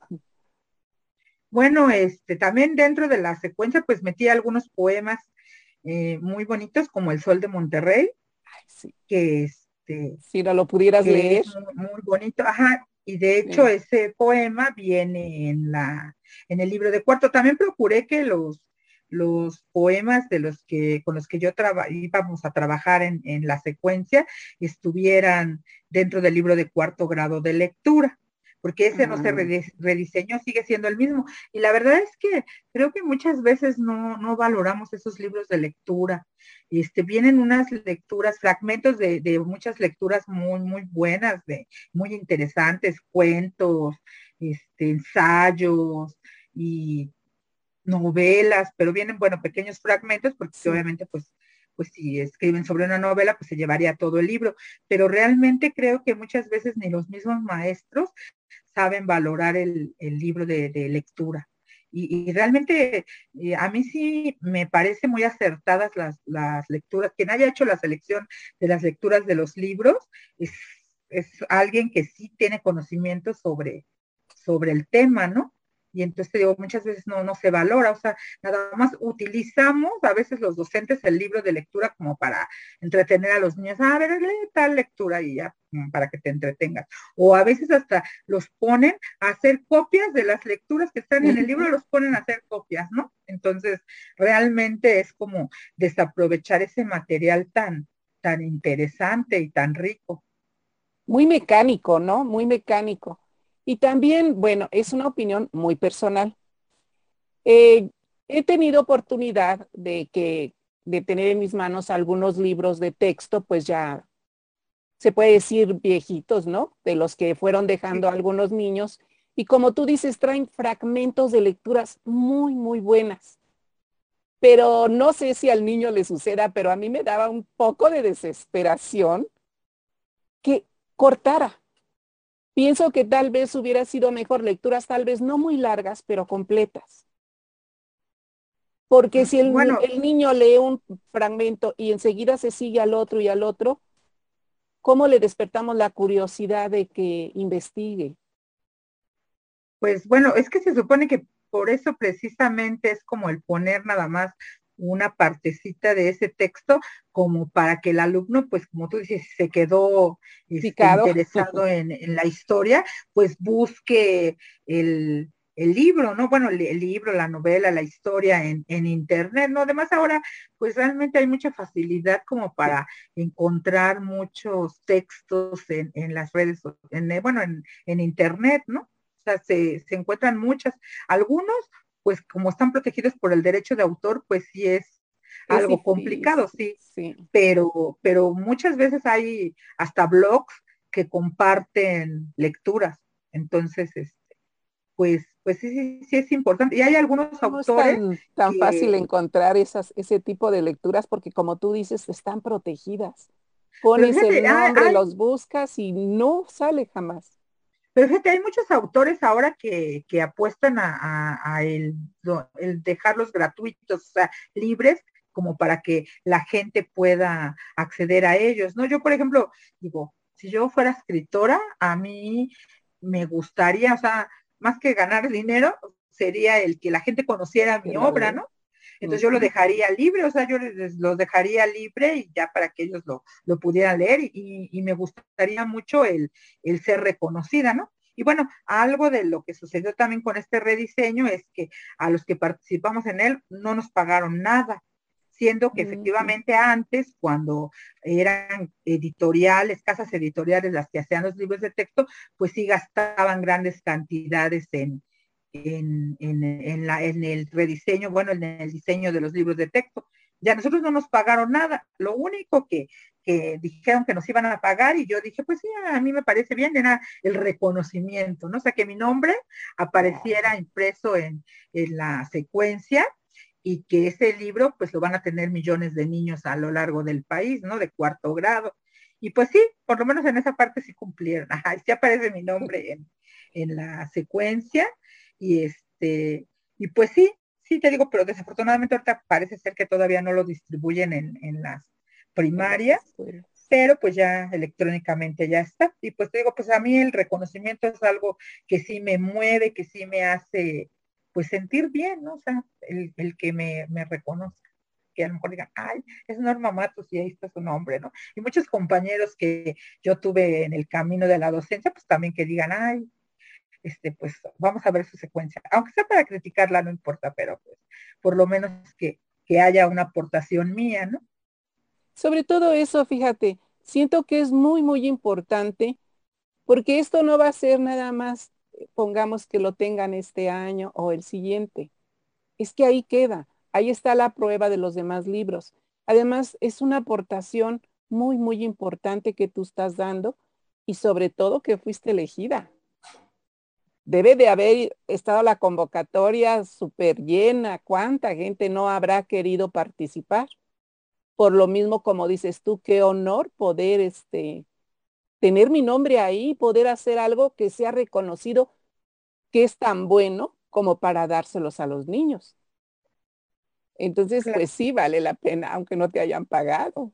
Bueno, 1.51 1.91
este, 1.91 2.37
también 2.37 2.77
dentro 2.77 3.09
de 3.09 3.19
la 3.19 3.39
secuencia, 3.39 3.83
pues 3.83 4.03
metí 4.03 4.29
algunos 4.29 4.69
poemas 4.71 5.19
eh, 5.83 6.19
muy 6.21 6.45
bonitos, 6.45 6.89
como 6.89 7.13
El 7.13 7.21
Sol 7.21 7.41
de 7.41 7.49
Monterrey, 7.49 8.11
que 9.07 9.45
este. 9.45 10.17
Si 10.23 10.43
no 10.43 10.55
lo 10.55 10.67
pudieras 10.67 11.05
leer. 11.05 11.45
Muy, 11.75 12.01
bonito, 12.05 12.45
ajá. 12.45 12.87
Y 13.05 13.19
de 13.19 13.39
hecho, 13.39 13.67
ese 13.67 14.15
poema 14.17 14.71
viene 14.77 15.51
en 15.51 15.73
la, 15.73 16.17
en 16.49 16.61
el 16.61 16.71
libro 16.71 16.91
de 16.91 17.03
cuarto. 17.03 17.31
También 17.31 17.57
procuré 17.57 18.07
que 18.07 18.25
los, 18.25 18.61
los 19.11 19.65
poemas 19.73 20.29
de 20.29 20.39
los 20.39 20.65
que, 20.65 21.03
con 21.05 21.15
los 21.15 21.27
que 21.27 21.39
yo 21.39 21.51
íbamos 21.91 22.45
a 22.45 22.51
trabajar 22.53 23.03
en, 23.03 23.21
en 23.25 23.47
la 23.47 23.61
secuencia 23.61 24.27
estuvieran 24.59 25.63
dentro 25.89 26.21
del 26.21 26.35
libro 26.35 26.57
de 26.57 26.71
cuarto 26.71 27.09
grado 27.09 27.41
de 27.41 27.53
lectura 27.53 28.21
porque 28.61 28.89
ese 28.89 29.07
no 29.07 29.17
se 29.17 29.33
rediseñó, 29.79 30.39
sigue 30.45 30.65
siendo 30.65 30.89
el 30.89 30.97
mismo. 30.97 31.25
Y 31.53 31.61
la 31.61 31.73
verdad 31.73 31.99
es 31.99 32.11
que 32.19 32.45
creo 32.73 32.93
que 32.93 33.03
muchas 33.03 33.43
veces 33.43 33.79
no, 33.79 34.19
no 34.19 34.37
valoramos 34.37 34.93
esos 34.93 35.19
libros 35.19 35.49
de 35.49 35.59
lectura. 35.59 36.27
Este, 36.69 37.03
vienen 37.03 37.39
unas 37.39 37.71
lecturas, 37.71 38.39
fragmentos 38.39 38.99
de, 38.99 39.21
de, 39.21 39.39
muchas 39.39 39.81
lecturas 39.81 40.25
muy, 40.29 40.61
muy 40.61 40.83
buenas, 40.91 41.43
de, 41.47 41.67
muy 41.93 42.15
interesantes, 42.15 43.01
cuentos, 43.11 43.97
este, 44.39 44.91
ensayos 44.91 46.19
y 46.55 47.11
novelas, 47.85 48.71
pero 48.77 48.93
vienen, 48.93 49.19
bueno, 49.19 49.41
pequeños 49.43 49.81
fragmentos, 49.81 50.35
porque 50.37 50.69
obviamente 50.69 51.07
pues 51.07 51.33
pues 51.81 51.93
si 51.95 52.21
escriben 52.21 52.67
sobre 52.67 52.85
una 52.85 52.99
novela, 52.99 53.39
pues 53.39 53.49
se 53.49 53.57
llevaría 53.57 53.97
todo 53.97 54.19
el 54.19 54.27
libro. 54.27 54.55
Pero 54.87 55.09
realmente 55.09 55.73
creo 55.75 56.03
que 56.05 56.15
muchas 56.15 56.51
veces 56.51 56.77
ni 56.77 56.91
los 56.91 57.09
mismos 57.09 57.41
maestros 57.41 58.11
saben 58.75 59.07
valorar 59.07 59.57
el, 59.57 59.95
libro 59.99 60.45
de, 60.45 60.71
lectura. 60.91 61.49
Y, 61.91 62.31
realmente 62.33 63.07
eh, 63.33 63.57
a 63.57 63.71
mí 63.71 63.83
sí 63.83 64.37
me 64.43 64.67
parece 64.67 65.09
muy 65.09 65.23
acertadas 65.23 65.93
las, 65.97 66.21
las, 66.27 66.67
lecturas. 66.69 67.13
Quien 67.17 67.31
haya 67.31 67.49
hecho 67.49 67.65
la 67.65 67.79
selección 67.79 68.29
de 68.61 68.69
las 68.69 68.83
lecturas 68.83 69.25
de 69.25 69.37
los 69.37 69.57
libros 69.57 69.97
es, 70.37 70.53
es 71.09 71.31
alguien 71.49 71.91
que 71.91 72.05
sí 72.05 72.31
tiene 72.37 72.61
conocimiento 72.61 73.33
sobre, 73.33 73.87
sobre 74.37 74.73
el 74.73 74.87
tema, 74.87 75.29
¿no? 75.29 75.55
Y 75.93 76.03
entonces 76.03 76.33
digo, 76.33 76.55
muchas 76.59 76.85
veces 76.85 77.07
no, 77.07 77.25
no 77.25 77.35
se 77.35 77.51
valora, 77.51 77.91
o 77.91 77.97
sea, 77.97 78.17
nada 78.43 78.71
más 78.77 78.93
utilizamos 79.01 79.93
a 80.03 80.15
veces 80.15 80.41
los 80.41 80.57
docentes 80.57 81.01
el 81.05 81.19
libro 81.19 81.43
de 81.43 81.53
lectura 81.53 81.95
como 81.97 82.17
para 82.17 82.49
entretener 82.81 83.33
a 83.33 83.41
los 83.41 83.57
niños, 83.57 83.81
a 83.81 83.99
ver, 83.99 84.21
lee 84.21 84.49
tal 84.53 84.77
lectura 84.77 85.21
y 85.21 85.37
ya, 85.37 85.55
mm, 85.73 85.91
para 85.91 86.09
que 86.09 86.19
te 86.19 86.31
entretengas. 86.31 86.87
O 87.17 87.35
a 87.35 87.45
veces 87.45 87.71
hasta 87.71 88.05
los 88.27 88.49
ponen 88.59 88.97
a 89.21 89.31
hacer 89.31 89.63
copias 89.67 90.13
de 90.13 90.25
las 90.25 90.45
lecturas 90.45 90.91
que 90.93 91.01
están 91.01 91.27
en 91.27 91.39
el 91.39 91.47
libro, 91.47 91.69
los 91.69 91.85
ponen 91.87 92.15
a 92.15 92.19
hacer 92.19 92.43
copias, 92.49 92.89
¿no? 92.93 93.13
Entonces, 93.27 93.81
realmente 94.17 95.01
es 95.01 95.13
como 95.13 95.51
desaprovechar 95.77 96.63
ese 96.63 96.85
material 96.85 97.51
tan, 97.53 97.89
tan 98.21 98.43
interesante 98.43 99.39
y 99.39 99.51
tan 99.51 99.75
rico. 99.75 100.25
Muy 101.07 101.27
mecánico, 101.27 101.99
¿no? 101.99 102.25
Muy 102.25 102.47
mecánico. 102.47 103.21
Y 103.65 103.77
también, 103.77 104.41
bueno, 104.41 104.69
es 104.71 104.93
una 104.93 105.07
opinión 105.07 105.49
muy 105.53 105.77
personal. 105.77 106.37
Eh, 107.45 107.91
he 108.29 108.43
tenido 108.43 108.81
oportunidad 108.81 109.69
de 109.73 110.09
que 110.13 110.55
de 110.85 111.03
tener 111.03 111.29
en 111.29 111.39
mis 111.39 111.55
manos 111.55 111.91
algunos 111.91 112.39
libros 112.39 112.81
de 112.81 112.91
texto, 112.91 113.43
pues 113.43 113.67
ya 113.67 114.09
se 114.99 115.13
puede 115.13 115.33
decir 115.33 115.75
viejitos, 115.75 116.47
¿no? 116.47 116.77
De 116.85 116.95
los 116.95 117.17
que 117.17 117.35
fueron 117.35 117.67
dejando 117.67 118.09
algunos 118.09 118.51
niños. 118.51 118.99
Y 119.37 119.45
como 119.45 119.73
tú 119.73 119.87
dices, 119.87 120.19
traen 120.19 120.49
fragmentos 120.49 121.33
de 121.33 121.41
lecturas 121.41 122.01
muy, 122.05 122.55
muy 122.55 122.81
buenas. 122.81 123.39
Pero 124.41 124.89
no 124.89 125.13
sé 125.13 125.35
si 125.35 125.51
al 125.51 125.65
niño 125.65 125.91
le 125.91 126.05
suceda, 126.05 126.51
pero 126.53 126.71
a 126.71 126.77
mí 126.77 126.91
me 126.91 127.03
daba 127.03 127.29
un 127.29 127.47
poco 127.57 127.89
de 127.91 128.03
desesperación 128.03 129.29
que 130.43 130.65
cortara 130.97 131.60
Pienso 132.55 132.91
que 132.91 133.05
tal 133.05 133.31
vez 133.31 133.55
hubiera 133.55 133.85
sido 133.85 134.11
mejor 134.11 134.43
lecturas, 134.43 134.87
tal 134.87 135.05
vez 135.05 135.21
no 135.21 135.39
muy 135.39 135.57
largas, 135.57 136.03
pero 136.03 136.27
completas. 136.27 137.07
Porque 138.89 139.25
si 139.25 139.39
el, 139.39 139.55
el 139.83 140.01
niño 140.01 140.33
lee 140.33 140.59
un 140.59 140.83
fragmento 141.13 141.75
y 141.77 141.93
enseguida 141.93 142.37
se 142.39 142.51
sigue 142.51 142.81
al 142.81 142.93
otro 142.93 143.21
y 143.21 143.29
al 143.29 143.45
otro, 143.45 143.81
¿cómo 144.81 145.07
le 145.07 145.21
despertamos 145.21 145.77
la 145.77 145.91
curiosidad 145.91 146.71
de 146.71 146.89
que 146.89 147.31
investigue? 147.35 148.17
Pues 149.79 150.07
bueno, 150.09 150.35
es 150.35 150.51
que 150.51 150.61
se 150.61 150.75
supone 150.75 151.07
que 151.07 151.25
por 151.51 151.71
eso 151.71 151.97
precisamente 151.97 152.91
es 152.91 153.05
como 153.05 153.29
el 153.29 153.43
poner 153.43 153.87
nada 153.87 154.09
más 154.09 154.33
una 154.81 155.15
partecita 155.15 155.95
de 155.95 156.09
ese 156.09 156.29
texto 156.29 156.81
como 157.13 157.49
para 157.49 157.81
que 157.81 157.91
el 157.91 158.01
alumno, 158.01 158.49
pues 158.49 158.67
como 158.67 158.89
tú 158.89 158.99
dices, 158.99 159.27
se 159.37 159.49
quedó 159.49 160.19
este, 160.49 160.69
interesado 160.69 161.67
en, 161.67 161.91
la 162.15 162.27
historia, 162.27 162.85
pues 163.13 163.37
busque 163.39 164.37
el, 164.67 165.31
libro, 165.57 166.15
¿no? 166.15 166.31
Bueno, 166.31 166.49
el, 166.49 166.81
libro, 166.81 167.13
la 167.13 167.29
novela, 167.29 167.71
la 167.71 167.83
historia 167.83 168.43
en, 168.43 168.65
internet, 168.87 169.51
¿no? 169.51 169.61
Además 169.61 169.93
ahora, 169.93 170.23
pues 170.57 170.77
realmente 170.77 171.19
hay 171.19 171.27
mucha 171.27 171.53
facilidad 171.53 172.23
como 172.25 172.55
para 172.55 172.87
encontrar 173.15 174.01
muchos 174.01 174.81
textos 174.87 175.65
en, 175.69 176.15
las 176.15 176.33
redes, 176.33 176.63
en, 176.91 177.11
bueno, 177.21 177.43
en, 177.43 178.01
internet, 178.01 178.63
¿no? 178.67 178.83
O 178.83 179.23
sea, 179.23 179.37
se, 179.37 179.81
se 179.81 179.97
encuentran 179.97 180.39
muchas. 180.39 180.75
Algunos 181.09 181.69
pues 182.11 182.23
como 182.23 182.51
están 182.51 182.73
protegidos 182.73 183.13
por 183.21 183.33
el 183.33 183.41
derecho 183.41 183.77
de 183.77 183.85
autor, 183.85 184.25
pues 184.27 184.49
sí 184.53 184.67
es, 184.67 185.01
algo 185.47 185.81
complicado, 185.81 186.49
sí, 186.49 186.75
sí. 186.81 187.17
Pero, 187.31 188.01
pero 188.03 188.35
muchas 188.35 188.77
veces 188.77 189.07
hay 189.07 189.55
hasta 189.79 190.09
blogs 190.09 190.53
que 190.91 191.09
comparten 191.09 192.33
lecturas. 192.37 192.99
Entonces, 193.31 193.93
este, 193.95 194.37
pues, 194.97 195.25
pues 195.45 195.61
sí, 195.61 196.03
sí, 196.03 196.17
es 196.17 196.33
importante. 196.33 196.75
Y 196.75 196.83
hay 196.83 196.97
algunos 196.97 197.41
autores. 197.41 198.01
Es 198.11 198.35
tan, 198.35 198.57
fácil 198.57 198.97
encontrar 198.97 199.57
esas, 199.57 199.93
ese 199.95 200.19
tipo 200.19 200.51
de 200.51 200.63
lecturas 200.63 201.07
porque 201.07 201.31
como 201.31 201.59
tú 201.59 201.75
dices, 201.75 202.09
están 202.09 202.41
protegidas. 202.41 203.31
Pones 203.83 204.17
el 204.17 204.43
nombre, 204.43 204.91
los 204.91 205.15
buscas 205.15 205.79
y 205.79 205.93
no 205.93 206.45
sale 206.49 206.87
jamás. 206.87 207.40
Pero 207.93 208.09
fíjate, 208.09 208.31
hay 208.31 208.41
muchos 208.41 208.71
autores 208.71 209.23
ahora 209.23 209.57
que, 209.59 210.05
que 210.09 210.23
apuestan 210.23 210.77
a, 210.79 211.61
el, 211.63 211.95
el, 212.57 212.83
dejarlos 212.83 213.33
gratuitos, 213.33 214.09
o 214.09 214.13
sea, 214.13 214.31
libres, 214.55 215.05
como 215.33 215.57
para 215.57 215.81
que 215.81 216.07
la 216.25 216.45
gente 216.45 216.89
pueda 216.95 217.57
acceder 217.77 218.27
a 218.27 218.37
ellos, 218.37 218.77
¿no? 218.77 218.85
Yo, 218.85 219.01
por 219.01 219.13
ejemplo, 219.13 219.51
digo, 219.81 220.15
si 220.35 220.51
yo 220.51 220.69
fuera 220.71 220.91
escritora, 220.91 221.61
a 221.79 221.97
mí 221.97 222.51
me 223.01 223.27
gustaría, 223.27 223.95
o 223.95 223.99
sea, 223.99 224.29
más 224.59 224.79
que 224.79 224.95
ganar 224.95 225.29
dinero, 225.29 225.77
sería 226.11 226.59
el 226.61 226.79
que 226.79 226.91
la 226.91 227.01
gente 227.01 227.25
conociera 227.25 227.81
mi 227.85 227.97
obra, 227.97 228.33
¿no? 228.33 228.49
Entonces 229.01 229.23
yo 229.23 229.31
lo 229.31 229.41
dejaría 229.41 229.91
libre, 229.91 230.25
o 230.25 230.31
sea, 230.31 230.47
yo 230.47 230.59
les, 230.59 230.97
los 230.97 231.17
dejaría 231.17 231.67
libre 231.67 232.17
y 232.17 232.31
ya 232.35 232.51
para 232.53 232.69
que 232.69 232.85
ellos 232.85 233.03
lo, 233.07 233.25
lo 233.47 233.59
pudieran 233.59 233.99
leer 233.99 234.21
y, 234.23 234.83
me 234.83 234.93
gustaría 234.93 235.65
mucho 235.65 236.05
el, 236.05 236.31
el, 236.63 236.81
ser 236.83 237.01
reconocida, 237.01 237.75
¿no? 237.75 237.91
Y 238.17 238.23
bueno, 238.23 238.49
algo 238.67 239.11
de 239.11 239.25
lo 239.25 239.43
que 239.43 239.55
sucedió 239.55 239.95
también 239.95 240.21
con 240.23 240.37
este 240.37 240.61
rediseño 240.61 241.27
es 241.27 241.45
que 241.55 241.71
a 241.97 242.11
los 242.11 242.25
que 242.25 242.37
participamos 242.37 243.07
en 243.07 243.21
él 243.21 243.43
no 243.49 243.75
nos 243.75 243.91
pagaron 243.91 244.43
nada, 244.43 244.83
siendo 245.31 245.73
que 245.73 245.83
efectivamente 245.83 246.55
antes, 246.55 247.15
cuando 247.19 247.71
eran 248.03 248.73
editoriales, 248.85 249.83
casas 249.83 250.13
editoriales 250.13 250.73
las 250.73 250.89
que 250.93 250.99
hacían 250.99 251.23
los 251.23 251.37
libros 251.37 251.63
de 251.63 251.71
texto, 251.71 252.07
pues 252.37 252.53
sí 252.53 252.67
gastaban 252.67 253.41
grandes 253.41 253.81
cantidades 253.81 254.69
en, 254.73 255.03
en, 255.53 256.17
en, 256.21 256.87
la, 256.87 257.03
en 257.03 257.25
el 257.25 257.47
rediseño, 257.47 258.11
bueno, 258.11 258.33
en 258.33 258.43
el 258.43 258.73
diseño 258.73 259.13
de 259.13 259.21
los 259.21 259.33
libros 259.33 259.57
de 259.57 259.69
texto. 259.69 260.07
Ya 260.41 260.55
nosotros 260.55 260.81
no 260.81 260.91
nos 260.91 261.09
pagaron 261.09 261.53
nada. 261.53 261.87
Lo 261.99 262.15
único 262.15 262.67
que, 262.67 262.89
que 263.23 263.59
dijeron 263.61 264.05
que 264.05 264.15
nos 264.15 264.29
iban 264.29 264.47
a 264.47 264.61
pagar 264.61 264.97
y 264.97 265.07
yo 265.07 265.21
dije, 265.21 265.45
pues 265.45 265.59
sí, 265.61 265.69
a 265.87 266.01
mí 266.01 266.13
me 266.13 266.23
parece 266.23 266.55
bien, 266.55 266.77
era 266.77 267.01
el 267.23 267.35
reconocimiento, 267.35 268.49
¿no? 268.49 268.59
O 268.59 268.61
sea, 268.61 268.73
que 268.73 268.87
mi 268.87 268.97
nombre 268.97 269.37
apareciera 269.77 270.57
impreso 270.57 271.17
en, 271.17 271.45
en 271.73 271.97
la 271.97 272.27
secuencia 272.33 273.07
y 273.63 273.83
que 273.85 274.07
ese 274.07 274.35
libro 274.37 274.75
pues 274.79 274.93
lo 274.95 275.01
van 275.01 275.15
a 275.15 275.23
tener 275.23 275.51
millones 275.51 275.95
de 275.95 276.07
niños 276.07 276.47
a 276.47 276.57
lo 276.57 276.71
largo 276.71 277.03
del 277.03 277.25
país, 277.25 277.61
¿no? 277.63 277.79
De 277.79 277.91
cuarto 277.91 278.33
grado. 278.33 278.75
Y 279.21 279.31
pues 279.31 279.51
sí, 279.51 279.61
por 279.85 279.99
lo 279.99 280.07
menos 280.07 280.25
en 280.25 280.39
esa 280.39 280.55
parte 280.55 280.81
sí 280.81 280.95
cumplieron. 280.95 281.49
Ajá, 281.53 281.77
sí 281.85 281.93
aparece 281.93 282.31
mi 282.31 282.43
nombre 282.43 282.93
en, 282.93 283.11
en 283.53 283.77
la 283.77 284.09
secuencia 284.09 284.87
y 285.41 285.65
este, 285.65 286.47
y 286.79 286.89
pues 286.89 287.11
sí, 287.11 287.33
sí 287.63 287.81
te 287.81 287.91
digo, 287.91 288.09
pero 288.11 288.25
desafortunadamente 288.25 288.95
ahorita 288.95 289.25
parece 289.27 289.59
ser 289.59 289.75
que 289.75 289.87
todavía 289.87 290.23
no 290.23 290.33
lo 290.33 290.45
distribuyen 290.45 291.13
en, 291.13 291.39
en 291.43 291.63
las 291.63 291.91
primarias, 292.35 293.01
pero 293.69 293.99
pues 293.99 294.15
ya 294.15 294.45
electrónicamente 294.53 295.49
ya 295.49 295.61
está. 295.61 295.95
Y 296.01 296.13
pues 296.13 296.31
te 296.31 296.39
digo, 296.39 296.55
pues 296.55 296.71
a 296.71 296.79
mí 296.79 296.97
el 296.99 297.13
reconocimiento 297.13 297.89
es 297.89 298.03
algo 298.03 298.37
que 298.69 298.79
sí 298.81 299.01
me 299.01 299.19
mueve, 299.19 299.73
que 299.73 299.85
sí 299.85 300.07
me 300.07 300.25
hace 300.25 300.91
pues 301.33 301.49
sentir 301.49 301.89
bien, 301.91 302.23
¿no? 302.23 302.35
O 302.35 302.41
sea, 302.41 302.63
el, 302.83 303.13
el 303.17 303.37
que 303.37 303.53
me, 303.53 303.87
me 303.89 304.05
reconozca 304.05 304.71
que 305.15 305.25
a 305.25 305.29
lo 305.29 305.35
mejor 305.35 305.51
digan, 305.51 305.71
ay, 305.75 306.05
es 306.29 306.39
Norma 306.39 306.73
Matos 306.73 307.13
y 307.13 307.19
ahí 307.19 307.29
está 307.29 307.49
su 307.49 307.61
nombre, 307.61 308.01
¿no? 308.01 308.13
Y 308.35 308.41
muchos 308.41 308.67
compañeros 308.67 309.37
que 309.37 309.75
yo 310.03 310.19
tuve 310.21 310.65
en 310.65 310.73
el 310.73 310.89
camino 310.89 311.27
de 311.27 311.39
la 311.39 311.51
docencia, 311.51 311.91
pues 311.91 312.07
también 312.07 312.33
que 312.33 312.45
digan, 312.45 312.71
ay, 312.73 313.11
este, 313.83 314.13
pues 314.13 314.35
vamos 314.59 314.85
a 314.87 314.91
ver 314.91 315.05
su 315.05 315.17
secuencia. 315.17 315.63
Aunque 315.71 315.93
sea 315.93 316.05
para 316.05 316.25
criticarla, 316.25 316.83
no 316.83 316.91
importa, 316.91 317.33
pero 317.35 317.61
pues 317.65 317.79
por 318.21 318.37
lo 318.37 318.47
menos 318.47 318.71
que, 318.97 319.21
que 319.45 319.61
haya 319.61 319.87
una 319.89 320.03
aportación 320.03 320.75
mía, 320.75 321.07
¿no? 321.07 321.21
Sobre 322.15 322.45
todo 322.45 322.73
eso, 322.73 323.05
fíjate, 323.05 323.59
siento 323.83 324.25
que 324.25 324.41
es 324.41 324.53
muy, 324.53 324.83
muy 324.83 325.07
importante 325.07 325.99
porque 326.65 326.99
esto 326.99 327.23
no 327.23 327.39
va 327.39 327.49
a 327.49 327.53
ser 327.53 327.81
nada 327.81 328.13
más, 328.13 328.53
pongamos 328.95 329.47
que 329.47 329.59
lo 329.59 329.73
tengan 329.73 330.15
este 330.15 330.51
año 330.51 330.93
o 330.95 331.13
el 331.13 331.23
siguiente. 331.23 331.91
Es 332.59 332.75
que 332.75 332.85
ahí 332.85 333.03
queda, 333.03 333.49
ahí 333.73 333.91
está 333.91 334.15
la 334.15 334.31
prueba 334.35 334.69
de 334.69 334.77
los 334.77 334.95
demás 334.95 335.27
libros. 335.27 335.75
Además, 336.07 336.57
es 336.61 336.81
una 336.81 336.99
aportación 336.99 337.83
muy, 338.09 338.39
muy 338.39 338.63
importante 338.65 339.35
que 339.35 339.49
tú 339.49 339.63
estás 339.63 339.97
dando 339.97 340.37
y 340.87 340.95
sobre 340.95 341.31
todo 341.31 341.61
que 341.61 341.79
fuiste 341.79 342.11
elegida. 342.11 342.71
Debe 344.11 344.35
de 344.35 344.49
haber 344.49 344.97
estado 345.07 345.43
la 345.45 345.57
convocatoria 345.57 346.65
súper 346.65 347.19
llena. 347.25 347.79
¿Cuánta 347.79 348.35
gente 348.35 348.69
no 348.69 348.89
habrá 348.91 349.23
querido 349.23 349.71
participar? 349.71 350.49
Por 351.37 351.53
lo 351.55 351.69
mismo, 351.69 352.03
como 352.03 352.29
dices 352.29 352.63
tú, 352.63 352.81
qué 352.83 353.03
honor 353.05 353.51
poder 353.57 354.01
este, 354.01 354.67
tener 355.41 355.71
mi 355.71 355.83
nombre 355.83 356.21
ahí, 356.21 356.55
poder 356.55 356.89
hacer 356.89 357.19
algo 357.19 357.55
que 357.57 357.71
sea 357.71 357.93
reconocido, 357.93 358.73
que 359.53 359.65
es 359.65 359.79
tan 359.79 360.09
bueno 360.09 360.57
como 360.71 361.01
para 361.01 361.27
dárselos 361.29 361.81
a 361.81 361.87
los 361.87 362.09
niños. 362.09 362.57
Entonces, 363.99 364.49
pues 364.53 364.71
sí, 364.71 364.93
vale 364.93 365.21
la 365.21 365.35
pena, 365.35 365.73
aunque 365.75 365.95
no 365.97 366.11
te 366.11 366.21
hayan 366.21 366.47
pagado. 366.47 367.13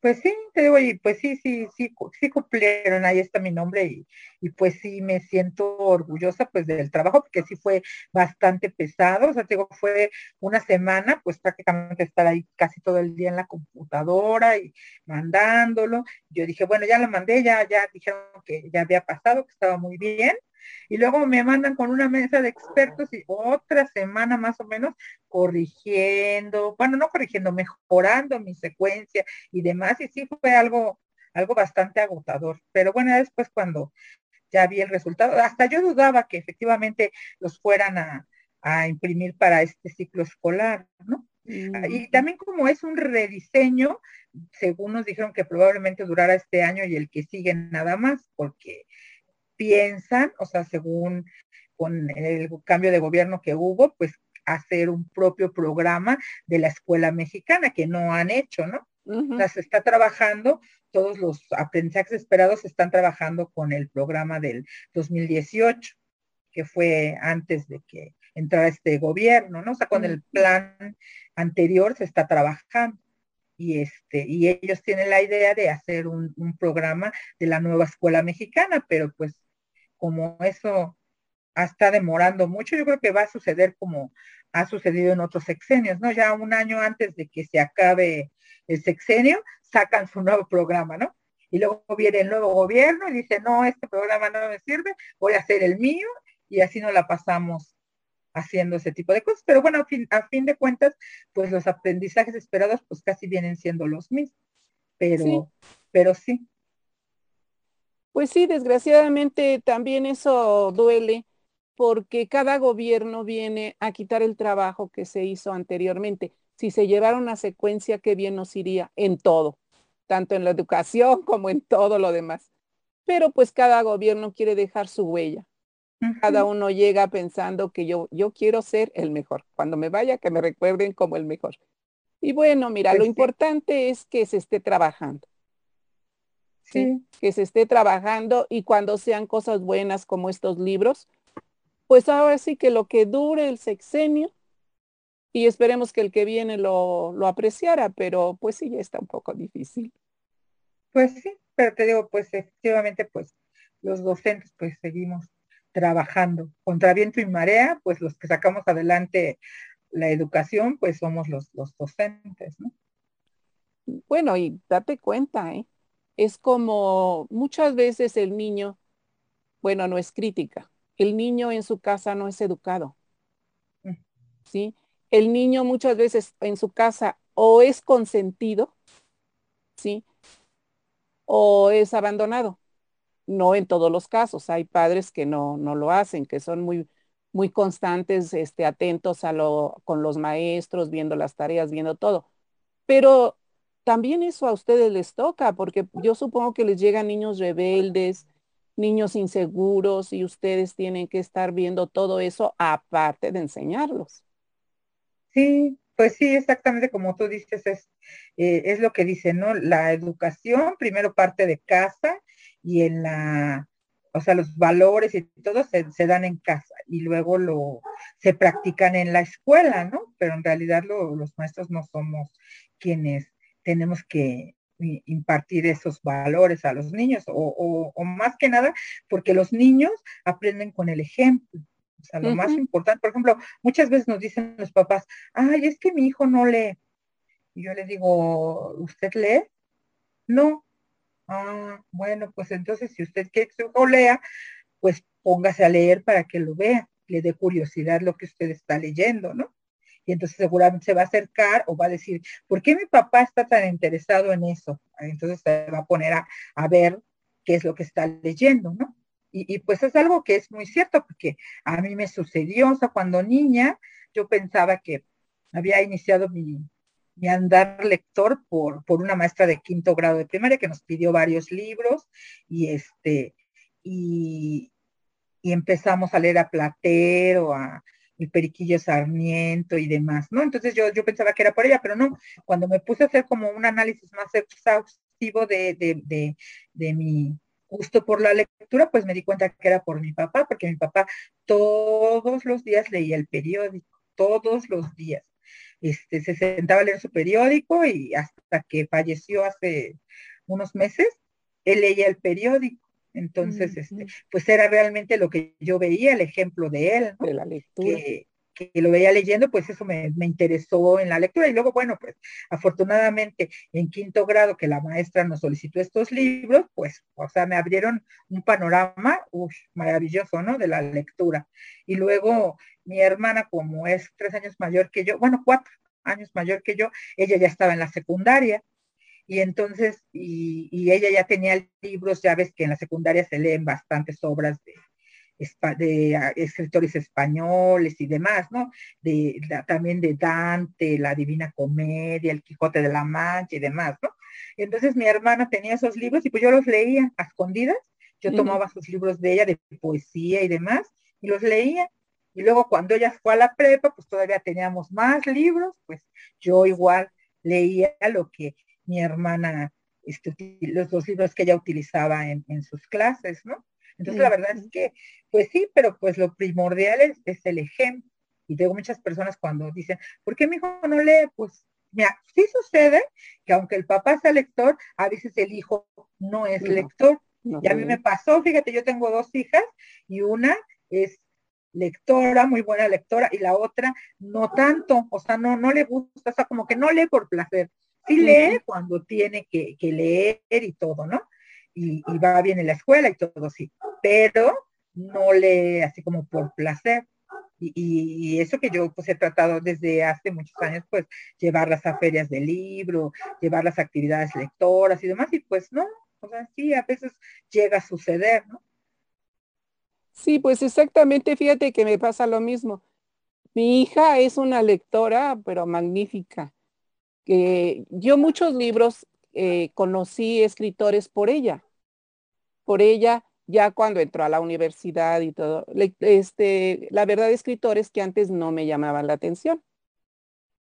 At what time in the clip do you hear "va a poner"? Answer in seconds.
255.70-256.14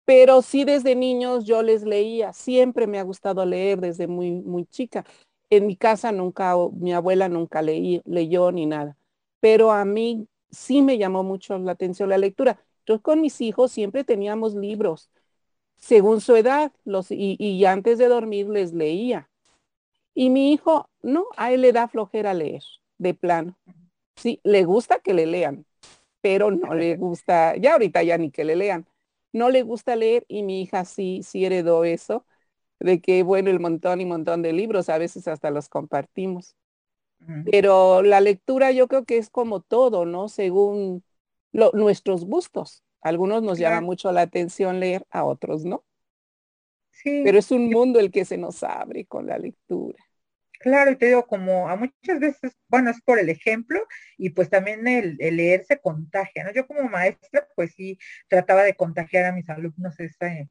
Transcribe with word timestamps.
Pero 0.05 0.43
sí 0.43 0.64
desde 0.64 0.94
niños 0.97 1.44
yo 1.44 1.62
les 1.62 1.82
leía, 1.85 2.32
siempre 2.32 2.86
me 2.86 2.98
ha 2.98 3.02
gustado 3.05 3.47
leer 3.47 3.81
desde 3.81 4.06
muy, 4.06 4.32
muy 4.32 4.66
chica. 4.66 5.05
En 5.51 5.66
mi 5.66 5.76
casa 5.76 6.12
nunca, 6.12 6.55
mi 6.72 6.93
abuela 6.93 7.28
nunca 7.28 7.62
leí, 7.62 8.02
leyó 8.05 8.52
ni 8.52 8.66
nada, 8.66 8.97
pero 9.40 9.72
a 9.72 9.85
mí 9.85 10.28
sí 10.51 10.82
me 10.82 10.98
llamó 10.98 11.22
mucho 11.22 11.56
la 11.59 11.72
atención 11.72 12.09
la 12.10 12.18
lectura. 12.18 12.59
Yo 12.86 13.01
con 13.01 13.20
mis 13.20 13.40
hijos 13.40 13.72
siempre 13.72 14.05
teníamos 14.05 14.55
libros 14.55 15.10
según 15.76 16.20
su 16.20 16.36
edad, 16.36 16.72
los, 16.84 17.10
y, 17.10 17.64
antes 17.64 17.98
de 17.98 18.09
dormir 18.09 18.48
les 18.48 18.72
leía. 18.72 19.30
Y 20.14 20.30
mi 20.30 20.52
hijo, 20.52 20.88
no, 21.02 21.26
a 21.36 21.52
él 21.52 21.62
le 21.62 21.72
da 21.72 21.88
flojera 21.88 22.34
leer, 22.34 22.62
de 22.98 23.14
plano. 23.14 23.59
Sí, 24.16 24.40
le 24.44 24.64
gusta 24.64 25.01
que 25.01 25.12
le 25.12 25.26
lean, 25.26 25.66
pero 26.20 26.51
no 26.51 26.74
le 26.74 26.96
gusta, 26.96 27.56
ya 27.56 27.72
ahorita 27.72 28.02
ya 28.02 28.16
ni 28.18 28.30
que 28.30 28.44
le 28.44 28.56
lean, 28.56 28.86
no 29.32 29.51
le 29.51 29.62
gusta 29.62 29.96
leer 29.96 30.24
y 30.28 30.42
mi 30.42 30.62
hija 30.62 30.84
sí, 30.84 31.22
sí 31.24 31.44
heredó 31.44 31.84
eso, 31.84 32.24
de 32.78 33.01
que, 33.01 33.22
bueno, 33.22 33.51
el 33.51 33.60
montón 33.60 34.01
y 34.01 34.05
montón 34.05 34.42
de 34.42 34.52
libros, 34.52 34.88
a 34.88 34.98
veces 34.98 35.26
hasta 35.28 35.51
los 35.51 35.68
compartimos. 35.68 36.56
Pero 37.51 38.02
la 38.02 38.20
lectura 38.20 38.70
yo 38.70 38.86
creo 38.86 39.05
que 39.05 39.16
es 39.16 39.30
como 39.30 39.60
todo, 39.60 40.05
¿no? 40.05 40.28
Según 40.28 41.02
nuestros 41.52 42.24
gustos. 42.24 42.84
Algunos 43.05 43.43
nos 43.43 43.59
llama 43.59 43.82
mucho 43.82 44.10
la 44.10 44.22
atención 44.22 44.81
leer, 44.81 45.06
a 45.10 45.24
otros 45.24 45.64
no. 45.64 45.85
Sí. 46.90 47.22
Pero 47.24 47.39
es 47.39 47.51
un 47.51 47.68
mundo 47.68 48.01
el 48.01 48.10
que 48.10 48.24
se 48.24 48.39
nos 48.39 48.62
abre 48.62 49.05
con 49.05 49.26
la 49.26 49.39
lectura. 49.39 49.98
Claro, 50.59 50.93
y 50.93 50.97
te 50.97 51.06
digo, 51.09 51.26
como 51.26 51.68
a 51.68 51.76
muchas 51.76 52.18
veces, 52.18 52.56
bueno, 52.68 52.90
es 52.90 53.02
por 53.02 53.18
el 53.18 53.28
ejemplo, 53.28 53.86
y 54.16 54.31
pues 54.31 54.48
también 54.48 54.89
el, 54.89 55.18
leer 55.18 55.66
se 55.66 55.78
contagia, 55.78 56.43
¿no? 56.43 56.55
Yo 56.55 56.66
como 56.66 56.89
maestra, 56.89 57.47
pues 57.55 57.74
sí, 57.74 57.98
trataba 58.28 58.62
de 58.62 58.74
contagiar 58.74 59.26
a 59.26 59.32
mis 59.32 59.47
alumnos 59.51 60.01
ese 60.01 60.48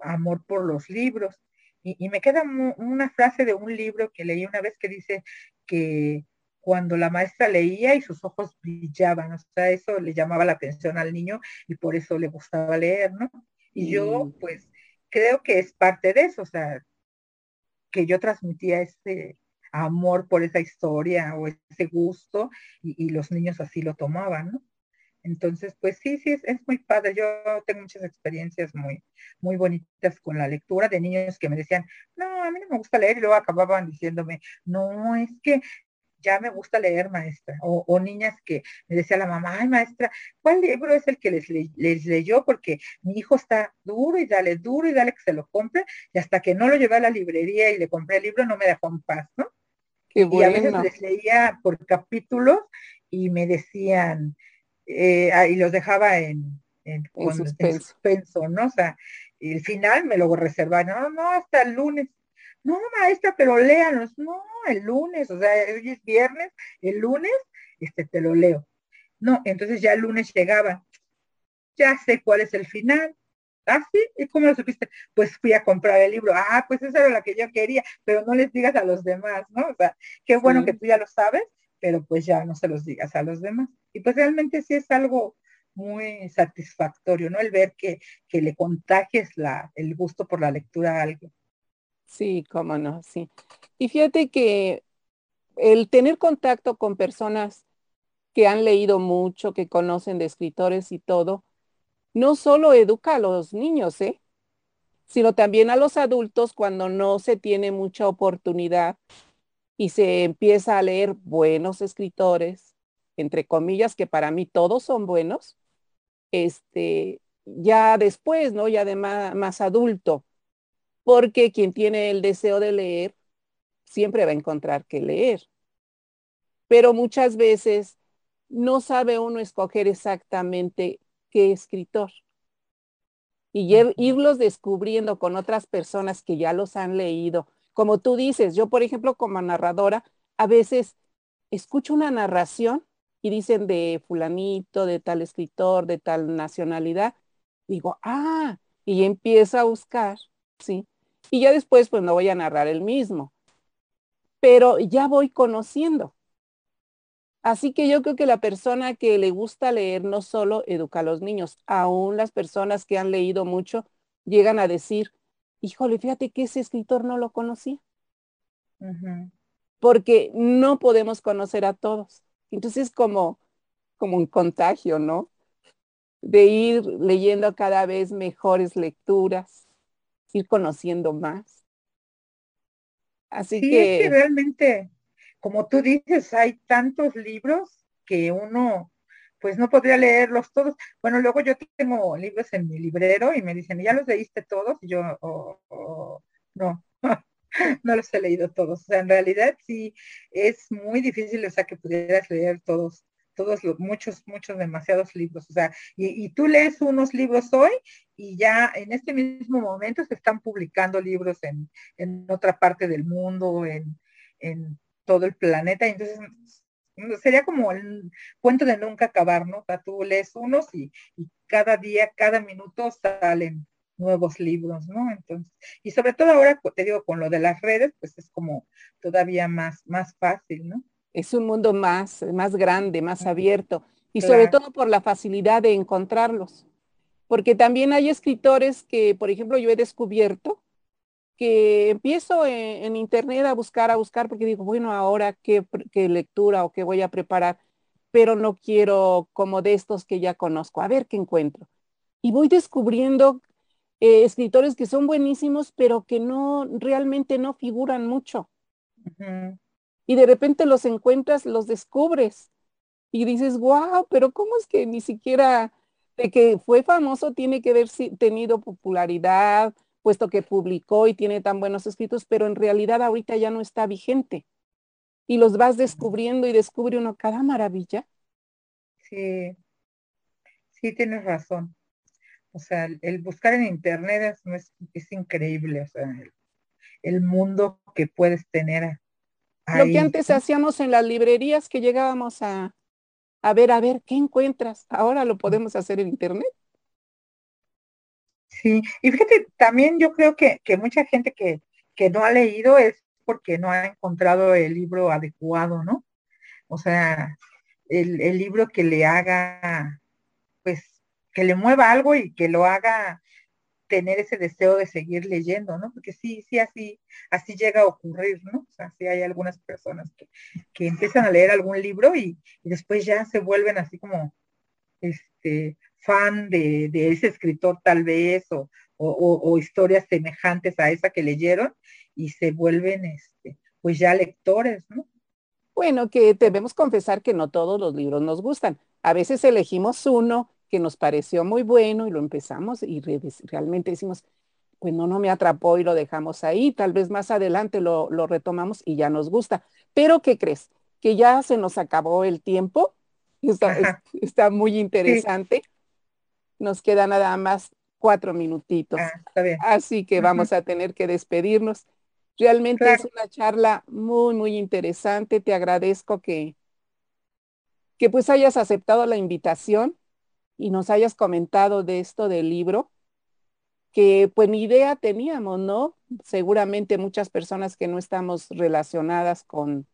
amor 0.00 0.44
por 0.46 0.66
los 0.66 0.90
libros. 0.90 1.40
Y, 1.82 2.10
me 2.10 2.20
queda 2.20 2.42
una 2.76 3.08
frase 3.08 3.46
de 3.46 3.54
un 3.54 3.74
libro 3.74 4.10
que 4.12 4.26
leí 4.26 4.44
una 4.44 4.60
vez 4.60 4.76
que 4.78 4.88
dice 4.88 5.24
que 5.66 6.26
cuando 6.66 6.96
la 6.96 7.10
maestra 7.10 7.46
leía 7.48 7.94
y 7.94 8.02
sus 8.02 8.24
ojos 8.24 8.58
brillaban, 8.60 9.30
o 9.30 9.38
sea, 9.38 9.70
eso 9.70 10.00
le 10.00 10.12
llamaba 10.12 10.44
la 10.44 10.54
atención 10.54 10.98
al 10.98 11.12
niño 11.12 11.38
y 11.68 11.76
por 11.76 11.94
eso 11.94 12.18
le 12.18 12.26
gustaba 12.26 12.76
leer, 12.76 13.12
¿no? 13.12 13.30
Y 13.72 13.92
yo, 13.92 14.34
pues, 14.40 14.68
creo 15.08 15.44
que 15.44 15.60
es 15.60 15.72
parte 15.74 16.12
de 16.12 16.22
eso, 16.22 16.42
o 16.42 16.44
sea, 16.44 16.82
que 17.92 18.04
yo 18.04 18.18
transmitía 18.18 18.80
ese 18.82 19.38
amor 19.70 20.26
por 20.26 20.42
esa 20.42 20.58
historia 20.58 21.36
o 21.36 21.46
ese 21.46 21.84
gusto 21.86 22.50
y, 22.82 23.10
los 23.10 23.30
niños 23.30 23.60
así 23.60 23.80
lo 23.80 23.94
tomaban, 23.94 24.50
¿no? 24.50 24.62
Entonces, 25.22 25.76
pues 25.80 25.98
sí, 25.98 26.18
sí, 26.18 26.32
es, 26.32 26.44
es, 26.44 26.58
muy 26.66 26.78
padre. 26.78 27.14
Yo 27.16 27.24
tengo 27.64 27.82
muchas 27.82 28.02
experiencias 28.02 28.74
muy, 28.74 29.04
muy 29.40 29.56
bonitas 29.56 30.20
con 30.20 30.38
la 30.38 30.48
lectura 30.48 30.88
de 30.88 31.00
niños 31.00 31.38
que 31.38 31.48
me 31.48 31.56
decían, 31.56 31.84
no, 32.16 32.42
a 32.42 32.50
mí 32.50 32.58
no 32.60 32.66
me 32.70 32.78
gusta 32.78 32.98
leer 32.98 33.18
y 33.18 33.20
luego 33.20 33.34
acababan 33.34 33.86
diciéndome, 33.86 34.40
no, 34.64 35.14
es 35.14 35.30
que 35.42 35.60
ya 36.18 36.40
me 36.40 36.50
gusta 36.50 36.78
leer, 36.78 37.10
maestra. 37.10 37.56
O, 37.62 38.00
niñas 38.00 38.36
que 38.44 38.62
me 38.88 38.96
decía 38.96 39.16
la 39.16 39.26
mamá, 39.26 39.58
ay, 39.60 39.68
maestra, 39.68 40.10
¿cuál 40.40 40.60
libro 40.60 40.94
es 40.94 41.06
el 41.08 41.18
que 41.18 41.30
les, 41.30 41.48
les 41.48 42.04
leyó? 42.04 42.44
Porque 42.44 42.78
mi 43.02 43.14
hijo 43.14 43.36
está 43.36 43.74
duro 43.84 44.18
y 44.18 44.26
dale, 44.26 44.56
duro 44.56 44.88
y 44.88 44.92
dale 44.92 45.12
que 45.12 45.22
se 45.24 45.32
lo 45.32 45.46
compre. 45.46 45.84
Y 46.12 46.18
hasta 46.18 46.40
que 46.40 46.54
no 46.54 46.68
lo 46.68 46.76
llevé 46.76 46.96
a 46.96 47.00
la 47.00 47.10
librería 47.10 47.70
y 47.70 47.78
le 47.78 47.88
compré 47.88 48.18
el 48.18 48.24
libro, 48.24 48.46
no 48.46 48.56
me 48.56 48.66
dejó 48.66 48.88
en 48.88 49.00
paz, 49.02 49.28
¿no? 49.36 49.46
Y 50.14 50.42
a 50.42 50.48
veces 50.48 50.72
les 50.82 51.00
leía 51.02 51.60
por 51.62 51.84
capítulos 51.84 52.60
y 53.10 53.28
me 53.28 53.46
decían, 53.46 54.34
eh, 54.86 55.30
ah, 55.32 55.46
y 55.46 55.56
los 55.56 55.70
dejaba 55.72 56.18
en, 56.18 56.58
en, 56.84 57.04
suspenso. 57.34 58.48
¿no? 58.48 58.66
O 58.66 58.70
sea, 58.70 58.96
el 59.40 59.60
final 59.60 60.06
me 60.06 60.16
lo 60.16 60.34
reservaba, 60.34 60.84
no, 60.84 61.10
no, 61.10 61.30
hasta 61.30 61.62
el 61.62 61.74
lunes. 61.74 62.08
No, 62.66 62.80
maestra, 62.98 63.32
pero 63.36 63.58
léanos. 63.58 64.18
No, 64.18 64.42
el 64.66 64.82
lunes, 64.82 65.30
o 65.30 65.38
sea, 65.38 65.50
hoy 65.72 65.88
es 65.88 66.02
viernes, 66.02 66.52
el 66.80 66.98
lunes, 66.98 67.30
este, 67.78 68.04
te 68.04 68.20
lo 68.20 68.34
leo. 68.34 68.66
No, 69.20 69.40
entonces 69.44 69.80
ya 69.80 69.92
el 69.92 70.00
lunes 70.00 70.32
llegaba. 70.34 70.84
Ya 71.76 71.96
sé 71.98 72.22
cuál 72.24 72.40
es 72.40 72.54
el 72.54 72.66
final. 72.66 73.16
Ah, 73.66 73.80
sí, 73.92 74.00
¿y 74.16 74.26
cómo 74.26 74.46
lo 74.46 74.54
supiste? 74.56 74.88
Pues 75.14 75.36
fui 75.38 75.52
a 75.52 75.62
comprar 75.62 76.00
el 76.00 76.10
libro. 76.10 76.32
Ah, 76.34 76.64
pues 76.66 76.82
esa 76.82 76.98
era 77.00 77.08
la 77.10 77.22
que 77.22 77.36
yo 77.36 77.52
quería, 77.52 77.84
pero 78.04 78.24
no 78.26 78.34
les 78.34 78.52
digas 78.52 78.74
a 78.74 78.84
los 78.84 79.04
demás, 79.04 79.44
¿no? 79.50 79.68
O 79.68 79.74
sea, 79.76 79.96
qué 80.24 80.36
bueno 80.36 80.64
que 80.64 80.74
tú 80.74 80.86
ya 80.86 80.98
lo 80.98 81.06
sabes, 81.06 81.44
pero 81.78 82.04
pues 82.04 82.26
ya 82.26 82.44
no 82.44 82.56
se 82.56 82.66
los 82.66 82.84
digas 82.84 83.14
a 83.14 83.22
los 83.22 83.40
demás. 83.40 83.68
Y 83.92 84.00
pues 84.00 84.16
realmente 84.16 84.62
sí 84.62 84.74
es 84.74 84.90
algo 84.90 85.36
muy 85.74 86.28
satisfactorio, 86.30 87.30
¿no? 87.30 87.38
El 87.38 87.52
ver 87.52 87.74
que, 87.78 88.00
que 88.28 88.42
le 88.42 88.56
contagies 88.56 89.36
la, 89.36 89.70
el 89.76 89.94
gusto 89.94 90.26
por 90.26 90.40
la 90.40 90.50
lectura 90.50 90.98
a 90.98 91.02
alguien. 91.02 91.32
Sí, 92.06 92.44
cómo 92.50 92.78
no, 92.78 93.02
sí. 93.02 93.30
Y 93.78 93.88
fíjate 93.88 94.28
que 94.30 94.84
el 95.56 95.90
tener 95.90 96.18
contacto 96.18 96.76
con 96.78 96.96
personas 96.96 97.66
que 98.34 98.48
han 98.48 98.64
leído 98.64 98.98
mucho, 99.00 99.54
que 99.54 99.68
conocen 99.68 100.18
de 100.18 100.26
escritores 100.26 100.92
y 100.92 100.98
todo, 101.00 101.44
no 102.14 102.36
solo 102.36 102.74
educa 102.74 103.16
a 103.16 103.20
los 103.20 103.54
niños, 103.54 104.00
¿eh? 104.02 104.20
sino 105.06 105.34
también 105.34 105.70
a 105.70 105.76
los 105.76 105.96
adultos 105.98 106.52
cuando 106.54 106.88
no 106.90 107.18
se 107.20 107.36
tiene 107.38 107.72
mucha 107.72 108.08
oportunidad 108.08 108.98
y 109.76 109.90
se 109.90 110.24
empieza 110.24 110.78
a 110.78 110.82
leer 110.82 111.14
buenos 111.24 111.82
escritores, 111.82 112.74
entre 113.16 113.46
comillas, 113.46 113.96
que 113.96 114.06
para 114.06 114.30
mí 114.30 114.46
todos 114.46 114.82
son 114.84 115.06
buenos, 115.06 115.56
este, 116.32 117.22
ya 117.46 117.98
después, 117.98 118.54
¿no? 118.54 118.68
Ya 118.68 118.86
de 118.86 118.96
más, 118.96 119.62
adulto, 119.62 120.25
porque 121.06 121.52
quien 121.52 121.72
tiene 121.72 122.10
el 122.10 122.20
deseo 122.20 122.58
de 122.58 122.72
leer 122.72 123.14
siempre 123.84 124.24
va 124.24 124.32
a 124.32 124.34
encontrar 124.34 124.86
que 124.86 125.00
leer. 125.00 125.48
Pero 126.66 126.92
muchas 126.92 127.36
veces 127.36 127.96
no 128.48 128.80
sabe 128.80 129.20
uno 129.20 129.38
escoger 129.38 129.86
exactamente 129.86 130.98
qué 131.30 131.52
escritor. 131.52 132.10
Y 133.52 133.74
irlos 133.96 134.38
descubriendo 134.38 135.18
con 135.18 135.36
otras 135.36 135.66
personas 135.66 136.22
que 136.24 136.36
ya 136.38 136.52
los 136.52 136.76
han 136.76 136.96
leído 136.96 137.46
como 137.76 137.98
tú 137.98 138.16
dices, 138.16 138.56
yo 138.56 138.68
por 138.70 138.82
ejemplo 138.82 139.16
como 139.16 139.42
narradora, 139.42 140.02
a 140.38 140.46
veces 140.46 140.96
escucho 141.50 141.92
una 141.92 142.10
narración 142.10 142.86
y 143.22 143.28
dicen 143.30 143.66
de 143.66 144.02
fulanito, 144.08 144.86
de 144.86 144.98
tal 145.00 145.20
escritor, 145.20 145.86
de 145.86 145.98
tal 145.98 146.36
nacionalidad, 146.36 147.14
digo, 147.68 147.98
ah, 148.02 148.58
y 148.86 149.04
empiezo 149.04 149.58
a 149.58 149.64
buscar, 149.64 150.18
¿sí? 150.58 150.86
Y 151.30 151.40
ya 151.40 151.52
después 151.52 151.88
pues 151.88 152.02
no 152.02 152.14
voy 152.14 152.28
a 152.28 152.34
narrar 152.34 152.68
el 152.68 152.80
mismo, 152.80 153.32
pero 154.40 154.78
ya 154.78 155.08
voy 155.08 155.30
conociendo. 155.30 156.14
Así 157.42 157.72
que 157.72 157.88
yo 157.88 158.02
creo 158.02 158.16
que 158.16 158.26
la 158.26 158.40
persona 158.40 158.94
que 158.94 159.16
le 159.18 159.30
gusta 159.30 159.72
leer 159.72 160.04
no 160.04 160.20
solo 160.20 160.64
educa 160.66 161.00
a 161.00 161.02
los 161.02 161.22
niños, 161.22 161.58
aún 161.66 162.16
las 162.16 162.32
personas 162.32 162.84
que 162.84 162.98
han 162.98 163.10
leído 163.10 163.44
mucho 163.44 163.84
llegan 164.24 164.58
a 164.58 164.68
decir, 164.68 165.12
híjole, 165.60 165.98
fíjate 165.98 166.30
que 166.30 166.42
ese 166.42 166.60
escritor 166.60 167.04
no 167.04 167.18
lo 167.18 167.30
conocía. 167.32 167.78
Porque 169.78 170.30
no 170.34 170.78
podemos 170.78 171.20
conocer 171.22 171.64
a 171.64 171.74
todos. 171.74 172.22
Entonces, 172.50 172.90
como, 172.90 173.38
como 173.98 174.16
un 174.16 174.26
contagio, 174.26 174.98
¿no? 174.98 175.30
De 176.22 176.46
ir 176.46 176.86
leyendo 176.86 177.54
cada 177.56 177.86
vez 177.86 178.12
mejores 178.12 178.76
lecturas, 178.76 179.65
ir 180.32 180.46
conociendo 180.46 181.12
más. 181.12 181.64
Así 183.30 183.60
que... 183.60 183.96
Es 183.96 184.02
que 184.02 184.10
realmente, 184.10 184.90
como 185.40 185.68
tú 185.68 185.82
dices, 185.82 186.32
hay 186.34 186.60
tantos 186.66 187.14
libros 187.16 187.86
que 188.04 188.30
uno 188.30 188.92
pues 189.40 189.58
no 189.58 189.68
podría 189.68 189.96
leerlos 189.96 190.52
todos. 190.52 190.74
Bueno, 191.02 191.20
luego 191.20 191.40
yo 191.40 191.54
tengo 191.76 192.16
libros 192.16 192.52
en 192.52 192.68
mi 192.68 192.78
librero 192.78 193.34
y 193.34 193.42
me 193.42 193.54
dicen, 193.54 193.80
¿ya 193.82 193.92
los 193.92 194.06
leíste 194.06 194.42
todos? 194.42 194.76
Y 194.80 194.88
yo, 194.88 195.02
oh, 195.20 195.60
oh, 195.68 196.24
no, 196.54 196.84
no 197.82 197.96
los 197.96 198.12
he 198.14 198.20
leído 198.20 198.50
todos. 198.50 198.80
O 198.80 198.84
sea, 198.84 199.00
en 199.00 199.08
realidad 199.08 199.56
sí 199.64 199.94
es 200.30 200.70
muy 200.70 201.00
difícil, 201.00 201.44
o 201.44 201.50
sea, 201.50 201.64
que 201.64 201.76
pudieras 201.76 202.28
leer 202.30 202.60
todos, 202.64 203.04
todos 203.36 203.62
los, 203.62 203.78
muchos, 203.78 204.24
muchos, 204.26 204.58
demasiados 204.58 205.14
libros. 205.14 205.48
O 205.48 205.52
sea, 205.52 205.72
y, 205.96 206.30
tú 206.30 206.48
lees 206.48 206.80
unos 206.80 207.14
libros 207.14 207.52
hoy 207.52 207.70
y 208.16 208.36
ya 208.36 208.72
en 208.74 208.92
este 208.92 209.14
mismo 209.14 209.60
momento 209.60 210.04
se 210.04 210.14
están 210.14 210.40
publicando 210.40 211.00
libros 211.00 211.38
en, 211.42 211.70
en 211.96 212.26
otra 212.28 212.58
parte 212.58 212.88
del 212.88 213.04
mundo, 213.04 213.64
en, 213.64 213.98
en 214.40 214.78
todo 215.04 215.26
el 215.26 215.34
planeta. 215.34 215.86
Entonces 215.86 216.18
sería 217.22 217.44
como 217.44 217.72
el 217.72 218.10
cuento 218.40 218.64
de 218.64 218.76
nunca 218.76 219.06
acabar, 219.06 219.46
¿no? 219.46 219.58
O 219.58 219.64
sea, 219.64 219.82
tú 219.82 220.02
lees 220.02 220.34
unos 220.34 220.66
y, 220.74 220.90
cada 221.46 221.76
día, 221.76 222.10
cada 222.16 222.40
minuto 222.40 222.90
salen 222.90 223.68
nuevos 223.96 224.40
libros, 224.40 224.88
¿no? 224.88 225.12
Entonces, 225.12 225.52
y 225.82 225.92
sobre 225.92 226.12
todo 226.12 226.32
ahora, 226.32 226.60
te 226.74 226.84
digo, 226.84 227.04
con 227.04 227.20
lo 227.20 227.30
de 227.30 227.38
las 227.38 227.60
redes, 227.60 227.92
pues 228.00 228.18
es 228.18 228.28
como 228.30 228.66
todavía 229.00 229.46
más, 229.46 229.82
más 229.86 230.16
fácil, 230.18 230.68
¿no? 230.68 230.82
Es 231.16 231.32
un 231.32 231.46
mundo 231.46 231.72
más, 231.72 232.22
más 232.34 232.54
grande, 232.56 233.00
más 233.00 233.24
abierto, 233.24 233.82
y 234.12 234.20
sobre 234.20 234.48
todo 234.48 234.70
por 234.70 234.86
la 234.86 235.00
facilidad 235.00 235.62
de 235.62 235.72
encontrarlos. 235.72 236.66
Porque 237.26 237.54
también 237.54 237.94
hay 237.94 238.10
escritores 238.10 238.82
que, 238.82 239.14
por 239.14 239.30
ejemplo, 239.30 239.56
yo 239.56 239.70
he 239.70 239.76
descubierto 239.76 240.60
que 241.38 241.88
empiezo 241.88 242.44
en, 242.44 242.96
internet 242.96 243.46
a 243.46 243.54
buscar, 243.54 243.90
a 243.90 243.96
buscar, 243.96 244.28
porque 244.28 244.44
digo, 244.44 244.62
bueno, 244.62 244.92
ahora 244.92 245.32
qué, 245.32 245.64
lectura 245.94 246.66
o 246.66 246.70
qué 246.70 246.84
voy 246.84 247.00
a 247.00 247.08
preparar, 247.08 247.60
pero 248.10 248.36
no 248.36 248.54
quiero 248.54 249.30
como 249.32 249.62
de 249.62 249.72
estos 249.72 250.04
que 250.04 250.20
ya 250.20 250.34
conozco, 250.34 250.82
a 250.82 250.88
ver 250.88 251.06
qué 251.06 251.16
encuentro. 251.16 251.66
Y 252.20 252.30
voy 252.30 252.48
descubriendo 252.48 253.40
eh, 254.00 254.24
escritores 254.24 254.76
que 254.76 254.84
son 254.84 255.06
buenísimos, 255.06 255.72
pero 255.72 256.04
que 256.04 256.20
no, 256.20 256.66
realmente 256.78 257.38
no 257.38 257.54
figuran 257.54 258.06
mucho. 258.06 258.50
Y 260.06 260.14
de 260.14 260.26
repente 260.26 260.66
los 260.66 260.84
encuentras, 260.84 261.46
los 261.46 261.66
descubres 261.66 262.50
y 263.10 263.24
dices, 263.24 263.58
wow, 263.58 264.06
pero 264.08 264.32
¿cómo 264.32 264.56
es 264.58 264.66
que 264.66 264.86
ni 264.86 265.00
siquiera 265.00 265.72
de 266.16 266.30
que 266.30 266.58
fue 266.58 266.82
famoso 266.82 267.32
tiene 267.32 267.60
que 267.60 267.70
haber 267.70 267.88
tenido 268.18 268.60
popularidad? 268.60 269.74
puesto 270.06 270.28
que 270.28 270.40
publicó 270.40 271.08
y 271.08 271.14
tiene 271.14 271.40
tan 271.40 271.58
buenos 271.58 271.84
escritos, 271.84 272.26
pero 272.26 272.46
en 272.46 272.54
realidad 272.54 273.02
ahorita 273.02 273.36
ya 273.38 273.50
no 273.50 273.60
está 273.60 273.88
vigente. 273.88 274.46
y 275.26 275.38
los 275.38 275.56
vas 275.56 275.76
descubriendo 275.76 276.46
y 276.46 276.52
descubre 276.52 276.96
uno 276.96 277.16
cada 277.16 277.42
maravilla. 277.42 278.06
Sí, 278.98 279.56
sí, 280.70 280.94
tienes 280.94 281.24
razón. 281.24 281.74
O 282.52 282.60
sea, 282.60 282.86
el, 283.02 283.18
buscar 283.20 283.54
en 283.54 283.64
internet 283.64 284.38
es, 284.44 284.72
es, 284.94 285.10
increíble, 285.10 285.80
o 285.80 285.86
sea, 285.88 286.08
el, 287.02 287.20
mundo 287.20 287.80
que 287.96 288.06
puedes 288.06 288.48
tener. 288.52 289.00
Lo 289.72 289.90
que 289.90 289.98
antes 289.98 290.30
hacíamos 290.30 290.80
en 290.80 290.90
las 290.90 291.04
librerías 291.04 291.68
que 291.68 291.80
llegábamos 291.80 292.42
a, 292.42 292.74
a 293.42 293.54
ver, 293.54 293.72
a 293.72 293.80
ver, 293.80 294.02
¿qué 294.06 294.16
encuentras? 294.16 294.86
Ahora 294.90 295.24
lo 295.26 295.38
podemos 295.38 295.76
hacer 295.76 296.00
en 296.00 296.08
internet. 296.08 296.46
Sí, 298.48 298.82
y 299.02 299.10
fíjate, 299.12 299.46
también 299.56 299.98
yo 299.98 300.12
creo 300.12 300.36
que, 300.36 300.60
que 300.64 300.76
mucha 300.76 301.04
gente 301.04 301.32
que, 301.32 301.62
que 301.94 302.10
no 302.10 302.24
ha 302.24 302.30
leído 302.32 302.78
es 302.78 303.02
porque 303.24 303.58
no 303.58 303.70
ha 303.70 303.86
encontrado 303.86 304.54
el 304.54 304.74
libro 304.74 305.10
adecuado, 305.10 305.82
¿no? 305.84 306.04
O 306.68 306.78
sea, 306.78 307.38
el, 307.88 308.20
el 308.22 308.38
libro 308.38 308.68
que 308.68 308.84
le 308.84 309.06
haga, 309.06 310.00
pues, 310.64 311.02
que 311.32 311.44
le 311.44 311.56
mueva 311.56 311.92
algo 311.92 312.14
y 312.14 312.34
que 312.34 312.48
lo 312.48 312.66
haga 312.66 313.22
tener 313.88 314.18
ese 314.18 314.36
deseo 314.36 314.76
de 314.76 314.86
seguir 314.86 315.26
leyendo, 315.26 315.78
¿no? 315.78 315.92
Porque 315.92 316.12
sí, 316.12 316.42
sí, 316.48 316.58
así, 316.58 317.00
así 317.30 317.54
llega 317.54 317.82
a 317.82 317.86
ocurrir, 317.86 318.40
¿no? 318.44 318.60
O 318.60 318.72
sea, 318.72 318.92
sí 318.98 319.06
hay 319.06 319.22
algunas 319.22 319.58
personas 319.60 320.12
que, 320.16 320.28
que 320.72 320.86
empiezan 320.88 321.24
a 321.24 321.30
leer 321.30 321.50
algún 321.50 321.80
libro 321.80 322.14
y, 322.14 322.38
después 322.62 323.04
ya 323.04 323.24
se 323.24 323.38
vuelven 323.40 323.78
así 323.78 323.98
como, 323.98 324.34
este, 325.00 325.78
fan 325.98 326.50
de, 326.50 326.88
de 326.90 327.08
ese 327.10 327.28
escritor 327.28 327.78
tal 327.82 328.04
vez, 328.04 328.46
o, 328.50 328.70
o, 328.96 329.40
o, 329.42 329.58
historias 329.58 330.06
semejantes 330.08 330.78
a 330.78 330.90
esa 330.90 331.10
que 331.10 331.22
leyeron, 331.22 331.74
y 332.14 332.30
se 332.30 332.50
vuelven, 332.52 333.04
este, 333.04 333.58
pues 333.80 333.98
ya 333.98 334.14
lectores, 334.14 334.84
¿no? 334.88 335.06
Bueno, 335.74 336.08
que 336.08 336.32
debemos 336.32 336.72
confesar 336.72 337.20
que 337.20 337.34
no 337.34 337.50
todos 337.50 337.78
los 337.78 337.94
libros 337.94 338.22
nos 338.22 338.40
gustan. 338.40 338.78
A 339.02 339.12
veces 339.12 339.44
elegimos 339.44 340.06
uno 340.06 340.50
que 340.68 340.78
nos 340.78 340.96
pareció 340.96 341.44
muy 341.44 341.62
bueno 341.62 342.06
y 342.06 342.10
lo 342.10 342.18
empezamos 342.18 342.82
y 342.82 343.00
realmente 343.44 343.90
decimos, 343.90 344.24
pues 344.78 344.92
no, 344.94 345.06
no 345.06 345.18
me 345.18 345.30
atrapó 345.30 345.78
y 345.78 345.84
lo 345.84 345.94
dejamos 345.94 346.44
ahí, 346.44 346.72
tal 346.72 346.92
vez 346.92 347.10
más 347.10 347.30
adelante 347.30 347.80
lo, 347.80 348.10
lo 348.10 348.26
retomamos 348.26 348.82
y 348.84 348.96
ya 348.96 349.10
nos 349.10 349.30
gusta. 349.30 349.64
Pero, 349.94 350.20
¿qué 350.20 350.38
crees? 350.38 350.70
Que 351.00 351.16
ya 351.16 351.42
se 351.42 351.56
nos 351.56 351.78
acabó 351.78 352.24
el 352.24 352.42
tiempo, 352.42 352.94
está, 353.42 354.02
está 354.12 354.50
muy 354.50 354.78
interesante. 354.78 355.62
Nos 356.58 356.82
queda 356.82 357.06
nada 357.06 357.36
más 357.36 357.70
cuatro 357.98 358.34
minutitos. 358.34 359.00
Ah, 359.00 359.22
Así 359.60 360.04
que 360.04 360.20
vamos 360.20 360.52
a 360.52 360.62
tener 360.62 360.94
que 360.94 361.06
despedirnos. 361.06 361.86
Realmente 362.38 362.92
es 362.92 363.04
una 363.04 363.28
charla 363.28 363.84
muy, 363.86 364.34
muy 364.34 364.56
interesante. 364.56 365.40
Te 365.40 365.54
agradezco 365.54 366.20
que, 366.20 366.54
que 367.98 368.10
pues 368.10 368.28
hayas 368.28 368.56
aceptado 368.56 369.06
la 369.06 369.16
invitación 369.16 369.96
y 370.58 370.70
nos 370.70 370.90
hayas 370.90 371.14
comentado 371.14 371.82
de 371.82 372.00
esto 372.00 372.28
del 372.28 372.50
libro, 372.50 372.90
que 373.92 374.30
pues 374.34 374.48
ni 374.48 374.62
idea 374.62 374.96
teníamos, 374.96 375.58
¿no? 375.58 375.96
Seguramente 376.24 376.98
muchas 376.98 377.30
personas 377.30 377.76
que 377.76 377.88
no 377.88 377.98
estamos 377.98 378.48
relacionadas 378.50 379.42
con, 379.44 379.86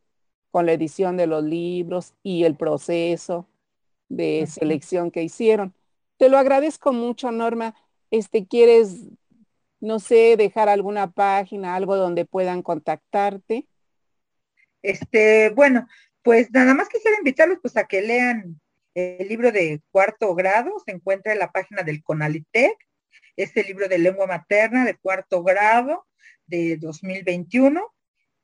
con 0.50 0.66
la 0.66 0.72
edición 0.72 1.16
de 1.16 1.26
los 1.26 1.44
libros 1.44 2.14
y 2.22 2.44
el 2.44 2.56
proceso 2.56 3.46
de 4.08 4.46
selección 4.46 5.10
que 5.10 5.22
hicieron. 5.22 5.74
Te 6.16 6.28
lo 6.28 6.38
agradezco 6.38 6.92
mucho, 6.92 7.30
Norma. 7.32 7.74
Este, 8.10 8.46
¿quieres, 8.46 9.08
no 9.80 9.98
sé, 9.98 10.36
dejar 10.36 10.68
alguna 10.68 11.10
página, 11.10 11.74
algo 11.74 11.96
donde 11.96 12.24
puedan 12.24 12.62
contactarte? 12.62 13.66
Este, 14.82 15.50
bueno, 15.50 15.86
pues 16.22 16.50
nada 16.50 16.74
más 16.74 16.88
quisiera 16.88 17.18
invitarlos 17.18 17.58
pues 17.62 17.76
a 17.76 17.84
que 17.84 18.02
lean 18.02 18.60
el 18.94 19.28
libro 19.28 19.52
de 19.52 19.80
cuarto 19.90 20.34
grado 20.34 20.70
se 20.84 20.92
encuentra 20.92 21.32
en 21.32 21.38
la 21.38 21.52
página 21.52 21.82
del 21.82 22.02
CONALITEC, 22.02 22.76
este 23.36 23.64
libro 23.64 23.88
de 23.88 23.98
lengua 23.98 24.26
materna 24.26 24.84
de 24.84 24.96
cuarto 24.96 25.42
grado 25.42 26.06
de 26.46 26.76
2021. 26.76 27.82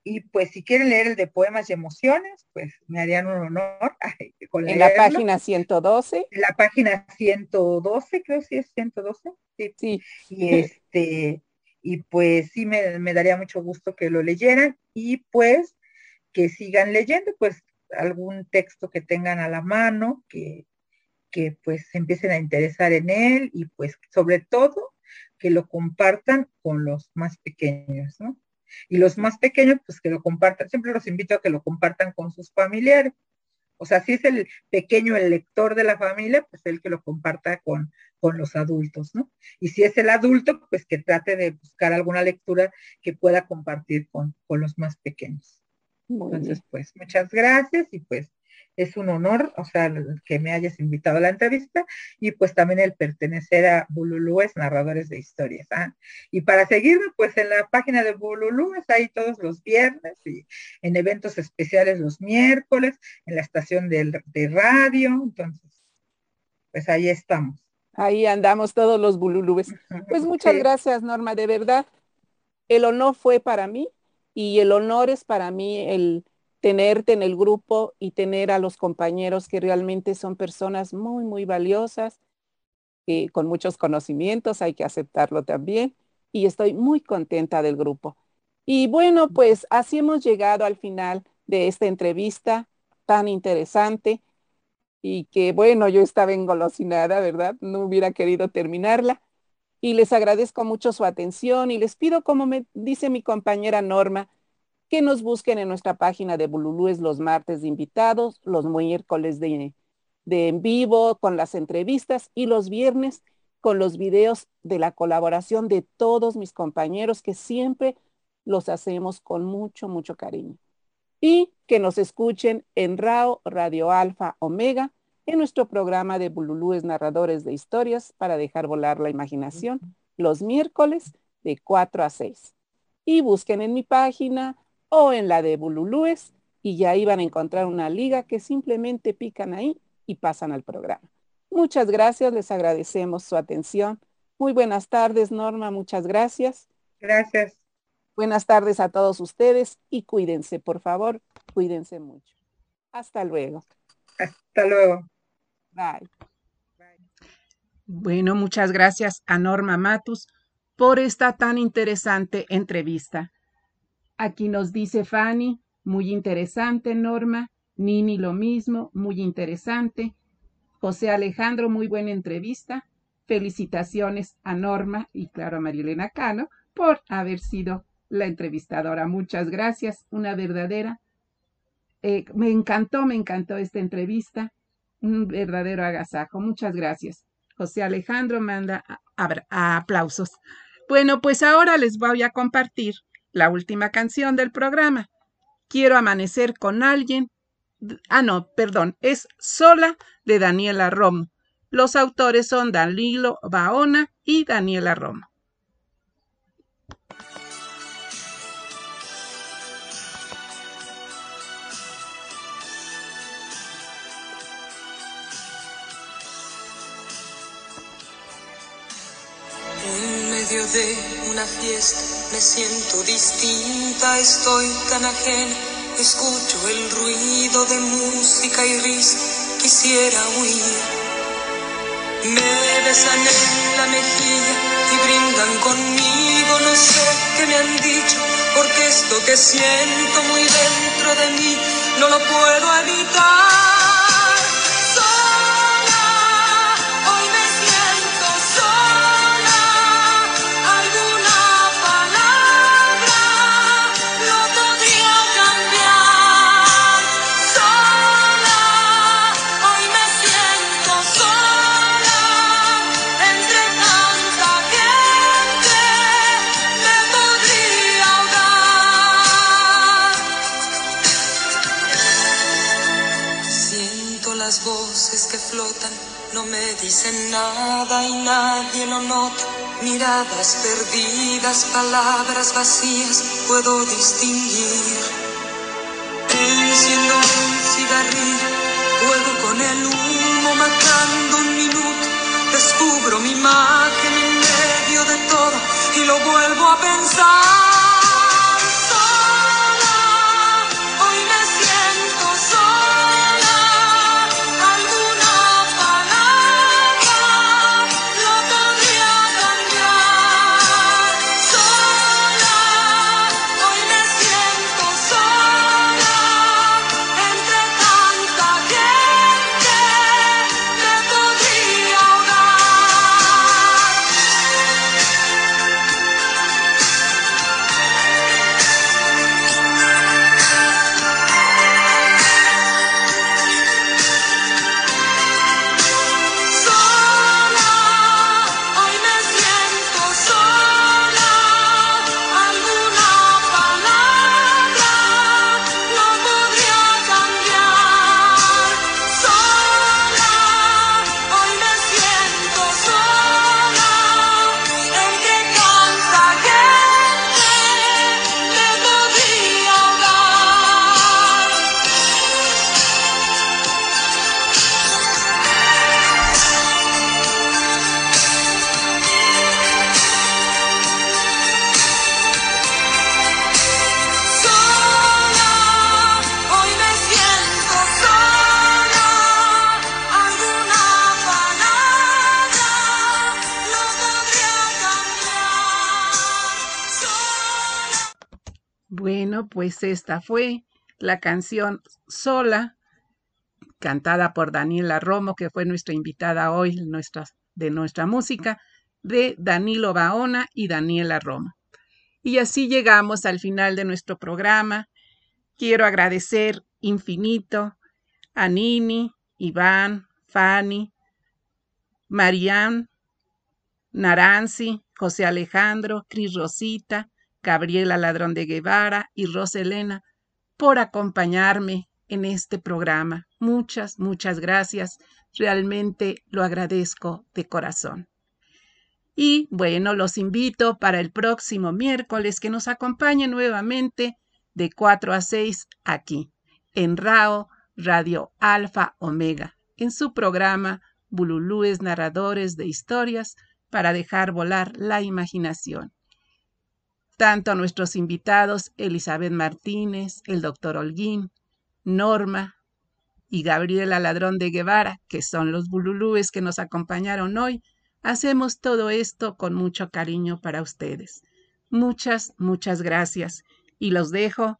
Y 0.05 0.21
pues 0.21 0.51
si 0.51 0.65
quieren 0.65 0.89
leer 0.89 1.09
el 1.09 1.17
de 1.17 1.27
poemas 1.27 1.69
y 1.69 1.75
emociones, 1.75 2.47
pues 2.55 2.73
me 2.87 3.01
harían 3.01 3.27
un 3.27 3.35
honor. 3.35 3.97
en 4.41 4.79
la 4.79 4.91
página 4.97 5.39
112. 5.39 6.27
En 6.31 6.41
la 6.41 6.55
página 6.57 7.07
112, 7.17 8.23
creo 8.23 8.41
que 8.49 8.59
es 8.59 8.71
112. 8.73 9.31
Sí. 9.59 9.75
sí. 9.77 10.03
Y 10.31 10.55
este, 10.55 11.43
y 11.83 11.99
pues 12.05 12.53
sí 12.53 12.65
me, 12.65 12.99
me 12.99 13.13
daría 13.13 13.37
mucho 13.37 13.63
gusto 13.63 13.95
que 13.95 14.09
lo 14.09 14.23
leyeran 14.23 14.79
y 14.95 15.19
pues 15.31 15.77
que 16.33 16.49
sigan 16.49 16.93
leyendo, 16.93 17.33
pues 17.39 17.63
algún 17.97 18.47
texto 18.47 18.91
que 18.91 19.01
tengan 19.01 19.39
a 19.39 19.49
la 19.49 19.63
mano, 19.63 20.25
que, 20.29 20.67
que 21.31 21.59
pues 21.63 21.89
se 21.91 21.99
empiecen 21.99 22.31
a 22.31 22.37
interesar 22.37 22.93
en 22.93 23.11
él 23.11 23.51
y 23.53 23.67
pues 23.67 23.99
sobre 24.11 24.41
todo 24.41 24.95
que 25.39 25.51
lo 25.51 25.69
compartan 25.69 26.51
con 26.63 26.85
los 26.85 27.11
más 27.15 27.39
pequeños, 27.39 28.17
¿no? 28.21 28.37
Y 28.89 28.99
los 28.99 29.17
más 29.17 29.39
pequeños, 29.39 29.79
pues 29.87 30.01
que 30.01 30.11
lo 30.11 30.23
compartan, 30.23 30.69
siempre 30.69 30.93
los 30.93 31.07
invito 31.07 31.35
a 31.35 31.41
que 31.41 31.51
lo 31.51 31.63
compartan 31.63 32.13
con 32.13 32.31
sus 32.31 32.53
familiares. 32.53 33.15
O 33.79 33.87
sea, 33.87 34.03
si 34.03 34.15
es 34.15 34.25
el 34.25 34.49
pequeño 34.71 35.17
el 35.17 35.31
lector 35.31 35.75
de 35.75 35.85
la 35.85 35.97
familia, 35.97 36.47
pues 36.51 36.63
el 36.67 36.83
que 36.83 36.91
lo 36.91 37.03
comparta 37.03 37.59
con, 37.59 37.93
con 38.19 38.37
los 38.37 38.57
adultos, 38.57 39.15
¿no? 39.15 39.31
Y 39.61 39.69
si 39.69 39.85
es 39.85 39.97
el 39.99 40.11
adulto, 40.11 40.67
pues 40.69 40.85
que 40.85 40.99
trate 40.99 41.37
de 41.37 41.53
buscar 41.53 41.93
alguna 41.93 42.23
lectura 42.23 42.73
que 43.01 43.15
pueda 43.15 43.47
compartir 43.47 44.09
con, 44.11 44.35
con 44.47 44.61
los 44.61 44.77
más 44.79 44.97
pequeños. 44.97 45.63
Entonces, 46.09 46.63
pues 46.71 46.93
muchas 46.97 47.29
gracias 47.31 47.89
y 47.93 48.01
pues 48.01 48.31
es 48.79 48.97
un 48.97 49.09
honor, 49.09 49.53
o 49.57 49.65
sea, 49.65 49.93
que 50.25 50.39
me 50.39 50.53
hayas 50.53 50.79
invitado 50.79 51.17
a 51.17 51.21
la 51.21 51.31
entrevista 51.31 51.85
y 52.21 52.31
pues 52.31 52.55
también 52.55 52.79
el 52.79 52.95
pertenecer 52.95 53.67
a 53.67 53.87
Bululúes, 53.89 54.57
narradores 54.57 55.09
de 55.09 55.19
historias. 55.19 55.67
¿ah? 55.73 55.97
Y 56.31 56.43
para 56.43 56.65
seguirme, 56.65 57.07
pues 57.17 57.37
en 57.37 57.51
la 57.51 57.67
página 57.69 58.05
de 58.05 58.15
Bululúes, 58.15 58.85
ahí 58.89 59.09
todos 59.09 59.37
los 59.41 59.65
viernes 59.65 60.25
y 60.25 60.47
en 60.81 60.95
eventos 60.95 61.39
especiales 61.39 61.99
los 61.99 62.21
miércoles, 62.21 63.01
en 63.27 63.35
la 63.35 63.43
estación 63.43 63.89
de, 63.89 64.23
de 64.27 64.49
radio, 64.49 65.11
entonces, 65.25 65.83
pues 66.71 66.89
ahí 66.89 67.09
estamos. 67.09 67.61
Ahí 67.95 68.27
andamos 68.27 68.75
todos 68.75 69.01
los 69.01 69.19
Bululúes. 69.19 69.75
Pues 70.09 70.23
muchas 70.23 70.55
gracias, 70.55 71.03
Norma, 71.03 71.35
de 71.35 71.49
verdad. 71.49 71.85
El 72.69 72.85
honor 72.85 73.17
fue 73.17 73.41
para 73.41 73.67
mí 73.67 73.89
y 74.41 74.61
el 74.61 74.71
honor 74.71 75.11
es 75.11 75.25
para 75.25 75.51
mí 75.51 75.79
el 75.79 76.25
tenerte 76.61 77.13
en 77.13 77.25
el 77.25 77.37
grupo 77.37 77.95
y 77.99 78.13
tener 78.13 78.53
a 78.53 78.61
los 78.61 78.77
compañeros 78.77 79.49
que 79.49 79.59
realmente 79.59 80.15
son 80.15 80.37
personas 80.37 80.95
muy, 80.95 81.25
muy 81.25 81.45
valiosas, 81.45 82.21
y 83.07 83.29
con 83.31 83.47
muchos 83.49 83.79
conocimientos, 83.79 84.63
hay 84.63 84.75
que 84.75 84.85
aceptarlo 84.85 85.45
también, 85.45 85.97
y 86.33 86.47
estoy 86.47 86.75
muy 86.75 87.01
contenta 87.01 87.63
del 87.63 87.77
grupo. 87.77 88.17
Y 88.65 88.87
bueno, 88.87 89.29
pues 89.31 89.67
así 89.71 89.99
hemos 89.99 90.23
llegado 90.25 90.65
al 90.65 90.77
final 90.77 91.25
de 91.47 91.69
esta 91.69 91.87
entrevista 91.87 92.69
tan 93.07 93.27
interesante 93.29 94.23
y 95.03 95.25
que 95.27 95.53
bueno, 95.53 95.89
yo 95.89 96.03
estaba 96.03 96.33
engolosinada, 96.33 97.21
¿verdad? 97.21 97.57
No 97.61 97.81
hubiera 97.81 98.13
querido 98.13 98.49
terminarla, 98.49 99.23
y 99.81 99.95
les 99.95 100.13
agradezco 100.13 100.65
mucho 100.65 100.93
su 100.93 101.05
atención 101.05 101.71
y 101.71 101.79
les 101.79 101.97
pido, 101.97 102.23
como 102.23 102.47
me 102.47 102.67
dice 102.75 103.11
mi 103.11 103.23
compañera 103.23 103.83
Norma, 103.83 104.29
que 104.89 105.03
nos 105.03 105.23
busquen 105.23 105.59
en 105.59 105.69
nuestra 105.69 105.97
página 105.97 106.37
de 106.37 106.47
Bululúes 106.47 107.01
los 107.01 107.21
martes 107.21 107.61
de 107.63 107.69
invitados, 107.69 108.41
los 108.45 108.65
miércoles 108.65 109.39
de, 109.41 109.75
de 110.25 110.49
en 110.49 110.63
vivo 110.63 111.17
con 111.19 111.37
las 111.37 111.55
entrevistas 111.55 112.31
y 112.35 112.47
los 112.47 112.71
viernes 112.71 113.23
con 113.61 113.79
los 113.79 113.99
videos 113.99 114.49
de 114.63 114.79
la 114.79 114.93
colaboración 114.93 115.69
de 115.69 115.83
todos 115.83 116.37
mis 116.37 116.53
compañeros 116.53 117.23
que 117.23 117.35
siempre 117.35 117.97
los 118.45 118.69
hacemos 118.69 119.21
con 119.21 119.45
mucho, 119.45 119.89
mucho 119.89 120.17
cariño. 120.17 120.57
Y 121.21 121.53
que 121.67 121.81
nos 121.81 121.99
escuchen 121.99 122.65
en 122.75 122.97
RAO 122.99 123.41
Radio 123.45 123.91
Alfa 123.91 124.37
Omega 124.39 124.93
en 125.29 125.37
nuestro 125.37 125.69
programa 125.69 126.19
de 126.19 126.31
Bululúes 126.31 126.85
Narradores 126.85 127.45
de 127.45 127.53
Historias 127.53 128.15
para 128.17 128.39
dejar 128.39 128.67
volar 128.67 128.99
la 128.99 129.11
imaginación 129.11 129.79
los 130.17 130.41
miércoles 130.41 131.13
de 131.45 131.59
4 131.63 132.03
a 132.03 132.09
6. 132.09 132.55
Y 133.05 133.21
busquen 133.21 133.61
en 133.61 133.75
mi 133.75 133.83
página 133.83 134.57
o 134.89 135.13
en 135.13 135.29
la 135.29 135.43
de 135.43 135.59
Bululúes 135.59 136.33
y 136.63 136.79
ya 136.79 136.97
iban 136.97 137.21
a 137.21 137.25
encontrar 137.25 137.67
una 137.67 137.91
liga 137.91 138.23
que 138.23 138.41
simplemente 138.41 139.13
pican 139.13 139.53
ahí 139.53 139.79
y 140.07 140.15
pasan 140.15 140.51
al 140.51 140.63
programa. 140.63 141.07
Muchas 141.51 141.91
gracias, 141.91 142.33
les 142.33 142.51
agradecemos 142.51 143.23
su 143.23 143.37
atención. 143.37 144.01
Muy 144.39 144.55
buenas 144.55 144.89
tardes, 144.89 145.31
Norma, 145.31 145.71
muchas 145.71 146.07
gracias. 146.07 146.69
Gracias. 147.01 147.55
Buenas 148.17 148.47
tardes 148.47 148.81
a 148.81 148.89
todos 148.89 149.21
ustedes 149.21 149.79
y 149.91 150.05
cuídense, 150.05 150.59
por 150.59 150.81
favor, 150.81 151.21
cuídense 151.53 152.01
mucho. 152.01 152.35
Hasta 152.93 153.25
luego. 153.25 153.63
Hasta 154.19 154.65
luego. 154.65 155.05
Bueno, 157.87 158.35
muchas 158.35 158.73
gracias 158.73 159.23
a 159.27 159.39
Norma 159.39 159.77
Matus 159.77 160.27
por 160.77 160.99
esta 160.99 161.37
tan 161.37 161.59
interesante 161.59 162.47
entrevista. 162.49 163.33
Aquí 164.17 164.49
nos 164.49 164.73
dice 164.73 165.05
Fanny, 165.05 165.61
Muy 165.85 166.13
interesante, 166.13 166.95
Norma. 166.95 167.51
Nini 167.77 168.19
lo 168.19 168.33
mismo, 168.33 168.91
muy 168.93 169.21
interesante. 169.21 170.15
José 170.81 171.11
Alejandro, 171.11 171.71
muy 171.71 171.87
buena 171.87 172.11
entrevista. 172.11 172.85
Felicitaciones 173.27 174.37
a 174.43 174.55
Norma 174.55 175.09
y 175.13 175.29
claro 175.29 175.59
a 175.59 175.61
Marilena 175.61 176.11
Cano 176.11 176.51
por 176.75 177.01
haber 177.09 177.39
sido 177.39 177.85
la 178.09 178.27
entrevistadora. 178.27 179.07
Muchas 179.07 179.51
gracias, 179.51 180.07
una 180.11 180.35
verdadera. 180.35 181.01
Eh, 182.03 182.25
me 182.35 182.51
encantó, 182.51 183.07
me 183.07 183.15
encantó 183.15 183.57
esta 183.57 183.79
entrevista. 183.79 184.53
Un 185.01 185.29
verdadero 185.29 185.85
agasajo. 185.85 186.41
Muchas 186.41 186.75
gracias. 186.75 187.25
José 187.57 187.83
Alejandro 187.83 188.41
manda 188.41 188.85
aplausos. 189.17 190.31
Bueno, 190.89 191.21
pues 191.21 191.43
ahora 191.43 191.77
les 191.77 191.99
voy 191.99 192.23
a 192.23 192.31
compartir 192.31 192.95
la 193.33 193.51
última 193.51 193.91
canción 193.91 194.37
del 194.37 194.53
programa. 194.53 195.09
Quiero 195.69 195.97
amanecer 195.97 196.55
con 196.59 196.83
alguien. 196.83 197.29
Ah, 198.09 198.23
no, 198.23 198.49
perdón, 198.57 198.97
es 199.01 199.29
Sola 199.39 199.97
de 200.25 200.39
Daniela 200.39 200.91
Romo. 200.91 201.27
Los 201.71 201.97
autores 201.97 202.49
son 202.49 202.73
Danilo 202.73 203.39
Baona 203.43 204.11
y 204.25 204.45
Daniela 204.45 204.95
Romo. 204.95 205.28
De 220.73 220.97
una 221.31 221.47
fiesta 221.47 222.01
me 222.33 222.41
siento 222.41 223.03
distinta, 223.03 224.19
estoy 224.19 224.67
tan 224.91 225.05
ajena, 225.05 225.55
escucho 225.99 226.69
el 226.69 226.91
ruido 226.91 227.65
de 227.65 227.79
música 227.79 228.67
y 228.67 228.81
risa, 228.81 229.17
quisiera 229.63 230.21
huir. 230.37 230.79
Me 232.25 232.81
besan 232.85 233.19
en 233.19 233.77
la 233.79 233.87
mejilla 233.87 234.57
y 234.93 235.07
brindan 235.07 235.59
conmigo, 235.61 236.61
no 236.61 236.77
sé 236.77 237.01
qué 237.39 237.47
me 237.47 237.57
han 237.57 237.77
dicho, 237.77 238.19
porque 238.57 238.89
esto 238.89 239.25
que 239.25 239.37
siento 239.37 240.23
muy 240.25 240.43
dentro 240.43 241.15
de 241.15 241.31
mí 241.31 241.57
no 241.99 242.09
lo 242.09 242.19
puedo 242.19 242.77
evitar. 242.81 243.98
Nada 277.39 278.05
y 278.05 278.13
nadie 278.13 278.87
lo 278.87 279.01
nota. 279.01 279.45
Miradas 279.83 280.57
perdidas, 280.63 281.67
palabras 281.73 282.53
vacías, 282.55 283.23
puedo 283.47 283.85
distinguir. 283.85 284.99
Enciendo 286.31 287.15
un 287.15 287.55
cigarrillo, 287.73 288.49
juego 289.05 289.33
con 289.45 289.61
el 289.61 289.87
humo 289.87 290.55
matando 290.57 291.37
un 291.39 291.57
minuto. 291.57 292.07
Descubro 292.53 293.21
mi 293.21 293.31
imagen 293.31 294.13
en 294.25 294.35
medio 294.49 295.05
de 295.05 295.17
todo 295.33 295.57
y 295.97 296.05
lo 296.07 296.19
vuelvo 296.21 296.65
a 296.71 296.77
pensar. 296.81 297.78
Esta 390.09 390.23
fue 390.23 390.65
la 390.99 391.21
canción 391.21 391.83
Sola, 392.07 392.77
cantada 393.79 394.33
por 394.33 394.53
Daniela 394.53 395.01
Romo, 395.01 395.35
que 395.35 395.51
fue 395.51 395.67
nuestra 395.67 395.95
invitada 395.95 396.51
hoy 396.51 396.77
de 397.55 397.71
nuestra 397.71 398.07
música, 398.07 398.59
de 399.03 399.35
Danilo 399.37 399.93
Baona 399.93 400.47
y 400.55 400.67
Daniela 400.67 401.21
Romo. 401.21 401.53
Y 402.23 402.39
así 402.39 402.69
llegamos 402.69 403.27
al 403.27 403.39
final 403.39 403.77
de 403.77 403.85
nuestro 403.85 404.17
programa. 404.17 404.87
Quiero 405.59 405.85
agradecer 405.85 406.63
infinito 406.81 407.77
a 408.35 408.49
Nini, 408.49 409.13
Iván, 409.37 410.07
Fanny, 410.27 410.91
Marianne, 412.09 412.87
Naranzi, 413.93 414.81
José 414.97 415.27
Alejandro, 415.27 416.07
Cris 416.09 416.33
Rosita, 416.33 417.11
Gabriela 417.43 417.97
Ladrón 417.97 418.35
de 418.35 418.47
Guevara 418.47 419.11
y 419.15 419.27
Roselena 419.27 420.03
por 420.57 420.79
acompañarme 420.79 421.89
en 422.09 422.25
este 422.25 422.59
programa. 422.59 423.27
Muchas, 423.39 423.99
muchas 423.99 424.41
gracias. 424.41 424.99
Realmente 425.35 426.17
lo 426.27 426.43
agradezco 426.43 427.25
de 427.35 427.47
corazón. 427.47 428.09
Y 429.15 429.49
bueno, 429.51 429.95
los 429.95 430.17
invito 430.19 430.79
para 430.79 431.01
el 431.01 431.11
próximo 431.11 431.73
miércoles 431.73 432.41
que 432.41 432.51
nos 432.51 432.69
acompañen 432.69 433.31
nuevamente 433.31 434.17
de 434.55 434.71
4 434.71 435.13
a 435.13 435.21
6 435.21 435.67
aquí, 435.85 436.31
en 436.73 436.97
RAO 436.97 437.49
Radio 437.77 438.33
Alfa 438.39 438.97
Omega, 438.99 439.57
en 439.77 439.91
su 439.91 440.13
programa 440.13 440.81
Bululúes 441.09 441.83
Narradores 441.83 442.57
de 442.57 442.67
Historias 442.67 443.37
para 443.71 443.93
dejar 443.93 444.33
volar 444.33 444.73
la 444.77 445.03
imaginación 445.03 445.93
tanto 447.19 447.51
a 447.51 447.57
nuestros 447.57 447.97
invitados 447.97 448.71
Elizabeth 448.77 449.33
Martínez, 449.33 450.23
el 450.27 450.41
doctor 450.41 450.77
Holguín, 450.77 451.31
Norma 451.83 452.55
y 453.29 453.43
Gabriela 453.43 453.99
Ladrón 453.99 454.39
de 454.39 454.51
Guevara, 454.51 455.01
que 455.09 455.21
son 455.21 455.51
los 455.51 455.69
bululúes 455.69 456.31
que 456.31 456.41
nos 456.41 456.61
acompañaron 456.61 457.37
hoy, 457.37 457.61
hacemos 458.03 458.61
todo 458.61 458.89
esto 458.89 459.35
con 459.37 459.53
mucho 459.53 459.91
cariño 459.91 460.41
para 460.41 460.63
ustedes. 460.63 461.23
Muchas, 461.71 462.33
muchas 462.39 462.83
gracias 462.83 463.43
y 463.81 463.91
los 463.91 464.13
dejo 464.13 464.57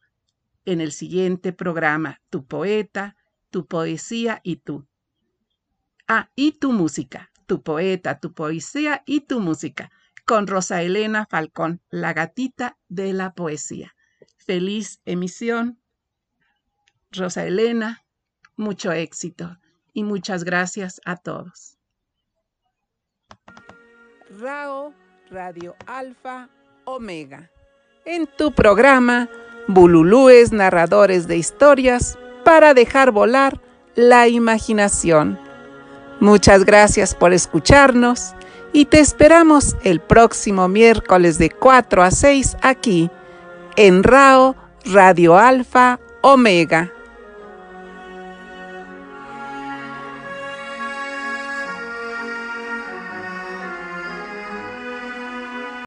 en 0.65 0.81
el 0.81 0.91
siguiente 0.91 1.53
programa, 1.53 2.19
Tu 2.29 2.45
poeta, 2.45 3.15
tu 3.51 3.67
poesía 3.67 4.41
y 4.43 4.57
tú. 4.57 4.85
Ah, 6.09 6.29
y 6.35 6.51
tu 6.51 6.73
música, 6.73 7.31
tu 7.47 7.63
poeta, 7.63 8.19
tu 8.19 8.33
poesía 8.33 9.01
y 9.05 9.21
tu 9.21 9.39
música, 9.39 9.89
con 10.29 10.45
Rosa 10.45 10.83
Elena 10.83 11.25
Falcón, 11.25 11.81
la 11.89 12.13
gatita 12.13 12.77
de 12.87 13.13
la 13.13 13.33
poesía. 13.33 13.95
Feliz 14.37 15.01
emisión. 15.05 15.79
Rosa 17.11 17.47
Elena, 17.47 18.05
mucho 18.55 18.91
éxito 18.91 19.57
y 19.91 20.03
muchas 20.03 20.43
gracias 20.43 21.01
a 21.03 21.15
todos. 21.17 21.79
RAO 24.39 24.93
Radio 25.31 25.75
Alfa 25.87 26.47
Omega. 26.85 27.49
En 28.05 28.27
tu 28.27 28.53
programa, 28.53 29.31
Bululúes 29.67 30.51
narradores 30.51 31.27
de 31.27 31.37
historias 31.37 32.19
para 32.45 32.75
dejar 32.75 33.09
volar 33.09 33.59
la 33.95 34.27
imaginación. 34.27 35.39
Muchas 36.19 36.65
gracias 36.65 37.15
por 37.15 37.33
escucharnos 37.33 38.35
y 38.73 38.85
te 38.85 38.99
esperamos 38.99 39.75
el 39.83 39.99
próximo 39.99 40.67
miércoles 40.67 41.37
de 41.37 41.49
4 41.49 42.03
a 42.03 42.11
6 42.11 42.57
aquí 42.61 43.09
en 43.75 44.03
RAO 44.03 44.55
Radio 44.85 45.37
Alfa 45.37 45.99
Omega. 46.21 46.93